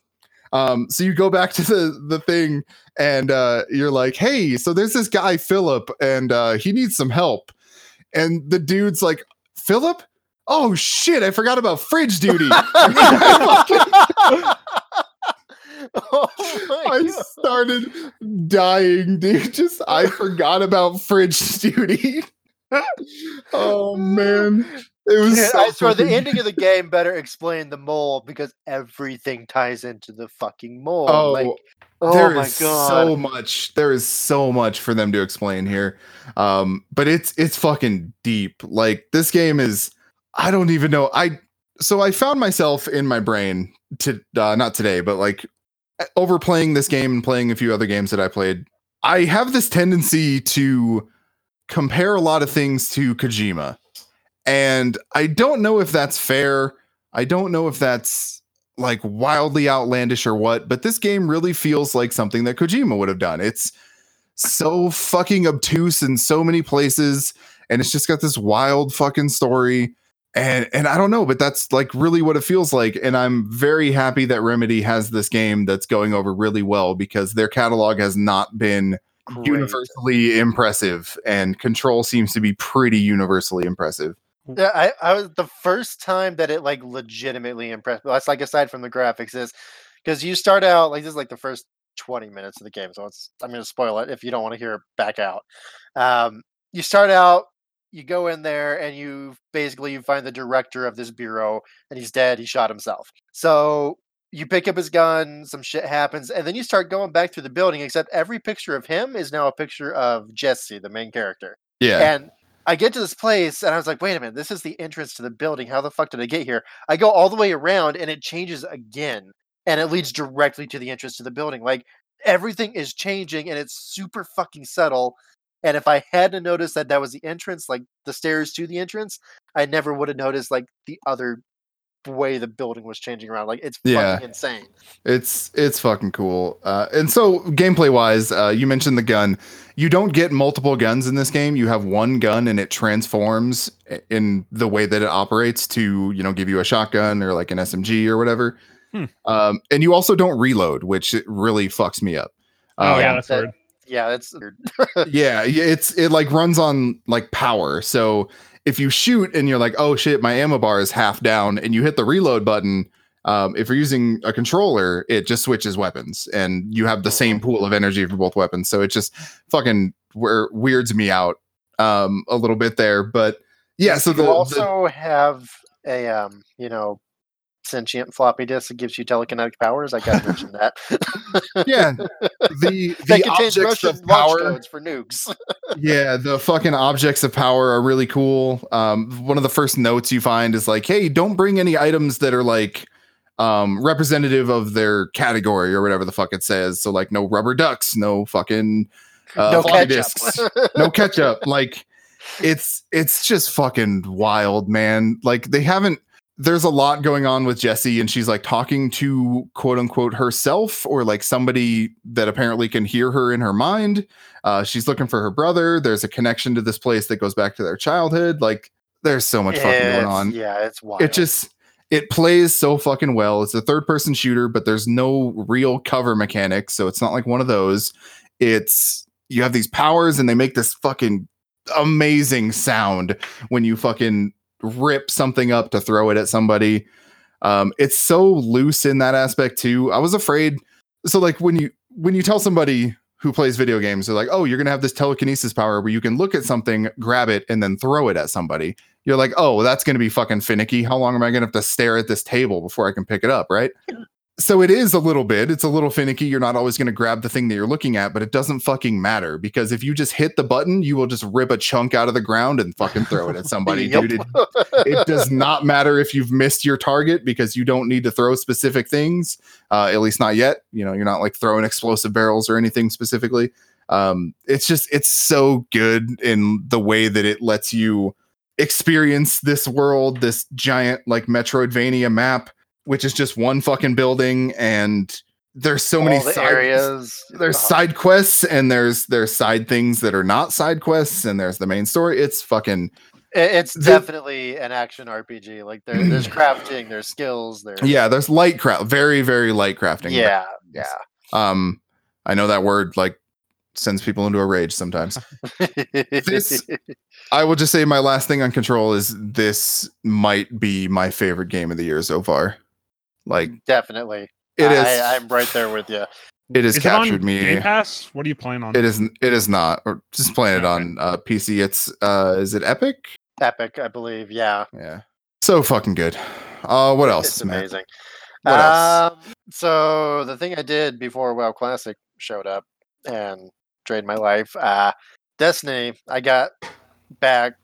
Um, 0.52 0.88
so 0.88 1.04
you 1.04 1.14
go 1.14 1.30
back 1.30 1.52
to 1.54 1.62
the 1.62 2.06
the 2.08 2.20
thing 2.20 2.62
and 2.98 3.30
uh, 3.30 3.64
you're 3.70 3.90
like, 3.90 4.16
hey, 4.16 4.56
so 4.56 4.72
there's 4.72 4.92
this 4.92 5.08
guy 5.08 5.36
Philip 5.36 5.90
and 6.00 6.32
uh, 6.32 6.52
he 6.54 6.72
needs 6.72 6.96
some 6.96 7.10
help. 7.10 7.52
And 8.14 8.48
the 8.50 8.58
dude's 8.58 9.02
like, 9.02 9.24
Philip? 9.68 10.02
Oh 10.46 10.74
shit, 10.74 11.22
I 11.22 11.30
forgot 11.30 11.58
about 11.58 11.78
fridge 11.78 12.20
duty. 12.20 12.48
oh 12.50 12.64
I 16.90 17.02
God. 17.02 17.24
started 17.26 17.92
dying, 18.46 19.18
dude. 19.18 19.52
Just 19.52 19.82
I 19.86 20.06
forgot 20.06 20.62
about 20.62 21.02
fridge 21.02 21.58
duty. 21.58 22.22
oh 23.52 23.94
man. 23.96 24.66
It 25.06 25.20
was 25.20 25.34
Dude, 25.34 25.50
so 25.50 25.58
I 25.58 25.70
swear 25.70 25.92
the 25.92 26.10
ending 26.10 26.38
of 26.38 26.46
the 26.46 26.52
game 26.52 26.88
better 26.88 27.14
explain 27.14 27.68
the 27.68 27.76
mole 27.76 28.22
because 28.26 28.54
everything 28.66 29.46
ties 29.46 29.84
into 29.84 30.12
the 30.12 30.28
fucking 30.28 30.82
mole. 30.82 31.10
Oh, 31.10 31.32
like, 31.32 31.46
oh 32.00 32.12
There 32.12 32.30
my 32.30 32.42
is 32.42 32.58
god. 32.58 32.88
so 32.88 33.16
much. 33.16 33.74
There 33.74 33.92
is 33.92 34.06
so 34.06 34.52
much 34.52 34.80
for 34.80 34.94
them 34.94 35.12
to 35.12 35.22
explain 35.22 35.66
here. 35.66 35.98
Um, 36.36 36.84
but 36.92 37.08
it's 37.08 37.32
it's 37.36 37.56
fucking 37.58 38.12
deep. 38.22 38.62
Like 38.62 39.06
this 39.12 39.30
game 39.30 39.60
is. 39.60 39.90
I 40.34 40.50
don't 40.50 40.70
even 40.70 40.90
know. 40.90 41.10
I 41.14 41.40
so 41.80 42.00
I 42.00 42.10
found 42.10 42.38
myself 42.38 42.86
in 42.86 43.06
my 43.06 43.20
brain 43.20 43.72
to 44.00 44.20
uh, 44.36 44.54
not 44.56 44.74
today, 44.74 45.00
but 45.00 45.16
like 45.16 45.44
over 46.16 46.38
playing 46.38 46.74
this 46.74 46.86
game 46.88 47.12
and 47.12 47.24
playing 47.24 47.50
a 47.50 47.56
few 47.56 47.72
other 47.74 47.86
games 47.86 48.10
that 48.10 48.20
I 48.20 48.28
played. 48.28 48.64
I 49.02 49.24
have 49.24 49.52
this 49.52 49.68
tendency 49.68 50.40
to 50.40 51.08
compare 51.68 52.14
a 52.14 52.20
lot 52.20 52.42
of 52.42 52.50
things 52.50 52.88
to 52.90 53.14
Kojima, 53.14 53.78
and 54.46 54.96
I 55.14 55.26
don't 55.26 55.62
know 55.62 55.80
if 55.80 55.90
that's 55.92 56.18
fair. 56.18 56.74
I 57.12 57.24
don't 57.24 57.50
know 57.52 57.68
if 57.68 57.78
that's 57.78 58.37
like 58.78 59.00
wildly 59.02 59.68
outlandish 59.68 60.26
or 60.26 60.34
what, 60.34 60.68
but 60.68 60.82
this 60.82 60.98
game 60.98 61.28
really 61.28 61.52
feels 61.52 61.94
like 61.94 62.12
something 62.12 62.44
that 62.44 62.56
Kojima 62.56 62.96
would 62.96 63.08
have 63.08 63.18
done. 63.18 63.40
It's 63.40 63.72
so 64.34 64.90
fucking 64.90 65.46
obtuse 65.46 66.02
in 66.02 66.16
so 66.16 66.44
many 66.44 66.62
places, 66.62 67.34
and 67.68 67.80
it's 67.80 67.92
just 67.92 68.08
got 68.08 68.20
this 68.20 68.38
wild 68.38 68.94
fucking 68.94 69.28
story. 69.30 69.94
And 70.34 70.68
and 70.72 70.86
I 70.86 70.96
don't 70.96 71.10
know, 71.10 71.26
but 71.26 71.38
that's 71.38 71.72
like 71.72 71.92
really 71.94 72.22
what 72.22 72.36
it 72.36 72.44
feels 72.44 72.72
like. 72.72 72.98
And 73.02 73.16
I'm 73.16 73.50
very 73.50 73.90
happy 73.90 74.24
that 74.26 74.42
Remedy 74.42 74.82
has 74.82 75.10
this 75.10 75.28
game 75.28 75.64
that's 75.64 75.86
going 75.86 76.14
over 76.14 76.32
really 76.32 76.62
well 76.62 76.94
because 76.94 77.32
their 77.32 77.48
catalog 77.48 77.98
has 77.98 78.16
not 78.16 78.56
been 78.56 78.98
Great. 79.24 79.46
universally 79.46 80.38
impressive, 80.38 81.18
and 81.26 81.58
Control 81.58 82.04
seems 82.04 82.32
to 82.34 82.40
be 82.40 82.54
pretty 82.54 82.98
universally 82.98 83.64
impressive. 83.64 84.14
Yeah, 84.56 84.70
I, 84.74 84.92
I 85.02 85.14
was 85.14 85.30
the 85.36 85.48
first 85.62 86.00
time 86.00 86.36
that 86.36 86.50
it 86.50 86.62
like 86.62 86.82
legitimately 86.82 87.70
impressed 87.70 88.04
me. 88.04 88.12
That's 88.12 88.28
like 88.28 88.40
aside 88.40 88.70
from 88.70 88.82
the 88.82 88.90
graphics 88.90 89.34
is 89.34 89.52
because 90.04 90.24
you 90.24 90.34
start 90.34 90.64
out 90.64 90.90
like 90.90 91.02
this 91.02 91.10
is 91.10 91.16
like 91.16 91.28
the 91.28 91.36
first 91.36 91.66
20 91.98 92.30
minutes 92.30 92.60
of 92.60 92.64
the 92.64 92.70
game. 92.70 92.90
So 92.94 93.06
it's 93.06 93.30
I'm 93.42 93.50
gonna 93.50 93.64
spoil 93.64 93.98
it 93.98 94.10
if 94.10 94.24
you 94.24 94.30
don't 94.30 94.42
want 94.42 94.54
to 94.54 94.58
hear 94.58 94.74
it 94.74 94.80
back 94.96 95.18
out. 95.18 95.42
Um 95.96 96.42
you 96.72 96.82
start 96.82 97.10
out, 97.10 97.44
you 97.92 98.04
go 98.04 98.28
in 98.28 98.42
there 98.42 98.80
and 98.80 98.96
you 98.96 99.34
basically 99.52 99.92
you 99.92 100.02
find 100.02 100.26
the 100.26 100.32
director 100.32 100.86
of 100.86 100.96
this 100.96 101.10
bureau 101.10 101.60
and 101.90 101.98
he's 101.98 102.12
dead, 102.12 102.38
he 102.38 102.46
shot 102.46 102.70
himself. 102.70 103.10
So 103.32 103.98
you 104.30 104.46
pick 104.46 104.68
up 104.68 104.76
his 104.76 104.90
gun, 104.90 105.44
some 105.46 105.62
shit 105.62 105.84
happens, 105.84 106.30
and 106.30 106.46
then 106.46 106.54
you 106.54 106.62
start 106.62 106.90
going 106.90 107.12
back 107.12 107.32
through 107.32 107.44
the 107.44 107.50
building, 107.50 107.80
except 107.80 108.10
every 108.12 108.38
picture 108.38 108.76
of 108.76 108.84
him 108.86 109.16
is 109.16 109.32
now 109.32 109.46
a 109.46 109.52
picture 109.52 109.92
of 109.92 110.32
Jesse, 110.34 110.78
the 110.78 110.90
main 110.90 111.10
character. 111.10 111.56
Yeah. 111.80 112.14
And 112.14 112.30
I 112.68 112.76
get 112.76 112.92
to 112.92 113.00
this 113.00 113.14
place 113.14 113.62
and 113.62 113.72
I 113.72 113.78
was 113.78 113.86
like, 113.86 114.02
wait 114.02 114.14
a 114.14 114.20
minute, 114.20 114.34
this 114.34 114.50
is 114.50 114.60
the 114.60 114.78
entrance 114.78 115.14
to 115.14 115.22
the 115.22 115.30
building. 115.30 115.68
How 115.68 115.80
the 115.80 115.90
fuck 115.90 116.10
did 116.10 116.20
I 116.20 116.26
get 116.26 116.44
here? 116.44 116.64
I 116.86 116.98
go 116.98 117.10
all 117.10 117.30
the 117.30 117.36
way 117.36 117.50
around 117.50 117.96
and 117.96 118.10
it 118.10 118.20
changes 118.20 118.62
again. 118.62 119.32
And 119.64 119.80
it 119.80 119.86
leads 119.86 120.12
directly 120.12 120.66
to 120.66 120.78
the 120.78 120.90
entrance 120.90 121.16
to 121.16 121.22
the 121.22 121.30
building. 121.30 121.62
Like 121.62 121.86
everything 122.26 122.74
is 122.74 122.92
changing 122.92 123.48
and 123.48 123.58
it's 123.58 123.74
super 123.74 124.22
fucking 124.36 124.66
subtle. 124.66 125.14
And 125.62 125.78
if 125.78 125.88
I 125.88 126.04
hadn't 126.12 126.42
noticed 126.42 126.74
that 126.74 126.88
that 126.88 127.00
was 127.00 127.12
the 127.12 127.24
entrance, 127.24 127.70
like 127.70 127.84
the 128.04 128.12
stairs 128.12 128.52
to 128.52 128.66
the 128.66 128.76
entrance, 128.76 129.18
I 129.54 129.64
never 129.64 129.94
would 129.94 130.08
have 130.08 130.18
noticed 130.18 130.50
like 130.50 130.66
the 130.86 131.00
other 131.06 131.38
way 132.08 132.38
the 132.38 132.46
building 132.46 132.84
was 132.84 132.98
changing 132.98 133.30
around. 133.30 133.46
Like 133.46 133.60
it's 133.62 133.78
Yeah. 133.84 134.14
fucking 134.14 134.28
insane. 134.28 134.66
It's 135.04 135.50
it's 135.54 135.78
fucking 135.80 136.12
cool. 136.12 136.58
Uh, 136.64 136.86
and 136.92 137.10
so 137.10 137.40
gameplay 137.50 137.92
wise, 137.92 138.32
uh, 138.32 138.48
you 138.56 138.66
mentioned 138.66 138.98
the 138.98 139.02
gun. 139.02 139.38
You 139.76 139.88
don't 139.88 140.12
get 140.12 140.32
multiple 140.32 140.74
guns 140.76 141.06
in 141.06 141.14
this 141.14 141.30
game. 141.30 141.54
You 141.54 141.68
have 141.68 141.84
one 141.84 142.18
gun 142.18 142.48
and 142.48 142.58
it 142.58 142.70
transforms 142.70 143.70
in 144.10 144.44
the 144.50 144.66
way 144.68 144.86
that 144.86 145.02
it 145.02 145.08
operates 145.08 145.66
to 145.68 146.10
you 146.12 146.22
know 146.22 146.32
give 146.32 146.48
you 146.48 146.58
a 146.60 146.64
shotgun 146.64 147.22
or 147.22 147.32
like 147.34 147.50
an 147.50 147.58
SMG 147.58 148.06
or 148.08 148.16
whatever. 148.18 148.58
Hmm. 148.92 149.04
Um, 149.26 149.60
and 149.70 149.82
you 149.82 149.92
also 149.94 150.14
don't 150.16 150.38
reload, 150.38 150.82
which 150.84 151.12
it 151.14 151.24
really 151.26 151.68
fucks 151.68 152.00
me 152.02 152.16
up. 152.16 152.32
Oh 152.78 152.94
Um, 152.94 153.00
yeah, 153.00 153.14
that's 153.14 153.28
that- 153.28 153.36
weird. 153.42 153.50
Yeah, 153.86 154.08
that's 154.10 154.34
weird. 154.34 154.56
yeah 155.08 155.44
yeah, 155.44 155.64
it's 155.64 155.92
it 155.96 156.10
like 156.10 156.30
runs 156.30 156.58
on 156.58 157.00
like 157.06 157.30
power 157.30 157.80
so 157.80 158.28
if 158.68 158.78
you 158.78 158.90
shoot 158.90 159.34
and 159.34 159.48
you're 159.48 159.58
like 159.58 159.74
oh 159.78 159.96
shit 159.96 160.20
my 160.20 160.32
ammo 160.32 160.58
bar 160.58 160.78
is 160.78 160.90
half 160.90 161.20
down 161.20 161.58
and 161.58 161.74
you 161.74 161.82
hit 161.82 161.96
the 161.96 162.04
reload 162.04 162.44
button 162.44 162.88
um, 163.24 163.56
if 163.56 163.68
you're 163.68 163.76
using 163.76 164.20
a 164.24 164.32
controller 164.32 165.04
it 165.08 165.26
just 165.26 165.42
switches 165.42 165.76
weapons 165.76 166.28
and 166.32 166.66
you 166.76 166.86
have 166.86 167.02
the 167.02 167.10
same 167.10 167.40
pool 167.40 167.64
of 167.64 167.72
energy 167.72 168.06
for 168.06 168.16
both 168.16 168.36
weapons. 168.36 168.70
So 168.70 168.80
it 168.80 168.88
just 168.88 169.14
fucking 169.50 169.92
weir- 170.14 170.48
weirds 170.52 170.94
me 170.94 171.10
out 171.10 171.40
um, 171.78 172.24
a 172.28 172.36
little 172.36 172.56
bit 172.56 172.76
there 172.76 173.02
but 173.02 173.38
yeah 173.78 173.96
so 173.96 174.10
you 174.10 174.16
the, 174.16 174.22
the 174.24 174.30
also 174.30 174.86
have 174.86 175.50
a 175.86 176.08
um, 176.08 176.42
you 176.58 176.68
know, 176.68 177.00
sentient 177.68 178.14
floppy 178.14 178.46
disk 178.46 178.68
that 178.68 178.76
gives 178.76 178.98
you 178.98 179.04
telekinetic 179.04 179.52
powers. 179.60 179.92
I 179.92 180.00
gotta 180.00 180.26
mention 180.26 180.52
that. 180.52 180.76
yeah 181.66 181.92
the 182.60 182.96
the 183.06 183.28
objects 183.28 183.84
of 183.84 184.02
power 184.06 184.60
for 184.62 184.80
nukes. 184.80 185.34
yeah 185.76 186.16
the 186.16 186.38
fucking 186.38 186.74
objects 186.74 187.22
of 187.22 187.32
power 187.32 187.70
are 187.70 187.82
really 187.82 188.06
cool 188.06 188.66
um 188.72 189.10
one 189.26 189.36
of 189.36 189.42
the 189.42 189.48
first 189.48 189.78
notes 189.78 190.10
you 190.10 190.20
find 190.20 190.54
is 190.54 190.66
like 190.66 190.86
hey 190.86 191.08
don't 191.08 191.36
bring 191.36 191.60
any 191.60 191.76
items 191.76 192.18
that 192.18 192.34
are 192.34 192.42
like 192.42 192.86
um 193.38 193.84
representative 193.84 194.48
of 194.48 194.74
their 194.74 195.08
category 195.08 195.74
or 195.74 195.82
whatever 195.82 196.04
the 196.04 196.12
fuck 196.12 196.32
it 196.32 196.42
says 196.42 196.80
so 196.80 196.90
like 196.90 197.12
no 197.12 197.28
rubber 197.28 197.54
ducks 197.54 197.96
no 197.96 198.24
fucking 198.24 198.88
uh, 199.36 199.50
no 199.52 199.62
floppy 199.62 199.86
disks 199.86 200.40
no 200.76 200.90
ketchup 200.90 201.46
like 201.46 201.86
it's 202.42 202.82
it's 202.92 203.26
just 203.26 203.50
fucking 203.50 204.02
wild 204.06 204.68
man 204.68 205.18
like 205.22 205.50
they 205.50 205.62
haven't 205.62 206.00
there's 206.38 206.62
a 206.62 206.70
lot 206.70 207.02
going 207.02 207.26
on 207.26 207.44
with 207.44 207.58
Jesse 207.58 207.98
and 208.00 208.08
she's 208.08 208.28
like 208.28 208.44
talking 208.44 208.90
to 208.90 209.48
quote 209.54 209.78
unquote 209.78 210.14
herself 210.14 210.86
or 210.86 211.02
like 211.02 211.24
somebody 211.24 211.90
that 212.04 212.28
apparently 212.28 212.68
can 212.68 212.84
hear 212.84 213.10
her 213.10 213.32
in 213.32 213.40
her 213.40 213.52
mind. 213.52 214.06
Uh, 214.44 214.62
she's 214.62 214.86
looking 214.86 215.08
for 215.08 215.20
her 215.20 215.32
brother. 215.32 215.80
There's 215.80 216.04
a 216.04 216.08
connection 216.08 216.54
to 216.54 216.62
this 216.62 216.78
place 216.78 217.08
that 217.08 217.16
goes 217.16 217.34
back 217.34 217.56
to 217.56 217.64
their 217.64 217.76
childhood. 217.76 218.40
Like 218.40 218.70
there's 219.02 219.26
so 219.26 219.42
much 219.42 219.56
fucking 219.56 219.92
going 219.92 220.06
on. 220.06 220.30
Yeah, 220.30 220.64
it's 220.64 220.80
wild. 220.80 221.02
It 221.02 221.12
just 221.12 221.52
it 221.90 222.08
plays 222.08 222.54
so 222.54 222.78
fucking 222.78 223.14
well. 223.14 223.42
It's 223.42 223.54
a 223.54 223.60
third 223.60 223.86
person 223.86 224.14
shooter, 224.14 224.46
but 224.46 224.64
there's 224.64 224.86
no 224.86 225.32
real 225.48 225.80
cover 225.80 226.14
mechanics, 226.14 226.74
so 226.74 226.86
it's 226.86 227.00
not 227.00 227.12
like 227.12 227.26
one 227.26 227.40
of 227.40 227.48
those. 227.48 227.92
It's 228.38 229.06
you 229.28 229.42
have 229.42 229.52
these 229.52 229.66
powers 229.66 230.20
and 230.20 230.28
they 230.28 230.34
make 230.34 230.54
this 230.54 230.74
fucking 230.74 231.26
amazing 231.76 232.52
sound 232.52 233.16
when 233.48 233.64
you 233.64 233.76
fucking 233.76 234.32
rip 234.62 235.10
something 235.10 235.52
up 235.52 235.70
to 235.70 235.80
throw 235.80 236.10
it 236.10 236.16
at 236.16 236.28
somebody. 236.28 236.86
Um, 237.42 237.72
it's 237.78 237.98
so 237.98 238.26
loose 238.26 238.84
in 238.84 238.98
that 238.98 239.14
aspect 239.14 239.58
too. 239.58 239.92
I 239.92 239.98
was 239.98 240.14
afraid. 240.14 240.58
So 241.06 241.18
like 241.18 241.40
when 241.40 241.56
you 241.56 241.70
when 241.96 242.14
you 242.14 242.22
tell 242.22 242.40
somebody 242.40 242.96
who 243.16 243.32
plays 243.32 243.56
video 243.56 243.80
games, 243.80 244.06
they're 244.06 244.14
like, 244.14 244.28
"Oh, 244.30 244.44
you're 244.44 244.58
gonna 244.58 244.70
have 244.70 244.82
this 244.82 244.92
telekinesis 244.92 245.52
power 245.52 245.80
where 245.80 245.92
you 245.92 246.00
can 246.00 246.16
look 246.16 246.34
at 246.34 246.44
something, 246.44 246.88
grab 246.98 247.28
it, 247.28 247.44
and 247.48 247.62
then 247.62 247.76
throw 247.76 248.08
it 248.08 248.16
at 248.16 248.30
somebody." 248.30 248.76
You're 249.04 249.16
like, 249.16 249.32
"Oh, 249.36 249.62
that's 249.62 249.84
gonna 249.84 249.98
be 249.98 250.08
fucking 250.08 250.40
finicky. 250.42 250.82
How 250.82 250.96
long 250.96 251.14
am 251.14 251.22
I 251.22 251.30
gonna 251.30 251.46
have 251.46 251.52
to 251.52 251.62
stare 251.62 251.96
at 251.96 252.08
this 252.08 252.22
table 252.22 252.60
before 252.60 252.88
I 252.88 252.92
can 252.92 253.04
pick 253.04 253.24
it 253.24 253.30
up?" 253.30 253.46
Right? 253.50 253.72
So 254.38 254.62
it 254.62 254.70
is 254.70 254.94
a 254.94 255.00
little 255.00 255.24
bit. 255.24 255.50
It's 255.50 255.64
a 255.64 255.68
little 255.68 255.90
finicky. 255.90 256.26
You're 256.26 256.38
not 256.38 256.54
always 256.54 256.78
going 256.78 256.86
to 256.86 256.92
grab 256.92 257.22
the 257.22 257.28
thing 257.28 257.48
that 257.48 257.56
you're 257.56 257.66
looking 257.66 257.96
at, 257.96 258.12
but 258.12 258.22
it 258.22 258.30
doesn't 258.30 258.60
fucking 258.60 259.02
matter 259.02 259.36
because 259.36 259.72
if 259.72 259.82
you 259.82 259.94
just 259.94 260.12
hit 260.12 260.36
the 260.36 260.44
button, 260.44 260.82
you 260.82 260.94
will 260.94 261.08
just 261.08 261.24
rip 261.32 261.50
a 261.50 261.56
chunk 261.56 261.92
out 261.92 262.06
of 262.06 262.14
the 262.14 262.20
ground 262.20 262.60
and 262.60 262.76
fucking 262.76 263.06
throw 263.06 263.28
it 263.28 263.36
at 263.36 263.46
somebody, 263.48 263.86
Yup. 263.86 264.02
dude. 264.02 264.12
It, 264.12 264.22
it 264.86 265.06
does 265.08 265.30
not 265.30 265.64
matter 265.64 265.98
if 265.98 266.14
you've 266.14 266.30
missed 266.30 266.64
your 266.64 266.76
target 266.76 267.24
because 267.24 267.56
you 267.56 267.64
don't 267.64 267.88
need 267.88 268.04
to 268.04 268.12
throw 268.12 268.36
specific 268.36 268.88
things. 268.88 269.38
Uh, 269.72 269.90
at 269.92 270.00
least 270.00 270.20
not 270.20 270.36
yet. 270.36 270.58
You 270.72 270.84
know, 270.84 270.92
you're 270.92 271.04
not 271.04 271.20
like 271.20 271.34
throwing 271.34 271.64
explosive 271.64 272.12
barrels 272.12 272.48
or 272.48 272.56
anything 272.56 272.90
specifically. 272.90 273.50
Um, 273.88 274.34
it's 274.46 274.66
just 274.66 274.88
it's 274.92 275.08
so 275.08 275.66
good 275.72 276.20
in 276.20 276.62
the 276.68 276.78
way 276.78 277.08
that 277.08 277.24
it 277.24 277.42
lets 277.42 277.72
you 277.72 278.14
experience 278.58 279.40
this 279.40 279.66
world, 279.66 280.20
this 280.20 280.46
giant 280.54 281.00
like 281.06 281.26
Metroidvania 281.26 282.12
map, 282.12 282.50
which 282.88 283.04
is 283.04 283.12
just 283.12 283.36
one 283.36 283.60
fucking 283.60 283.94
building, 283.94 284.54
and 284.58 285.14
there's 285.54 285.82
so 285.82 286.00
many 286.00 286.24
the 286.24 286.32
side, 286.32 286.46
areas. 286.52 287.22
There's 287.38 287.56
Oh, 287.56 287.58
side 287.68 287.94
quests 287.94 288.44
and 288.44 288.72
there's 288.72 289.04
there's 289.06 289.34
side 289.34 289.68
things 289.68 290.00
that 290.00 290.14
are 290.14 290.24
not 290.24 290.54
side 290.54 290.80
quests, 290.80 291.26
and 291.26 291.38
there's 291.38 291.58
the 291.58 291.66
main 291.66 291.84
story. 291.84 292.18
It's 292.18 292.40
fucking 292.40 292.90
It's 293.32 293.74
definitely 293.74 294.56
an 294.56 294.72
action 294.72 295.06
RPG. 295.06 295.64
Like 295.66 295.84
there, 295.84 296.02
there's 296.02 296.26
crafting, 296.38 296.88
there's 296.88 297.06
skills, 297.06 297.62
there's 297.62 297.82
yeah. 297.82 298.08
There's 298.08 298.30
light 298.30 298.58
craft, 298.58 298.84
very 298.86 299.20
very 299.20 299.52
light 299.52 299.78
crafting. 299.78 300.12
yeah, 300.12 300.46
yeah. 300.72 300.84
Um, 301.34 301.82
I 302.24 302.32
know 302.34 302.46
that 302.46 302.62
word 302.62 302.96
like 302.96 303.20
sends 303.74 304.00
people 304.00 304.26
into 304.26 304.38
a 304.38 304.46
rage 304.46 304.72
sometimes. 304.74 305.18
This- 306.10 306.66
I 307.32 307.44
will 307.44 307.54
just 307.56 307.70
say 307.72 307.84
my 307.84 307.98
last 307.98 308.28
thing 308.28 308.40
on 308.40 308.50
control 308.50 308.94
is 308.94 309.14
this 309.18 309.90
might 310.04 310.58
be 310.58 310.88
my 310.88 311.10
favorite 311.10 311.48
game 311.50 311.70
of 311.70 311.76
the 311.76 311.84
year 311.84 312.00
so 312.00 312.22
far. 312.22 312.56
Like 313.28 313.50
definitely. 313.66 314.28
it 314.56 314.72
is, 314.72 314.84
I, 314.84 315.16
I'm 315.16 315.28
right 315.28 315.48
there 315.48 315.68
with 315.68 315.88
you. 315.90 316.04
it 316.54 316.64
has 316.64 316.76
Is 316.76 316.84
it 316.84 316.88
on 316.88 317.04
captured 317.04 317.22
me. 317.22 317.40
Game 317.40 317.62
Pass? 317.62 318.08
What 318.14 318.24
are 318.26 318.28
you 318.28 318.34
playing 318.34 318.62
on? 318.62 318.74
It 318.74 318.84
isn't. 318.84 319.16
It 319.20 319.32
is 319.32 319.48
not. 319.48 319.82
Or 319.84 320.02
just 320.12 320.34
playing 320.34 320.58
it 320.58 320.64
on 320.64 320.96
uh, 320.98 321.18
PC. 321.18 321.62
It's 321.62 321.92
uh, 322.02 322.36
is 322.38 322.54
it 322.54 322.62
Epic? 322.64 322.96
Epic, 323.40 323.78
I 323.78 323.88
believe. 323.88 324.30
Yeah, 324.30 324.64
Yeah. 324.72 325.02
So 325.42 325.62
fucking 325.62 325.94
good. 325.94 326.16
Uh, 326.64 326.94
what 326.96 327.08
else? 327.08 327.28
it's 327.28 327.44
Matt? 327.44 327.58
amazing. 327.58 327.84
What 328.42 328.58
else? 328.60 329.12
Um, 329.12 329.18
so 329.50 330.24
the 330.24 330.36
thing 330.36 330.54
I 330.56 330.62
did 330.62 330.98
before 330.98 331.34
WoW 331.34 331.52
Classic 331.52 331.96
showed 332.18 332.46
up 332.46 332.64
and 333.04 333.50
drained 333.84 334.06
my 334.06 334.16
life, 334.16 334.54
uh, 334.56 334.92
Destiny, 335.38 335.92
I 336.08 336.20
got 336.20 336.50
back 337.20 337.54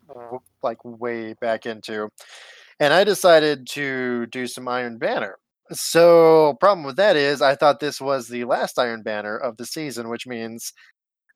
like 0.62 0.78
way 0.84 1.34
back 1.40 1.66
into, 1.66 2.08
and 2.78 2.92
I 2.92 3.02
decided 3.02 3.66
to 3.70 4.26
do 4.26 4.46
some 4.46 4.68
Iron 4.68 4.98
Banner. 4.98 5.36
So 5.74 6.56
problem 6.60 6.84
with 6.84 6.96
that 6.96 7.16
is 7.16 7.42
I 7.42 7.54
thought 7.54 7.80
this 7.80 8.00
was 8.00 8.28
the 8.28 8.44
last 8.44 8.78
Iron 8.78 9.02
Banner 9.02 9.36
of 9.36 9.56
the 9.56 9.66
season, 9.66 10.08
which 10.08 10.26
means 10.26 10.72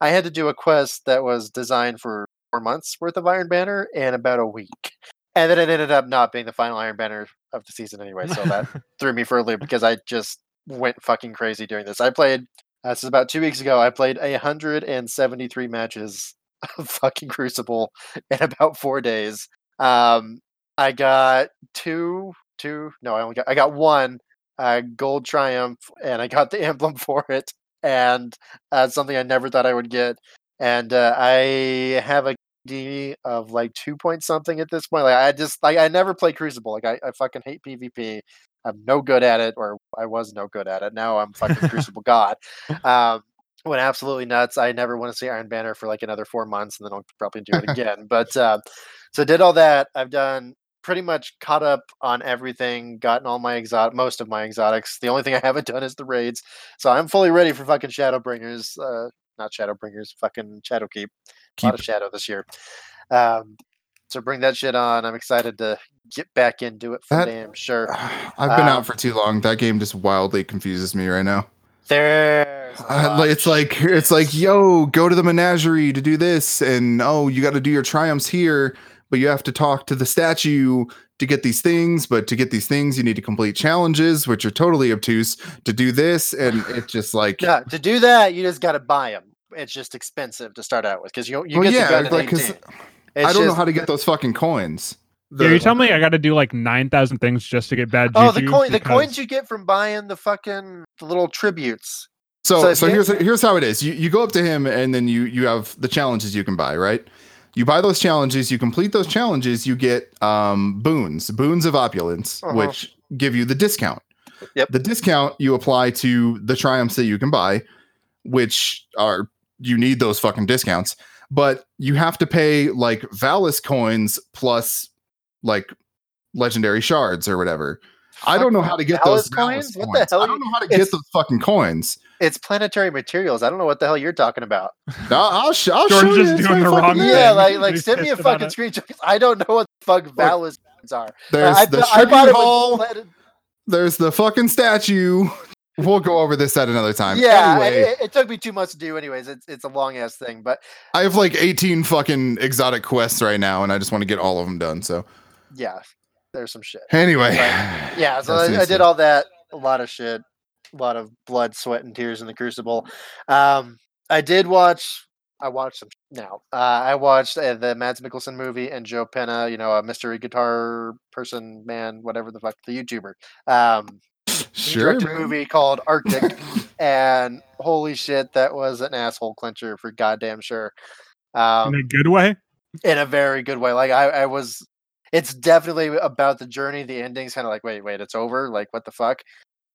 I 0.01 0.11
had 0.11 0.25
to 0.25 0.31
do 0.31 0.49
a 0.49 0.55
quest 0.55 1.03
that 1.07 1.25
was 1.25 1.51
designed 1.51 2.01
for 2.01 2.29
four 2.51 2.61
months 2.61 2.97
worth 3.01 3.17
of 3.17 3.27
Iron 3.27 3.49
Banner 3.49 3.89
in 3.95 4.15
about 4.15 4.39
a 4.39 4.47
week. 4.47 4.93
And 5.35 5.51
then 5.51 5.59
it 5.59 5.69
ended 5.69 5.91
up 5.91 6.09
not 6.09 6.33
being 6.33 6.47
the 6.47 6.53
final 6.53 6.79
Iron 6.79 6.97
Banner 6.97 7.27
of 7.53 7.65
the 7.65 7.73
season 7.73 8.01
anyway. 8.01 8.27
So 8.29 8.43
that 8.45 8.67
threw 9.01 9.13
me 9.13 9.25
for 9.25 9.39
a 9.39 9.43
loop 9.43 9.61
because 9.61 9.83
I 9.83 9.99
just 10.07 10.41
went 10.67 11.03
fucking 11.03 11.33
crazy 11.33 11.67
doing 11.67 11.85
this. 11.85 12.01
I 12.01 12.11
played 12.11 12.47
uh, 12.85 12.91
this 12.91 13.03
is 13.03 13.09
about 13.09 13.29
two 13.29 13.41
weeks 13.41 13.61
ago. 13.61 13.81
I 13.81 13.91
played 13.91 14.19
a 14.19 14.39
hundred 14.39 14.85
and 14.85 15.11
seventy 15.11 15.49
three 15.49 15.67
matches 15.67 16.35
of 16.79 16.89
fucking 16.89 17.29
Crucible 17.29 17.91
in 18.31 18.39
about 18.41 18.77
four 18.77 19.01
days. 19.01 19.49
Um, 19.79 20.41
I 20.77 20.93
got 20.93 21.49
two, 21.75 22.33
two. 22.59 22.93
No, 23.03 23.15
I 23.15 23.23
only 23.23 23.35
got 23.35 23.49
I 23.49 23.55
got 23.55 23.73
one 23.73 24.19
uh, 24.59 24.83
gold 24.97 25.25
triumph, 25.25 25.79
and 26.03 26.21
I 26.23 26.29
got 26.29 26.51
the 26.51 26.61
emblem 26.65 26.95
for 26.97 27.25
it, 27.29 27.53
and 27.83 28.35
uh, 28.73 28.89
something 28.89 29.17
I 29.17 29.23
never 29.23 29.51
thought 29.51 29.67
I 29.67 29.75
would 29.75 29.91
get. 29.91 30.17
And 30.61 30.93
uh, 30.93 31.15
I 31.17 32.03
have 32.05 32.27
a 32.27 32.37
D 32.67 33.15
of 33.25 33.51
like 33.51 33.73
two 33.75 33.97
point 33.97 34.23
something 34.23 34.61
at 34.61 34.69
this 34.71 34.87
point. 34.87 35.05
Like 35.05 35.17
I 35.17 35.33
just 35.33 35.63
like 35.63 35.79
I 35.79 35.89
never 35.89 36.15
play 36.15 36.33
Crucible. 36.33 36.73
Like 36.73 36.85
I, 36.85 36.99
I 37.07 37.13
fucking 37.13 37.43
hate 37.45 37.63
PvP. 37.67 38.21
I'm 38.65 38.83
no 38.87 39.01
good 39.01 39.23
at 39.23 39.41
it, 39.41 39.55
or 39.57 39.79
I 39.97 40.07
was 40.07 40.33
no 40.35 40.49
good 40.49 40.69
at 40.69 40.83
it. 40.83 40.93
Now 40.93 41.19
I'm 41.19 41.33
fucking 41.33 41.57
Crucible 41.71 42.03
God. 42.03 42.37
Um, 42.85 43.23
went 43.65 43.81
absolutely 43.81 44.27
nuts. 44.27 44.59
I 44.59 44.73
never 44.73 44.97
want 44.97 45.13
to 45.13 45.17
see 45.17 45.29
Iron 45.29 45.49
Banner 45.49 45.75
for 45.75 45.87
like 45.87 46.03
another 46.03 46.25
four 46.25 46.47
months, 46.47 46.79
and 46.79 46.87
then 46.87 46.93
I'll 46.93 47.07
probably 47.19 47.43
do 47.43 47.53
it 47.59 47.65
again. 47.71 48.07
but 48.09 48.37
uh, 48.37 48.59
so 49.13 49.25
did 49.25 49.41
all 49.41 49.55
that. 49.55 49.89
I've 49.95 50.11
done 50.11 50.55
pretty 50.89 51.03
much 51.03 51.39
caught 51.39 51.63
up 51.63 51.83
on 52.01 52.23
everything. 52.23 52.97
Gotten 52.97 53.27
all 53.27 53.39
my 53.39 53.57
exotic, 53.57 53.95
most 53.95 54.23
of 54.23 54.27
my 54.29 54.45
exotics. 54.45 54.99
The 55.01 55.09
only 55.09 55.23
thing 55.23 55.35
I 55.35 55.41
haven't 55.45 55.67
done 55.67 55.83
is 55.83 55.95
the 55.95 56.07
raids. 56.07 56.43
So 56.79 56.91
I'm 56.91 57.09
fully 57.09 57.31
ready 57.31 57.53
for 57.53 57.67
fucking 57.67 57.91
Shadowbringers. 57.91 58.79
Uh, 58.79 59.11
not 59.39 59.53
Shadowbringers, 59.53 60.15
fucking 60.19 60.63
Shadowkeep. 60.63 61.09
A 61.63 61.67
lot 61.67 61.75
of 61.75 61.83
Shadow 61.83 62.09
this 62.11 62.27
year. 62.27 62.47
Um, 63.11 63.59
so 64.09 64.23
bring 64.23 64.41
that 64.41 64.57
shit 64.57 64.75
on. 64.75 65.05
I'm 65.05 65.15
excited 65.15 65.59
to 65.59 65.79
get 66.17 66.27
back 66.35 66.63
into 66.63 66.95
it 66.95 67.03
for 67.05 67.17
That- 67.19 67.27
damn 67.27 67.53
sure. 67.53 67.89
I've 68.39 68.57
been 68.57 68.61
Um, 68.67 68.69
out 68.69 68.87
for 68.87 68.95
too 68.97 69.13
long. 69.13 69.43
That 69.43 69.59
game 69.59 69.79
just 69.79 69.95
wildly 69.95 70.43
confuses 70.43 70.95
me 70.95 71.07
right 71.09 71.23
now. 71.25 71.49
There's 71.89 72.81
Uh, 72.81 72.85
lot 72.89 73.19
like, 73.19 73.27
of 73.27 73.33
it's 73.33 73.47
like 73.47 73.81
it's 73.83 74.11
like 74.11 74.33
yo, 74.35 74.87
go 74.87 75.09
to 75.09 75.15
the 75.15 75.23
menagerie 75.23 75.93
to 75.93 76.01
do 76.01 76.17
this, 76.17 76.63
and 76.63 77.03
oh, 77.03 77.29
you 77.29 77.43
got 77.43 77.53
to 77.55 77.61
do 77.61 77.71
your 77.71 77.83
triumphs 77.83 78.27
here, 78.27 78.77
but 79.11 79.19
you 79.19 79.29
have 79.29 79.43
to 79.45 79.53
talk 79.53 79.87
to 79.89 79.95
the 79.95 80.07
statue 80.07 80.85
to 81.19 81.27
get 81.27 81.43
these 81.43 81.61
things. 81.61 82.07
But 82.07 82.27
to 82.29 82.37
get 82.37 82.51
these 82.51 82.67
things, 82.67 82.97
you 82.97 83.05
need 83.05 83.17
to 83.17 83.23
complete 83.23 83.57
challenges, 83.57 84.27
which 84.27 84.45
are 84.45 84.51
totally 84.51 84.93
obtuse. 84.93 85.37
To 85.65 85.73
do 85.73 85.93
this, 85.93 86.33
and 86.33 86.65
it's 86.69 86.93
just 86.93 87.15
like 87.15 87.43
Yeah, 87.43 87.61
to 87.71 87.79
do 87.79 88.01
that, 88.01 88.35
you 88.35 88.43
just 88.43 88.61
got 88.61 88.73
to 88.73 88.81
buy 88.81 89.13
them. 89.13 89.25
It's 89.57 89.73
just 89.73 89.95
expensive 89.95 90.55
to 90.55 90.63
start 90.63 90.85
out 90.85 91.03
with 91.03 91.13
because 91.13 91.29
you 91.29 91.45
you 91.47 91.59
Well, 91.59 91.65
get 91.65 91.73
yeah, 91.73 91.87
the 91.87 91.91
gun 91.91 92.07
at 92.07 92.13
like, 92.13 92.29
'cause 92.29 92.51
18. 92.51 92.57
I 93.27 93.33
don't 93.33 93.47
know 93.47 93.55
how 93.55 93.65
to 93.65 93.73
get 93.73 93.87
those 93.87 94.05
fucking 94.05 94.35
coins. 94.35 94.97
yeah, 95.31 95.49
The- 95.49 95.55
you 95.55 95.59
tell 95.59 95.75
me 95.75 95.91
I 95.91 95.99
got 95.99 96.11
to 96.11 96.19
do 96.19 96.35
like 96.35 96.53
nine 96.53 96.91
thousand 96.91 97.19
things 97.19 97.45
just 97.45 97.69
to 97.71 97.77
get 97.77 97.91
bad. 97.91 98.13
Oh, 98.15 98.31
the 98.31 98.41
juju 98.41 98.53
coin, 98.53 98.73
the 98.73 98.81
coins 98.81 99.17
you 99.19 99.27
get 99.27 99.49
from 99.49 99.65
buying 99.65 100.07
the 100.09 100.17
fucking 100.17 100.85
the 101.01 101.05
little 101.07 101.29
tributes. 101.29 102.09
So 102.45 102.61
So 102.63 102.75
so, 102.75 102.87
here's 102.89 103.09
here's 103.09 103.43
how 103.43 103.57
it 103.57 103.65
is. 103.65 103.83
You 103.83 103.93
you 103.95 104.11
go 104.11 104.23
up 104.23 104.33
to 104.33 104.43
him 104.43 104.67
and 104.67 104.95
then 104.95 105.09
you 105.09 105.25
you 105.25 105.47
have 105.47 105.79
the 105.81 105.89
challenges 105.89 106.35
you 106.35 106.45
can 106.45 106.55
buy, 106.57 106.77
right? 106.77 107.05
You 107.55 107.65
buy 107.65 107.81
those 107.81 107.99
challenges, 107.99 108.51
you 108.51 108.59
complete 108.59 108.93
those 108.93 109.07
challenges, 109.07 109.67
you 109.67 109.75
get 109.77 110.13
um 110.23 110.81
boons, 110.81 111.31
boons 111.31 111.65
of 111.65 111.75
opulence, 111.75 112.43
Uh-huh. 112.43 112.55
which 112.55 112.95
give 113.17 113.35
you 113.35 113.45
the 113.45 113.55
discount. 113.55 114.03
Yep. 114.55 114.69
The 114.71 114.79
discount 114.79 115.35
you 115.39 115.55
apply 115.55 115.91
to 115.93 116.39
the 116.41 116.55
triumphs 116.55 116.95
that 116.97 117.05
you 117.05 117.19
can 117.19 117.31
buy, 117.31 117.63
which 118.25 118.87
are 118.97 119.29
you 119.59 119.77
need 119.77 119.99
those 119.99 120.21
fucking 120.21 120.47
discounts, 120.47 120.95
but 121.31 121.65
you 121.79 121.95
have 121.95 122.17
to 122.19 122.27
pay 122.27 122.71
like 122.71 123.01
Valis 123.11 123.61
coins 123.63 124.21
plus 124.33 124.89
like 125.43 125.73
legendary 126.35 126.81
shards 126.81 127.27
or 127.27 127.37
whatever. 127.37 127.81
I 128.27 128.39
don't 128.39 128.53
know 128.53 128.63
how 128.63 128.77
to 128.77 128.85
get 128.85 129.05
those 129.05 129.29
coins? 129.29 129.77
Valis 129.77 129.87
What 129.87 129.93
the 130.09 130.15
hell 130.15 130.23
I 130.23 130.27
don't 130.27 130.41
know 130.41 130.51
how 130.53 130.59
to 130.61 130.69
get 130.69 130.79
those 130.91 131.03
fucking 131.13 131.41
coins. 131.41 131.99
It's 132.21 132.37
planetary 132.37 132.91
materials. 132.91 133.43
I 133.43 133.51
don't 133.51 133.59
know 133.59 133.65
what 133.65 133.79
the 133.81 133.87
hell 133.87 133.97
you're 133.97 134.13
talking 134.13 134.43
about. 134.43 134.73
I'll, 135.11 135.17
I'll, 135.31 135.53
sh- 135.53 135.69
I'll 135.69 135.89
show 135.89 136.03
you. 136.15 136.21
is 136.23 136.31
It's 136.33 136.49
doing 136.49 136.61
the 136.65 136.71
fucking 136.71 136.83
wrong 136.83 136.99
there. 136.99 137.07
Yeah, 137.13 137.29
thing. 137.29 137.61
like 137.61 137.73
like 137.75 137.77
send 137.81 138.01
me 138.03 138.09
a 138.11 138.17
pissed 138.17 138.25
fucking 138.27 138.47
it. 138.49 138.53
screenshot. 138.53 138.87
'cause 138.87 138.99
I 139.05 139.19
don't 139.19 139.39
know 139.49 139.55
what 139.55 139.67
the 139.81 139.85
fuck 139.85 140.05
Valis 140.07 140.57
coins 140.81 140.93
are. 140.93 141.15
There's 141.31 141.57
I, 141.57 141.65
the 141.67 141.79
I 141.87 142.05
bought 142.05 142.25
tribute 142.27 142.35
hall. 142.35 142.85
There's 143.67 143.97
the 143.99 144.11
fucking 144.11 144.49
statue. 144.49 145.29
We'll 145.77 146.01
go 146.01 146.19
over 146.19 146.35
this 146.35 146.57
at 146.57 146.69
another 146.69 146.93
time. 146.93 147.19
Yeah, 147.19 147.53
Anyway, 147.61 147.81
it, 147.83 147.99
it 148.01 148.13
took 148.13 148.29
me 148.29 148.37
two 148.37 148.51
months 148.53 148.73
to 148.73 148.79
do. 148.79 148.97
Anyways, 148.97 149.29
it's 149.29 149.47
it's 149.47 149.63
a 149.63 149.69
long 149.69 149.97
ass 149.97 150.17
thing, 150.17 150.43
but 150.43 150.59
I 150.95 151.03
have 151.03 151.15
like 151.15 151.37
18 151.37 151.85
fucking 151.85 152.39
exotic 152.41 152.83
quests 152.83 153.23
right 153.23 153.39
now, 153.39 153.63
and 153.63 153.73
I 153.73 153.79
just 153.79 153.93
want 153.93 154.03
to 154.03 154.07
get 154.07 154.19
all 154.19 154.41
of 154.41 154.47
them 154.47 154.59
done. 154.59 154.83
So 154.83 155.05
yeah, 155.55 155.79
there's 156.33 156.53
some 156.53 156.63
shit. 156.63 156.83
anyway, 156.93 157.35
Yeah, 157.97 158.21
so 158.21 158.35
I, 158.35 158.61
I 158.61 158.65
did 158.65 158.81
all 158.81 158.95
that. 158.95 159.27
A 159.53 159.57
lot 159.57 159.81
of 159.81 159.89
shit. 159.91 160.21
A 160.73 160.77
lot 160.77 160.97
of 160.97 161.11
blood, 161.27 161.55
sweat, 161.57 161.85
and 161.85 161.95
tears 161.97 162.21
in 162.21 162.27
the 162.27 162.35
Crucible. 162.35 162.87
Um, 163.29 163.79
I 164.11 164.21
did 164.21 164.47
watch. 164.47 165.05
I 165.41 165.49
watched 165.49 165.79
some 165.79 165.89
now. 166.11 166.41
Uh, 166.53 166.57
I 166.57 166.95
watched 166.97 167.39
uh, 167.39 167.55
the 167.55 167.75
Mads 167.75 168.01
Mikkelsen 168.01 168.35
movie 168.35 168.71
and 168.71 168.85
Joe 168.85 169.07
Penna. 169.07 169.49
You 169.49 169.57
know, 169.57 169.73
a 169.73 169.83
mystery 169.83 170.19
guitar 170.19 170.95
person, 171.13 171.63
man, 171.65 172.01
whatever 172.03 172.31
the 172.31 172.41
fuck, 172.41 172.55
the 172.67 172.83
YouTuber. 172.85 173.13
Um, 173.47 174.01
Sure. 174.53 174.93
directed 174.93 175.11
a 175.11 175.19
movie 175.21 175.45
called 175.47 175.81
Arctic, 175.87 176.37
and 176.81 177.41
holy 177.61 177.95
shit, 177.95 178.33
that 178.35 178.53
was 178.55 178.81
an 178.81 178.93
asshole 178.95 179.35
clincher 179.35 179.77
for 179.77 179.91
goddamn 179.91 180.41
sure. 180.41 180.73
Um, 181.35 181.75
in 181.75 181.81
a 181.81 181.85
good 181.85 182.09
way. 182.09 182.37
in 182.85 182.99
a 182.99 183.07
very 183.07 183.43
good 183.43 183.59
way. 183.59 183.73
Like 183.73 183.91
I, 183.91 184.09
I 184.09 184.27
was 184.27 184.65
it's 185.13 185.35
definitely 185.35 185.89
about 185.97 186.39
the 186.39 186.47
journey. 186.47 186.83
The 186.83 187.03
ending's 187.03 187.35
kind 187.35 187.47
of 187.47 187.51
like, 187.51 187.65
wait, 187.65 187.83
wait, 187.85 188.01
it's 188.01 188.15
over. 188.15 188.51
Like, 188.51 188.69
what 188.73 188.85
the 188.85 188.93
fuck? 188.93 189.23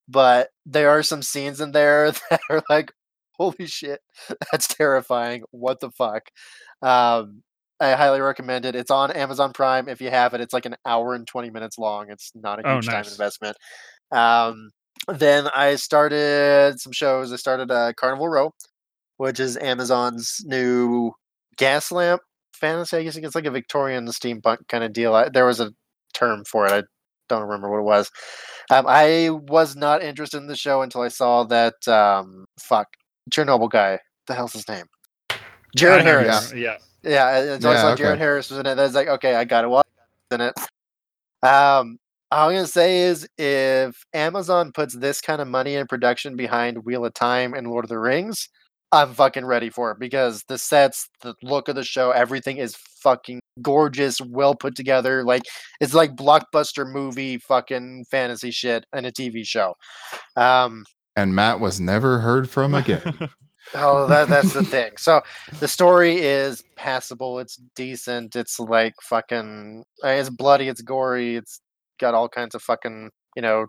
But 0.07 0.49
there 0.65 0.89
are 0.89 1.03
some 1.03 1.21
scenes 1.23 1.61
in 1.61 1.71
there 1.71 2.11
that 2.29 2.41
are 2.49 2.63
like, 2.69 2.91
holy 3.37 3.65
shit, 3.67 4.01
that's 4.51 4.67
terrifying. 4.67 5.43
What 5.51 5.79
the 5.79 5.91
fuck? 5.91 6.23
Um, 6.81 7.43
I 7.79 7.93
highly 7.93 8.21
recommend 8.21 8.65
it. 8.65 8.75
It's 8.75 8.91
on 8.91 9.11
Amazon 9.11 9.51
Prime. 9.53 9.89
If 9.89 9.99
you 10.01 10.09
have 10.09 10.33
it, 10.33 10.41
it's 10.41 10.53
like 10.53 10.65
an 10.65 10.75
hour 10.85 11.15
and 11.15 11.27
20 11.27 11.49
minutes 11.49 11.77
long. 11.77 12.09
It's 12.09 12.31
not 12.35 12.59
a 12.59 12.67
Oh, 12.67 12.75
huge 12.75 12.87
time 12.87 13.05
investment. 13.05 13.57
Um, 14.11 14.69
then 15.07 15.47
I 15.55 15.75
started 15.75 16.79
some 16.79 16.93
shows. 16.93 17.33
I 17.33 17.35
started 17.35 17.71
uh, 17.71 17.93
Carnival 17.93 18.29
Row, 18.29 18.53
which 19.17 19.39
is 19.39 19.57
Amazon's 19.57 20.41
new 20.45 21.11
gas 21.57 21.91
lamp 21.91 22.21
fantasy. 22.63 22.95
I 22.95 23.03
guess 23.03 23.17
it's 23.17 23.35
like 23.35 23.45
a 23.45 23.51
Victorian 23.51 24.07
steampunk 24.07 24.69
kind 24.69 24.85
of 24.85 24.93
deal. 24.93 25.13
I, 25.13 25.27
there 25.27 25.45
was 25.45 25.59
a 25.59 25.73
term 26.13 26.45
for 26.45 26.65
it. 26.65 26.71
I 26.71 26.83
don't 27.27 27.41
remember 27.41 27.69
what 27.69 27.79
it 27.79 27.83
was. 27.83 28.09
Um, 28.71 28.85
I 28.87 29.29
was 29.31 29.75
not 29.75 30.01
interested 30.01 30.37
in 30.37 30.47
the 30.47 30.55
show 30.55 30.81
until 30.81 31.01
I 31.01 31.09
saw 31.09 31.43
that 31.45 31.85
um, 31.89 32.45
fuck 32.57 32.87
Chernobyl 33.29 33.69
guy. 33.69 33.99
The 34.27 34.33
hell's 34.33 34.53
his 34.53 34.67
name? 34.69 34.85
Jared 35.75 36.01
I 36.01 36.03
know, 36.05 36.11
Harris. 36.11 36.53
Yeah. 36.55 36.77
Yeah, 37.03 37.37
until 37.55 37.71
I 37.71 37.73
Yeah, 37.73 37.81
saw 37.81 37.87
okay. 37.89 38.03
Jared 38.03 38.19
Harris 38.19 38.49
was 38.49 38.59
in 38.59 38.65
it. 38.65 38.79
I 38.79 38.83
was 38.83 38.95
like, 38.95 39.09
okay, 39.09 39.35
I 39.35 39.43
got 39.43 39.65
it. 39.65 39.67
Well, 39.67 39.83
in 40.31 40.39
it. 40.39 40.53
Um, 41.43 41.97
all 42.31 42.47
I'm 42.49 42.55
gonna 42.55 42.65
say 42.65 43.01
is, 43.01 43.27
if 43.37 44.05
Amazon 44.13 44.71
puts 44.71 44.95
this 44.95 45.19
kind 45.19 45.41
of 45.41 45.49
money 45.49 45.75
in 45.75 45.85
production 45.85 46.37
behind 46.37 46.85
Wheel 46.85 47.03
of 47.03 47.13
Time 47.13 47.53
and 47.53 47.67
Lord 47.67 47.83
of 47.83 47.89
the 47.89 47.99
Rings, 47.99 48.47
I'm 48.93 49.13
fucking 49.13 49.45
ready 49.45 49.69
for 49.69 49.91
it 49.91 49.99
because 49.99 50.43
the 50.47 50.57
sets, 50.57 51.09
the 51.21 51.33
look 51.41 51.67
of 51.67 51.75
the 51.75 51.83
show, 51.83 52.11
everything 52.11 52.57
is 52.57 52.75
fucking 53.01 53.39
gorgeous, 53.61 54.21
well 54.21 54.55
put 54.55 54.75
together. 54.75 55.23
Like 55.23 55.41
it's 55.81 55.93
like 55.93 56.15
blockbuster 56.15 56.89
movie 56.89 57.37
fucking 57.39 58.05
fantasy 58.09 58.51
shit 58.51 58.85
and 58.93 59.05
a 59.05 59.11
TV 59.11 59.45
show. 59.45 59.73
Um, 60.35 60.85
And 61.15 61.35
Matt 61.35 61.59
was 61.59 61.79
never 61.79 62.19
heard 62.19 62.49
from 62.49 62.73
again. 62.81 63.29
Oh, 63.73 64.07
that 64.07 64.27
that's 64.29 64.53
the 64.53 64.63
thing. 64.75 64.91
So 64.97 65.21
the 65.59 65.67
story 65.67 66.17
is 66.21 66.63
passable. 66.75 67.39
It's 67.39 67.55
decent. 67.75 68.35
It's 68.35 68.59
like 68.59 68.93
fucking. 69.01 69.83
uh, 70.03 70.09
It's 70.09 70.29
bloody. 70.29 70.67
It's 70.67 70.81
gory. 70.81 71.35
It's 71.35 71.59
got 71.99 72.13
all 72.13 72.29
kinds 72.29 72.53
of 72.55 72.61
fucking 72.61 73.09
you 73.35 73.41
know 73.41 73.65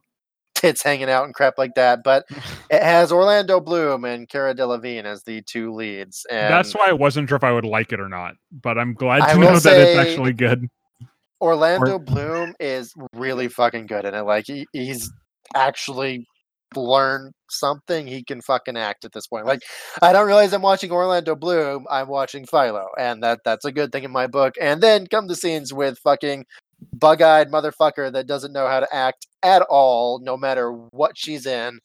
tits 0.65 0.82
hanging 0.82 1.11
out 1.11 1.24
and 1.24 1.35
crap 1.35 1.59
like 1.59 1.74
that. 1.74 2.03
But 2.03 2.24
it 2.70 2.82
has 2.82 3.12
Orlando 3.12 3.61
Bloom 3.61 4.05
and 4.05 4.28
Cara 4.28 4.55
Delevingne 4.55 5.05
as 5.05 5.23
the 5.24 5.43
two 5.43 5.73
leads. 5.73 6.27
And 6.31 6.53
That's 6.53 6.74
why 6.74 6.89
I 6.89 6.93
wasn't 6.93 7.28
sure 7.28 7.36
if 7.36 7.45
I 7.45 7.53
would 7.53 7.65
like 7.65 7.93
it 7.93 8.01
or 8.01 8.09
not. 8.09 8.35
But 8.51 8.78
I'm 8.78 8.95
glad 8.95 9.32
to 9.32 9.39
will 9.39 9.53
know 9.53 9.59
that 9.59 9.81
it's 9.81 9.99
actually 9.99 10.32
good. 10.32 10.69
Orlando 11.41 11.99
Bloom 11.99 12.55
is 12.59 12.95
really 13.15 13.49
fucking 13.49 13.86
good 13.86 14.05
in 14.05 14.15
it. 14.15 14.23
Like 14.23 14.47
he, 14.47 14.66
he's 14.73 15.12
actually 15.55 16.27
learned 16.77 17.33
something. 17.51 18.07
He 18.07 18.23
can 18.25 18.41
fucking 18.43 18.77
act 18.77 19.05
at 19.05 19.13
this 19.13 19.27
point. 19.27 19.47
Like 19.47 19.63
I 20.03 20.13
don't 20.13 20.27
realize 20.27 20.53
I'm 20.53 20.63
watching 20.63 20.91
Orlando 20.93 21.35
Bloom. 21.37 21.87
I'm 21.91 22.09
watching 22.09 22.47
Philo, 22.47 22.89
and 22.99 23.23
that 23.23 23.41
that's 23.45 23.65
a 23.65 23.73
good 23.73 23.93
thing 23.93 24.05
in 24.05 24.11
my 24.13 24.27
book. 24.27 24.55
And 24.61 24.81
then 24.83 25.07
come 25.07 25.27
the 25.29 25.37
scenes 25.37 25.73
with 25.73 25.99
fucking 26.01 26.45
bug-eyed 26.93 27.51
motherfucker 27.51 28.13
that 28.13 28.27
doesn't 28.27 28.53
know 28.53 28.67
how 28.69 28.81
to 28.81 28.95
act 28.95 29.27
at 29.43 29.63
all, 29.63 30.19
no 30.21 30.37
matter 30.37 30.71
what 30.73 31.13
she's 31.17 31.47
in. 31.47 31.79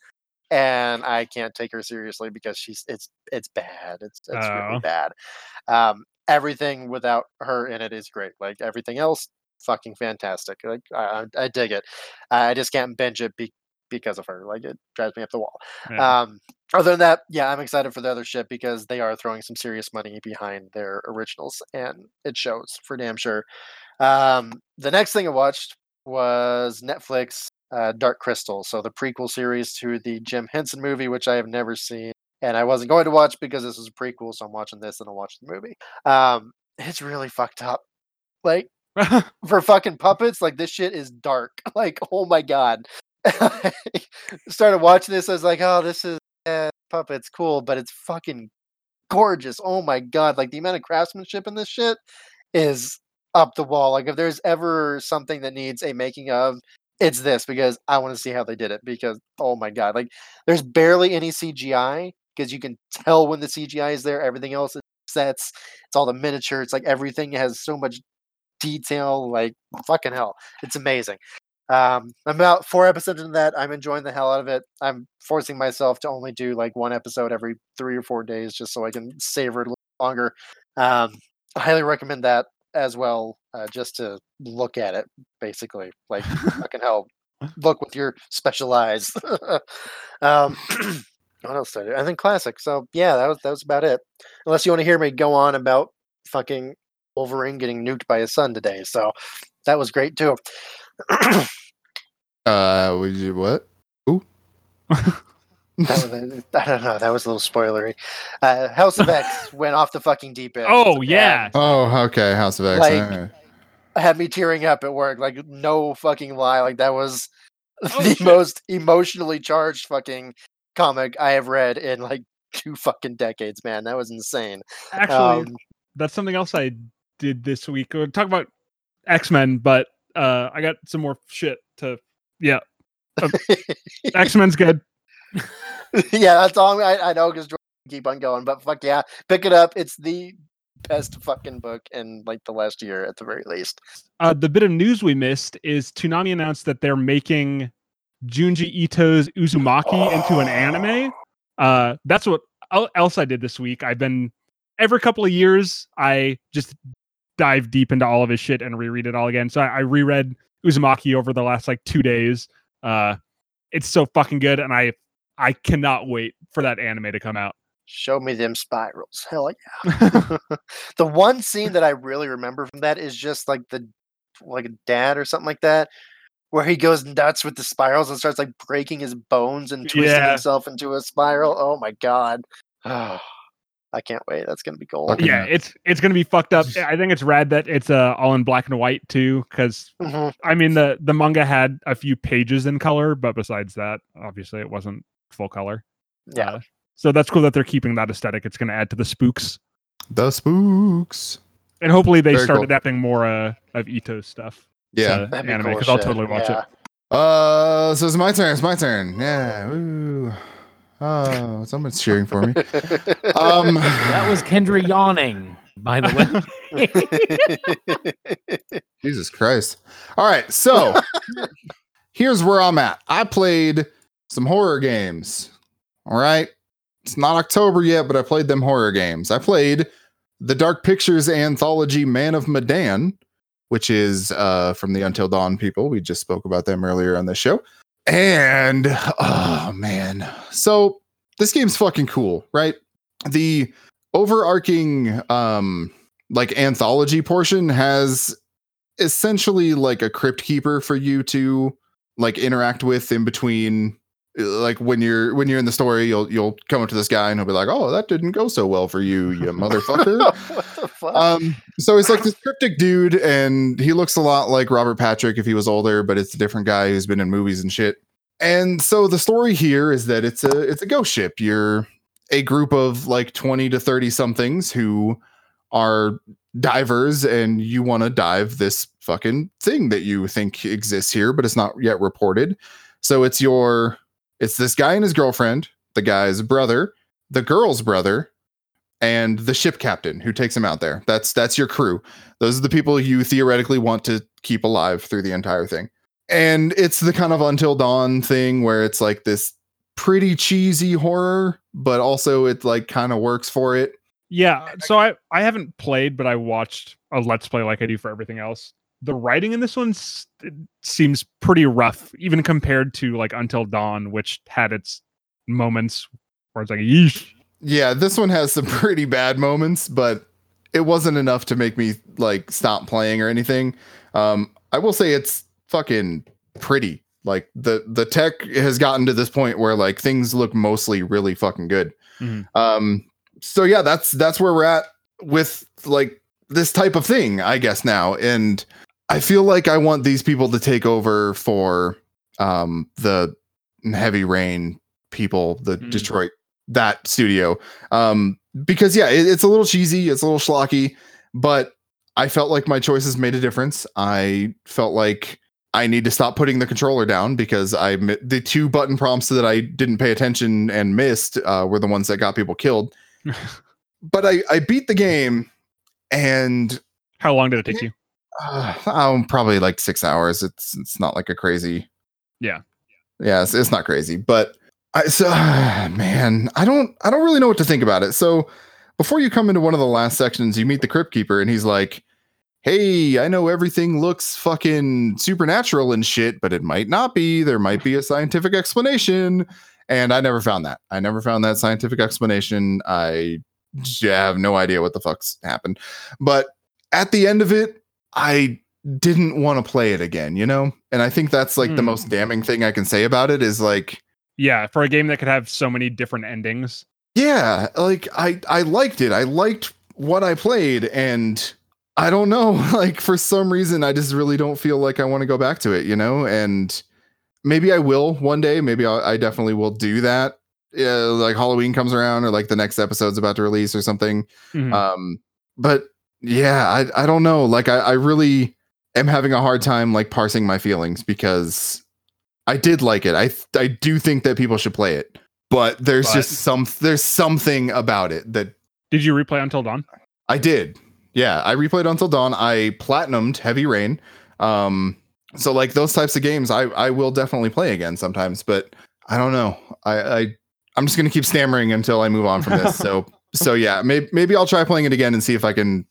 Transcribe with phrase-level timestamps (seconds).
[0.52, 3.98] And I can't take her seriously because she's it's it's bad.
[4.02, 4.68] It's it's Oh.
[4.68, 5.12] really bad.
[5.68, 8.32] Um, everything without her in it is great.
[8.40, 9.28] Like everything else,
[9.62, 10.58] fucking fantastic.
[10.64, 11.84] Like I, I I dig it.
[12.32, 13.52] I just can't binge it be,
[13.90, 14.44] because of her.
[14.46, 15.58] Like it drives me up the wall.
[15.90, 16.22] Yeah.
[16.22, 16.40] Um,
[16.74, 19.56] other than that, yeah, I'm excited for the other ship because they are throwing some
[19.56, 23.44] serious money behind their originals, and it shows for damn sure.
[24.00, 25.76] Um, the next thing I watched
[26.06, 31.28] was Netflix uh, Dark Crystal, so the prequel series to the Jim Henson movie, which
[31.28, 32.12] I have never seen,
[32.42, 35.00] and I wasn't going to watch because this is a prequel, so I'm watching this
[35.00, 35.76] and I'll watch the movie.
[36.06, 37.82] Um, it's really fucked up.
[38.44, 38.68] Like
[39.48, 41.62] for fucking puppets, like this shit is dark.
[41.76, 42.88] Like, oh my god.
[44.50, 48.50] Started watching this, I was like, oh, this is eh, puppets, cool, but it's fucking
[49.10, 49.60] gorgeous.
[49.64, 50.38] Oh my god.
[50.38, 51.98] Like the amount of craftsmanship in this shit
[52.54, 53.00] is
[53.36, 53.92] up the wall.
[53.92, 56.60] Like if there's ever something that needs a making of,
[57.00, 58.82] it's this because I want to see how they did it.
[58.84, 60.10] Because oh my god, like
[60.48, 64.22] there's barely any CGI because you can tell when the CGI is there.
[64.22, 65.52] Everything else is sets.
[65.88, 66.62] It's all the miniature.
[66.62, 68.00] It's like everything has so much
[68.60, 69.32] detail.
[69.32, 69.54] Like
[69.88, 71.18] fucking hell, it's amazing.
[71.70, 73.54] Um, I'm about four episodes into that.
[73.58, 74.64] I'm enjoying the hell out of it.
[74.82, 78.74] I'm forcing myself to only do like one episode every three or four days just
[78.74, 80.34] so I can savor it a little longer.
[80.78, 81.14] Um,
[81.56, 85.06] I highly recommend that as well, uh, just to look at it,
[85.40, 85.92] basically.
[86.10, 86.24] Like
[86.60, 87.08] fucking hell,
[87.58, 89.08] look with your special eyes.
[90.22, 90.58] um,
[91.42, 91.94] what else did I do?
[91.96, 92.60] And then classic.
[92.60, 94.00] So yeah, that was that was about it.
[94.46, 95.90] Unless you want to hear me go on about
[96.32, 96.76] fucking
[97.16, 98.82] Wolverine getting nuked by his son today.
[98.84, 99.12] So
[99.66, 100.36] that was great too.
[102.46, 103.68] Uh, would you what?
[105.78, 106.98] That was, a- I don't know.
[106.98, 107.94] That was a little spoilery.
[108.42, 110.68] Uh, House of X went off the fucking deep end.
[110.70, 111.50] oh yeah.
[111.54, 112.34] Oh, okay.
[112.34, 112.80] House of X.
[112.82, 113.32] Like, alright.
[113.96, 115.20] had me tearing up at work.
[115.20, 116.60] Like no fucking lie.
[116.60, 117.30] Like that was
[117.84, 118.22] Oh, the shit.
[118.26, 120.34] most emotionally charged fucking
[120.76, 123.64] comic I have read in like two fucking decades.
[123.64, 124.62] Man, that was insane.
[124.92, 125.56] Actually, Um,
[125.96, 126.72] that's something else I
[127.20, 127.94] did this week.
[127.94, 128.48] We'll talk about
[129.08, 131.98] X Men, but uh, I got some more shit to.
[132.40, 132.60] Yeah,
[134.14, 134.82] X Men's good.
[136.12, 137.50] yeah, that's all I, I know because
[137.90, 138.46] keep on going.
[138.46, 139.74] But fuck yeah, pick it up.
[139.76, 140.34] It's the
[140.88, 143.82] best fucking book in like the last year at the very least.
[144.20, 147.72] Uh, the bit of news we missed is Toonami announced that they're making
[148.26, 151.12] Junji Ito's Uzumaki into an anime.
[151.58, 152.40] Uh, that's what
[152.96, 153.84] else I did this week.
[153.84, 154.32] I've been
[154.80, 156.74] every couple of years I just
[157.40, 159.50] dive deep into all of his shit and reread it all again.
[159.50, 160.36] So I, I reread
[160.66, 162.50] Uzumaki over the last like two days.
[162.84, 163.16] Uh,
[163.72, 164.92] it's so fucking good, and I
[165.38, 167.56] I cannot wait for that anime to come out.
[167.86, 169.26] Show me them spirals.
[169.30, 169.50] Hell
[169.86, 170.38] yeah.
[170.98, 173.88] the one scene that I really remember from that is just like the
[174.42, 175.88] like a dad or something like that,
[176.50, 180.04] where he goes nuts with the spirals and starts like breaking his bones and twisting
[180.12, 180.30] Yeah.
[180.30, 181.56] himself into a spiral.
[181.58, 182.42] Oh my god.
[183.92, 184.46] I can't wait.
[184.48, 185.10] That's gonna be gold.
[185.10, 186.66] Fucking- yeah, it's it's gonna be fucked up.
[186.78, 190.34] I think it's rad that it's uh, all in black and white too, because Mhm.
[190.44, 194.60] I mean the the manga had a few pages in color, but besides that, obviously
[194.60, 195.84] it wasn't full color.
[196.36, 196.50] Yeah.
[196.52, 196.60] Uh,
[196.96, 198.46] so that's cool that they're keeping that aesthetic.
[198.46, 199.58] It's going to add to the spooks,
[200.12, 201.40] The spooks.
[201.82, 202.64] and hopefully they Very start cool.
[202.66, 204.68] adapting more uh, of Ito's stuff.
[204.94, 205.20] Yeah.
[205.20, 206.60] to That'd anime because as I'll totally watch yeah.
[206.60, 206.66] it.
[207.16, 208.52] Uh, so it's my turn.
[208.54, 209.18] It's my turn.
[209.20, 209.68] Yeah.
[209.70, 210.34] Woo.
[211.02, 212.54] Oh, someone's cheering for me.
[213.36, 216.44] Um, That was Kendra yawning, by the
[216.74, 218.82] way.
[219.02, 219.78] Jesus Christ.
[220.18, 221.00] All right, so
[222.14, 223.02] here's where I'm at.
[223.08, 223.86] I played
[224.30, 225.50] some horror games.
[226.06, 226.50] All right.
[227.04, 229.32] It's not October yet, but I played them horror games.
[229.32, 229.88] I played
[230.42, 233.18] the Dark Pictures anthology Man of Medan,
[233.70, 235.90] which is uh, from the Until Dawn people.
[235.90, 237.62] We just spoke about them earlier on the show.
[238.10, 238.88] And
[239.20, 240.28] oh man.
[240.52, 241.00] So
[241.38, 242.76] this game's fucking cool, right?
[243.30, 243.72] The
[244.14, 245.92] overarching um
[246.32, 248.36] like anthology portion has
[248.98, 251.78] essentially like a crypt keeper for you to
[252.18, 253.96] like interact with in between
[254.40, 257.30] like when you're when you're in the story you'll you'll come up to this guy
[257.30, 260.20] and he'll be like oh that didn't go so well for you you motherfucker.
[260.20, 261.16] What the fuck?
[261.16, 265.38] um so he's like this cryptic dude and he looks a lot like robert patrick
[265.38, 267.98] if he was older but it's a different guy who's been in movies and shit.
[268.40, 271.40] And so the story here is that it's a it's a ghost ship.
[271.40, 271.88] You're
[272.32, 275.20] a group of like 20 to 30 somethings who
[275.72, 276.20] are
[276.60, 281.46] divers and you want to dive this fucking thing that you think exists here but
[281.46, 282.58] it's not yet reported.
[283.02, 283.99] So it's your
[284.40, 286.94] it's this guy and his girlfriend the guy's brother
[287.30, 288.32] the girl's brother
[289.02, 291.04] and the ship captain who takes him out there.
[291.08, 292.02] That's that's your crew.
[292.40, 295.90] Those are the people you theoretically want to keep alive through the entire thing.
[296.28, 299.54] And it's the kind of until dawn thing where it's like this
[299.96, 303.94] pretty cheesy horror but also it like kind of works for it.
[304.30, 307.98] Yeah, so I I haven't played, but I watched a let's play like I do
[307.98, 308.74] for everything else.
[309.02, 309.94] The writing in this one
[310.84, 315.02] seems pretty rough, even compared to like Until Dawn, which had its
[315.48, 316.08] moments
[316.54, 317.28] where it's like, yeesh.
[317.62, 320.26] Yeah, this one has some pretty bad moments, but
[320.74, 323.76] it wasn't enough to make me like stop playing or anything.
[324.14, 326.26] Um, I will say it's fucking
[326.60, 327.04] pretty.
[327.26, 331.36] Like the the tech has gotten to this point where like things look mostly really
[331.36, 331.94] fucking good.
[332.20, 332.48] Mhm.
[332.56, 333.06] Um,
[333.42, 334.86] so yeah, that's that's where we're at
[335.22, 338.16] with like this type of thing, I guess now.
[338.16, 338.64] And
[339.10, 341.98] I feel like I want these people to take over for
[342.40, 343.34] um the
[343.94, 344.80] heavy rain
[345.12, 345.92] people, the Mm.
[345.92, 346.32] Detroit
[346.68, 347.58] that studio.
[347.92, 350.96] Um, because yeah, it, it's a little cheesy, it's a little schlocky,
[351.34, 351.74] but
[352.16, 353.88] I felt like my choices made a difference.
[353.96, 355.40] I felt like
[355.74, 359.46] I need to stop putting the controller down because I the two button prompts that
[359.46, 362.94] I didn't pay attention and missed uh, were the ones that got people killed.
[364.02, 365.50] but I I beat the game
[366.12, 366.80] and
[367.20, 367.92] How long did it take you?
[368.42, 370.44] Uh, um, probably like six hours.
[370.44, 371.90] It's it's not like a crazy.
[372.40, 372.62] Yeah.
[373.20, 374.58] Yeah, it's, it's not crazy, but
[374.94, 378.14] I so man, I don't I don't really know what to think about it.
[378.14, 378.50] So
[378.98, 381.50] before you come into one of the last sections, you meet the crypt keeper, and
[381.50, 382.04] he's like,
[382.62, 387.44] "Hey, I know everything looks fucking supernatural and shit, but it might not be.
[387.44, 389.46] There might be a scientific explanation."
[389.90, 390.82] And I never found that.
[390.92, 392.80] I never found that scientific explanation.
[392.86, 393.40] I
[394.02, 395.80] have no idea what the fuck's happened.
[396.20, 396.48] But
[396.92, 397.79] at the end of it,
[398.16, 398.60] I
[399.00, 400.72] didn't want to play it again, you know?
[400.92, 401.86] And I think that's like the Hmm.
[401.86, 404.02] most damning thing I can say about it is like,
[404.38, 406.86] Yeah, for a game that could have so many different endings.
[407.16, 409.12] yeah, like I I liked it.
[409.12, 411.54] I liked what I played and
[411.98, 415.22] I don't know, like for some reason I just really don't feel like I want
[415.22, 416.26] to go back to it, you know?
[416.26, 416.82] And
[417.44, 420.40] maybe I will one day, maybe I'll, I definitely will do that.
[420.72, 424.26] Yeah, like Halloween comes around or like the next episode's about to release or something.
[424.54, 424.72] Mhm.
[424.74, 425.20] um
[425.58, 425.84] but
[426.22, 427.46] yeah i i don't know.
[427.46, 428.56] Like i i really
[428.96, 431.84] am having a hard time like parsing my feelings because
[432.48, 433.16] i did like it.
[433.16, 433.30] I
[433.60, 435.18] i do think that people should play it
[435.50, 438.54] but there's But- just some there's something about it that
[438.92, 439.86] Did you replay Until Dawn?
[440.28, 440.78] i did.
[441.14, 442.34] Yeah i replayed until dawn.
[442.34, 444.00] I platinumed heavy rain.
[444.40, 444.96] Um
[445.36, 448.76] so like those types of games i i will definitely play again sometimes but
[449.10, 449.58] i don't know.
[449.86, 450.28] I i
[450.76, 452.78] i'm just gonna keep stammering until i move on from this.
[452.86, 455.86] So so yeah maybe maybe i'll try playing it again and see if i can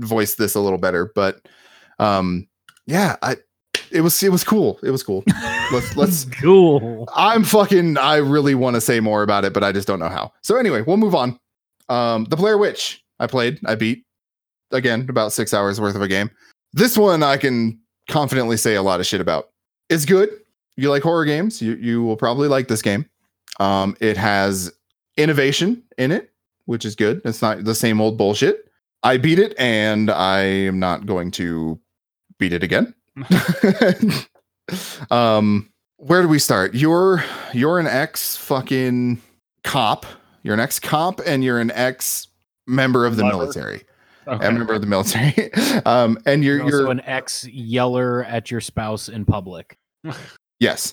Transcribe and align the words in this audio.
voice 0.00 0.34
this 0.34 0.54
a 0.54 0.60
little 0.60 0.78
better 0.78 1.12
but 1.14 1.46
um 1.98 2.46
yeah 2.86 3.16
i 3.22 3.36
it 3.90 4.00
was 4.02 4.22
it 4.22 4.30
was 4.30 4.44
cool. 4.44 4.78
It 4.82 4.90
was 4.90 5.02
cool. 5.02 5.24
Let's 5.72 5.96
let's 5.96 6.24
cool. 6.24 7.08
i'm 7.14 7.44
fucking 7.44 7.98
i 7.98 8.16
really 8.16 8.54
want 8.54 8.74
to 8.74 8.80
say 8.80 9.00
more 9.00 9.22
about 9.22 9.44
it 9.44 9.52
but 9.52 9.64
i 9.64 9.72
just 9.72 9.86
don't 9.86 9.98
know 9.98 10.08
how. 10.08 10.32
So 10.42 10.56
anyway 10.56 10.82
we'll 10.82 10.96
move 10.96 11.14
on. 11.14 11.38
Um 11.88 12.24
the 12.24 12.36
Blair 12.36 12.58
Witch 12.58 13.04
i 13.18 13.26
played 13.26 13.60
i 13.66 13.74
beat 13.74 14.04
again 14.72 15.06
about 15.08 15.32
six 15.32 15.52
hours 15.52 15.80
worth 15.80 15.94
of 15.94 16.02
a 16.02 16.08
game. 16.08 16.30
This 16.72 16.96
one 16.96 17.22
i 17.22 17.36
can 17.36 17.78
confidently 18.08 18.56
say 18.56 18.74
a 18.74 18.82
lot 18.82 19.00
of 19.00 19.06
shit 19.06 19.20
about. 19.20 19.50
It's 19.88 20.04
good. 20.04 20.30
You 20.76 20.90
like 20.90 21.02
horror 21.02 21.24
games 21.24 21.60
you 21.60 21.74
you 21.74 22.02
will 22.02 22.16
probably 22.16 22.48
like 22.48 22.68
this 22.68 22.82
game. 22.82 23.06
Um 23.58 23.96
it 24.00 24.16
has 24.16 24.72
innovation 25.16 25.82
in 25.98 26.12
it 26.12 26.30
which 26.66 26.84
is 26.84 26.94
good. 26.94 27.20
It's 27.24 27.42
not 27.42 27.64
the 27.64 27.74
same 27.74 28.00
old 28.00 28.16
bullshit 28.16 28.69
i 29.02 29.16
beat 29.16 29.38
it 29.38 29.54
and 29.58 30.10
i 30.10 30.40
am 30.40 30.78
not 30.78 31.06
going 31.06 31.30
to 31.30 31.78
beat 32.38 32.52
it 32.52 32.62
again 32.62 32.94
um 35.10 35.68
where 35.96 36.22
do 36.22 36.28
we 36.28 36.38
start 36.38 36.74
you're 36.74 37.22
you're 37.52 37.78
an 37.78 37.86
ex 37.86 38.36
fucking 38.36 39.20
cop 39.64 40.06
you're 40.42 40.54
an 40.54 40.60
ex 40.60 40.78
cop 40.78 41.20
and 41.26 41.44
you're 41.44 41.58
an 41.60 41.70
ex 41.72 42.28
member 42.66 43.04
of 43.06 43.16
the 43.16 43.22
Lover. 43.24 43.36
military 43.36 43.82
Okay. 44.28 44.46
a 44.46 44.52
member 44.52 44.74
of 44.74 44.80
the 44.80 44.86
military 44.86 45.52
um 45.86 46.18
and 46.26 46.44
you're 46.44 46.58
You're 46.58 46.82
you're 46.82 46.90
an 46.90 47.00
ex 47.00 47.46
yeller 47.48 48.22
at 48.24 48.50
your 48.50 48.60
spouse 48.60 49.08
in 49.08 49.24
public. 49.24 49.76
Yes. 50.60 50.92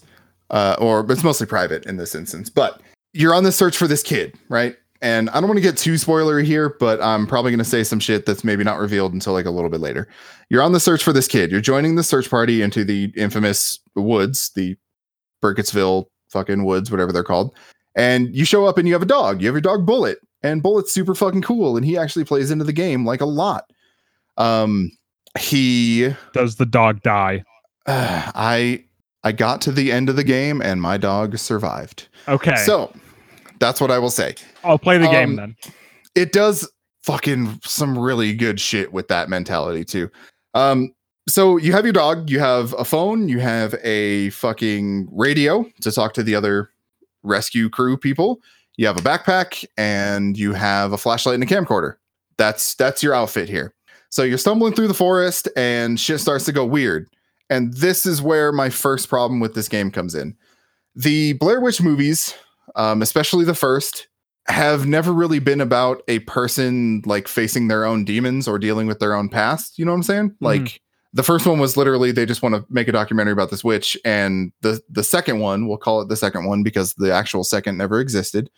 Uh, 0.50 0.78
or 0.80 1.06
it's 1.12 1.26
mostly 1.26 1.46
private 1.46 1.86
in 1.86 1.98
this 1.98 2.16
instance. 2.16 2.50
But 2.50 2.82
you're 3.12 3.34
on 3.34 3.44
the 3.44 3.52
search 3.52 3.76
for 3.76 3.86
this 3.86 4.02
kid, 4.02 4.34
right? 4.48 4.78
And 5.02 5.30
I 5.30 5.34
don't 5.34 5.48
want 5.48 5.58
to 5.58 5.62
get 5.62 5.78
too 5.78 5.94
spoilery 5.94 6.44
here, 6.44 6.76
but 6.80 7.02
I'm 7.02 7.28
probably 7.28 7.52
going 7.52 7.60
to 7.60 7.66
say 7.66 7.84
some 7.84 8.00
shit 8.00 8.26
that's 8.26 8.44
maybe 8.44 8.64
not 8.64 8.80
revealed 8.80 9.14
until 9.14 9.34
like 9.34 9.46
a 9.46 9.52
little 9.52 9.70
bit 9.70 9.80
later. 9.80 10.08
You're 10.50 10.64
on 10.64 10.72
the 10.72 10.80
search 10.80 11.04
for 11.04 11.14
this 11.14 11.28
kid. 11.28 11.52
You're 11.52 11.62
joining 11.62 11.96
the 11.96 12.04
search 12.04 12.30
party 12.30 12.62
into 12.62 12.84
the 12.84 13.12
infamous 13.16 13.80
woods, 13.96 14.52
the 14.56 14.76
Burkittsville 15.44 16.06
fucking 16.30 16.64
woods, 16.64 16.90
whatever 16.90 17.12
they're 17.12 17.24
called. 17.24 17.56
And 17.96 18.36
you 18.36 18.46
show 18.46 18.66
up 18.66 18.78
and 18.78 18.88
you 18.88 18.94
have 18.94 19.02
a 19.02 19.08
dog. 19.08 19.42
You 19.42 19.48
have 19.48 19.56
your 19.56 19.62
dog 19.62 19.86
Bullet, 19.86 20.20
and 20.44 20.62
Bullet's 20.64 20.94
super 20.94 21.16
fucking 21.16 21.42
cool, 21.42 21.78
and 21.78 21.86
he 21.86 21.98
actually 21.98 22.26
plays 22.26 22.52
into 22.52 22.64
the 22.64 22.74
game 22.74 23.06
like 23.06 23.22
a 23.22 23.26
lot. 23.26 23.72
Um, 24.38 24.92
he 25.40 26.14
Does 26.34 26.56
the 26.56 26.66
dog 26.66 27.02
die? 27.02 27.44
uh, 27.86 28.32
I 28.36 28.84
I 29.24 29.32
got 29.32 29.62
to 29.62 29.72
the 29.72 29.92
end 29.92 30.10
of 30.10 30.16
the 30.16 30.24
game 30.24 30.62
and 30.62 30.82
my 30.82 30.98
dog 30.98 31.38
survived. 31.38 32.08
Okay. 32.28 32.56
So 32.58 32.94
that's 33.60 33.82
what 33.82 33.92
I 33.92 34.00
will 34.00 34.12
say. 34.12 34.36
I'll 34.64 34.80
play 34.80 34.98
the 34.98 35.08
game 35.08 35.32
um, 35.32 35.36
then. 35.36 35.56
It 36.16 36.32
does 36.32 36.70
fucking 37.04 37.60
some 37.64 37.98
really 37.98 38.34
good 38.34 38.60
shit 38.60 38.92
with 38.92 39.08
that 39.08 39.30
mentality 39.30 39.86
too. 39.86 40.10
Um 40.54 40.94
so 41.30 41.58
you 41.58 41.74
have 41.74 41.86
your 41.86 41.94
dog, 41.94 42.30
you 42.30 42.40
have 42.40 42.74
a 42.78 42.86
phone, 42.86 43.28
you 43.28 43.40
have 43.40 43.76
a 43.84 44.30
fucking 44.30 45.10
radio 45.12 45.66
to 45.82 45.92
talk 45.92 46.14
to 46.14 46.24
the 46.24 46.36
other 46.36 46.70
rescue 47.24 47.70
crew 47.70 47.98
people. 47.98 48.40
You 48.78 48.88
have 48.88 48.98
a 48.98 49.02
backpack 49.02 49.66
and 49.78 50.38
you 50.38 50.54
have 50.54 50.94
a 50.94 50.98
flashlight 50.98 51.36
and 51.36 51.44
a 51.44 51.48
camcorder. 51.48 51.96
That's 52.38 52.76
that's 52.76 53.04
your 53.04 53.14
outfit 53.14 53.50
here. 53.50 53.74
So 54.10 54.24
you're 54.24 54.38
stumbling 54.38 54.74
through 54.74 54.88
the 54.88 54.94
forest 54.94 55.50
and 55.58 56.00
shit 56.00 56.20
starts 56.20 56.46
to 56.46 56.52
go 56.52 56.66
weird. 56.66 57.10
And 57.50 57.74
this 57.74 58.06
is 58.06 58.22
where 58.22 58.52
my 58.52 58.70
first 58.70 59.10
problem 59.10 59.40
with 59.40 59.54
this 59.54 59.68
game 59.68 59.92
comes 59.92 60.16
in. 60.16 60.36
The 60.96 61.34
Blair 61.34 61.62
Witch 61.62 61.82
movies, 61.82 62.34
um, 62.76 63.02
especially 63.02 63.46
the 63.46 63.56
first, 63.56 64.08
have 64.48 64.88
never 64.88 65.12
really 65.12 65.40
been 65.40 65.62
about 65.62 66.02
a 66.08 66.20
person 66.20 67.02
like 67.06 67.28
facing 67.28 67.68
their 67.68 67.86
own 67.86 68.06
demons 68.06 68.48
or 68.48 68.58
dealing 68.58 68.88
with 68.88 69.00
their 69.00 69.14
own 69.14 69.30
past. 69.30 69.78
You 69.78 69.86
know 69.86 69.92
what 69.92 69.98
I'm 69.98 70.04
saying? 70.04 70.36
Like 70.40 70.82
the 71.14 71.24
first 71.24 71.46
one 71.46 71.60
was 71.60 71.76
literally 71.76 72.12
they 72.12 72.26
just 72.26 72.42
want 72.42 72.56
to 72.56 72.66
make 72.70 72.88
a 72.88 72.92
documentary 72.92 73.34
about 73.34 73.50
this 73.50 73.64
witch, 73.64 73.98
and 74.06 74.52
the 74.62 74.82
the 74.90 75.04
second 75.04 75.40
one, 75.40 75.68
we'll 75.68 75.78
call 75.78 76.02
it 76.02 76.10
the 76.10 76.16
second 76.16 76.46
one 76.46 76.64
because 76.64 76.94
the 76.96 77.12
actual 77.12 77.44
second 77.44 77.78
never 77.78 78.00
existed. 78.00 78.50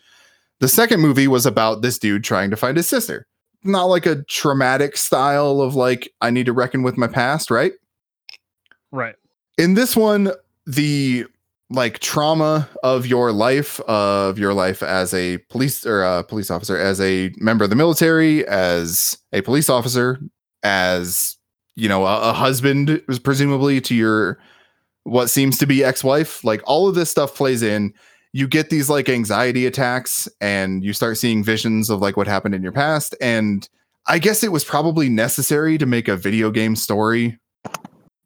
The 0.60 0.68
second 0.68 1.00
movie 1.00 1.26
was 1.26 1.46
about 1.46 1.82
this 1.82 1.98
dude 1.98 2.22
trying 2.22 2.50
to 2.50 2.56
find 2.56 2.76
his 2.76 2.88
sister. 2.88 3.26
Not 3.64 3.84
like 3.84 4.06
a 4.06 4.22
traumatic 4.24 4.96
style 4.96 5.60
of 5.60 5.74
like 5.74 6.12
I 6.20 6.30
need 6.30 6.46
to 6.46 6.52
reckon 6.52 6.82
with 6.82 6.96
my 6.96 7.06
past, 7.08 7.50
right? 7.50 7.72
Right. 8.92 9.14
in 9.56 9.74
this 9.74 9.94
one 9.96 10.32
the 10.66 11.26
like 11.70 12.00
trauma 12.00 12.68
of 12.82 13.06
your 13.06 13.32
life 13.32 13.80
of 13.80 14.38
your 14.38 14.52
life 14.52 14.82
as 14.82 15.14
a 15.14 15.38
police 15.48 15.86
or 15.86 16.02
a 16.02 16.24
police 16.24 16.50
officer 16.50 16.76
as 16.76 17.00
a 17.00 17.32
member 17.38 17.64
of 17.64 17.70
the 17.70 17.76
military 17.76 18.46
as 18.46 19.18
a 19.32 19.40
police 19.42 19.70
officer 19.70 20.18
as 20.62 21.36
you 21.76 21.88
know 21.88 22.06
a, 22.06 22.30
a 22.30 22.32
husband 22.32 23.02
presumably 23.22 23.80
to 23.80 23.94
your 23.94 24.38
what 25.04 25.30
seems 25.30 25.58
to 25.58 25.66
be 25.66 25.82
ex-wife 25.82 26.44
like 26.44 26.60
all 26.66 26.88
of 26.88 26.94
this 26.94 27.10
stuff 27.10 27.34
plays 27.34 27.62
in. 27.62 27.92
You 28.32 28.46
get 28.46 28.70
these 28.70 28.88
like 28.88 29.08
anxiety 29.08 29.66
attacks 29.66 30.28
and 30.40 30.84
you 30.84 30.92
start 30.92 31.18
seeing 31.18 31.42
visions 31.42 31.90
of 31.90 32.00
like 32.00 32.16
what 32.16 32.28
happened 32.28 32.54
in 32.54 32.62
your 32.62 32.70
past 32.70 33.14
and 33.20 33.68
i 34.06 34.20
guess 34.20 34.44
it 34.44 34.52
was 34.52 34.62
probably 34.62 35.08
necessary 35.08 35.76
to 35.78 35.86
make 35.86 36.06
a 36.06 36.16
video 36.16 36.50
game 36.52 36.76
story 36.76 37.40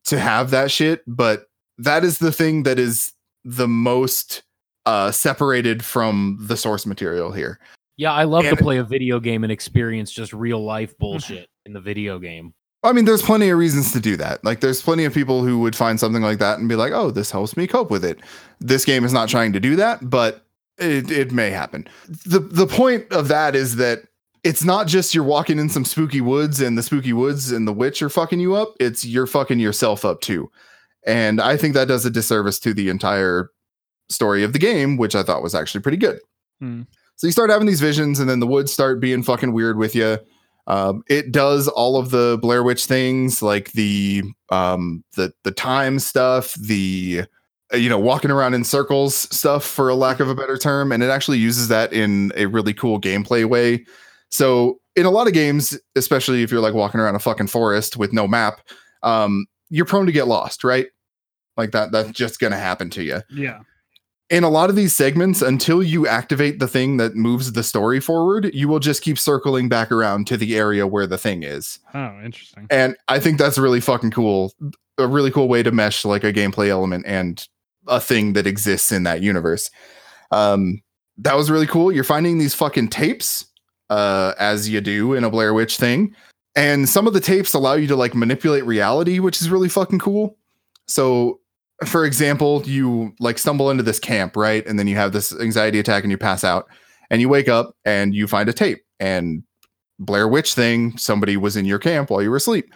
to 0.04 0.18
have 0.18 0.50
that 0.50 0.70
shit, 0.70 1.02
but 1.06 1.46
that 1.78 2.04
is 2.04 2.18
the 2.18 2.32
thing 2.32 2.62
that 2.64 2.78
is 2.78 3.12
the 3.44 3.68
most 3.68 4.42
uh 4.86 5.10
separated 5.10 5.84
from 5.84 6.38
the 6.40 6.56
source 6.56 6.86
material 6.86 7.32
here. 7.32 7.58
Yeah, 7.96 8.12
I 8.12 8.24
love 8.24 8.44
And- 8.44 8.56
to 8.58 8.62
play 8.62 8.78
a 8.78 8.84
video 8.84 9.20
game 9.20 9.44
and 9.44 9.52
experience 9.52 10.10
just 10.10 10.32
real 10.32 10.62
life 10.64 10.96
bullshit 10.98 11.48
in 11.66 11.72
the 11.72 11.80
video 11.80 12.18
game. 12.18 12.52
I 12.82 12.92
mean, 12.92 13.06
there's 13.06 13.22
plenty 13.22 13.48
of 13.48 13.56
reasons 13.58 13.92
to 13.92 14.00
do 14.00 14.14
that. 14.18 14.44
Like, 14.44 14.60
there's 14.60 14.82
plenty 14.82 15.06
of 15.06 15.14
people 15.14 15.42
who 15.42 15.60
would 15.60 15.74
find 15.74 15.98
something 15.98 16.20
like 16.22 16.38
that 16.40 16.58
and 16.58 16.68
be 16.68 16.76
like, 16.76 16.92
"Oh, 16.92 17.10
this 17.10 17.30
helps 17.30 17.56
me 17.56 17.66
cope 17.66 17.90
with 17.90 18.04
it." 18.04 18.18
This 18.60 18.84
game 18.84 19.04
is 19.04 19.12
not 19.12 19.30
trying 19.30 19.54
to 19.54 19.60
do 19.60 19.74
that, 19.76 20.10
but 20.10 20.44
it, 20.76 21.10
it 21.10 21.32
may 21.32 21.48
happen. 21.50 21.88
the 22.26 22.40
The 22.40 22.66
point 22.66 23.10
of 23.10 23.28
that 23.28 23.54
is 23.56 23.76
that 23.76 24.00
it's 24.42 24.64
not 24.64 24.86
just 24.86 25.14
you're 25.14 25.24
walking 25.24 25.58
in 25.58 25.70
some 25.70 25.86
spooky 25.86 26.20
woods 26.20 26.60
and 26.60 26.76
the 26.76 26.82
spooky 26.82 27.14
woods 27.14 27.50
and 27.52 27.66
the 27.66 27.72
witch 27.72 28.02
are 28.02 28.10
fucking 28.10 28.40
you 28.40 28.54
up. 28.54 28.74
It's 28.80 29.02
you're 29.02 29.26
fucking 29.26 29.60
yourself 29.60 30.04
up 30.04 30.20
too, 30.20 30.50
and 31.06 31.40
I 31.40 31.56
think 31.56 31.74
that 31.74 31.89
does 31.89 32.05
a 32.05 32.10
disservice 32.10 32.59
to 32.60 32.74
the 32.74 32.89
entire 32.89 33.51
story 34.09 34.44
of 34.44 34.52
the 34.52 34.59
game, 34.59 34.97
which 34.97 35.14
I 35.14 35.22
thought 35.22 35.43
was 35.43 35.55
actually 35.55 35.82
pretty 35.82 35.98
good. 35.98 36.18
Hmm. 36.60 36.82
So 37.16 37.26
you 37.26 37.32
start 37.32 37.51
having 37.51 37.66
these 37.66 37.81
visions, 37.81 38.18
and 38.20 38.28
then 38.28 38.40
the 38.40 38.47
woods 38.47 38.72
start 38.72 39.01
being 39.01 39.22
fucking 39.22 39.52
weird 39.52 39.78
with 39.78 39.94
you. 39.94 40.18
Um, 40.66 41.02
it 41.09 41.31
does 41.31 41.68
all 41.68 41.97
of 41.97 42.10
the 42.10 42.39
Blair 42.40 42.62
Witch 42.62 42.86
things, 42.86 43.43
like 43.43 43.72
the 43.72 44.22
um, 44.48 45.05
the 45.16 45.32
the 45.44 45.52
time 45.52 45.98
stuff, 45.98 46.55
the 46.55 47.24
you 47.72 47.89
know 47.89 47.98
walking 47.98 48.31
around 48.31 48.55
in 48.55 48.64
circles 48.64 49.14
stuff, 49.14 49.64
for 49.64 49.89
a 49.89 49.94
lack 49.94 50.20
of 50.20 50.28
a 50.28 50.35
better 50.35 50.56
term, 50.56 50.90
and 50.90 51.02
it 51.02 51.10
actually 51.10 51.39
uses 51.39 51.68
that 51.68 51.93
in 51.93 52.32
a 52.35 52.47
really 52.47 52.74
cool 52.74 53.01
gameplay 53.01 53.44
way. 53.44 53.85
So 54.31 54.81
in 54.97 55.06
a 55.06 55.10
lot 55.10 55.26
of 55.26 55.32
games, 55.32 55.78
especially 55.97 56.43
if 56.43 56.51
you're 56.51 56.60
like 56.60 56.74
walking 56.74 57.01
around 57.01 57.14
a 57.14 57.20
fucking 57.20 57.48
forest 57.48 57.97
with 57.97 58.12
no 58.12 58.26
map, 58.26 58.60
um, 59.02 59.47
you're 59.70 59.85
prone 59.85 60.06
to 60.06 60.12
get 60.12 60.26
lost, 60.26 60.64
right? 60.64 60.86
Like 61.56 61.72
that 61.72 61.93
that's 61.93 62.10
just 62.10 62.40
gonna 62.40 62.56
happen 62.59 62.90
to 62.90 63.02
you 63.02 63.20
Yeah. 63.31 63.60
in 64.31 64.43
a 64.43 64.48
lot 64.48 64.70
of 64.70 64.76
these 64.76 64.94
segments, 64.97 65.43
until 65.43 65.82
you 65.82 66.06
activate 66.09 66.59
the 66.59 66.66
thing 66.68 66.97
that 66.97 67.14
moves 67.14 67.52
the 67.52 67.62
story 67.62 68.01
forward, 68.01 68.51
you 68.55 68.66
will 68.68 68.81
just 68.81 69.02
keep 69.02 69.18
circling 69.18 69.68
back 69.68 69.93
around 69.93 70.26
to 70.28 70.36
the 70.36 70.56
area 70.56 70.86
where 70.86 71.06
the 71.06 71.18
thing 71.18 71.43
is. 71.43 71.78
Oh, 71.94 72.18
interesting. 72.24 72.66
And 72.70 72.97
I 73.09 73.20
think 73.20 73.39
that's 73.39 73.59
really 73.59 73.81
fucking 73.81 74.10
cool. 74.12 74.52
A 74.98 75.06
really 75.06 75.31
cool 75.31 75.47
way 75.48 75.62
to 75.62 75.70
mesh 75.72 76.05
like 76.05 76.24
a 76.24 76.32
gameplay 76.32 76.68
element 76.68 77.05
and 77.06 77.47
a 77.86 78.01
thing 78.01 78.32
that 78.32 78.47
exists 78.47 78.90
in 78.90 79.02
that 79.02 79.20
universe. 79.22 79.70
Um, 80.31 80.81
that 81.18 81.36
was 81.36 81.51
really 81.51 81.66
cool. 81.66 81.93
You're 81.93 82.02
finding 82.02 82.39
these 82.39 82.55
fucking 82.55 82.89
tapes, 82.89 83.44
uh, 83.90 84.32
as 84.39 84.68
you 84.68 84.81
do 84.81 85.12
in 85.14 85.22
a 85.22 85.31
Blair 85.31 85.52
Witch 85.52 85.76
thing. 85.76 86.14
And 86.56 86.89
some 86.89 87.06
of 87.06 87.12
the 87.12 87.20
tapes 87.20 87.52
allow 87.55 87.74
you 87.74 87.86
to 87.89 87.97
like 87.97 88.14
manipulate 88.14 88.64
reality, 88.64 89.18
which 89.18 89.40
is 89.43 89.51
really 89.51 89.68
fucking 89.68 89.98
cool. 89.98 90.39
So 90.86 91.40
for 91.84 92.05
example, 92.05 92.62
you 92.64 93.14
like 93.18 93.38
stumble 93.38 93.70
into 93.70 93.82
this 93.82 93.98
camp, 93.98 94.36
right? 94.36 94.66
And 94.66 94.78
then 94.78 94.86
you 94.86 94.96
have 94.96 95.12
this 95.12 95.38
anxiety 95.38 95.78
attack 95.78 96.05
and 96.05 96.10
you 96.10 96.18
pass 96.18 96.44
out 96.44 96.66
and 97.10 97.20
you 97.20 97.28
wake 97.28 97.48
up 97.48 97.76
and 97.84 98.14
you 98.14 98.26
find 98.26 98.48
a 98.48 98.52
tape 98.52 98.84
and 99.01 99.42
Blair 99.98 100.28
Witch 100.28 100.55
thing, 100.55 100.96
somebody 100.96 101.36
was 101.36 101.56
in 101.56 101.64
your 101.64 101.78
camp 101.78 102.10
while 102.10 102.22
you 102.22 102.30
were 102.30 102.36
asleep. 102.36 102.72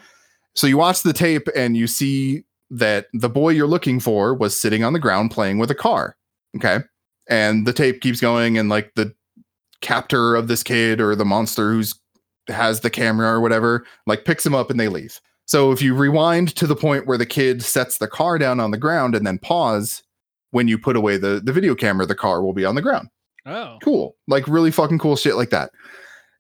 So 0.55 0.67
you 0.67 0.77
watch 0.77 1.03
the 1.03 1.13
tape 1.13 1.49
and 1.55 1.77
you 1.77 1.87
see 1.87 2.45
that 2.71 3.07
the 3.13 3.29
boy 3.29 3.51
you're 3.51 3.67
looking 3.67 4.01
for 4.01 4.35
was 4.35 4.57
sitting 4.57 4.85
on 4.85 4.93
the 4.93 4.99
ground 4.99 5.31
playing 5.31 5.59
with 5.59 5.71
a 5.71 5.75
car. 5.75 6.17
Okay. 6.57 6.81
And 7.29 7.67
the 7.67 7.73
tape 7.73 8.01
keeps 8.01 8.21
going 8.21 8.59
and 8.59 8.69
like 8.69 8.93
the 8.95 9.15
captor 9.81 10.35
of 10.35 10.49
this 10.49 10.63
kid 10.63 11.01
or 11.01 11.15
the 11.15 11.25
monster 11.25 11.73
who's 11.73 11.95
has 12.49 12.81
the 12.81 12.91
camera 12.91 13.29
or 13.29 13.41
whatever 13.41 13.85
like 14.07 14.25
picks 14.25 14.45
him 14.45 14.55
up 14.55 14.71
and 14.71 14.81
they 14.81 14.89
leave. 14.89 15.21
So 15.49 15.73
if 15.73 15.81
you 15.81 15.95
rewind 15.95 16.55
to 16.57 16.67
the 16.67 16.77
point 16.77 17.07
where 17.07 17.17
the 17.17 17.25
kid 17.25 17.63
sets 17.63 17.97
the 17.97 18.07
car 18.07 18.37
down 18.37 18.61
on 18.61 18.71
the 18.71 18.77
ground 18.77 19.15
and 19.15 19.27
then 19.27 19.39
pause, 19.39 20.03
when 20.51 20.69
you 20.69 20.79
put 20.79 20.95
away 20.95 21.17
the, 21.17 21.41
the 21.43 21.55
video 21.55 21.75
camera, 21.75 22.05
the 22.05 22.15
car 22.15 22.43
will 22.43 22.53
be 22.53 22.67
on 22.67 22.75
the 22.75 22.83
ground. 22.83 23.09
Oh. 23.47 23.79
Cool. 23.83 24.15
Like 24.27 24.47
really 24.47 24.71
fucking 24.71 24.99
cool 24.99 25.17
shit 25.17 25.37
like 25.37 25.49
that. 25.49 25.71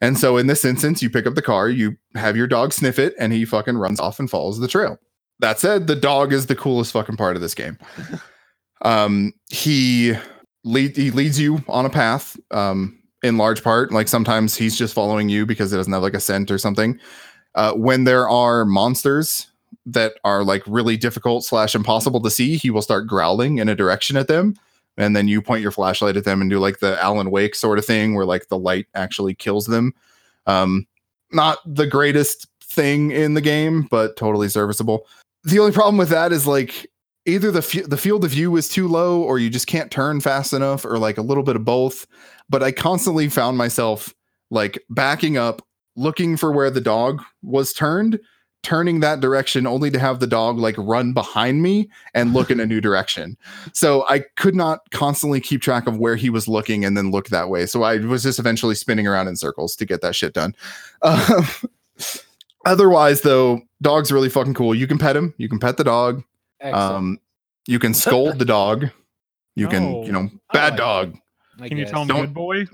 And 0.02 0.18
so 0.18 0.36
in 0.36 0.46
this 0.46 0.62
instance, 0.62 1.02
you 1.02 1.08
pick 1.08 1.26
up 1.26 1.34
the 1.34 1.42
car, 1.42 1.70
you 1.70 1.96
have 2.14 2.36
your 2.36 2.46
dog 2.46 2.74
sniff 2.74 2.98
it, 2.98 3.14
and 3.18 3.32
he 3.32 3.46
fucking 3.46 3.78
runs 3.78 3.98
off 3.98 4.20
and 4.20 4.30
follows 4.30 4.58
the 4.58 4.68
trail. 4.68 4.98
That 5.40 5.58
said, 5.58 5.86
the 5.86 5.96
dog 5.96 6.34
is 6.34 6.46
the 6.46 6.54
coolest 6.54 6.92
fucking 6.92 7.16
part 7.16 7.34
of 7.34 7.40
this 7.40 7.54
game. 7.54 7.78
um, 8.82 9.32
he 9.48 10.12
lead 10.64 10.96
he 10.96 11.10
leads 11.10 11.40
you 11.40 11.64
on 11.66 11.86
a 11.86 11.90
path. 11.90 12.36
Um, 12.50 12.98
in 13.22 13.38
large 13.38 13.64
part, 13.64 13.90
like 13.90 14.06
sometimes 14.06 14.54
he's 14.54 14.76
just 14.76 14.94
following 14.94 15.28
you 15.28 15.46
because 15.46 15.72
it 15.72 15.76
doesn't 15.76 15.92
have 15.92 16.02
like 16.02 16.14
a 16.14 16.20
scent 16.20 16.50
or 16.50 16.58
something. 16.58 17.00
Uh, 17.58 17.72
when 17.74 18.04
there 18.04 18.28
are 18.28 18.64
monsters 18.64 19.48
that 19.84 20.14
are 20.22 20.44
like 20.44 20.62
really 20.66 20.96
difficult 20.96 21.44
slash 21.44 21.74
impossible 21.74 22.20
to 22.20 22.30
see, 22.30 22.56
he 22.56 22.70
will 22.70 22.82
start 22.82 23.06
growling 23.06 23.58
in 23.58 23.68
a 23.68 23.74
direction 23.74 24.16
at 24.16 24.28
them 24.28 24.54
and 24.98 25.14
then 25.14 25.28
you 25.28 25.40
point 25.40 25.62
your 25.62 25.70
flashlight 25.70 26.16
at 26.16 26.24
them 26.24 26.40
and 26.40 26.50
do 26.50 26.58
like 26.58 26.80
the 26.80 27.00
Alan 27.02 27.30
Wake 27.30 27.54
sort 27.54 27.78
of 27.78 27.84
thing 27.84 28.14
where 28.14 28.26
like 28.26 28.48
the 28.48 28.58
light 28.58 28.86
actually 28.94 29.34
kills 29.34 29.66
them. 29.66 29.94
Um, 30.46 30.86
not 31.32 31.58
the 31.64 31.86
greatest 31.86 32.48
thing 32.62 33.12
in 33.12 33.34
the 33.34 33.40
game, 33.40 33.86
but 33.90 34.16
totally 34.16 34.48
serviceable. 34.48 35.06
The 35.44 35.60
only 35.60 35.72
problem 35.72 35.96
with 35.96 36.08
that 36.10 36.32
is 36.32 36.46
like 36.46 36.90
either 37.26 37.50
the 37.50 37.58
f- 37.58 37.88
the 37.88 37.96
field 37.96 38.24
of 38.24 38.30
view 38.32 38.56
is 38.56 38.68
too 38.68 38.88
low 38.88 39.22
or 39.22 39.38
you 39.38 39.50
just 39.50 39.66
can't 39.66 39.90
turn 39.90 40.20
fast 40.20 40.52
enough 40.52 40.84
or 40.84 40.98
like 40.98 41.16
a 41.16 41.22
little 41.22 41.44
bit 41.44 41.56
of 41.56 41.64
both. 41.64 42.06
But 42.50 42.62
I 42.62 42.72
constantly 42.72 43.28
found 43.28 43.56
myself 43.56 44.14
like 44.50 44.82
backing 44.90 45.36
up, 45.36 45.62
looking 45.98 46.36
for 46.36 46.52
where 46.52 46.70
the 46.70 46.80
dog 46.80 47.22
was 47.42 47.72
turned, 47.72 48.20
turning 48.62 49.00
that 49.00 49.20
direction 49.20 49.66
only 49.66 49.90
to 49.90 49.98
have 49.98 50.20
the 50.20 50.26
dog 50.26 50.58
like 50.58 50.74
run 50.78 51.12
behind 51.12 51.62
me 51.62 51.88
and 52.14 52.32
look 52.34 52.50
in 52.50 52.60
a 52.60 52.66
new 52.66 52.80
direction. 52.88 53.36
So 53.72 54.06
I 54.08 54.20
could 54.36 54.54
not 54.54 54.80
constantly 54.90 55.40
keep 55.40 55.60
track 55.60 55.86
of 55.86 55.98
where 55.98 56.16
he 56.16 56.30
was 56.30 56.46
looking 56.48 56.84
and 56.84 56.96
then 56.96 57.10
look 57.10 57.28
that 57.28 57.48
way. 57.48 57.66
So 57.66 57.82
I 57.82 57.98
was 57.98 58.22
just 58.22 58.38
eventually 58.38 58.74
spinning 58.74 59.06
around 59.06 59.28
in 59.28 59.36
circles 59.36 59.74
to 59.76 59.84
get 59.86 60.00
that 60.02 60.14
shit 60.14 60.34
done. 60.34 60.54
Um, 61.02 61.44
otherwise, 62.66 63.22
though, 63.22 63.60
dog's 63.82 64.12
really 64.12 64.28
fucking 64.28 64.54
cool. 64.54 64.74
You 64.74 64.86
can 64.86 64.98
pet 64.98 65.16
him, 65.16 65.34
you 65.38 65.48
can 65.48 65.58
pet 65.58 65.76
the 65.76 65.84
dog, 65.84 66.22
Excellent. 66.60 66.94
um, 66.96 67.18
you 67.66 67.78
can 67.78 67.94
scold 67.94 68.38
the 68.38 68.44
dog. 68.44 68.86
You 69.54 69.66
can, 69.68 69.90
No. 69.90 70.04
you 70.04 70.12
know, 70.12 70.30
bad 70.52 70.70
like 70.70 70.78
dog. 70.78 71.16
I 71.60 71.68
Can 71.68 71.78
you 71.78 71.84
tell 71.86 72.02
him 72.02 72.08
Don't- 72.08 72.20
good 72.20 72.34
boy? 72.34 72.66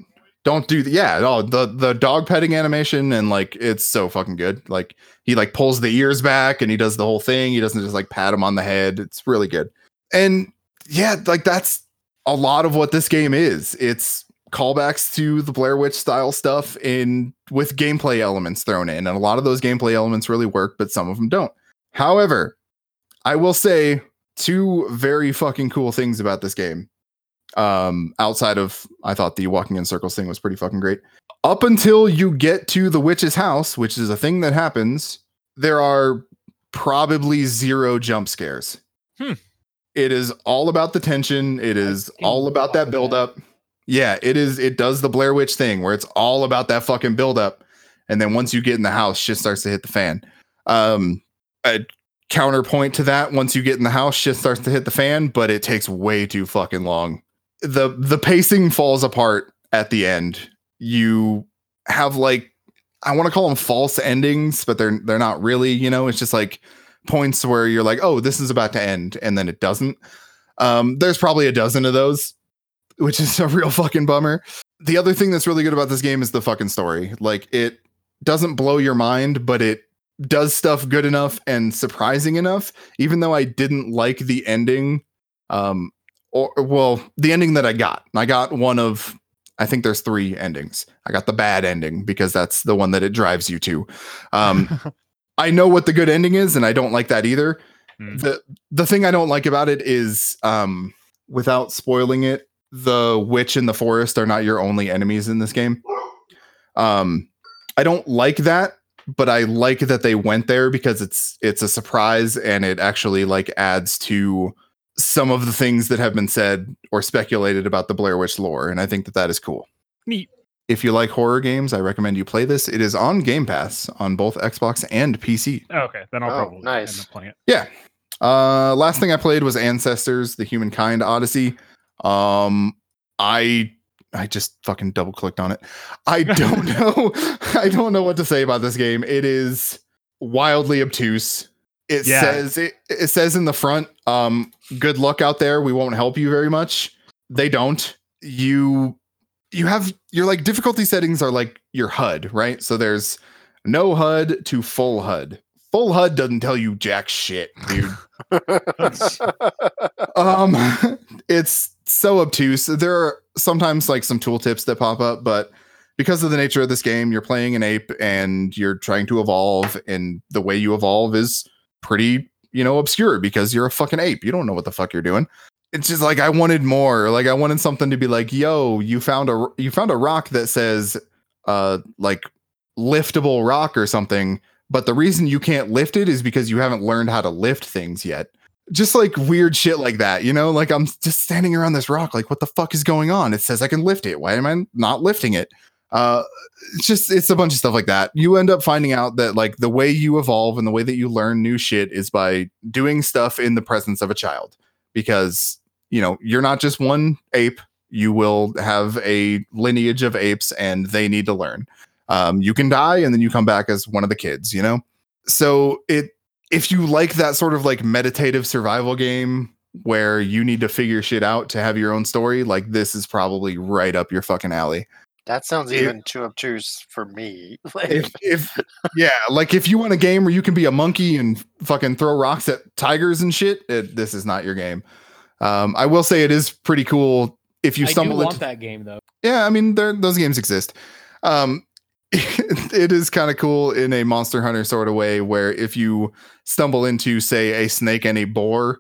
Don't 0.45 0.69
do 0.69 0.83
the 0.83 0.91
yeah 0.91 1.19
no 1.19 1.43
the 1.43 1.66
the 1.66 1.95
dog 1.95 2.27
petting 2.27 2.55
animation 2.55 3.12
and 3.12 3.31
like 3.31 3.57
it's 3.57 3.85
so 3.85 4.09
fucking 4.09 4.37
good. 4.37 4.66
Like 4.69 4.95
he 5.25 5.35
like 5.35 5.55
pulls 5.55 5.81
the 5.81 5.95
ears 5.95 6.23
back 6.23 6.62
and 6.62 6.71
he 6.71 6.77
does 6.77 6.97
the 6.97 7.05
whole 7.05 7.21
thing. 7.21 7.53
He 7.53 7.61
doesn't 7.61 7.81
just 7.81 7.95
like 7.95 8.11
pat 8.11 8.35
him 8.35 8.45
on 8.45 8.55
the 8.55 8.62
head. 8.62 8.99
It's 9.01 9.27
really 9.27 9.49
good. 9.49 9.71
And 10.12 10.53
yeah 10.87 11.16
like 11.27 11.45
that's 11.45 11.83
a 12.27 12.35
lot 12.35 12.66
of 12.66 12.75
what 12.75 12.93
this 12.93 13.09
game 13.09 13.35
is. 13.35 13.75
It's 13.77 14.25
callbacks 14.53 15.12
to 15.15 15.43
the 15.43 15.51
blair 15.51 15.77
witch 15.77 15.95
style 15.95 16.31
stuff 16.31 16.77
in 16.77 17.35
with 17.51 17.77
gameplay 17.77 18.21
elements 18.21 18.62
thrown 18.62 18.89
in. 18.89 19.07
And 19.07 19.16
a 19.16 19.21
lot 19.21 19.39
of 19.39 19.45
those 19.45 19.61
gameplay 19.61 19.95
elements 19.95 20.29
really 20.29 20.47
work 20.47 20.77
but 20.79 20.91
some 20.91 21.09
of 21.09 21.16
them 21.16 21.29
don't. 21.29 21.53
However 21.93 22.57
i 23.25 23.35
will 23.35 23.55
say 23.55 24.03
two 24.37 24.87
very 24.91 25.33
fucking 25.33 25.71
cool 25.71 25.93
things 25.93 26.21
about 26.21 26.41
this 26.43 26.55
game 26.55 26.89
um 27.56 28.12
outside 28.18 28.59
of 28.59 28.86
i 29.05 29.14
thought 29.14 29.36
the 29.36 29.47
walking 29.47 29.76
in 29.76 29.85
circles 29.85 30.14
thing 30.14 30.26
was 30.26 30.39
pretty 30.39 30.56
fucking 30.56 30.81
great. 30.81 31.01
Up 31.43 31.62
until 31.62 32.09
you 32.09 32.35
get 32.35 32.68
to 32.68 32.89
the 32.89 33.01
witch's 33.01 33.35
house 33.35 33.76
which 33.76 33.98
is 33.98 34.10
a 34.10 34.16
thing 34.16 34.40
that 34.40 34.52
happens 34.52 35.20
there 35.56 35.81
are 35.81 36.24
probably 36.72 37.44
zero 37.44 37.98
jump 37.98 38.28
scares. 38.28 38.81
Hmm. 39.18 39.35
it 39.94 40.10
is 40.10 40.32
all 40.44 40.68
about 40.68 40.93
the 40.93 40.98
tension. 40.98 41.60
It 41.60 41.76
is 41.76 42.09
all 42.22 42.48
about 42.48 42.72
that 42.72 42.90
build 42.90 43.14
up 43.14 43.39
yeah 43.86 44.18
it 44.22 44.36
is 44.36 44.59
it 44.59 44.76
does 44.78 45.01
the 45.02 45.09
blair 45.09 45.35
witch 45.35 45.55
thing 45.56 45.82
where 45.82 45.94
it's 45.94 46.06
all 46.16 46.44
about 46.44 46.68
that 46.68 46.82
fucking 46.82 47.14
build 47.16 47.39
up 47.39 47.62
and 48.09 48.20
then 48.20 48.35
once 48.35 48.52
you 48.55 48.60
get 48.62 48.74
in 48.74 48.82
the 48.82 48.90
house 48.90 49.18
shit 49.18 49.36
starts 49.36 49.62
to 49.62 49.68
hit 49.68 49.82
the 49.82 49.89
fan. 49.93 50.22
Um 50.66 51.22
a 51.64 51.81
counterpoint 52.31 52.94
to 52.94 53.02
that 53.05 53.32
once 53.32 53.55
you 53.55 53.62
get 53.62 53.76
in 53.76 53.85
the 53.85 53.90
house 53.90 54.14
shit 54.14 54.36
starts 54.36 54.60
to 54.62 54.70
hit 54.70 54.85
the 54.85 54.90
fan 54.90 55.28
but 55.28 55.51
it 55.51 55.62
takes 55.62 55.89
way 55.89 56.26
too 56.26 56.47
fucking 56.47 56.82
long 56.82 57.22
the 57.65 57.95
the 57.99 58.19
pacing 58.19 58.70
falls 58.70 59.03
apart 59.03 59.53
at 59.73 59.91
the 59.91 60.07
end. 60.07 60.49
You 60.78 61.47
have 61.89 62.16
like 62.16 62.51
I 63.03 63.15
want 63.15 63.27
to 63.27 63.32
call 63.32 63.49
them 63.49 63.57
false 63.57 63.99
endings, 63.99 64.65
but 64.65 64.78
they're 64.78 64.99
they're 65.05 65.19
not 65.19 65.43
really, 65.43 65.73
you 65.73 65.91
know, 65.91 66.09
it's 66.09 66.19
just 66.19 66.32
like 66.32 66.61
points 67.07 67.45
where 67.45 67.66
you're 67.66 67.82
like, 67.82 68.01
"Oh, 68.03 68.20
this 68.20 68.41
is 68.41 68.51
about 68.51 68.73
to 68.74 68.82
end," 68.82 69.19
and 69.23 69.36
then 69.36 69.49
it 69.49 69.61
doesn't. 69.61 69.99
Um 70.59 70.99
there's 70.99 71.19
probably 71.19 71.47
a 71.47 71.53
dozen 71.53 71.85
of 71.85 71.95
those, 71.95 72.35
which 72.99 73.20
is 73.20 73.41
a 73.41 73.49
real 73.49 73.70
fucking 73.70 74.07
bummer. 74.07 74.43
The 74.81 74.97
other 74.97 75.15
thing 75.15 75.31
that's 75.31 75.47
really 75.47 75.62
good 75.62 75.73
about 75.73 75.89
this 75.89 76.03
game 76.03 76.23
is 76.23 76.32
the 76.32 76.43
fucking 76.43 76.69
story. 76.69 77.15
Like 77.20 77.49
it 77.53 77.78
doesn't 78.23 78.55
blow 78.55 78.78
your 78.78 78.95
mind, 78.95 79.47
but 79.47 79.62
it 79.62 79.82
does 80.20 80.55
stuff 80.55 80.89
good 80.89 81.05
enough 81.05 81.41
and 81.47 81.74
surprising 81.74 82.36
enough 82.36 82.73
even 83.01 83.19
though 83.19 83.35
I 83.35 83.43
didn't 83.43 83.91
like 83.91 84.19
the 84.19 84.47
ending 84.47 85.03
um 85.51 85.91
or 86.35 86.52
well, 86.59 87.01
the 87.16 87.32
ending 87.32 87.55
that 87.55 87.65
I 87.65 87.73
got. 87.73 88.05
I 88.15 88.27
got 88.27 88.52
one 88.52 88.78
of 88.78 89.16
I 89.56 89.66
think 89.66 89.85
there's 89.85 90.01
three 90.01 90.36
endings. 90.36 90.85
I 91.06 91.12
got 91.12 91.27
the 91.27 91.32
bad 91.32 91.65
ending 91.65 92.05
because 92.05 92.32
that's 92.32 92.65
the 92.65 92.74
one 92.74 92.90
that 92.90 93.05
it 93.05 93.12
drives 93.12 93.48
you 93.48 93.59
to. 93.61 93.86
Um 94.32 94.69
I 95.39 95.51
know 95.51 95.66
what 95.66 95.86
the 95.86 95.93
good 95.93 96.09
ending 96.09 96.35
is 96.35 96.56
and 96.56 96.66
I 96.66 96.73
don't 96.73 96.93
like 96.93 97.09
that 97.09 97.24
either. 97.24 97.61
Hmm. 97.98 98.16
The 98.19 98.43
the 98.70 98.86
thing 98.86 99.05
I 99.05 99.12
don't 99.12 99.28
like 99.28 99.47
about 99.47 99.69
it 99.69 99.81
is 99.81 100.36
um 100.43 100.93
without 101.28 101.73
spoiling 101.73 102.24
it, 102.24 102.48
the 102.73 103.24
witch 103.27 103.56
in 103.56 103.66
the 103.66 103.74
forest 103.74 104.19
are 104.19 104.27
not 104.27 104.44
your 104.44 104.59
only 104.59 104.90
enemies 104.90 105.28
in 105.28 105.39
this 105.39 105.52
game. 105.52 105.82
Um 106.74 107.28
I 107.77 107.85
don't 107.85 108.06
like 108.09 108.36
that, 108.39 108.73
but 109.06 109.28
I 109.28 109.44
like 109.44 109.81
that 109.81 110.02
they 110.02 110.16
went 110.16 110.48
there 110.48 110.69
because 110.69 111.01
it's 111.01 111.39
it's 111.40 111.62
a 111.62 111.69
surprise 111.69 112.36
and 112.36 112.65
it 112.65 112.81
actually 112.81 113.24
like 113.24 113.52
adds 113.56 113.98
to 114.01 114.52
some 114.97 115.31
of 115.31 115.47
the 115.47 115.53
things 115.53 115.89
that 115.89 115.99
have 115.99 116.15
been 116.15 116.29
said 116.29 116.75
or 116.93 117.03
speculated 117.03 117.66
about 117.66 117.89
the 117.89 117.95
Blair 117.95 118.16
Witch 118.19 118.39
lore, 118.39 118.69
and 118.69 118.81
I 118.81 118.87
think 118.87 119.05
that 119.07 119.15
that 119.15 119.31
is 119.31 119.39
cool. 119.41 119.69
Neat. 120.07 120.29
If 120.69 120.83
you 120.83 120.93
like 120.93 121.11
horror 121.11 121.41
games, 121.41 121.73
I 121.75 121.81
recommend 121.81 122.16
you 122.16 122.25
play 122.25 122.45
this. 122.47 122.69
It 122.69 122.81
is 122.81 122.95
on 122.95 123.21
Game 123.21 123.45
Pass 123.45 123.89
on 123.99 124.16
both 124.16 124.37
Xbox 124.37 124.85
and 124.91 125.21
PC. 125.21 125.65
Oh, 125.71 125.79
okay, 125.81 126.05
then 126.11 126.23
I'll 126.23 126.31
Oh, 126.31 126.43
probably 126.45 126.61
nice. 126.61 126.97
end 126.99 127.07
up 127.07 127.12
playing 127.12 127.29
it. 127.31 127.37
Yeah. 127.47 127.66
Uh 128.21 128.75
last 128.77 129.01
thing 129.01 129.12
I 129.12 129.16
played 129.16 129.43
was 129.43 129.57
Ancestors: 129.57 130.37
The 130.37 130.45
Humankind 130.45 131.03
Odyssey. 131.03 131.57
Um 132.03 132.75
I 133.19 133.73
I 134.15 134.27
just 134.29 134.57
fucking 134.65 134.93
double 134.93 135.12
clicked 135.12 135.41
on 135.41 135.51
it. 135.53 135.61
I 136.07 136.23
don't 136.23 136.65
know. 136.65 137.12
I 137.61 137.69
don't 137.69 137.93
know 137.93 138.03
what 138.05 138.16
to 138.19 138.25
say 138.25 138.43
about 138.43 138.62
this 138.62 138.77
game. 138.77 139.03
It 139.05 139.25
is 139.25 139.81
wildly 140.21 140.81
obtuse. 140.81 141.49
It 141.89 142.06
Yeah. 142.06 142.20
says 142.20 142.56
it, 142.56 142.74
it 142.89 143.09
says 143.09 143.36
in 143.36 143.44
the 143.44 143.52
front, 143.52 143.89
um, 144.06 144.51
good 144.78 144.98
luck 144.98 145.20
out 145.20 145.39
there. 145.39 145.61
We 145.61 145.73
won't 145.73 145.94
help 145.94 146.16
you 146.16 146.31
very 146.31 146.48
much. 146.51 146.93
They 147.31 147.48
don't. 147.48 147.97
You 148.23 148.98
you 149.52 149.66
have 149.66 149.93
your 150.11 150.27
like 150.27 150.44
difficulty 150.44 150.85
settings 150.85 151.23
are 151.23 151.31
like 151.31 151.61
your 151.73 151.89
HUD, 151.89 152.32
right? 152.32 152.62
So 152.62 152.77
there's 152.77 153.19
no 153.65 153.94
HUD 153.94 154.44
to 154.47 154.62
full 154.62 155.02
HUD. 155.02 155.40
Full 155.73 155.93
HUD 155.93 156.15
doesn't 156.16 156.40
tell 156.40 156.56
you 156.56 156.74
jack 156.77 157.09
shit, 157.09 157.51
dude. 157.69 157.90
um 160.16 160.55
it's 161.28 161.70
so 161.85 162.20
obtuse 162.20 162.66
there 162.66 162.94
are 162.94 163.19
sometimes 163.36 163.89
like 163.89 164.05
some 164.05 164.19
tooltips 164.20 164.65
that 164.65 164.78
pop 164.78 165.01
up 165.01 165.24
but 165.24 165.51
because 165.98 166.23
of 166.23 166.31
the 166.31 166.36
nature 166.36 166.62
of 166.62 166.69
this 166.69 166.81
game 166.82 167.11
you're 167.12 167.20
playing 167.20 167.55
an 167.56 167.62
ape 167.62 167.90
and 168.01 168.56
you're 168.56 168.77
trying 168.77 169.06
to 169.06 169.20
evolve 169.20 169.77
and 169.86 170.23
the 170.31 170.40
way 170.40 170.56
you 170.56 170.74
evolve 170.74 171.15
is 171.15 171.44
pretty 171.85 172.28
you 172.52 172.65
know 172.65 172.78
obscure 172.78 173.20
because 173.20 173.55
you're 173.55 173.66
a 173.66 173.70
fucking 173.70 174.01
ape 174.01 174.24
you 174.24 174.32
don't 174.32 174.47
know 174.47 174.55
what 174.55 174.65
the 174.65 174.73
fuck 174.73 174.93
you're 174.93 175.02
doing 175.02 175.27
it's 175.73 175.86
just 175.86 176.01
like 176.01 176.19
i 176.19 176.31
wanted 176.31 176.62
more 176.62 177.11
like 177.11 177.27
i 177.27 177.32
wanted 177.32 177.61
something 177.61 177.90
to 177.90 177.97
be 177.98 178.06
like 178.06 178.32
yo 178.32 178.81
you 178.81 179.01
found 179.01 179.28
a 179.28 179.47
you 179.59 179.70
found 179.70 179.90
a 179.90 179.97
rock 179.97 180.31
that 180.31 180.47
says 180.47 180.97
uh 181.47 181.78
like 181.98 182.23
liftable 182.78 183.47
rock 183.47 183.77
or 183.77 183.86
something 183.86 184.40
but 184.70 184.86
the 184.86 184.94
reason 184.94 185.27
you 185.27 185.39
can't 185.39 185.70
lift 185.70 185.94
it 185.94 186.09
is 186.09 186.23
because 186.23 186.48
you 186.48 186.56
haven't 186.56 186.82
learned 186.82 187.11
how 187.11 187.20
to 187.20 187.28
lift 187.28 187.66
things 187.66 188.02
yet 188.02 188.28
just 188.73 188.94
like 188.94 189.15
weird 189.19 189.55
shit 189.55 189.78
like 189.78 189.98
that, 189.98 190.24
you 190.24 190.32
know? 190.32 190.51
Like 190.51 190.70
I'm 190.70 190.86
just 190.86 191.20
standing 191.20 191.55
around 191.55 191.74
this 191.74 191.90
rock, 191.90 192.15
like, 192.15 192.31
what 192.31 192.40
the 192.40 192.47
fuck 192.47 192.74
is 192.74 192.82
going 192.82 193.11
on? 193.11 193.35
It 193.35 193.43
says 193.43 193.61
I 193.61 193.69
can 193.69 193.82
lift 193.82 194.06
it. 194.06 194.20
Why 194.20 194.35
am 194.35 194.47
I 194.47 194.65
not 194.73 195.02
lifting 195.02 195.35
it? 195.35 195.52
Uh 195.95 196.25
it's 196.75 196.87
just 196.87 197.11
it's 197.11 197.31
a 197.31 197.37
bunch 197.37 197.53
of 197.53 197.59
stuff 197.59 197.73
like 197.73 197.87
that. 197.87 198.11
You 198.15 198.37
end 198.37 198.51
up 198.51 198.62
finding 198.62 198.93
out 198.93 199.16
that 199.16 199.35
like 199.35 199.57
the 199.57 199.69
way 199.69 199.89
you 199.91 200.19
evolve 200.19 200.59
and 200.59 200.66
the 200.66 200.71
way 200.73 200.83
that 200.83 200.97
you 200.97 201.09
learn 201.09 201.41
new 201.41 201.57
shit 201.57 201.91
is 201.93 202.11
by 202.11 202.51
doing 202.71 203.01
stuff 203.01 203.39
in 203.39 203.55
the 203.55 203.62
presence 203.62 204.03
of 204.03 204.11
a 204.11 204.15
child. 204.15 204.57
Because, 204.93 205.59
you 205.91 206.01
know, 206.01 206.19
you're 206.21 206.43
not 206.43 206.61
just 206.61 206.81
one 206.81 207.16
ape, 207.33 207.61
you 207.91 208.12
will 208.12 208.53
have 208.59 208.99
a 208.99 209.45
lineage 209.53 210.03
of 210.03 210.16
apes 210.16 210.53
and 210.53 210.87
they 210.87 211.09
need 211.09 211.27
to 211.27 211.35
learn. 211.35 211.66
Um, 212.09 212.43
you 212.43 212.55
can 212.55 212.69
die 212.69 212.99
and 212.99 213.15
then 213.15 213.21
you 213.21 213.31
come 213.31 213.47
back 213.47 213.69
as 213.69 213.89
one 213.89 214.05
of 214.05 214.11
the 214.11 214.16
kids, 214.16 214.53
you 214.53 214.62
know? 214.62 214.81
So 215.27 215.83
it 215.89 216.11
if 216.51 216.71
you 216.71 216.87
like 216.87 217.15
that 217.15 217.35
sort 217.37 217.55
of 217.55 217.65
like 217.65 217.83
meditative 217.83 218.47
survival 218.47 218.95
game 218.95 219.55
where 219.83 220.21
you 220.21 220.45
need 220.45 220.61
to 220.61 220.69
figure 220.69 221.03
shit 221.03 221.23
out 221.23 221.49
to 221.49 221.61
have 221.61 221.77
your 221.77 221.93
own 221.93 222.05
story, 222.05 222.45
like 222.45 222.71
this 222.71 222.95
is 222.95 223.07
probably 223.07 223.59
right 223.59 223.97
up 223.97 224.12
your 224.12 224.23
fucking 224.23 224.53
alley. 224.53 224.87
That 225.27 225.45
sounds 225.47 225.71
If- 225.71 225.83
even 225.83 226.03
too 226.05 226.23
obtuse 226.25 226.85
for 226.89 227.05
me. 227.07 227.59
Like, 227.75 227.91
If 227.91 228.13
if 228.21 228.61
yeah, 228.97 229.11
like 229.31 229.55
if 229.55 229.67
you 229.69 229.79
want 229.79 229.93
a 229.93 229.97
game 229.97 230.25
where 230.25 230.33
you 230.35 230.43
can 230.43 230.55
be 230.55 230.65
a 230.67 230.71
monkey 230.71 231.17
and 231.17 231.43
fucking 231.63 231.97
throw 231.97 232.15
rocks 232.17 232.49
at 232.49 232.61
tigers 232.77 233.21
and 233.23 233.35
shit, 233.35 233.61
it, 233.69 233.97
this 233.97 234.15
is 234.15 234.25
not 234.27 234.45
your 234.45 234.55
game. 234.55 234.83
Um, 235.41 235.75
I 235.77 235.87
will 235.87 236.03
say 236.05 236.25
it 236.25 236.31
is 236.31 236.51
pretty 236.51 236.85
cool 236.85 237.39
if 237.63 237.77
you 237.79 237.85
I 237.85 237.89
do 237.89 237.93
stumble 237.93 238.17
want 238.19 238.29
into 238.29 238.41
that 238.41 238.61
game 238.61 238.85
though. 238.85 239.01
yeah, 239.23 239.47
I 239.47 239.51
mean, 239.51 239.75
there 239.75 239.93
those 239.95 240.17
games 240.19 240.39
exist. 240.39 240.75
Um, 241.23 241.65
it 242.13 242.93
is 242.93 243.11
kind 243.11 243.31
of 243.31 243.37
cool 243.39 243.73
in 243.73 243.93
a 243.93 244.05
Monster 244.05 244.41
Hunter 244.43 244.63
sort 244.63 244.87
of 244.89 244.95
way, 244.95 245.21
where 245.21 245.53
if 245.53 245.77
you 245.77 246.13
stumble 246.45 246.85
into, 246.85 247.19
say, 247.21 247.65
a 247.65 247.69
snake 247.69 248.05
and 248.05 248.17
a 248.19 248.25
boar, 248.25 248.79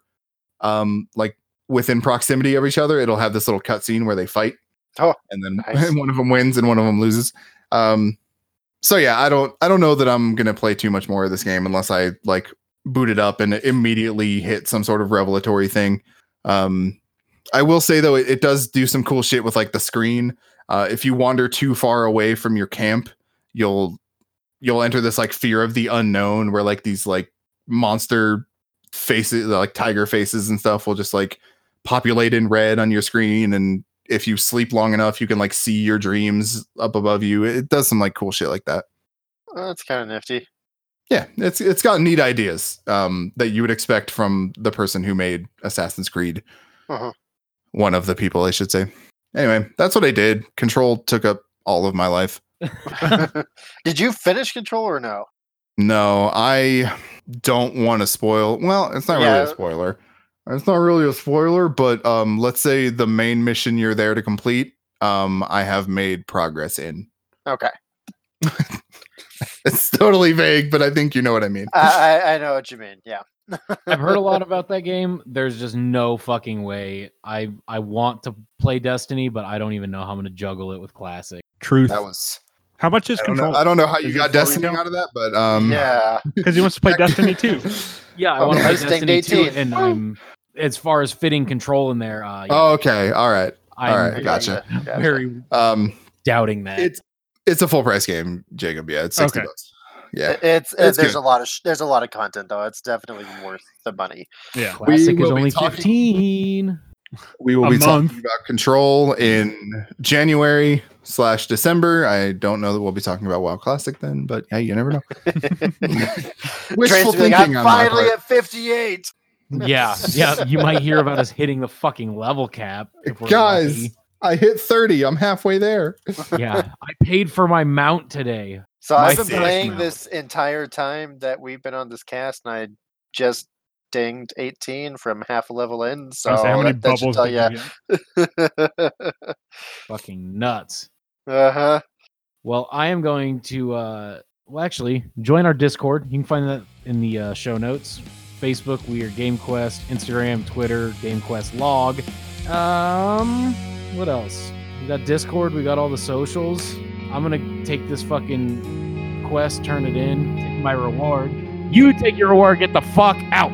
um, 0.60 1.08
like 1.16 1.36
within 1.68 2.00
proximity 2.00 2.54
of 2.54 2.64
each 2.66 2.78
other, 2.78 3.00
it'll 3.00 3.16
have 3.16 3.32
this 3.32 3.48
little 3.48 3.60
cutscene 3.60 4.06
where 4.06 4.14
they 4.14 4.26
fight. 4.26 4.54
Oh, 4.98 5.14
and 5.30 5.44
then 5.44 5.56
nice. 5.74 5.94
one 5.94 6.10
of 6.10 6.16
them 6.16 6.28
wins 6.28 6.56
and 6.56 6.68
one 6.68 6.78
of 6.78 6.84
them 6.84 7.00
loses. 7.00 7.32
Um, 7.72 8.16
so 8.82 8.96
yeah, 8.96 9.20
I 9.20 9.28
don't, 9.28 9.54
I 9.60 9.68
don't 9.68 9.80
know 9.80 9.94
that 9.94 10.08
I'm 10.08 10.34
gonna 10.34 10.54
play 10.54 10.74
too 10.74 10.90
much 10.90 11.08
more 11.08 11.24
of 11.24 11.30
this 11.30 11.44
game 11.44 11.66
unless 11.66 11.90
I 11.90 12.10
like 12.24 12.48
boot 12.84 13.08
it 13.08 13.18
up 13.18 13.40
and 13.40 13.54
immediately 13.54 14.40
hit 14.40 14.68
some 14.68 14.84
sort 14.84 15.00
of 15.00 15.10
revelatory 15.10 15.68
thing. 15.68 16.02
Um, 16.44 17.00
I 17.52 17.62
will 17.62 17.80
say 17.80 18.00
though, 18.00 18.14
it, 18.14 18.28
it 18.28 18.40
does 18.40 18.68
do 18.68 18.86
some 18.86 19.04
cool 19.04 19.22
shit 19.22 19.44
with 19.44 19.56
like 19.56 19.72
the 19.72 19.80
screen. 19.80 20.36
Uh, 20.68 20.88
if 20.90 21.04
you 21.04 21.14
wander 21.14 21.48
too 21.48 21.74
far 21.74 22.04
away 22.04 22.34
from 22.34 22.56
your 22.56 22.66
camp, 22.66 23.08
you'll 23.52 23.98
you'll 24.60 24.82
enter 24.82 25.00
this 25.00 25.18
like 25.18 25.32
fear 25.32 25.62
of 25.62 25.74
the 25.74 25.88
unknown 25.88 26.52
where 26.52 26.62
like 26.62 26.84
these 26.84 27.06
like 27.06 27.32
monster 27.66 28.46
faces 28.92 29.46
like 29.46 29.74
tiger 29.74 30.06
faces 30.06 30.48
and 30.48 30.60
stuff 30.60 30.86
will 30.86 30.94
just 30.94 31.12
like 31.12 31.38
populate 31.82 32.32
in 32.32 32.48
red 32.48 32.78
on 32.78 32.90
your 32.90 33.02
screen 33.02 33.52
and 33.52 33.84
if 34.08 34.26
you 34.26 34.36
sleep 34.36 34.72
long 34.72 34.92
enough 34.94 35.20
you 35.20 35.26
can 35.26 35.38
like 35.38 35.52
see 35.54 35.80
your 35.80 35.98
dreams 35.98 36.66
up 36.78 36.94
above 36.94 37.22
you 37.22 37.44
it 37.44 37.68
does 37.68 37.88
some 37.88 37.98
like 38.00 38.14
cool 38.14 38.30
shit 38.32 38.48
like 38.48 38.64
that 38.66 38.84
Oh, 39.56 39.66
that's 39.68 39.82
kind 39.84 40.02
of 40.02 40.08
nifty. 40.08 40.46
yeah 41.10 41.26
it's 41.36 41.60
it's 41.60 41.82
got 41.82 42.00
neat 42.00 42.20
ideas 42.20 42.80
um 42.86 43.32
that 43.36 43.48
you 43.48 43.62
would 43.62 43.70
expect 43.70 44.10
from 44.10 44.52
the 44.58 44.70
person 44.72 45.02
who 45.04 45.14
made 45.14 45.46
assassin's 45.62 46.08
creed 46.08 46.42
Uh-huh. 46.88 47.12
one 47.72 47.94
of 47.94 48.06
the 48.06 48.14
people 48.14 48.44
i 48.44 48.50
should 48.50 48.70
say 48.70 48.86
anyway 49.36 49.66
that's 49.78 49.94
what 49.94 50.04
i 50.04 50.10
did 50.10 50.44
control 50.56 50.98
took 50.98 51.24
up 51.24 51.42
all 51.66 51.86
of 51.86 51.94
my 51.94 52.06
life 52.06 52.40
Did 53.84 53.98
you 54.00 54.12
finish 54.12 54.52
Control 54.52 54.84
or 54.84 55.00
no? 55.00 55.24
No, 55.76 56.30
I 56.32 56.90
don't 57.40 57.74
want 57.84 58.00
to 58.02 58.06
spoil. 58.06 58.58
Well, 58.58 58.92
it's 58.96 59.08
not 59.08 59.18
really 59.18 59.38
a 59.40 59.46
spoiler. 59.48 59.98
It's 60.48 60.66
not 60.66 60.76
really 60.76 61.08
a 61.08 61.12
spoiler, 61.12 61.68
but 61.68 62.04
um, 62.04 62.38
let's 62.38 62.60
say 62.60 62.90
the 62.90 63.06
main 63.06 63.44
mission 63.44 63.78
you're 63.78 63.94
there 63.94 64.14
to 64.14 64.22
complete, 64.22 64.74
um, 65.00 65.42
I 65.48 65.62
have 65.62 65.88
made 65.88 66.26
progress 66.26 66.78
in. 66.78 67.08
Okay, 67.46 67.70
It's 69.64 69.90
totally 69.90 70.32
vague, 70.32 70.70
but 70.70 70.82
I 70.82 70.90
think 70.90 71.14
you 71.14 71.22
know 71.22 71.32
what 71.32 71.44
I 71.44 71.48
mean. 71.48 71.66
I, 71.72 72.18
I 72.20 72.34
I 72.34 72.38
know 72.38 72.54
what 72.54 72.70
you 72.70 72.76
mean. 72.76 72.96
Yeah. 73.04 73.22
I've 73.86 73.98
heard 74.00 74.16
a 74.16 74.20
lot 74.20 74.42
about 74.42 74.68
that 74.68 74.82
game. 74.82 75.22
There's 75.26 75.58
just 75.58 75.74
no 75.74 76.16
fucking 76.16 76.62
way. 76.62 77.10
I 77.24 77.50
I 77.68 77.78
want 77.78 78.22
to 78.24 78.34
play 78.58 78.78
Destiny, 78.78 79.28
but 79.28 79.44
I 79.44 79.58
don't 79.58 79.72
even 79.72 79.90
know 79.90 80.02
how 80.04 80.12
I'm 80.12 80.18
gonna 80.18 80.30
juggle 80.30 80.72
it 80.72 80.80
with 80.80 80.92
Classic. 80.94 81.42
Truth. 81.60 81.90
That 81.90 82.02
was. 82.02 82.40
How 82.76 82.90
much 82.90 83.08
is 83.08 83.20
I 83.20 83.26
don't, 83.26 83.36
know, 83.36 83.42
control? 83.44 83.56
I 83.56 83.64
don't 83.64 83.76
know 83.76 83.86
how 83.86 83.98
you 83.98 84.08
Is 84.08 84.16
got 84.16 84.32
Destiny 84.32 84.66
out 84.66 84.86
of 84.86 84.92
that, 84.92 85.08
but 85.14 85.34
um, 85.34 85.70
yeah. 85.70 86.20
Because 86.34 86.54
he 86.54 86.60
wants 86.60 86.74
to 86.74 86.80
play 86.80 86.92
Destiny 86.98 87.34
too. 87.34 87.60
Yeah, 88.16 88.34
I 88.34 88.44
want 88.44 88.58
to 88.58 88.64
play 88.64 88.76
Destiny 88.76 89.12
18. 89.12 89.22
too, 89.22 89.58
and 89.58 89.74
I'm 89.74 90.18
as 90.56 90.76
far 90.76 91.02
as 91.02 91.12
fitting 91.12 91.46
control 91.46 91.90
in 91.90 91.98
there. 91.98 92.24
Uh, 92.24 92.42
yeah, 92.44 92.48
Oh, 92.50 92.72
okay, 92.74 93.10
all 93.12 93.30
right. 93.30 93.54
I'm 93.76 93.92
all 93.92 93.98
right, 93.98 94.14
I 94.14 94.20
gotcha. 94.20 94.64
Gotcha. 94.84 95.00
very 95.00 95.42
Um, 95.50 95.92
doubting 96.24 96.64
that. 96.64 96.78
it's 96.78 97.00
it's 97.46 97.60
a 97.62 97.68
full 97.68 97.82
price 97.82 98.06
game, 98.06 98.44
Jacob. 98.54 98.88
Yeah, 98.88 99.04
it's 99.04 99.16
sixty 99.16 99.40
Okay. 99.40 99.46
bucks. 99.46 99.72
Yeah, 100.12 100.30
It- 100.30 100.44
It's, 100.44 100.72
uh, 100.74 100.76
It's 100.84 100.96
there's 100.96 101.12
good. 101.14 101.18
a 101.18 101.20
lot 101.22 101.40
of 101.40 101.48
sh- 101.48 101.60
there's 101.64 101.80
a 101.80 101.84
lot 101.86 102.04
of 102.04 102.10
content 102.10 102.48
though. 102.48 102.62
It's 102.62 102.80
definitely 102.80 103.26
worth 103.44 103.60
the 103.84 103.90
money. 103.92 104.28
Yeah. 104.54 104.72
Classic 104.74 104.86
we 104.86 104.94
is 104.94 105.08
will 105.18 105.30
be 105.34 105.38
only 105.40 105.50
talking- 105.50 105.70
15. 105.76 106.78
we 107.40 107.56
will 107.56 107.64
A 107.66 107.70
be 107.70 107.78
month. 107.78 108.10
talking 108.10 108.20
about 108.20 108.44
control 108.46 109.12
in 109.14 109.86
January 110.00 110.82
slash 111.02 111.48
December. 111.48 112.06
I 112.06 112.30
don't 112.32 112.60
know 112.60 112.72
that 112.72 112.80
we'll 112.80 112.92
be 112.92 113.00
talking 113.00 113.26
about 113.26 113.42
WoW 113.42 113.56
Classic 113.56 113.98
then, 113.98 114.24
but 114.26 114.44
hey, 114.50 114.62
you 114.62 114.74
never 114.76 114.92
know. 114.92 115.00
Wishful 116.76 116.86
Trace 116.86 117.04
will 117.06 117.12
like, 117.14 117.32
I'm 117.34 117.48
on 117.56 117.64
my 117.64 117.84
finally 117.88 118.04
part. 118.04 118.14
at 118.18 118.22
58. 118.22 119.12
Yeah, 119.50 119.96
yeah. 120.10 120.44
You 120.44 120.58
might 120.58 120.80
hear 120.80 120.98
about 120.98 121.18
us 121.18 121.30
hitting 121.30 121.60
the 121.60 121.68
fucking 121.68 122.16
level 122.16 122.48
cap. 122.48 122.90
Guys, 123.28 123.82
lucky. 123.84 123.94
I 124.22 124.36
hit 124.36 124.58
30. 124.58 125.04
I'm 125.04 125.16
halfway 125.16 125.58
there. 125.58 125.96
Yeah, 126.38 126.70
I 126.82 126.92
paid 127.02 127.30
for 127.30 127.46
my 127.46 127.64
mount 127.64 128.10
today. 128.10 128.60
So 128.80 128.96
My 128.96 129.06
I've 129.06 129.16
been 129.16 129.26
playing 129.26 129.68
mount. 129.68 129.80
this 129.80 130.06
entire 130.06 130.66
time 130.66 131.18
that 131.20 131.40
we've 131.40 131.62
been 131.62 131.74
on 131.74 131.88
this 131.88 132.02
cast, 132.02 132.42
and 132.44 132.54
I 132.54 132.68
just 133.12 133.48
dinged 133.92 134.32
18 134.36 134.96
from 134.96 135.22
half 135.28 135.50
a 135.50 135.52
level 135.52 135.84
in. 135.84 136.10
So 136.12 136.34
I 136.34 136.48
how 136.48 136.56
many 136.60 136.72
that, 136.72 136.82
that 136.82 136.98
bubbles 137.00 137.16
tell 137.16 137.28
you. 137.28 137.60
you? 138.18 139.28
Fucking 139.88 140.38
nuts. 140.38 140.88
uh 141.26 141.50
huh. 141.52 141.80
Well, 142.42 142.68
I 142.72 142.88
am 142.88 143.00
going 143.00 143.40
to 143.40 143.72
uh 143.74 144.20
well 144.46 144.64
actually 144.64 145.04
join 145.20 145.46
our 145.46 145.54
Discord. 145.54 146.04
You 146.10 146.18
can 146.18 146.24
find 146.24 146.48
that 146.48 146.62
in 146.84 147.00
the 147.00 147.18
uh, 147.18 147.34
show 147.34 147.56
notes. 147.56 148.02
Facebook, 148.40 148.86
we 148.88 149.02
are 149.02 149.10
GameQuest, 149.10 149.80
Instagram, 149.88 150.46
Twitter, 150.46 150.90
GameQuest 151.00 151.58
log. 151.58 152.00
Um 152.48 153.54
what 153.96 154.08
else? 154.08 154.52
We 154.80 154.88
got 154.88 155.04
Discord, 155.04 155.54
we 155.54 155.62
got 155.62 155.78
all 155.78 155.88
the 155.88 155.98
socials. 155.98 156.74
I'm 157.12 157.22
gonna 157.22 157.64
take 157.64 157.88
this 157.88 158.02
fucking 158.02 159.24
quest, 159.28 159.64
turn 159.64 159.86
it 159.86 159.96
in, 159.96 160.36
take 160.36 160.62
my 160.62 160.72
reward. 160.72 161.32
You 161.70 161.92
take 161.92 162.16
your 162.16 162.30
reward, 162.30 162.58
get 162.58 162.72
the 162.72 162.80
fuck 162.80 163.16
out. 163.32 163.52